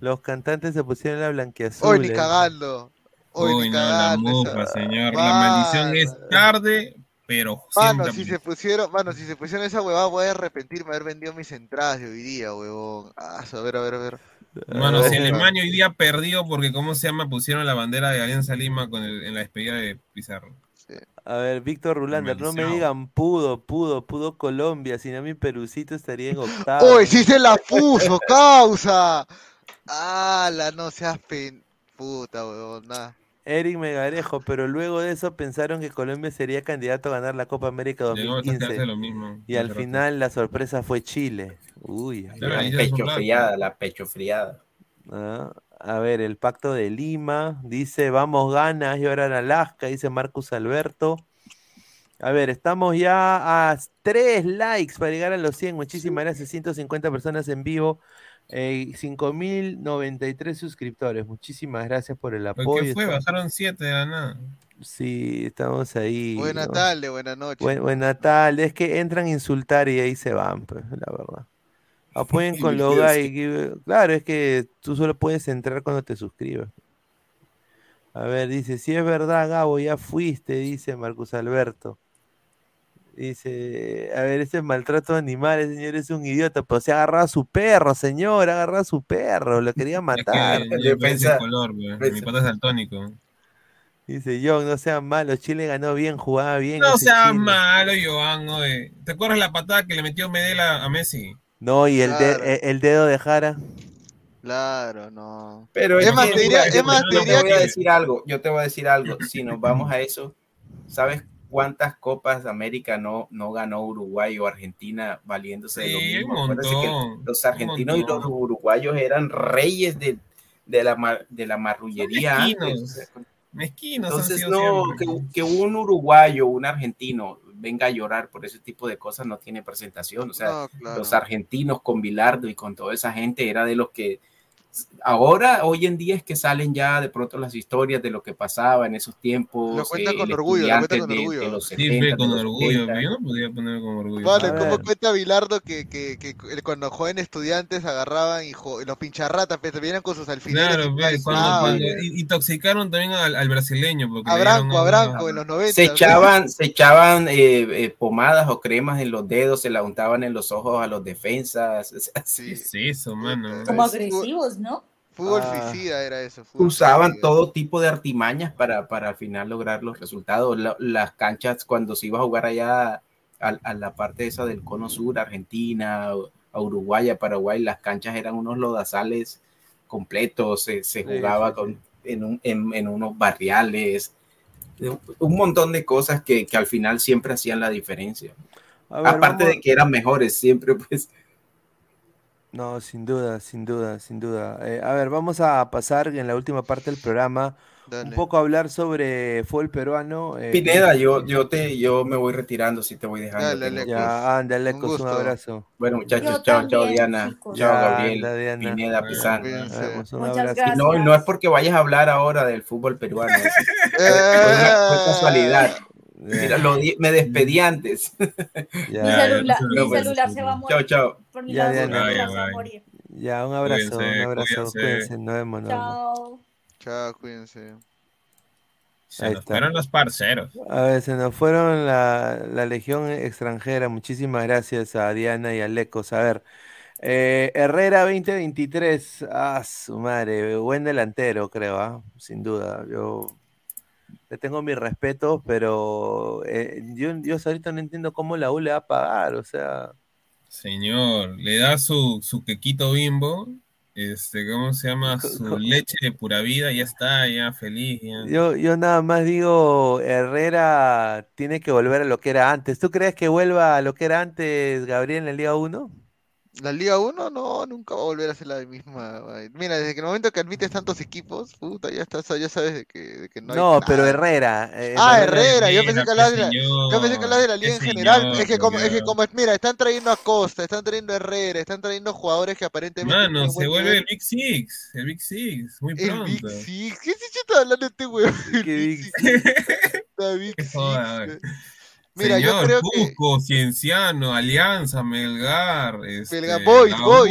los 0.00 0.20
cantantes 0.22 0.74
se 0.74 0.84
pusieron 0.84 1.20
la 1.20 1.30
blanqueazul? 1.30 1.80
Hoy 1.80 1.98
ni 2.00 2.10
cagando. 2.10 2.92
Hoy 3.32 3.56
Uy, 3.56 3.70
ni 3.70 3.70
no, 3.70 3.92
la 3.92 4.10
cagando. 4.10 4.30
mufa, 4.32 4.66
esa- 4.66 4.66
señor. 4.66 5.14
La 5.14 5.32
maldición 5.32 5.94
es 5.94 6.14
tarde, 6.28 6.94
pero 7.26 7.62
Mano, 7.74 8.08
si 8.10 8.24
se 8.24 8.40
pusieron, 8.40 8.90
mano, 8.90 9.12
si 9.12 9.24
se 9.24 9.36
pusieron 9.36 9.64
esa 9.66 9.80
huevada, 9.82 10.06
voy 10.06 10.26
a 10.26 10.32
arrepentirme 10.32 10.90
de 10.90 10.96
haber 10.96 11.04
vendido 11.14 11.32
mis 11.34 11.52
entradas 11.52 12.00
de 12.00 12.06
hoy 12.08 12.22
día, 12.22 12.54
huevón. 12.54 13.12
Ah, 13.16 13.44
a 13.50 13.60
ver, 13.60 13.76
a 13.76 13.80
ver, 13.80 13.94
a 13.94 13.98
ver. 13.98 14.18
Mano, 14.66 15.02
si. 15.02 15.16
Alemania 15.16 15.62
hoy 15.62 15.70
día 15.70 15.90
perdió 15.90 16.46
porque, 16.46 16.72
¿cómo 16.72 16.94
se 16.94 17.06
llama? 17.08 17.28
Pusieron 17.28 17.64
la 17.66 17.74
bandera 17.74 18.10
de 18.10 18.20
Alianza 18.22 18.56
Lima 18.56 18.90
con 18.90 19.04
el- 19.04 19.24
en 19.24 19.34
la 19.34 19.40
despedida 19.40 19.74
de 19.74 19.96
Pizarro. 20.12 20.54
A 21.24 21.36
ver, 21.36 21.60
Víctor 21.60 21.98
Rulander, 21.98 22.40
no 22.40 22.54
me 22.54 22.64
digan 22.64 23.08
pudo, 23.08 23.60
pudo, 23.60 24.06
pudo 24.06 24.38
Colombia, 24.38 24.98
si 24.98 25.10
no 25.10 25.20
mi 25.20 25.34
Perucito 25.34 25.94
estaría 25.94 26.30
en 26.30 26.38
octavo. 26.38 26.86
¡Hoy 26.86 27.06
sí 27.06 27.22
se 27.24 27.38
la 27.38 27.56
puso, 27.56 28.18
causa! 28.26 29.26
¡Hala, 29.86 30.70
no 30.70 30.90
seas 30.90 31.18
pen... 31.18 31.62
Puta, 31.96 32.46
huevón, 32.46 32.86
nada. 32.86 33.14
Eric 33.48 33.78
Megarejo, 33.78 34.44
pero 34.44 34.68
luego 34.68 35.00
de 35.00 35.12
eso 35.12 35.36
pensaron 35.36 35.80
que 35.80 35.90
Colombia 35.90 36.30
sería 36.30 36.62
candidato 36.62 37.08
a 37.08 37.12
ganar 37.12 37.34
la 37.34 37.46
Copa 37.46 37.68
América 37.68 38.04
Llegó 38.12 38.36
a 38.36 38.42
quedarse 38.42 38.82
2015. 38.82 38.86
lo 38.86 38.96
mismo. 38.96 39.42
Y 39.46 39.56
al 39.56 39.68
rato. 39.68 39.80
final 39.80 40.18
la 40.18 40.30
sorpresa 40.30 40.82
fue 40.82 41.02
Chile. 41.02 41.58
Uy, 41.80 42.28
Claro, 42.38 42.62
La 42.62 42.76
pecho 42.76 43.06
friada, 43.06 43.56
la 43.56 43.76
pecho 43.78 44.06
friada. 44.06 44.64
Ah, 45.10 45.52
a 45.80 45.98
ver, 46.00 46.20
el 46.20 46.36
pacto 46.36 46.72
de 46.74 46.90
Lima, 46.90 47.60
dice, 47.64 48.10
vamos 48.10 48.52
ganas, 48.52 48.98
lloran 48.98 49.32
Alaska, 49.32 49.86
dice 49.86 50.10
Marcus 50.10 50.52
Alberto. 50.52 51.16
A 52.20 52.32
ver, 52.32 52.50
estamos 52.50 52.96
ya 52.96 53.70
a 53.70 53.78
tres 54.02 54.44
likes 54.44 54.94
para 54.98 55.12
llegar 55.12 55.32
a 55.32 55.36
los 55.38 55.56
100. 55.56 55.76
Muchísimas 55.76 56.24
gracias, 56.24 56.48
150 56.48 57.10
personas 57.12 57.48
en 57.48 57.62
vivo, 57.62 58.00
eh, 58.48 58.92
5.093 58.96 60.54
suscriptores. 60.58 61.26
Muchísimas 61.26 61.84
gracias 61.86 62.16
por 62.18 62.34
el 62.34 62.42
¿Por 62.42 62.60
apoyo. 62.62 62.82
qué 62.82 62.94
fue? 62.94 63.06
Bajaron 63.06 63.50
siete 63.50 63.84
de 63.84 63.92
la 63.92 64.06
nada. 64.06 64.40
Sí, 64.80 65.46
estamos 65.46 65.96
ahí. 65.96 66.36
Buena 66.36 66.66
¿no? 66.66 66.72
tarde, 66.72 67.08
buena 67.08 67.34
noche. 67.36 67.64
Buen, 67.64 67.82
buena 67.82 68.14
tarde. 68.14 68.64
Es 68.64 68.72
que 68.72 69.00
entran 69.00 69.26
a 69.26 69.30
insultar 69.30 69.88
y 69.88 69.98
ahí 70.00 70.14
se 70.14 70.32
van, 70.32 70.66
pues, 70.66 70.84
la 70.90 71.12
verdad. 71.16 71.46
Apoyen 72.14 72.56
con 72.60 72.76
guys. 72.76 73.30
que- 73.32 73.74
Claro, 73.84 74.12
es 74.12 74.22
que 74.22 74.68
tú 74.80 74.94
solo 74.96 75.18
puedes 75.18 75.46
entrar 75.48 75.82
cuando 75.82 76.02
te 76.02 76.16
suscribes. 76.16 76.68
A 78.14 78.22
ver, 78.22 78.48
dice, 78.48 78.78
si 78.78 78.94
es 78.94 79.04
verdad, 79.04 79.48
Gabo, 79.48 79.78
ya 79.78 79.96
fuiste, 79.96 80.54
dice 80.54 80.96
Marcus 80.96 81.34
Alberto. 81.34 81.98
Dice, 83.18 84.12
a 84.14 84.22
ver, 84.22 84.40
ese 84.40 84.62
maltrato 84.62 85.12
de 85.14 85.18
animales, 85.18 85.74
señor, 85.74 85.96
es 85.96 86.08
un 86.10 86.24
idiota, 86.24 86.62
pero 86.62 86.80
se 86.80 86.92
ha 86.92 86.98
agarrado 86.98 87.24
a 87.24 87.28
su 87.28 87.44
perro, 87.46 87.92
señor, 87.96 88.48
ha 88.48 88.52
agarrado 88.52 88.82
a 88.82 88.84
su 88.84 89.02
perro, 89.02 89.60
lo 89.60 89.72
quería 89.74 89.96
Es 89.98 90.02
matar. 90.04 90.62
que 90.62 90.68
yo 90.84 90.94
de 90.96 91.36
color, 91.38 91.74
güey. 91.74 92.12
Mi 92.12 92.22
pata 92.22 92.38
es 92.38 92.44
daltónico. 92.44 93.12
Dice, 94.06 94.40
John, 94.42 94.66
no 94.68 94.78
sean 94.78 95.04
malos, 95.04 95.40
Chile 95.40 95.66
ganó 95.66 95.94
bien, 95.94 96.16
jugaba 96.16 96.58
bien. 96.58 96.78
No 96.78 96.96
seas 96.96 97.32
Chile". 97.32 97.40
malo, 97.40 97.92
Joan, 98.06 98.48
oye. 98.50 98.92
¿Te 99.04 99.12
acuerdas 99.12 99.38
la 99.38 99.50
patada 99.50 99.84
que 99.84 99.96
le 99.96 100.02
metió 100.04 100.28
Medela 100.30 100.84
a 100.84 100.88
Messi? 100.88 101.32
No, 101.58 101.88
y 101.88 102.00
el, 102.00 102.10
Claro. 102.16 102.44
el- 102.44 102.60
el 102.62 102.80
dedo 102.80 103.04
de 103.06 103.18
Jara. 103.18 103.56
Claro, 104.42 105.10
no. 105.10 105.68
Pero 105.72 105.98
Es 105.98 106.14
más, 106.14 106.28
que- 106.28 106.34
te 106.34 106.40
diría- 106.42 106.68
yo 106.70 106.78
es 106.78 106.84
más, 106.84 107.02
yo 107.12 107.24
te 107.24 107.32
voy 107.42 107.50
a 107.52 107.56
que- 107.56 107.62
decir 107.64 107.88
algo, 107.90 108.22
yo 108.26 108.40
te 108.40 108.48
voy 108.48 108.60
a 108.60 108.62
decir 108.62 108.86
algo. 108.88 109.18
Si 109.28 109.42
nos 109.42 109.60
vamos 109.60 109.90
a 109.90 109.98
eso, 110.00 110.36
¿sabes 110.86 111.24
cuántas 111.48 111.96
copas 111.96 112.44
de 112.44 112.50
América 112.50 112.98
no, 112.98 113.28
no 113.30 113.52
ganó 113.52 113.84
Uruguay 113.84 114.38
o 114.38 114.46
Argentina 114.46 115.20
valiéndose 115.24 115.82
de 115.82 115.92
lo 115.92 115.98
mismo? 115.98 116.48
Que 116.56 117.24
los 117.24 117.44
argentinos 117.44 117.98
y 117.98 118.02
los 118.02 118.24
uruguayos 118.24 118.96
eran 118.96 119.30
reyes 119.30 119.98
de, 119.98 120.18
de, 120.66 120.84
la, 120.84 121.26
de 121.28 121.46
la 121.46 121.56
marrullería 121.58 122.38
Mezquinos. 122.38 122.70
antes. 122.70 123.12
Mezquinos 123.52 124.10
han 124.12 124.20
Entonces, 124.20 124.48
no, 124.48 124.84
que, 124.98 125.06
que 125.32 125.42
un 125.42 125.74
uruguayo, 125.76 126.46
un 126.46 126.66
argentino 126.66 127.40
venga 127.54 127.86
a 127.86 127.90
llorar 127.90 128.30
por 128.30 128.44
ese 128.46 128.60
tipo 128.60 128.86
de 128.86 128.98
cosas 128.98 129.26
no 129.26 129.38
tiene 129.38 129.62
presentación. 129.62 130.30
O 130.30 130.34
sea, 130.34 130.48
No, 130.50 130.68
claro. 130.68 130.98
los 130.98 131.12
argentinos 131.12 131.82
con 131.82 132.00
Bilardo 132.00 132.48
y 132.48 132.54
con 132.54 132.76
toda 132.76 132.94
esa 132.94 133.12
gente 133.12 133.48
era 133.50 133.64
de 133.64 133.74
los 133.74 133.90
que 133.90 134.20
ahora, 135.02 135.64
hoy 135.64 135.86
en 135.86 135.96
día 135.96 136.14
es 136.14 136.22
que 136.22 136.36
salen 136.36 136.74
ya 136.74 137.00
de 137.00 137.08
pronto 137.08 137.38
las 137.38 137.54
historias 137.54 138.02
de 138.02 138.10
lo 138.10 138.22
que 138.22 138.34
pasaba 138.34 138.86
en 138.86 138.94
esos 138.94 139.14
tiempos. 139.16 139.76
Lo 139.76 139.84
cuentan 139.84 140.14
eh, 140.14 140.18
con 140.18 140.32
orgullo, 140.32 140.62
lo 140.66 140.68
cuentan 140.78 140.82
estudiante 140.82 140.98
con 140.98 141.08
de- 141.08 141.18
orgullo. 141.18 141.40
de 141.40 141.48
los 141.50 141.64
Sí, 141.68 141.76
70, 141.76 142.04
ve, 142.04 142.10
de 142.10 142.16
con 142.16 142.30
los 142.30 142.40
orgullo. 142.40 142.66
80. 142.82 142.86
pero 142.92 143.00
Yo 143.02 143.10
no 143.10 143.26
podía 143.26 143.50
poner 143.50 143.80
con 143.80 143.96
orgullo. 143.96 144.26
Vale, 144.26 144.46
A 144.48 144.54
¿cómo 144.58 144.70
ver. 144.76 144.84
cuenta 144.84 145.12
Bilardo 145.12 145.60
que, 145.60 145.88
que, 145.88 146.18
que 146.18 146.36
cu- 146.36 146.46
cuando 146.62 146.90
joven 146.90 147.18
estudiantes 147.18 147.84
agarraban 147.84 148.44
y 148.44 148.52
jo- 148.52 148.84
los 148.84 148.98
pincharratas, 148.98 149.58
pues, 149.58 149.80
vienen 149.80 150.02
con 150.02 150.14
sus 150.14 150.28
alfileres 150.28 150.76
Claro, 150.76 150.94
cuando, 151.24 151.60
cuando 151.60 151.84
y- 152.02 152.20
intoxicaron 152.20 152.90
también 152.90 153.12
al, 153.12 153.34
al 153.36 153.48
brasileño. 153.48 154.08
Porque 154.08 154.30
A 154.30 154.36
Branco, 154.36 154.78
a 154.78 154.82
una- 154.82 154.90
Branco 154.90 155.28
en 155.28 155.36
los 155.36 155.46
90. 155.46 155.72
Se 155.72 155.84
echaban, 155.84 156.48
se 156.48 156.64
echaban 156.66 157.28
eh, 157.28 157.84
eh, 157.84 157.94
pomadas 157.98 158.48
o 158.48 158.60
cremas 158.60 159.00
en 159.00 159.10
los 159.10 159.26
dedos, 159.26 159.62
se 159.62 159.70
la 159.70 159.82
untaban 159.82 160.22
en 160.24 160.32
los 160.34 160.52
ojos 160.52 160.82
a 160.82 160.86
los 160.86 161.02
defensas. 161.04 161.92
o 161.92 162.00
sea, 162.00 162.12
¿Qué 162.14 162.22
Sí. 162.24 162.52
es 162.52 162.70
eso, 162.74 163.16
mano? 163.16 163.64
Como 163.66 163.84
Es- 163.84 163.94
agresivos, 163.94 164.58
¿no? 164.58 164.67
Fútbol 165.12 165.40
Ah. 165.44 165.70
suicida 165.70 166.04
era 166.04 166.22
eso. 166.22 166.44
fútbol 166.44 166.68
usaban 166.68 167.08
suicida. 167.12 167.22
todo 167.28 167.50
tipo 167.50 167.80
de 167.80 167.88
artimañas 167.88 168.52
para, 168.52 168.86
para 168.88 169.08
al 169.08 169.16
final 169.16 169.48
lograr 169.48 169.82
los 169.82 169.98
resultados. 169.98 170.56
La- 170.58 170.76
las 170.78 171.12
canchas, 171.12 171.64
cuando 171.64 171.96
se 171.96 172.06
iba 172.06 172.18
a 172.20 172.22
jugar 172.22 172.46
allá 172.46 173.02
a, 173.40 173.48
a 173.62 173.74
la 173.74 173.94
parte 173.94 174.26
esa 174.28 174.44
del 174.44 174.62
cono 174.62 174.88
sur, 174.88 175.18
Argentina, 175.18 176.10
a 176.52 176.60
Uruguay, 176.60 177.10
a 177.10 177.18
Paraguay, 177.18 177.60
las 177.60 177.78
canchas 177.80 178.14
eran 178.16 178.34
unos 178.34 178.58
lodazales 178.58 179.40
completos, 179.88 180.62
se, 180.64 180.84
se 180.84 181.02
jugaba 181.04 181.48
sí, 181.48 181.52
sí. 181.54 181.60
con, 181.60 181.78
en, 182.04 182.24
un- 182.24 182.40
en- 182.44 182.74
en 182.74 182.88
unos 182.88 183.16
barriales, 183.18 184.14
un 185.18 185.36
montón 185.36 185.72
de 185.72 185.84
cosas 185.84 186.22
que, 186.22 186.46
que 186.46 186.56
al 186.56 186.66
final 186.66 187.00
siempre 187.00 187.34
hacían 187.34 187.58
la 187.60 187.70
diferencia. 187.70 188.32
Ver, 188.88 189.06
Aparte 189.06 189.44
vamos- 189.44 189.56
de 189.56 189.60
que 189.60 189.72
eran 189.72 189.90
mejores, 189.90 190.36
siempre 190.36 190.74
pues 190.76 191.10
No, 192.52 192.80
sin 192.80 193.04
duda, 193.04 193.40
sin 193.40 193.64
duda, 193.64 193.98
sin 193.98 194.20
duda. 194.20 194.58
Eh, 194.62 194.80
a 194.82 194.92
ver, 194.94 195.10
vamos 195.10 195.40
a 195.40 195.70
pasar 195.70 196.08
en 196.08 196.26
la 196.26 196.34
última 196.34 196.62
parte 196.62 196.90
del 196.90 196.98
programa 196.98 197.56
Dale. 197.86 198.08
un 198.08 198.14
poco 198.14 198.38
a 198.38 198.40
hablar 198.40 198.70
sobre 198.70 199.44
fútbol 199.44 199.68
peruano. 199.68 200.38
eh, 200.38 200.50
Pineda, 200.50 200.94
yo, 200.94 201.24
yo 201.26 201.48
te, 201.48 201.76
yo 201.78 202.06
me 202.06 202.16
voy 202.16 202.32
retirando, 202.32 202.82
si 202.82 202.96
te 202.96 203.06
voy 203.06 203.20
dejando. 203.20 203.46
Dale, 203.48 203.84
que- 203.84 203.90
Ya, 203.90 204.38
ándale, 204.38 204.72
Un 204.72 204.80
Cos, 204.80 204.90
un 204.92 204.96
gusto. 204.96 205.08
abrazo. 205.12 205.66
Bueno, 205.78 205.98
muchachos, 205.98 206.26
Yo 206.38 206.42
chao, 206.42 206.66
chao, 206.68 206.80
también, 206.80 206.94
Diana. 206.94 207.28
chicos. 207.28 207.58
Chao, 207.58 207.68
Ya, 207.74 207.80
Gabriel. 207.90 208.24
anda, 208.24 208.34
Diana. 208.34 208.74
Pineda, 208.74 209.02
Pizarro. 209.02 209.44
Muchas 209.44 209.72
abrazo. 209.78 210.18
Y 210.18 210.36
gracias. 210.38 210.76
no, 210.78 210.92
no 210.94 211.14
es 211.14 211.22
porque 211.24 211.48
vayas 211.48 211.74
a 211.74 211.78
hablar 211.78 212.08
ahora 212.08 212.44
del 212.46 212.62
fútbol 212.62 212.96
peruano. 212.98 213.34
es- 213.36 213.42
fue, 213.96 214.06
Eh, 214.06 214.72
fue 214.88 214.96
casualidad. 215.06 215.76
Mira, 216.20 216.58
lo 216.58 216.76
di- 216.76 216.96
me 216.98 217.12
despedí 217.12 217.60
antes. 217.60 218.12
Mi 218.18 218.92
ya, 218.92 219.20
celular, 219.28 219.56
ya, 219.60 219.66
mi 219.68 219.76
no, 219.76 219.88
pues, 219.88 220.02
celular 220.02 220.30
se 220.30 220.42
va 220.42 220.52
a 220.52 220.56
morir. 220.56 220.76
Chao, 220.76 220.82
chao. 220.86 221.18
Por 221.32 221.42
mi 221.44 221.52
Ya, 221.52 221.64
lado, 221.70 221.74
ya, 221.74 221.86
no. 221.86 222.04
celular 222.04 222.06
Bye, 222.06 222.28
se 222.28 222.36
va 222.38 222.44
a 222.44 222.50
morir. 222.50 222.84
ya, 223.10 223.46
un 223.46 223.54
abrazo, 223.54 223.90
Cuídense, 223.96 224.18
un 224.20 224.26
abrazo, 224.26 224.54
cuídense. 224.72 224.78
cuídense, 224.80 225.18
nos 225.18 225.34
vemos, 225.34 225.62
nos 225.62 225.68
vemos. 225.70 225.98
Chao. 225.98 226.40
Chao, 226.80 227.14
cuídense. 227.18 227.74
Se 229.08 229.24
Ahí 229.24 229.32
nos 229.32 229.40
está. 229.42 229.54
fueron 229.54 229.72
los 229.72 229.88
parceros. 229.88 230.50
A 230.68 230.82
ver, 230.82 231.02
se 231.02 231.14
nos 231.14 231.34
fueron 231.34 231.86
la, 231.86 232.44
la 232.52 232.66
legión 232.66 233.10
extranjera. 233.10 233.88
Muchísimas 233.88 234.44
gracias 234.44 234.94
a 234.96 235.12
Diana 235.14 235.54
y 235.54 235.60
a 235.60 235.68
Lecos. 235.68 236.12
A 236.12 236.22
ver, 236.22 236.42
eh, 237.00 237.50
Herrera 237.54 238.02
2023. 238.02 239.24
Ah, 239.30 239.62
su 239.64 239.98
madre, 239.98 240.56
buen 240.56 240.84
delantero, 240.84 241.48
creo, 241.50 241.78
¿ah? 241.80 242.02
sin 242.18 242.42
duda. 242.42 242.84
Yo 242.90 243.38
le 244.30 244.38
tengo 244.38 244.62
mis 244.62 244.76
respetos, 244.76 245.40
pero 245.46 246.44
eh, 246.44 246.82
yo, 246.94 247.12
yo 247.22 247.36
ahorita 247.42 247.72
no 247.72 247.80
entiendo 247.80 248.12
cómo 248.12 248.36
la 248.36 248.52
U 248.52 248.60
le 248.60 248.70
va 248.70 248.78
a 248.78 248.86
pagar. 248.86 249.34
O 249.34 249.44
sea, 249.44 249.92
Señor, 250.48 251.36
le 251.38 251.58
da 251.58 251.78
su, 251.78 252.20
su 252.22 252.44
quequito 252.44 252.92
bimbo, 252.92 253.48
este, 253.94 254.50
¿cómo 254.50 254.72
se 254.74 254.88
llama? 254.88 255.20
Su 255.20 255.58
leche 255.58 255.96
de 256.00 256.12
pura 256.12 256.40
vida, 256.40 256.70
ya 256.72 256.84
está, 256.84 257.26
ya 257.28 257.52
feliz. 257.52 258.00
Ya. 258.02 258.24
yo, 258.26 258.54
yo 258.56 258.76
nada 258.76 259.02
más 259.02 259.24
digo, 259.24 260.00
Herrera 260.00 261.28
tiene 261.34 261.60
que 261.60 261.72
volver 261.72 262.02
a 262.02 262.04
lo 262.04 262.20
que 262.20 262.30
era 262.30 262.52
antes. 262.52 262.78
¿Tú 262.78 262.90
crees 262.90 263.14
que 263.14 263.28
vuelva 263.28 263.76
a 263.76 263.82
lo 263.82 263.94
que 263.94 264.04
era 264.04 264.20
antes, 264.20 264.86
Gabriel, 264.86 265.20
en 265.20 265.26
la 265.26 265.32
Liga 265.32 265.56
1? 265.56 265.90
La 266.62 266.72
Liga 266.72 266.98
1 266.98 267.30
no, 267.30 267.66
nunca 267.66 267.94
va 267.94 268.00
a 268.00 268.04
volver 268.04 268.28
a 268.30 268.34
ser 268.34 268.48
la 268.48 268.56
misma. 268.66 269.22
Mira, 269.54 269.78
desde 269.78 269.94
que 269.94 270.00
el 270.00 270.06
momento 270.06 270.32
que 270.32 270.40
admites 270.40 270.70
tantos 270.70 271.00
equipos, 271.00 271.54
puta, 271.54 271.88
ya 271.90 272.02
estás, 272.02 272.26
ya 272.38 272.48
sabes 272.48 272.74
de 272.74 272.84
que, 272.84 272.98
de 272.98 273.28
que 273.28 273.40
no 273.40 273.52
hay 273.52 273.58
No, 273.58 273.80
pero. 273.86 274.04
Herrera. 274.04 274.70
eh, 274.74 274.94
Ah, 274.98 275.20
Herrera- 275.22 275.70
yo 275.70 275.84
pensé 275.84 276.02
que 276.04 276.10
hablabas 276.10 276.32
de 276.32 276.38
la, 276.38 276.50
yo 276.52 277.00
pensé 277.00 277.18
que 277.18 277.24
hablabas 277.24 277.42
de 277.42 277.48
la 277.48 277.56
liga 277.56 277.74
en 277.76 277.80
general. 277.80 278.20
señor, 278.22 278.40
Es 278.40 278.46
que 278.48 278.58
como, 278.58 278.78
es 278.78 278.90
que 278.90 279.00
como, 279.02 279.24
mira, 279.34 279.54
están 279.54 279.76
trayendo 279.76 280.10
a 280.10 280.16
Costa, 280.16 280.64
están 280.64 280.82
trayendo 280.82 281.12
a 281.12 281.16
Herrera, 281.16 281.60
están 281.60 281.80
trayendo 281.80 282.12
jugadores 282.12 282.58
que 282.58 282.64
aparentemente 282.64 283.16
Mano, 283.16 283.48
se 283.50 283.66
vuelve 283.68 283.84
nivel. 283.90 283.98
el 283.98 284.04
Big 284.10 284.22
Six, 284.22 284.90
el 284.94 285.04
Big 285.04 285.20
Six, 285.22 285.80
muy 285.80 285.92
El 285.96 286.24
Big 286.24 286.40
pronto. 286.40 286.48
Six. 286.64 286.98
¿Qué 287.00 287.12
se 287.12 287.38
está 287.40 287.60
hablando 287.60 287.86
este 287.86 288.06
weón? 288.06 288.34
¿Qué 288.64 288.74
Big 288.76 289.04
Six. 289.04 289.12
La 290.16 290.32
Big 290.32 290.54
Six. 290.62 290.72
Mira, 292.18 292.38
yo 292.38 292.50
Señor, 292.50 292.66
creo 292.66 292.80
que 292.82 293.14
Cusco, 293.14 293.40
Cienciano, 293.40 294.34
Alianza, 294.34 295.02
Melgar, 295.02 296.00
este, 296.06 296.40
Melgar, 296.40 296.64
Boys, 296.64 296.94
no 296.96 297.24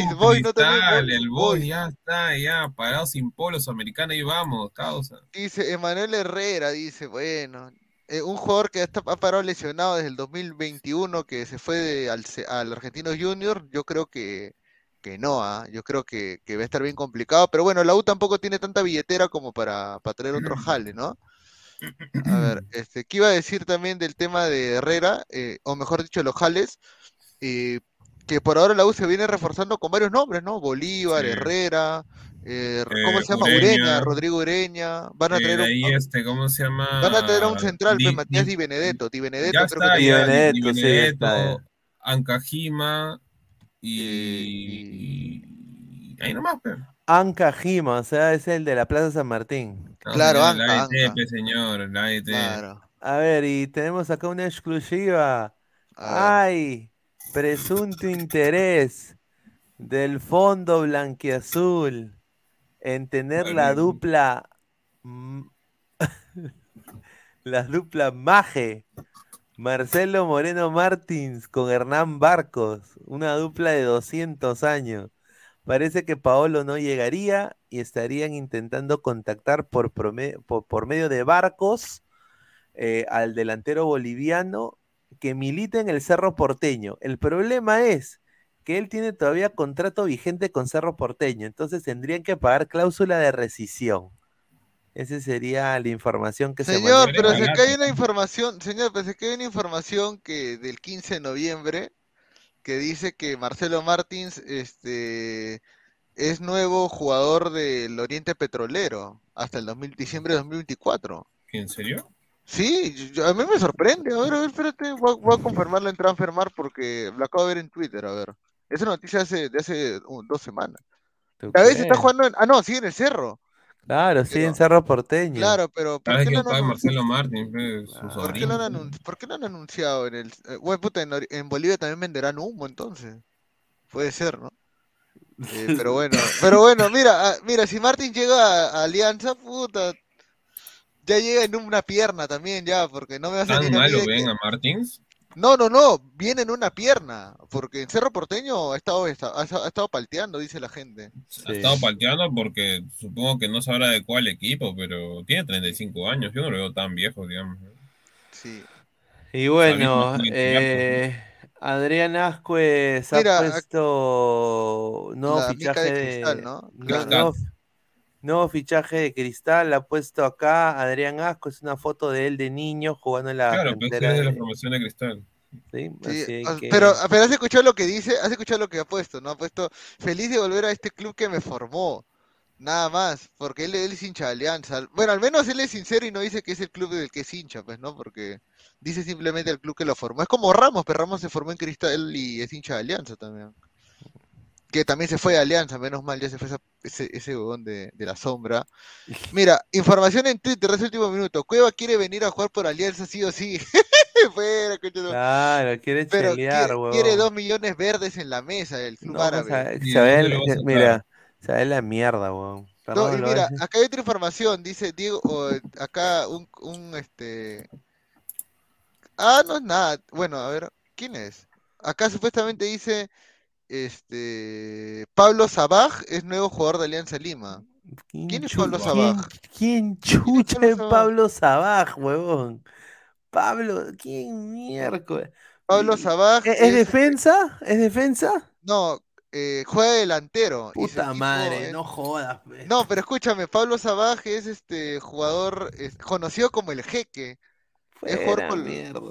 el 1.09 1.29
Boys, 1.29 1.65
ya 1.65 1.87
está, 1.87 2.37
ya, 2.37 2.69
parado 2.75 3.05
sin 3.05 3.31
polo, 3.31 3.59
Sudamericana, 3.59 4.15
y 4.15 4.21
vamos, 4.23 4.71
causa. 4.73 5.17
dice 5.33 5.71
Emanuel 5.71 6.13
Herrera, 6.13 6.71
dice, 6.71 7.07
bueno, 7.07 7.71
eh, 8.07 8.21
un 8.21 8.37
jugador 8.37 8.71
que 8.71 8.81
está, 8.83 9.01
ha 9.05 9.15
parado 9.17 9.43
lesionado 9.43 9.95
desde 9.95 10.09
el 10.09 10.15
2021, 10.15 11.25
que 11.25 11.45
se 11.45 11.59
fue 11.59 11.77
de- 11.77 12.09
al, 12.09 12.23
al 12.47 12.71
Argentino 12.73 13.11
Junior, 13.19 13.67
yo 13.71 13.83
creo 13.83 14.05
que, 14.07 14.53
que 15.01 15.17
no, 15.17 15.43
¿ah? 15.43 15.65
Yo 15.71 15.83
creo 15.83 16.03
que, 16.05 16.39
que 16.45 16.55
va 16.55 16.61
a 16.63 16.65
estar 16.65 16.81
bien 16.83 16.95
complicado, 16.95 17.47
pero 17.51 17.63
bueno, 17.63 17.83
la 17.83 17.95
U 17.95 18.03
tampoco 18.03 18.39
tiene 18.39 18.59
tanta 18.59 18.81
billetera 18.81 19.27
como 19.27 19.51
para, 19.53 19.99
para 19.99 20.13
traer 20.13 20.35
otro 20.35 20.55
jale, 20.55 20.93
¿no? 20.93 21.17
A 22.25 22.39
ver, 22.39 22.63
este, 22.71 23.05
¿qué 23.05 23.17
iba 23.17 23.27
a 23.27 23.31
decir 23.31 23.65
también 23.65 23.99
del 23.99 24.15
tema 24.15 24.45
de 24.45 24.73
Herrera, 24.75 25.23
eh, 25.29 25.59
o 25.63 25.75
mejor 25.75 26.03
dicho, 26.03 26.23
los 26.23 26.35
jales? 26.35 26.79
Eh, 27.41 27.79
que 28.27 28.41
por 28.41 28.57
ahora 28.57 28.73
la 28.75 28.85
U 28.85 28.93
se 28.93 29.07
viene 29.07 29.27
reforzando 29.27 29.77
con 29.77 29.91
varios 29.91 30.11
nombres, 30.11 30.43
¿no? 30.43 30.59
Bolívar, 30.59 31.23
Sí. 31.25 31.31
Herrera, 31.31 32.03
eh, 32.45 32.83
¿cómo 33.05 33.19
Eh, 33.19 33.23
se 33.23 33.33
llama? 33.33 33.45
Ureña. 33.45 33.57
Ureña, 33.57 33.99
Rodrigo 34.01 34.37
Ureña, 34.37 35.09
van 35.15 35.33
a 35.33 35.37
Eh, 35.37 35.41
traer 35.41 35.59
de 35.59 35.85
un, 35.85 35.93
este, 35.93 36.23
¿cómo 36.23 36.49
se 36.49 36.63
llama? 36.63 36.87
van 37.01 37.15
a 37.15 37.25
traer 37.25 37.43
a 37.43 37.47
un 37.47 37.59
central, 37.59 37.97
Di- 37.97 38.03
pues, 38.05 38.15
Matías 38.15 38.45
Di- 38.45 38.55
Benedetto, 38.55 39.09
Di 39.09 39.19
Benedetto 39.19 39.53
Ya 39.59 39.65
creo 39.67 39.81
está, 39.81 39.93
que 39.95 39.99
Di 40.01 40.07
ya, 40.07 40.17
Benedetto, 40.25 40.67
Di 40.67 40.73
sí, 40.73 40.81
Benedetto. 40.81 41.61
Ancajima 41.99 43.21
y... 43.81 44.01
Eh, 44.01 45.41
y 46.17 46.23
ahí 46.23 46.33
nomás, 46.33 46.55
pero. 46.63 46.77
Anca 47.05 47.51
Jima, 47.53 47.99
o 47.99 48.03
sea, 48.03 48.33
es 48.33 48.47
el 48.47 48.65
de 48.65 48.75
la 48.75 48.85
Plaza 48.87 49.11
San 49.11 49.27
Martín. 49.27 49.96
Claro, 50.13 50.39
la 50.53 50.83
Anca, 50.83 51.25
señor, 51.27 51.89
la. 51.89 52.21
Claro. 52.23 52.81
A 52.99 53.17
ver, 53.17 53.43
y 53.43 53.67
tenemos 53.67 54.09
acá 54.09 54.27
una 54.27 54.45
exclusiva. 54.45 55.55
Ay, 55.95 56.91
presunto 57.33 58.07
interés 58.07 59.17
del 59.77 60.19
Fondo 60.19 60.81
Blanquiazul 60.81 62.17
en 62.79 63.07
tener 63.07 63.47
la 63.47 63.73
dupla 63.73 64.49
la 67.43 67.63
dupla 67.63 68.11
Maje, 68.11 68.85
Marcelo 69.57 70.25
Moreno 70.25 70.69
Martins 70.71 71.47
con 71.47 71.71
Hernán 71.71 72.19
Barcos, 72.19 72.99
una 73.05 73.35
dupla 73.35 73.71
de 73.71 73.83
200 73.83 74.63
años. 74.63 75.09
Parece 75.67 76.05
que 76.05 76.17
Paolo 76.17 76.63
no 76.63 76.77
llegaría 76.77 77.57
y 77.69 77.79
estarían 77.81 78.33
intentando 78.33 79.01
contactar 79.01 79.67
por, 79.69 79.93
prome- 79.93 80.41
por, 80.45 80.65
por 80.65 80.87
medio 80.87 81.09
de 81.09 81.23
Barcos 81.23 82.03
eh, 82.73 83.05
al 83.09 83.35
delantero 83.35 83.85
boliviano 83.85 84.77
que 85.19 85.35
milita 85.35 85.79
en 85.79 85.89
el 85.89 86.01
Cerro 86.01 86.35
Porteño. 86.35 86.97
El 87.01 87.17
problema 87.17 87.83
es 87.83 88.21
que 88.63 88.77
él 88.77 88.89
tiene 88.89 89.13
todavía 89.13 89.49
contrato 89.49 90.05
vigente 90.05 90.51
con 90.51 90.67
Cerro 90.67 90.97
Porteño, 90.97 91.47
entonces 91.47 91.83
tendrían 91.83 92.23
que 92.23 92.37
pagar 92.37 92.67
cláusula 92.67 93.19
de 93.19 93.31
rescisión. 93.31 94.09
Esa 94.95 95.21
sería 95.21 95.79
la 95.79 95.89
información 95.89 96.55
que 96.55 96.63
se 96.63 96.73
Señor, 96.73 97.09
pero 97.15 97.29
se 97.35 97.45
cae 97.53 97.75
una 97.75 97.87
información, 97.87 98.59
señor, 98.61 98.91
pero 98.93 99.05
se 99.05 99.15
cae 99.15 99.35
una 99.35 99.43
información 99.43 100.19
que 100.19 100.57
del 100.57 100.79
15 100.81 101.15
de 101.15 101.19
noviembre 101.19 101.91
que 102.67 102.77
dice 102.77 103.13
que 103.13 103.37
Marcelo 103.37 103.81
Martins 103.81 104.39
este 104.39 105.61
es 106.15 106.41
nuevo 106.41 106.89
jugador 106.89 107.51
del 107.51 107.97
Oriente 107.97 108.35
Petrolero 108.35 109.21
hasta 109.35 109.59
el 109.59 109.65
2000 109.67 109.91
diciembre 109.95 110.33
de 110.33 110.39
2024. 110.39 111.25
¿En 111.53 111.69
serio? 111.69 112.09
Sí, 112.43 112.93
yo- 113.13 113.25
a 113.25 113.33
mí 113.33 113.45
me 113.49 113.57
sorprende. 113.57 114.13
A 114.13 114.17
ver, 114.19 114.33
a 114.33 114.39
ver, 114.41 114.49
espérate, 114.49 114.91
voy 114.91 115.13
a, 115.13 115.15
voy 115.15 115.35
a 115.39 115.41
confirmarlo 115.41 115.89
en 115.89 115.95
Transfermar 115.95 116.51
porque 116.53 117.09
lo 117.15 117.23
acabo 117.23 117.47
de 117.47 117.55
ver 117.55 117.63
en 117.63 117.69
Twitter, 117.69 118.05
a 118.05 118.11
ver. 118.11 118.35
Esa 118.69 118.83
noticia 118.83 119.21
hace, 119.21 119.47
de 119.47 119.59
hace 119.59 120.01
uh, 120.05 120.21
dos 120.23 120.41
semanas. 120.41 120.81
¿Tú 121.37 121.49
A 121.53 121.61
veces 121.61 121.79
está 121.83 121.95
jugando 121.95 122.27
en... 122.27 122.33
Ah, 122.37 122.45
no, 122.45 122.61
sigue 122.63 122.79
en 122.79 122.85
el 122.85 122.93
Cerro. 122.93 123.39
Claro, 123.87 124.25
sí, 124.25 124.43
en 124.43 124.53
Cerro 124.53 124.83
Porteño. 124.83 125.39
Claro, 125.39 125.69
pero 125.69 125.99
¿por 125.99 126.13
¿Sabes 126.13 126.27
qué 126.27 126.35
que 126.35 126.43
no 126.43 126.51
han 126.51 126.67
Marcelo 126.67 127.03
Martín, 127.03 127.51
Ah, 127.95 128.09
¿Por 128.13 128.33
qué 128.33 128.45
no 128.45 128.53
sobrino? 128.53 128.63
han 128.65 128.73
anun- 128.73 129.03
por 129.03 129.17
qué 129.17 129.27
no 129.27 129.35
han 129.35 129.43
anunciado 129.45 130.07
en 130.07 130.15
el... 130.15 130.27
eh, 130.49 130.57
bueno, 130.61 130.81
puta, 130.81 131.01
en, 131.01 131.49
Bolivia 131.49 131.77
también 131.77 131.99
venderán 132.01 132.37
humo, 132.37 132.65
entonces. 132.65 133.15
Puede 133.91 134.11
ser, 134.11 134.39
¿no? 134.39 134.49
Eh, 135.51 135.69
pero 135.77 135.93
bueno, 135.93 136.17
pero 136.41 136.59
bueno, 136.61 136.89
mira, 136.89 137.29
ah, 137.29 137.35
mira, 137.45 137.67
si 137.67 137.79
Martín 137.79 138.13
llega 138.13 138.35
a, 138.35 138.81
a 138.81 138.83
Alianza, 138.83 139.35
puta, 139.35 139.93
ya 141.05 141.19
llega 141.19 141.43
en 141.43 141.55
una 141.55 141.81
pierna 141.81 142.27
también, 142.27 142.65
ya, 142.65 142.87
porque 142.87 143.19
no 143.19 143.31
me 143.31 143.37
va 143.37 143.43
a 143.43 143.45
¿Tan 143.45 143.57
salir 143.57 143.71
mí 143.71 143.77
malo 143.77 143.99
que- 143.99 144.05
ven 144.07 144.27
a 144.29 144.35
Martins? 144.43 145.01
No, 145.37 145.55
no, 145.55 145.69
no, 145.69 145.99
viene 146.15 146.41
en 146.41 146.49
una 146.49 146.71
pierna, 146.71 147.35
porque 147.51 147.83
en 147.83 147.89
Cerro 147.89 148.09
Porteño 148.11 148.71
ha 148.71 148.77
estado, 148.77 149.05
esta- 149.05 149.27
ha, 149.27 149.41
ha 149.41 149.67
estado 149.67 149.87
palteando, 149.87 150.39
dice 150.39 150.59
la 150.59 150.67
gente. 150.67 151.11
Ha 151.45 151.51
estado 151.51 151.79
palteando 151.79 152.27
porque 152.33 152.83
supongo 152.99 153.37
que 153.37 153.47
no 153.47 153.61
sabrá 153.61 153.91
de 153.91 154.03
cuál 154.03 154.27
equipo, 154.27 154.75
pero 154.75 155.23
tiene 155.25 155.43
35 155.45 156.09
años. 156.09 156.33
Yo 156.33 156.41
no 156.41 156.49
lo 156.49 156.57
veo 156.57 156.73
tan 156.73 156.95
viejo, 156.95 157.27
digamos. 157.27 157.59
Sí. 158.31 158.63
Y 159.31 159.47
bueno, 159.47 160.17
eh, 160.31 161.23
Adrián 161.61 162.15
Ascuez 162.15 163.13
ha 163.13 163.17
Mira, 163.17 163.39
puesto 163.39 165.11
mica 165.15 165.53
fichaje 165.53 165.79
de 165.81 166.01
cristal, 166.01 166.43
¿no? 166.43 166.71
Claro. 166.83 167.33
Nuevo, 168.27 168.47
fichaje 168.49 168.97
de 168.97 169.13
cristal, 169.13 169.73
ha 169.73 169.81
puesto 169.87 170.23
acá 170.23 170.79
Adrián 170.79 171.19
Asco, 171.19 171.49
es 171.49 171.61
una 171.63 171.75
foto 171.77 172.11
de 172.11 172.27
él 172.27 172.37
de 172.37 172.51
niño 172.51 172.93
jugando 172.93 173.31
en 173.31 173.37
la 173.37 173.49
Claro, 173.49 173.71
pero 173.71 173.79
cantera 173.79 174.11
es 174.11 174.17
de 174.19 174.23
la 174.25 174.31
de- 174.31 174.37
formación 174.37 174.71
de 174.73 174.79
cristal. 174.79 175.25
¿sí? 175.71 175.89
Sí, 176.03 176.25
que- 176.59 176.67
pero, 176.69 176.93
pero 177.09 177.23
has 177.23 177.31
escuchado 177.31 177.63
lo 177.63 177.73
que 177.73 177.85
dice, 177.87 178.13
has 178.21 178.29
escuchado 178.31 178.59
lo 178.59 178.67
que 178.69 178.79
ha 178.79 178.85
puesto, 178.85 179.19
¿no? 179.21 179.31
Ha 179.31 179.37
puesto 179.37 179.69
feliz 179.97 180.29
de 180.29 180.37
volver 180.37 180.65
a 180.65 180.71
este 180.71 180.91
club 180.91 181.15
que 181.15 181.29
me 181.29 181.41
formó. 181.41 182.05
Nada 182.59 182.89
más, 182.89 183.29
porque 183.37 183.65
él, 183.65 183.75
él 183.75 183.91
es 183.91 184.01
hincha 184.01 184.25
de 184.25 184.31
Alianza. 184.31 184.87
Bueno, 184.95 185.11
al 185.13 185.19
menos 185.19 185.47
él 185.47 185.59
es 185.59 185.69
sincero 185.71 186.07
y 186.07 186.11
no 186.11 186.21
dice 186.21 186.41
que 186.41 186.51
es 186.53 186.59
el 186.59 186.71
club 186.71 186.91
del 186.91 187.11
que 187.11 187.19
es 187.19 187.31
hincha, 187.33 187.61
pues, 187.63 187.77
¿no? 187.79 187.95
Porque 187.95 188.39
dice 188.79 189.03
simplemente 189.03 189.51
el 189.51 189.59
club 189.59 189.75
que 189.75 189.85
lo 189.85 189.93
formó. 189.95 190.23
Es 190.23 190.27
como 190.27 190.51
Ramos, 190.51 190.83
pero 190.83 190.97
Ramos 190.99 191.21
se 191.21 191.29
formó 191.29 191.51
en 191.51 191.57
Cristal 191.57 192.15
y 192.15 192.41
es 192.41 192.51
hincha 192.51 192.73
de 192.73 192.79
Alianza 192.79 193.15
también. 193.15 193.53
Que 194.71 194.83
también 194.83 195.09
se 195.09 195.17
fue 195.17 195.33
de 195.33 195.39
Alianza, 195.39 195.77
menos 195.77 196.03
mal, 196.03 196.19
ya 196.19 196.29
se 196.29 196.37
fue 196.37 196.47
esa- 196.47 196.61
ese, 196.83 197.09
ese 197.13 197.35
huevón 197.37 197.63
de, 197.63 197.89
de 197.93 198.05
la 198.05 198.15
sombra. 198.15 198.65
Mira, 199.31 199.59
información 199.71 200.27
en 200.27 200.39
Twitter, 200.39 200.69
ese 200.71 200.85
último 200.85 201.09
minuto. 201.09 201.43
Cueva 201.43 201.71
quiere 201.71 201.97
venir 201.97 202.23
a 202.25 202.31
jugar 202.31 202.49
por 202.49 202.67
Alianza 202.67 203.05
sí 203.05 203.23
o 203.23 203.31
sí. 203.31 203.59
Fuera. 204.33 204.77
Claro, 204.77 205.81
quiere 205.81 206.05
Pero 206.07 206.31
chelear, 206.31 206.59
quiere, 206.67 206.75
huevón. 206.75 206.91
quiere 206.91 207.15
dos 207.15 207.31
millones 207.31 207.77
verdes 207.77 208.17
en 208.17 208.29
la 208.29 208.41
mesa 208.41 208.81
el 208.81 208.97
club 208.97 209.15
No, 209.15 209.21
árabe. 209.23 209.49
sabe- 209.49 209.79
¿Y 209.81 209.91
sabe 209.91 210.19
el- 210.19 210.63
mira, 210.63 211.05
sabe 211.39 211.65
la 211.65 211.81
mierda, 211.81 212.33
weón. 212.33 212.67
No, 212.87 213.13
y 213.13 213.21
mira, 213.21 213.49
acá 213.59 213.79
hay 213.79 213.85
otra 213.85 213.99
información, 213.99 214.63
dice 214.63 214.93
Diego, 214.93 215.19
o, 215.23 215.49
acá 215.79 216.27
un, 216.29 216.47
un 216.61 216.95
este... 216.95 217.69
Ah, 219.17 219.43
no 219.45 219.57
es 219.57 219.61
nada. 219.61 219.99
Bueno, 220.11 220.37
a 220.37 220.49
ver, 220.49 220.69
¿quién 220.95 221.15
es? 221.15 221.47
Acá 221.79 222.09
supuestamente 222.09 222.65
dice, 222.65 223.09
este, 223.69 225.05
Pablo 225.13 225.47
Sabaj 225.47 226.01
es 226.07 226.23
nuevo 226.23 226.49
jugador 226.49 226.77
de 226.79 226.85
Alianza 226.85 227.17
Lima. 227.17 227.63
¿Quién 228.27 228.43
es 228.43 228.53
Pablo 228.55 228.77
quién- 228.77 229.15
Sabaj? 229.15 229.27
¿Quién 229.57 229.99
chucha 229.99 230.55
Pablo 230.59 230.67
es 230.67 230.75
Sabaj? 230.77 230.89
Pablo 230.91 231.29
Sabaj, 231.29 231.97
huevón? 231.97 232.63
Pablo, 233.29 233.85
¿quién 233.97 234.53
miércoles? 234.53 235.29
Pablo 235.65 235.97
Sabaj 235.97 236.45
¿Es, 236.47 236.61
es 236.61 236.61
es- 236.61 236.75
defensa? 236.75 237.57
¿Es 237.61 237.77
defensa? 237.79 238.51
No, 238.61 238.99
eh, 239.31 239.63
juega 239.67 239.93
delantero. 239.93 240.71
Puta 240.73 241.01
equipo 241.03 241.15
madre, 241.15 241.65
es- 241.67 241.73
no 241.73 241.83
jodas. 241.83 242.41
pues. 242.45 242.67
No, 242.67 242.87
pero 242.87 243.01
escúchame, 243.01 243.47
Pablo 243.47 243.77
Sabaj 243.77 244.25
es 244.25 244.45
este 244.47 244.99
jugador 244.99 245.71
es 245.77 245.97
conocido 245.97 246.49
como 246.49 246.71
el 246.71 246.83
Jeque. 246.83 247.37
Es 248.01 248.15
jugador, 248.17 248.25
Fuera, 248.25 248.49
col- 248.49 248.63
mierda. 248.63 249.01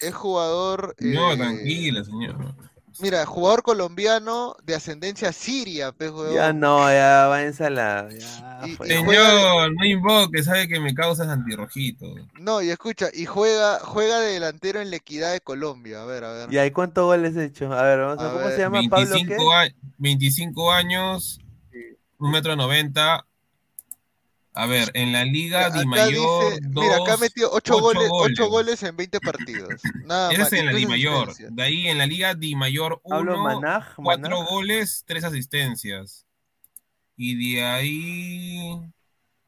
es 0.00 0.14
jugador 0.14 0.94
No, 0.98 1.32
eh, 1.32 1.36
tranquila, 1.36 2.04
señor. 2.04 2.69
Mira, 3.00 3.24
jugador 3.26 3.62
colombiano 3.62 4.54
de 4.62 4.74
ascendencia 4.74 5.32
siria, 5.32 5.92
pues, 5.92 6.10
huevón. 6.10 6.34
Ya 6.34 6.52
no, 6.52 6.90
ya 6.90 7.26
váyanse 7.28 7.64
a 7.66 7.70
la. 7.70 8.08
Ya 8.10 8.62
Y- 8.66 8.76
juega- 8.76 8.96
Señor, 9.30 9.74
no 9.74 9.84
invoque, 9.86 10.42
sabe 10.42 10.68
que 10.68 10.78
me 10.80 10.92
causas 10.94 11.28
antirrojito. 11.28 12.06
No, 12.38 12.60
y 12.62 12.70
escucha, 12.70 13.08
y 13.12 13.24
juega, 13.24 13.78
juega 13.80 14.20
de 14.20 14.34
delantero 14.34 14.80
en 14.80 14.90
la 14.90 14.96
Equidad 14.96 15.32
de 15.32 15.40
Colombia. 15.40 16.02
A 16.02 16.04
ver, 16.04 16.24
a 16.24 16.32
ver. 16.32 16.52
¿Y 16.52 16.58
ahí 16.58 16.70
cuántos 16.70 17.04
goles 17.04 17.34
he 17.36 17.44
hecho? 17.46 17.72
A 17.72 17.82
ver, 17.82 17.98
vamos 18.00 18.18
a 18.18 18.20
A 18.20 18.24
ver, 18.24 18.32
¿cómo 18.32 18.44
ver, 18.46 18.54
se 18.56 18.60
llama 18.62 18.80
Pablo 18.90 19.14
qué? 19.16 19.22
25, 19.24 19.52
a- 19.54 19.68
25 19.98 20.72
años, 20.72 21.40
un 22.18 22.30
metro 22.30 22.54
noventa. 22.54 23.26
A 24.62 24.66
ver, 24.66 24.90
en 24.92 25.12
la 25.12 25.24
Liga 25.24 25.66
Acá 25.66 25.78
Di 25.80 25.86
Mayor, 25.86 26.54
dice- 26.54 26.68
mira, 26.68 26.96
acá 26.96 27.04
ha 27.04 27.10
dos, 27.12 27.20
metido 27.20 27.48
8 27.50 27.56
ocho 27.76 27.80
goles, 27.80 28.08
goles. 28.10 28.38
ocho 28.38 28.50
goles 28.50 28.82
en 28.82 28.96
20 28.96 29.20
partidos. 29.20 29.68
Nada 30.04 30.30
Ese 30.32 30.38
más. 30.42 30.52
es 30.52 30.58
en 30.60 30.66
la 30.66 30.72
Di 30.74 30.86
Mayor. 30.86 31.34
De 31.34 31.62
ahí 31.62 31.86
en 31.88 31.96
la 31.98 32.06
Liga 32.06 32.34
Di 32.34 32.54
Mayor 32.54 33.00
Pablo 33.08 33.34
1, 33.40 33.42
Manaj, 33.42 33.94
4 33.96 34.02
Manaj. 34.28 34.48
goles, 34.50 35.04
3 35.06 35.24
asistencias. 35.24 36.26
Y 37.16 37.54
de 37.54 37.64
ahí 37.64 38.80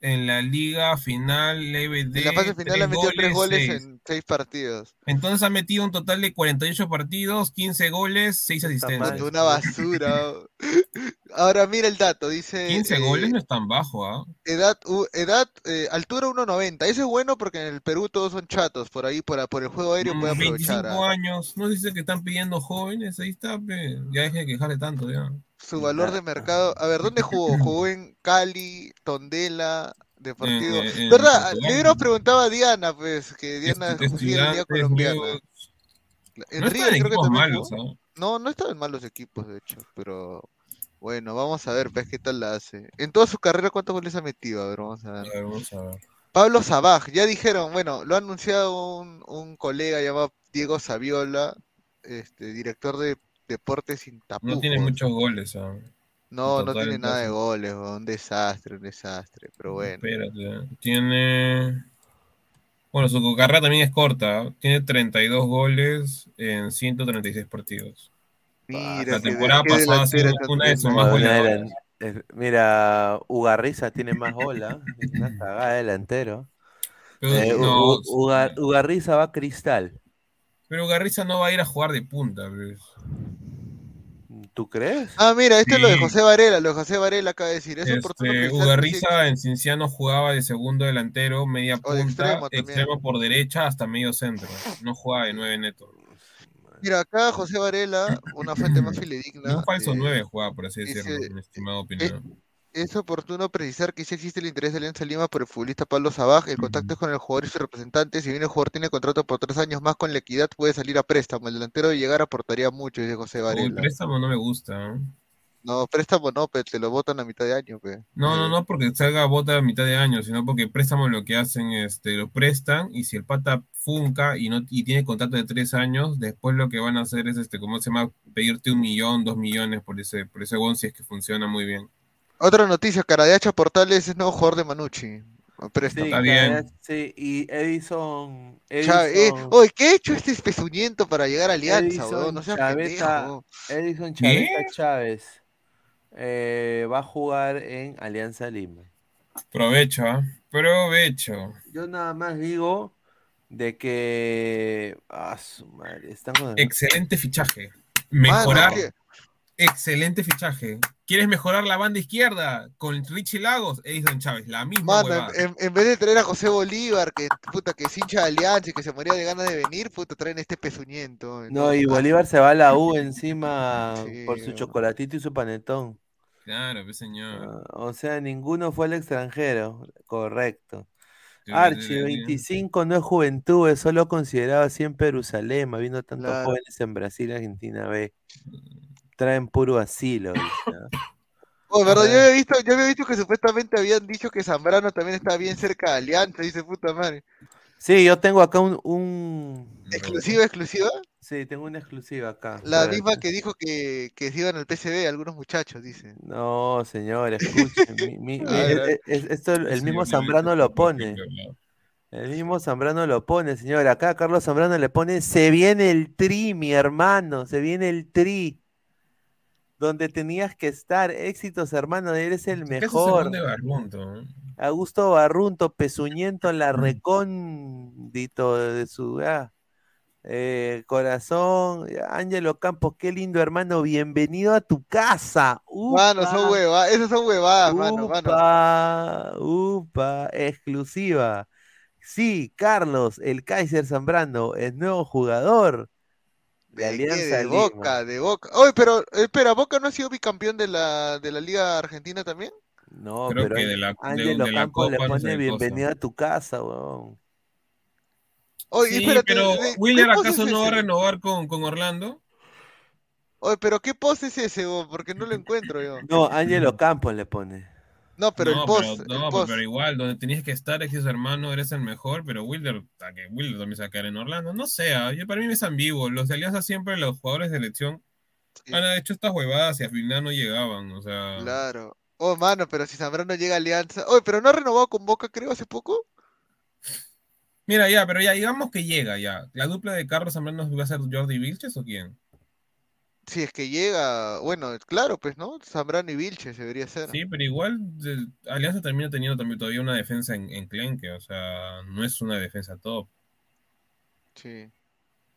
en 0.03 0.27
la 0.27 0.43
Liga 0.43 0.97
Final 0.99 1.73
LBD, 1.73 2.17
En 2.19 2.25
la 2.25 2.33
fase 2.33 2.55
final 2.55 2.83
ha 2.83 2.87
tres 2.87 2.89
metido 2.91 3.13
3 3.17 3.33
goles 3.33 3.67
seis. 3.67 3.83
en 3.83 4.01
6 4.05 4.23
partidos. 4.25 4.95
Entonces 5.07 5.43
ha 5.43 5.49
metido 5.51 5.85
un 5.85 5.91
total 5.93 6.21
de 6.21 6.35
48 6.35 6.89
partidos, 6.89 7.53
15 7.53 7.91
goles, 7.91 8.43
6 8.45 8.65
asistencias. 8.65 9.21
Una 9.21 9.43
basura. 9.43 10.33
Ahora 11.35 11.67
mira 11.67 11.89
el 11.89 11.97
dato, 11.97 12.29
dice 12.29 12.69
15 12.69 12.95
eh, 12.97 12.99
goles 12.99 13.31
no 13.31 13.39
es 13.39 13.47
tan 13.47 13.67
bajo, 13.67 14.05
¿ah? 14.07 14.25
edad, 14.45 14.79
u- 14.87 15.07
edad 15.15 15.49
eh, 15.65 15.89
altura 15.91 16.27
1.90. 16.29 16.83
Eso 16.85 17.01
es 17.03 17.07
bueno 17.07 17.39
porque 17.39 17.61
en 17.67 17.75
el 17.75 17.81
Perú 17.81 18.09
todos 18.11 18.33
son 18.33 18.47
chatos, 18.47 18.91
por 18.91 19.07
ahí 19.07 19.23
por, 19.23 19.49
por 19.49 19.63
el 19.63 19.71
juego 19.71 19.95
aéreo 19.95 20.13
puede 20.21 20.35
Mm, 20.35 20.39
25 20.39 20.73
aprovechar 20.79 20.87
a- 20.87 21.11
años, 21.11 21.55
no 21.57 21.69
dice 21.69 21.93
que 21.95 22.01
están 22.01 22.23
pidiendo 22.23 22.61
jóvenes, 22.61 23.19
ahí 23.19 23.31
está, 23.31 23.59
pe. 23.59 23.97
ya 24.13 24.23
dejen 24.23 24.45
de 24.45 24.47
quejarle 24.47 24.77
tanto 24.79 25.11
ya. 25.11 25.33
Su 25.67 25.81
valor 25.81 26.11
de 26.11 26.23
mercado. 26.23 26.75
A 26.79 26.87
ver, 26.87 27.03
¿dónde 27.03 27.23
jugó? 27.23 27.57
Jugó 27.59 27.87
en 27.87 28.17
Cali, 28.23 28.93
Tondela, 29.05 29.95
Deportivo. 30.17 30.83
En 30.83 31.11
¿Verdad? 31.11 31.53
Le 31.55 31.73
hubiéramos 31.73 31.99
preguntado 31.99 32.41
a 32.41 32.49
Diana, 32.49 32.95
pues, 32.97 33.35
que 33.35 33.59
Diana 33.61 33.97
la 33.99 34.07
Liga 34.53 34.65
Colombiana. 34.65 35.15
luego- 35.15 35.39
En 36.51 36.61
No 36.61 36.67
en 36.67 36.73
creo 36.73 36.91
que 36.91 36.97
equipos 36.97 37.23
también 37.23 37.33
malos. 37.51 37.69
No, 38.17 38.39
no 38.39 38.51
estaba 38.51 38.71
en 38.71 38.79
malos 38.79 39.05
equipos, 39.05 39.47
de 39.47 39.59
hecho, 39.59 39.79
pero 39.95 40.43
bueno, 41.01 41.35
vamos 41.35 41.67
a 41.67 41.73
ver, 41.73 41.91
pues, 41.91 42.09
qué 42.09 42.19
tal 42.19 42.41
la 42.41 42.55
hace. 42.55 42.89
En 42.99 43.11
toda 43.13 43.27
su 43.27 43.39
carrera, 43.39 43.71
¿cuántos 43.71 43.93
goles 43.95 44.15
ha 44.15 44.23
metido? 44.23 44.63
A 44.63 44.69
ver, 44.69 44.79
vamos 44.79 45.05
a 45.05 45.09
A 45.09 45.13
ver. 45.13 45.33
ver, 45.33 45.45
vamos 45.45 45.73
a 45.73 45.81
ver. 45.83 46.01
Pablo 46.33 46.63
Sabaj, 46.63 47.11
ya 47.11 47.27
dijeron, 47.27 47.73
bueno, 47.73 48.05
lo 48.05 48.15
ha 48.15 48.19
anunciado 48.19 48.99
un, 49.01 49.23
un 49.27 49.57
colega 49.57 50.01
llamado 50.01 50.33
Diego 50.53 50.79
Saviola, 50.79 51.55
este, 52.03 52.53
director 52.55 52.97
de 52.97 53.17
Deportes 53.53 54.01
Sin 54.01 54.21
Tapujos. 54.27 54.55
No 54.57 54.61
tiene 54.61 54.79
muchos 54.81 55.11
goles, 55.11 55.57
¿ah? 55.57 55.75
No, 56.31 56.63
no 56.63 56.73
tiene 56.73 56.99
nada 56.99 57.19
de 57.19 57.29
goles, 57.29 57.75
un 57.75 58.05
desastre, 58.05 58.77
un 58.77 58.83
desastre, 58.83 59.51
pero 59.57 59.75
bueno. 59.75 59.95
Espérate, 59.95 60.67
tiene... 60.81 61.85
Bueno, 62.91 63.09
su 63.09 63.35
carrera 63.37 63.61
también 63.63 63.85
es 63.85 63.91
corta, 63.91 64.41
¿ah? 64.41 64.53
tiene 64.59 64.81
32 64.81 65.47
goles 65.47 66.29
en 66.37 66.71
136 66.71 67.47
partidos. 67.47 68.11
Mira, 68.67 69.13
La 69.13 69.21
temporada 69.21 69.63
pasada 69.65 70.03
ha 70.03 70.51
una 70.53 70.69
de 70.69 70.77
sus 70.77 70.93
más 70.93 71.11
goleadoras. 71.11 71.71
Mira, 72.35 73.19
Ugarriza 73.29 73.91
tiene 73.91 74.15
más 74.15 74.35
gola. 74.35 74.81
Es 74.99 75.11
una 75.13 75.39
cagada 75.39 75.75
delantero. 75.75 76.49
Pero, 77.21 77.35
Eh, 77.35 77.57
no, 77.59 77.99
Ugarriza 78.57 79.17
va 79.17 79.25
a 79.25 79.33
Cristal. 79.33 79.93
pero 80.69 80.87
Garriza 80.89 81.25
no 81.25 81.41
va 81.41 81.49
a 81.49 81.53
ir 81.53 81.61
a 81.61 81.65
jugar 81.65 81.93
de 81.93 82.03
punta, 82.03 82.49
pues. 82.49 82.81
¿Tú 84.55 84.69
crees? 84.69 85.11
Ah, 85.17 85.35
mira, 85.37 85.61
este 85.61 85.75
es 85.75 85.81
lo 85.81 85.89
de. 85.89 85.99
José 85.99 86.23
Varela, 86.23 86.61
lo 86.61 86.71
de 86.71 86.75
José 86.75 86.99
Varela 86.99 87.31
acaba 87.31 87.49
de 87.49 87.57
decir. 87.57 87.79
Es 87.79 87.89
Este, 87.89 88.51
Ugarriza 88.51 89.29
en 89.29 89.37
Cinciano 89.37 89.89
jugaba 89.89 90.33
de 90.33 90.43
segundo 90.43 90.85
delantero, 90.85 91.47
media 91.47 91.77
punta, 91.79 92.41
extremo 92.51 93.01
por 93.01 93.19
derecha 93.19 93.67
hasta 93.67 93.87
medio 93.87 94.13
centro. 94.13 94.49
No 94.83 94.95
jugaba 94.95 95.27
de 95.27 95.33
nueve 95.35 95.59
neto. 95.59 95.91
Mira, 96.83 97.01
acá 97.01 97.31
José 97.31 97.59
Varela, 97.59 98.21
una 98.35 98.57
fuente 98.57 98.83
más 98.83 98.99
fidedigna. 98.99 99.57
Un 99.57 99.65
falso 99.65 99.93
eh, 99.93 99.97
nueve 99.97 100.23
jugaba, 100.23 100.53
por 100.53 100.67
así 100.67 100.81
dice, 100.81 101.03
decirlo, 101.03 101.35
mi 101.35 101.41
estimado 101.41 101.79
eh, 101.79 101.83
opinión. 101.83 102.43
Es 102.73 102.97
oportuno 102.97 103.51
precisar 103.51 103.95
que 103.95 104.05
sí 104.05 104.15
existe 104.15 104.41
el 104.41 104.47
interés 104.47 104.73
de 104.73 104.79
Alianza 104.79 105.05
Lima 105.05 105.29
por 105.29 105.43
el 105.43 105.47
futbolista 105.47 105.85
Pablo 105.85 106.11
Sabaj. 106.11 106.49
El 106.49 106.57
contacto 106.57 106.95
es 106.95 106.99
con 106.99 107.11
el 107.11 107.19
jugador 107.19 107.45
y 107.45 107.49
su 107.49 107.59
representante. 107.59 108.23
Si 108.23 108.31
bien 108.31 108.43
el 108.43 108.49
jugador 108.49 108.71
tiene 108.71 108.89
contrato 108.89 109.25
por 109.25 109.39
tres 109.39 109.59
años 109.59 109.83
más 109.83 109.97
con 109.97 110.13
la 110.13 110.19
equidad, 110.19 110.49
puede 110.57 110.73
salir 110.73 110.99
a 110.99 111.03
préstamo. 111.03 111.49
El 111.49 111.55
delantero 111.55 111.89
de 111.89 111.99
llegar 111.99 112.23
aportaría 112.23 112.71
mucho, 112.71 113.03
dice 113.03 113.15
José 113.15 113.41
Varela. 113.41 113.81
préstamo 113.81 114.19
no 114.19 114.29
me 114.29 114.37
gusta. 114.37 114.95
¿eh? 114.95 115.01
No, 115.65 115.87
préstamo 115.87 116.33
no, 116.33 116.49
pe, 116.49 116.65
te 116.65 116.79
lo 116.81 116.91
botan 116.91 117.21
a 117.21 117.25
mitad 117.25 117.45
de 117.45 117.55
año, 117.55 117.79
pe. 117.79 118.03
No, 118.15 118.37
no, 118.37 118.49
no 118.49 118.65
porque 118.65 118.93
salga 118.95 119.27
bota 119.27 119.57
a 119.57 119.63
mitad 119.63 119.85
de 119.85 119.97
año, 119.97 120.23
sino 120.23 120.45
porque 120.45 120.67
préstamo 120.67 121.09
lo 121.09 121.25
que 121.25 121.37
hacen, 121.37 121.73
este, 121.73 122.17
lo 122.17 122.31
prestan 122.31 122.89
y 122.93 123.05
si 123.05 123.17
el 123.17 123.25
pata 123.25 123.63
funca 123.73 124.37
y 124.37 124.49
no 124.49 124.63
y 124.69 124.83
tiene 124.83 125.05
contrato 125.05 125.37
de 125.37 125.45
tres 125.45 125.75
años, 125.75 126.19
después 126.19 126.57
lo 126.57 126.69
que 126.69 126.81
van 126.81 126.97
a 126.97 127.03
hacer 127.03 127.29
es, 127.29 127.37
este, 127.37 127.61
¿cómo 127.61 127.81
se 127.81 127.91
llama? 127.91 128.11
Pedirte 128.35 128.73
un 128.73 128.81
millón, 128.81 129.25
dos 129.25 129.37
millones 129.37 129.83
por 129.83 130.01
ese, 130.01 130.27
por 130.27 130.43
ese 130.43 130.57
bon 130.57 130.75
si 130.75 130.89
es 130.89 130.95
que 130.95 131.05
funciona 131.05 131.47
muy 131.47 131.65
bien. 131.65 131.89
Otra 132.39 132.67
noticia, 132.67 133.03
Caradiacha 133.03 133.53
Portales 133.53 134.09
es 134.09 134.17
nuevo 134.17 134.33
jugador 134.33 134.57
de 134.57 134.65
Manucci. 134.65 135.23
Préstamo. 135.73 136.07
Sí, 136.07 136.11
Está 136.11 136.21
bien. 136.21 136.73
Sí, 136.81 137.15
y 137.17 137.47
Edison. 137.49 138.61
Chávez, 138.69 139.17
eh, 139.17 139.29
Edison, 139.29 139.49
oye, 139.53 139.71
¿qué 139.75 139.85
ha 139.85 139.95
hecho 139.95 140.13
este 140.13 140.35
pezuñento 140.35 141.07
para 141.07 141.29
llegar 141.29 141.51
a 141.51 141.55
Alianza, 141.55 141.87
Edison? 142.03 142.35
No 142.35 142.43
seas 142.43 142.59
Chaveta- 142.59 142.75
pendejo. 142.77 143.45
Edison. 143.69 144.15
Chaveta 144.15 144.67
Chávez 144.73 145.43
eh, 146.17 146.87
va 146.91 146.99
a 146.99 147.03
jugar 147.03 147.59
en 147.59 147.97
Alianza 148.01 148.51
Lima. 148.51 148.83
Provecho, 149.51 150.05
¿ah? 150.05 150.25
Provecho. 150.51 151.53
Yo 151.73 151.87
nada 151.87 152.13
más 152.13 152.39
digo 152.39 152.93
de 153.49 153.77
que. 153.77 154.99
Ah, 155.09 155.39
su 155.39 155.67
madre, 155.67 156.15
Excelente 156.57 157.17
fichaje. 157.17 157.71
Mejorar. 158.11 158.73
Excelente 159.65 160.25
fichaje. 160.25 160.79
¿Quieres 161.07 161.29
mejorar 161.29 161.65
la 161.65 161.77
banda 161.77 161.99
izquierda 161.99 162.69
con 162.79 163.05
Richie 163.05 163.39
Lagos? 163.41 163.81
Edison 163.85 164.19
Chávez, 164.19 164.49
la 164.49 164.65
misma 164.65 165.03
Mano, 165.03 165.29
en, 165.35 165.47
en- 165.51 165.57
en 165.59 165.75
vez 165.75 165.85
de 165.87 165.97
traer 165.97 166.19
a 166.19 166.23
José 166.25 166.49
Bolívar, 166.49 167.13
que 167.13 167.29
puta 167.53 167.73
que 167.73 167.85
es 167.85 167.99
hincha 167.99 168.21
de 168.23 168.27
Alianza 168.29 168.71
y 168.71 168.73
que 168.73 168.83
se 168.83 168.93
moría 168.93 169.13
de 169.15 169.25
ganas 169.25 169.49
de 169.49 169.57
venir, 169.57 169.91
puta, 169.91 170.15
traen 170.15 170.39
este 170.39 170.57
pezuñento. 170.57 171.49
No, 171.51 171.73
y 171.75 171.85
Bolívar 171.85 172.27
se 172.27 172.39
va 172.41 172.51
a 172.51 172.55
la 172.55 172.75
U 172.77 172.97
encima 172.97 173.95
Sí, 174.07 174.25
por 174.27 174.39
su 174.39 174.47
weón. 174.47 174.57
chocolatito 174.57 175.17
y 175.17 175.21
su 175.21 175.33
panetón. 175.33 175.99
Claro, 176.45 176.83
pues 176.85 176.97
señor. 176.99 177.49
Ah, 177.49 177.63
o 177.75 177.93
sea, 177.93 178.21
ninguno 178.21 178.73
fue 178.73 178.87
al 178.87 178.95
extranjero. 178.95 179.87
Correcto. 180.07 180.89
Archie, 181.53 181.99
yo- 182.01 182.05
25 182.05 182.85
no 182.85 182.97
es 182.97 183.03
juventud, 183.03 183.69
es 183.69 183.81
solo 183.81 184.09
considerado 184.09 184.69
siempre 184.71 185.09
Jerusalén, 185.09 185.75
habiendo 185.75 186.03
tantos 186.03 186.31
Claro. 186.31 186.47
jóvenes 186.47 186.81
en 186.81 186.95
Brasil 186.95 187.31
y 187.31 187.33
Argentina 187.35 187.87
B. 187.89 188.13
Traen 189.23 189.47
puro 189.47 189.79
asilo. 189.79 190.33
Oh, 191.69 191.85
verdad, 191.85 192.07
yo 192.07 192.19
había 192.19 192.33
visto, 192.33 192.55
yo 192.67 192.75
había 192.75 192.87
visto 192.89 193.05
que 193.05 193.15
supuestamente 193.15 193.79
habían 193.79 194.05
dicho 194.05 194.31
que 194.31 194.43
Zambrano 194.43 194.91
también 194.91 195.15
está 195.15 195.37
bien 195.37 195.57
cerca 195.57 195.93
de 195.93 195.99
Alianza, 195.99 196.43
dice 196.43 196.65
puta 196.65 196.93
madre. 196.93 197.23
Sí, 197.79 198.05
yo 198.05 198.19
tengo 198.19 198.43
acá 198.43 198.59
un, 198.59 198.81
un- 198.83 199.67
Exclusiva, 199.93 200.43
exclusiva. 200.43 200.89
Sí, 201.21 201.47
tengo 201.47 201.65
una 201.67 201.79
exclusiva 201.79 202.31
acá. 202.31 202.61
La 202.65 202.89
misma 202.89 203.15
que 203.15 203.29
dijo 203.29 203.55
que, 203.55 204.11
que 204.17 204.33
se 204.33 204.41
iban 204.41 204.57
al 204.57 204.67
PCB 204.67 205.07
algunos 205.07 205.37
muchachos, 205.37 205.85
dice. 205.85 206.15
No, 206.25 206.85
señor, 206.85 207.33
escuchen. 207.33 207.97
mi- 207.97 208.19
mi- 208.19 208.37
es- 208.37 209.01
es- 209.07 209.25
esto 209.31 209.55
el 209.55 209.79
Sí, 209.79 209.85
mismo 209.85 210.05
Zambrano 210.05 210.57
lo 210.57 210.75
pone. 210.75 211.15
El 212.11 212.29
mismo 212.29 212.61
Zambrano 212.61 213.07
lo 213.07 213.25
pone, 213.25 213.57
señor. 213.57 213.87
Acá 213.87 214.15
Carlos 214.15 214.45
Zambrano 214.45 214.77
le 214.79 214.89
pone, 214.91 215.21
se 215.23 215.51
viene 215.51 215.91
el 215.91 216.15
tri, 216.15 216.55
mi 216.55 216.73
hermano, 216.73 217.47
se 217.47 217.61
viene 217.61 217.89
el 217.89 218.11
tri. 218.13 218.62
Donde 219.83 220.09
tenías 220.09 220.55
que 220.55 220.69
estar. 220.69 221.11
Éxitos, 221.11 221.73
hermano, 221.73 222.15
eres 222.15 222.47
el 222.47 222.61
¿Qué 222.61 222.77
hace 222.77 222.81
mejor. 222.87 223.33
de 223.33 223.41
Barrunto? 223.41 223.99
Augusto 224.57 225.11
Barrunto, 225.11 225.75
pezuñento, 225.75 226.53
la 226.53 226.73
recóndito 226.73 228.57
de 228.57 228.87
su... 228.87 229.21
ah. 229.25 229.53
Eh, 230.23 230.85
corazón, 230.87 231.89
Ángelo 232.09 232.61
Campos, 232.61 232.95
qué 232.97 233.11
lindo 233.11 233.41
hermano, 233.41 233.83
bienvenido 233.83 234.55
a 234.55 234.61
tu 234.61 234.85
casa. 234.85 235.61
Mano, 235.69 236.23
son 236.27 236.49
huevadas, 236.49 236.93
esas 236.93 237.09
son 237.09 237.27
huevadas, 237.27 237.75
mano, 237.75 238.07
mano. 238.07 238.31
Upa, 238.31 239.33
upa, 239.41 240.31
exclusiva. 240.33 241.49
Sí, 241.99 242.53
Carlos, 242.55 243.19
el 243.19 243.43
Kaiser 243.43 243.85
Zambrano, 243.85 244.55
el 244.55 244.79
nuevo 244.79 245.05
jugador 245.05 245.91
de. 246.73 246.87
Alianza 246.87 247.37
De 247.39 247.45
Lima. 247.45 247.57
Boca, 247.57 248.05
de 248.05 248.19
Boca. 248.19 248.51
Oye, 248.55 248.73
pero, 248.75 249.05
espera, 249.13 249.53
¿Boca 249.53 249.79
no 249.79 249.89
ha 249.89 249.93
sido 249.93 250.09
bicampeón 250.09 250.57
de 250.57 250.69
la, 250.69 251.19
de 251.19 251.33
la 251.33 251.41
Liga 251.41 251.79
Argentina 251.79 252.25
también? 252.25 252.53
No, 252.91 253.29
Creo 253.29 253.45
pero 253.45 253.57
que 253.57 253.67
de 253.67 253.77
la- 253.77 253.89
de- 253.89 253.97
Ángelo 254.03 254.45
de 254.45 254.53
la 254.53 254.61
Campos 254.61 254.91
le 254.91 254.97
Copa 254.99 255.09
pone 255.09 255.37
bienvenido 255.37 255.89
a 255.91 255.95
tu 255.95 256.15
casa, 256.15 256.63
weón. 256.63 257.19
Oye, 258.69 258.91
Sí, 258.91 258.97
espérate, 258.99 259.25
pero 259.35 259.53
de- 259.53 259.59
¿qué 259.59 259.75
¿Willer 259.79 260.11
acaso 260.11 260.45
es 260.45 260.51
no 260.51 260.61
va 260.63 260.69
a 260.69 260.71
renovar 260.71 261.21
con, 261.21 261.47
con 261.47 261.63
Orlando? 261.63 262.23
Oye, 263.39 263.57
pero 263.59 263.81
¿qué 263.81 263.95
post 263.95 264.23
es 264.23 264.39
ese, 264.39 264.67
bo? 264.67 264.89
Porque 264.89 265.15
no 265.15 265.27
lo 265.27 265.35
encuentro 265.35 265.83
yo. 265.83 266.01
No, 266.09 266.27
Ángelo 266.27 266.77
Campos 266.77 267.15
le 267.15 267.27
pone. 267.27 267.72
No, 268.23 268.33
pero 268.33 268.53
el 268.53 268.65
post, 268.67 269.03
pero, 269.05 269.19
no, 269.19 269.31
post. 269.31 269.49
pero 269.51 269.61
igual, 269.61 269.97
donde 269.97 270.15
tenías 270.15 270.45
que 270.45 270.53
estar, 270.53 270.81
es 270.81 270.93
su 270.93 271.09
hermano, 271.09 271.53
eres 271.53 271.73
el 271.73 271.81
mejor, 271.81 272.25
pero 272.25 272.45
Wilder, 272.45 272.85
a 273.01 273.13
que 273.13 273.27
Wilder 273.33 273.59
también 273.59 273.75
se 273.75 273.83
va 273.83 273.89
a 273.89 273.91
quedar 273.91 274.07
en 274.07 274.17
Orlando. 274.17 274.53
No 274.53 274.69
sé, 274.69 274.95
ah, 274.95 275.13
yo, 275.13 275.27
para 275.27 275.41
mí 275.41 275.53
es 275.53 275.65
ambiguo. 275.65 276.09
Los 276.09 276.29
de 276.29 276.35
Alianza 276.35 276.63
siempre, 276.63 276.97
los 276.97 277.19
jugadores 277.19 277.51
de 277.51 277.57
selección, 277.57 278.01
han 278.73 278.97
hecho 278.97 279.13
estas 279.13 279.33
huevadas 279.33 279.81
y 279.81 279.85
al 279.85 279.91
final 279.91 280.23
no 280.23 280.31
llegaban. 280.31 280.93
O 280.93 281.03
sea, 281.03 281.39
Claro. 281.41 281.97
Oh, 282.19 282.37
mano, 282.37 282.69
pero 282.69 282.87
si 282.87 282.97
Zambrano 282.97 283.35
llega 283.35 283.55
a 283.55 283.57
Alianza. 283.57 284.05
Oye, 284.07 284.23
pero 284.25 284.41
no 284.41 284.51
ha 284.51 284.53
renovado 284.53 284.87
con 284.87 285.05
Boca, 285.05 285.29
creo, 285.29 285.51
hace 285.51 285.67
poco. 285.67 286.07
mira, 287.67 287.91
ya, 287.91 288.07
pero 288.07 288.21
ya, 288.21 288.31
digamos 288.31 288.71
que 288.71 288.85
llega 288.85 289.19
ya. 289.19 289.49
¿La 289.53 289.67
dupla 289.67 289.95
de 289.95 290.07
Carlos 290.07 290.35
Zambrano 290.35 290.71
va 290.77 290.85
a 290.85 290.87
ser 290.87 291.01
Jordi 291.11 291.39
Vilches 291.39 291.77
o 291.77 291.83
quién? 291.83 292.17
Si 293.27 293.43
es 293.43 293.53
que 293.53 293.69
llega, 293.69 294.41
bueno, 294.41 294.71
claro, 294.87 295.19
pues, 295.19 295.39
¿no? 295.39 295.59
Zambrano 295.63 296.11
y 296.11 296.17
Vilches 296.17 296.57
debería 296.59 296.87
ser. 296.89 297.09
Sí, 297.11 297.25
pero 297.27 297.43
igual 297.43 297.79
de- 297.99 298.27
Alianza 298.51 298.81
termina 298.83 299.11
teniendo 299.11 299.37
también 299.37 299.59
todavía 299.59 299.81
una 299.81 299.95
defensa 299.95 300.35
en, 300.35 300.51
en 300.51 300.67
Clenque, 300.67 301.11
o 301.13 301.21
sea, 301.21 301.83
no 301.87 302.05
es 302.05 302.21
una 302.21 302.39
defensa 302.39 302.77
top. 302.79 303.09
Sí. 304.35 304.71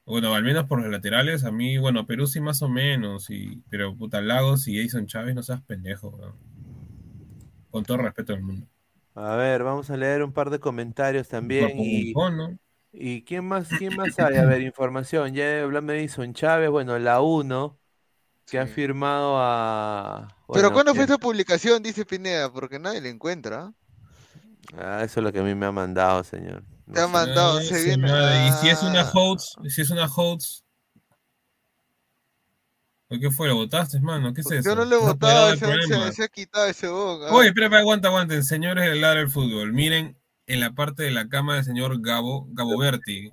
Bueno, 0.05 0.33
al 0.35 0.43
menos 0.43 0.65
por 0.65 0.81
los 0.81 0.91
laterales, 0.91 1.43
a 1.43 1.51
mí, 1.51 1.77
bueno, 1.77 2.05
Perú 2.05 2.27
sí 2.27 2.39
más 2.39 2.61
o 2.61 2.69
menos, 2.69 3.30
y, 3.30 3.64
pero 3.69 3.95
puta 3.95 4.22
Lagos 4.22 4.67
y 4.67 4.81
Jason 4.81 5.07
Chávez 5.07 5.33
no 5.35 5.41
seas 5.43 5.61
pendejo, 5.64 6.09
weón. 6.09 6.35
Con 7.72 7.83
todo 7.83 7.97
respeto 7.97 8.33
del 8.33 8.43
mundo. 8.43 8.67
A 9.15 9.35
ver, 9.35 9.64
vamos 9.64 9.89
a 9.89 9.97
leer 9.97 10.23
un 10.23 10.33
par 10.33 10.49
de 10.49 10.59
comentarios 10.59 11.27
también. 11.27 11.80
Y, 11.80 12.14
¿no? 12.14 12.57
¿Y 12.98 13.24
quién 13.24 13.45
más, 13.48 13.67
quién 13.77 13.95
más 13.95 14.17
hay? 14.19 14.35
A 14.38 14.45
ver, 14.45 14.61
información. 14.61 15.33
Ya 15.33 15.61
hablamos 15.64 15.90
de 15.90 15.99
Edison 15.99 16.33
Chávez, 16.33 16.69
bueno, 16.69 16.98
la 16.99 17.22
1, 17.22 17.77
que 18.48 18.59
ha 18.59 18.67
firmado 18.67 19.38
a. 19.40 20.27
Pero 20.53 20.72
¿cuándo 20.72 20.93
fue 20.95 21.03
esa 21.06 21.17
publicación? 21.17 21.82
Dice 21.83 22.06
Pineda, 22.06 22.51
porque 22.51 22.80
nadie 22.80 23.01
la 23.01 23.09
encuentra. 23.09 23.74
Ah, 24.77 25.01
eso 25.03 25.19
es 25.19 25.24
lo 25.24 25.32
que 25.32 25.40
a 25.40 25.43
mí 25.43 25.53
me 25.56 25.65
ha 25.65 25.72
mandado, 25.72 26.24
señor. 26.24 26.64
Te 26.91 26.99
ha 26.99 27.07
mandado, 27.07 27.57
Ay, 27.59 27.67
se 27.67 27.83
viene. 27.83 28.07
señora, 28.07 28.48
Y 28.48 28.51
si 28.53 28.69
es 28.69 28.82
una 28.83 29.03
hoax, 29.03 29.56
si 29.69 29.82
es 29.82 29.90
una 29.90 30.07
hoax. 30.07 30.64
¿o 33.09 33.19
¿Qué 33.19 33.30
fue? 33.32 33.48
¿Lo 33.48 33.56
votaste, 33.56 33.99
mano? 33.99 34.33
¿Qué 34.33 34.41
es 34.41 34.51
eso? 34.51 34.69
Yo 34.69 34.75
no 34.75 34.85
lo 34.85 34.95
he 34.95 34.99
¿Has 34.99 35.06
votado, 35.06 35.56
se, 35.56 35.65
se- 35.88 36.11
se 36.14 36.24
ha 36.24 36.27
quitado 36.27 36.65
ese 36.65 36.88
boca. 36.88 37.32
Oye, 37.32 37.49
espera, 37.49 37.67
espera, 37.67 37.82
aguanta, 37.82 38.07
aguanten. 38.07 38.43
Señores 38.43 38.90
del 38.90 39.01
lado 39.01 39.15
del 39.15 39.30
fútbol, 39.30 39.74
miren 39.74 40.17
en 40.48 40.59
la 40.59 40.72
parte 40.74 41.03
de 41.03 41.11
la 41.11 41.27
cama 41.27 41.56
del 41.56 41.65
señor 41.65 42.01
Gabo, 42.01 42.48
Gabo 42.51 42.77
Berti. 42.77 43.32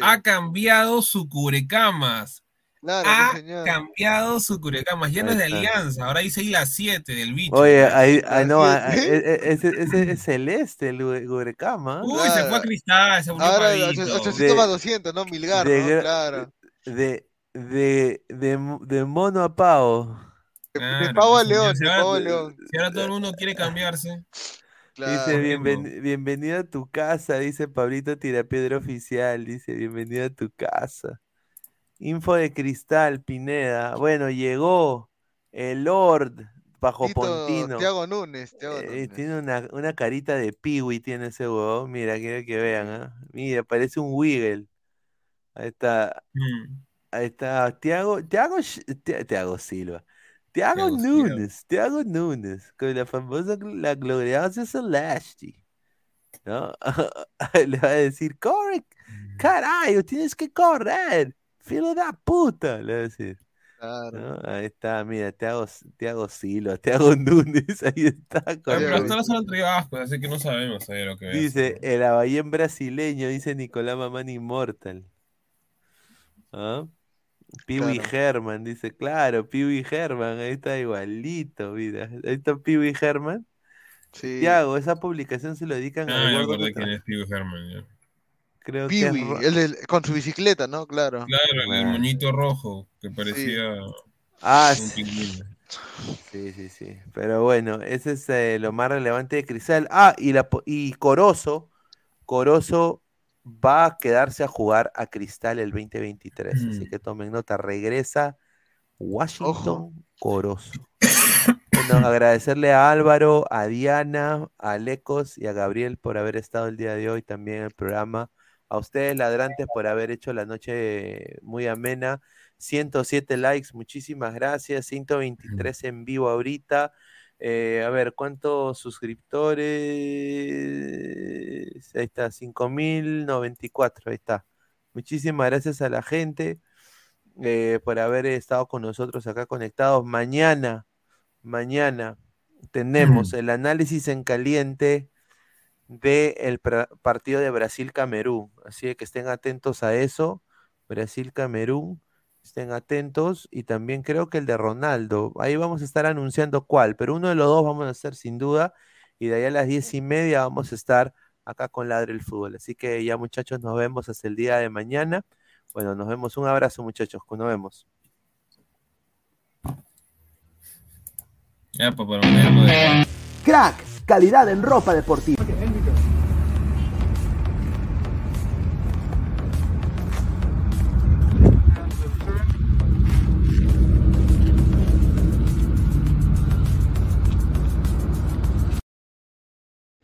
Ha 0.00 0.22
cambiado 0.22 1.02
su 1.02 1.28
cubrecamas. 1.28 2.42
Claro, 2.80 3.08
ha 3.08 3.32
señor. 3.36 3.64
cambiado 3.64 4.40
su 4.40 4.60
cubrecamas. 4.60 5.12
Ya 5.12 5.22
no 5.22 5.30
es 5.30 5.38
de. 5.38 5.44
Alianza, 5.44 6.04
ahora 6.06 6.20
dice 6.20 6.40
ahí 6.40 6.48
la 6.50 6.66
7 6.66 7.14
del 7.14 7.32
bicho. 7.34 7.54
Oye, 7.54 7.84
ahí, 7.86 8.20
ah, 8.26 8.42
no, 8.44 8.64
ah, 8.64 8.88
es. 8.92 9.00
ah, 9.00 9.04
e- 9.06 9.16
e- 9.16 9.52
ese, 9.52 10.10
es 10.12 10.22
celeste, 10.22 10.88
el 10.88 11.26
Gurecama. 11.28 12.02
Uy, 12.02 12.28
se 12.30 12.44
fue 12.48 12.56
a 12.56 12.60
Cristal, 12.60 13.22
se 13.22 13.30
volvió 13.30 13.46
Ahora 13.46 13.58
pagadito. 13.66 14.02
800 14.02 14.36
De- 14.38 14.54
más 14.54 14.68
200, 14.68 15.14
¿no? 15.14 15.24
Milgar, 15.26 15.68
de 15.68 16.00
Claro. 16.00 16.52
De, 16.84 17.28
de, 17.54 18.24
de, 18.28 18.56
mo- 18.58 18.80
de 18.84 19.04
mono 19.04 19.44
a 19.44 19.54
pavo. 19.54 20.18
Claro, 20.72 21.06
de 21.06 21.14
pavo 21.14 21.36
a 21.36 21.44
león, 21.44 21.74
de 21.78 21.86
pavo 21.86 22.14
a 22.14 22.20
león. 22.20 22.56
Si 22.68 22.78
ahora 22.78 22.90
todo 22.90 23.04
el 23.04 23.10
mundo 23.10 23.32
quiere 23.34 23.54
cambiarse. 23.54 24.24
Dice, 24.96 25.38
mismo. 25.38 25.64
"Bienven- 25.64 26.02
bienvenido 26.02 26.58
a 26.60 26.64
tu 26.64 26.88
casa, 26.90 27.38
dice 27.38 27.66
Pablito 27.68 28.18
Tirapiedra 28.18 28.76
Oficial, 28.76 29.44
dice, 29.44 29.74
bienvenido 29.74 30.26
a 30.26 30.30
tu 30.30 30.50
casa. 30.50 31.20
Info 31.98 32.34
de 32.34 32.52
Cristal, 32.52 33.22
Pineda. 33.22 33.96
Bueno, 33.96 34.28
llegó 34.30 35.10
el 35.52 35.84
Lord 35.84 36.34
bajo 36.80 37.06
Tito, 37.06 37.20
Pontino. 37.20 37.78
Tiago 37.78 38.06
Núñez, 38.06 38.56
Tiago 38.58 38.78
Eh, 38.80 38.86
Núñez. 38.86 39.08
tiene 39.14 39.38
una, 39.38 39.68
una 39.72 39.94
carita 39.94 40.34
de 40.36 40.52
piwi, 40.52 41.00
tiene 41.00 41.28
ese 41.28 41.48
huevón. 41.48 41.90
Mira, 41.90 42.16
quiero 42.18 42.44
que 42.44 42.56
vean, 42.56 42.88
¿ah? 42.88 43.14
Mira, 43.32 43.62
parece 43.62 44.00
un 44.00 44.10
Wiggle. 44.12 44.66
Ahí 45.54 45.68
está. 45.68 46.22
Mm. 46.34 46.82
Ahí 47.12 47.26
está. 47.26 47.78
Tiago, 47.78 48.22
Tiago, 48.24 48.56
Tiago 49.26 49.58
Silva. 49.58 50.04
Tiago. 50.52 50.90
Núñez, 50.90 51.64
Tiago 51.66 52.04
Núñez, 52.04 52.72
con 52.78 52.94
la 52.94 53.06
famosa, 53.06 53.56
la 53.60 53.94
gloriosa 53.94 54.66
Celeste. 54.66 55.58
¿No? 56.44 56.72
Le 57.66 57.78
va 57.78 57.88
a 57.88 57.92
decir, 57.92 58.38
corre, 58.38 58.84
carajo, 59.38 60.02
tienes 60.04 60.34
que 60.34 60.52
correr, 60.52 61.34
filo 61.60 61.94
de 61.94 62.02
puta, 62.24 62.78
le 62.78 62.92
va 62.92 62.98
a 62.98 63.02
decir. 63.02 63.38
Claro. 63.78 64.18
¿no? 64.20 64.40
Ahí 64.44 64.66
está, 64.66 65.04
mira, 65.04 65.32
Tiago, 65.32 65.66
Tiago 65.96 66.28
Silva, 66.28 66.76
Tiago 66.76 67.14
Núñez, 67.16 67.82
ahí 67.82 68.06
está. 68.06 68.42
Pero 68.64 68.94
hasta 68.94 69.42
traído 69.46 69.66
ascos, 69.68 70.00
así 70.00 70.20
que 70.20 70.28
no 70.28 70.38
sabemos 70.38 70.88
eh, 70.88 71.04
lo 71.04 71.16
que 71.16 71.30
es. 71.30 71.36
Dice, 71.36 71.78
el 71.82 72.02
aballén 72.02 72.50
brasileño, 72.50 73.28
dice 73.28 73.54
Nicolás 73.54 73.96
Mamán 73.96 74.28
Immortal. 74.28 75.04
¿Ah? 76.52 76.86
Piwi 77.66 77.98
Claro. 77.98 78.08
Herman, 78.12 78.64
dice, 78.64 78.94
claro, 78.96 79.48
Piwi 79.48 79.84
Herman, 79.88 80.38
ahí 80.38 80.52
está 80.52 80.78
igualito, 80.78 81.72
mira. 81.72 82.04
Ahí 82.24 82.34
está 82.34 82.56
Piwi 82.56 82.92
Herman. 83.00 83.46
Sí. 84.12 84.40
Tiago, 84.40 84.76
esa 84.76 84.96
publicación 84.96 85.56
se 85.56 85.66
lo 85.66 85.74
dedican 85.74 86.10
Ah, 86.10 86.40
acordé 86.40 86.68
que 86.68 86.74
quién 86.74 86.88
es 86.90 87.02
Pivo 87.02 87.24
Herman. 87.34 87.70
ya. 87.70 87.84
Creo 88.60 88.88
que 88.88 88.94
es 89.06 89.56
el 89.56 89.76
con 89.88 90.04
su 90.04 90.12
bicicleta, 90.12 90.66
¿no? 90.66 90.86
Claro. 90.86 91.26
Claro, 91.26 91.62
el 91.62 91.66
Claro. 91.66 91.88
moñito 91.90 92.30
rojo 92.32 92.88
que 93.00 93.10
parecía 93.10 93.78
Ah, 94.40 94.74
un 94.78 94.90
sí. 94.90 95.04
pingüino. 95.04 95.44
Sí, 96.30 96.52
sí, 96.52 96.68
sí. 96.68 96.96
Pero 97.12 97.42
bueno, 97.42 97.80
ese 97.82 98.12
es 98.12 98.28
eh, 98.28 98.58
lo 98.58 98.72
más 98.72 98.88
relevante 98.90 99.36
de 99.36 99.44
Cristal. 99.44 99.86
Ah, 99.90 100.14
y, 100.16 100.32
la, 100.32 100.48
y 100.64 100.92
Corozo, 100.94 101.70
Corozo 102.26 103.01
va 103.44 103.86
a 103.86 103.98
quedarse 103.98 104.44
a 104.44 104.48
jugar 104.48 104.92
a 104.94 105.06
Cristal 105.06 105.58
el 105.58 105.70
2023. 105.70 106.54
Así 106.54 106.86
Mm. 106.86 106.90
que 106.90 106.98
tomen 106.98 107.32
nota, 107.32 107.56
regresa 107.56 108.36
Washington 108.98 110.04
Corozo. 110.18 110.72
Bueno, 111.72 112.06
agradecerle 112.06 112.72
a 112.72 112.90
Álvaro, 112.90 113.44
a 113.50 113.66
Diana, 113.66 114.48
a 114.58 114.78
Lecos 114.78 115.36
y 115.38 115.46
a 115.46 115.52
Gabriel 115.52 115.96
por 115.98 116.18
haber 116.18 116.36
estado 116.36 116.68
el 116.68 116.76
día 116.76 116.94
de 116.94 117.10
hoy 117.10 117.22
también 117.22 117.58
en 117.58 117.64
el 117.64 117.72
programa. 117.72 118.30
A 118.68 118.78
ustedes, 118.78 119.16
ladrantes, 119.16 119.66
por 119.72 119.86
haber 119.86 120.10
hecho 120.10 120.32
la 120.32 120.46
noche 120.46 121.38
muy 121.42 121.66
amena. 121.66 122.20
107 122.58 123.36
likes, 123.36 123.68
muchísimas 123.72 124.34
gracias. 124.34 124.86
123 124.86 125.84
en 125.84 126.04
vivo 126.04 126.28
ahorita. 126.28 126.92
Eh, 127.44 127.82
a 127.84 127.90
ver, 127.90 128.14
¿cuántos 128.14 128.78
suscriptores? 128.78 129.66
Ahí 131.94 132.04
está, 132.04 132.30
5094, 132.30 134.10
ahí 134.10 134.14
está. 134.14 134.46
Muchísimas 134.92 135.48
gracias 135.50 135.82
a 135.82 135.88
la 135.88 136.02
gente 136.02 136.60
eh, 137.42 137.80
por 137.84 137.98
haber 137.98 138.26
estado 138.26 138.68
con 138.68 138.82
nosotros 138.82 139.26
acá 139.26 139.46
conectados. 139.46 140.04
Mañana, 140.04 140.86
mañana 141.42 142.18
tenemos 142.72 143.32
el 143.32 143.50
análisis 143.50 144.08
en 144.08 144.24
caliente 144.24 145.10
del 145.88 146.60
partido 147.02 147.40
de 147.40 147.50
Brasil-Camerún. 147.50 148.52
Así 148.64 148.94
que 148.94 149.04
estén 149.04 149.28
atentos 149.28 149.82
a 149.82 149.94
eso. 149.96 150.42
Brasil-Camerún, 150.88 152.02
estén 152.42 152.72
atentos. 152.72 153.48
Y 153.50 153.64
también 153.64 154.02
creo 154.02 154.28
que 154.28 154.38
el 154.38 154.46
de 154.46 154.56
Ronaldo. 154.56 155.32
Ahí 155.38 155.56
vamos 155.56 155.82
a 155.82 155.84
estar 155.84 156.06
anunciando 156.06 156.66
cuál, 156.66 156.96
pero 156.96 157.14
uno 157.14 157.28
de 157.28 157.34
los 157.34 157.46
dos 157.46 157.64
vamos 157.64 157.86
a 157.86 157.90
hacer 157.90 158.14
sin 158.14 158.38
duda. 158.38 158.74
Y 159.18 159.28
de 159.28 159.36
ahí 159.36 159.44
a 159.44 159.50
las 159.50 159.66
diez 159.66 159.94
y 159.94 160.00
media 160.00 160.42
vamos 160.42 160.72
a 160.72 160.74
estar 160.74 161.14
acá 161.44 161.68
con 161.68 161.88
Ladre 161.88 162.12
el 162.12 162.22
Fútbol. 162.22 162.56
Así 162.56 162.74
que 162.74 163.04
ya 163.04 163.16
muchachos, 163.16 163.60
nos 163.60 163.76
vemos 163.76 164.08
hasta 164.08 164.28
el 164.28 164.36
día 164.36 164.58
de 164.58 164.68
mañana. 164.70 165.22
Bueno, 165.74 165.94
nos 165.94 166.08
vemos. 166.08 166.36
Un 166.36 166.48
abrazo 166.48 166.82
muchachos. 166.82 167.22
Nos 167.30 167.46
vemos. 167.46 167.86
Ya, 171.72 171.90
pues 171.90 172.08
de... 172.08 173.06
Crack, 173.44 174.04
calidad 174.04 174.48
en 174.50 174.62
ropa 174.62 174.94
deportiva. 174.94 175.42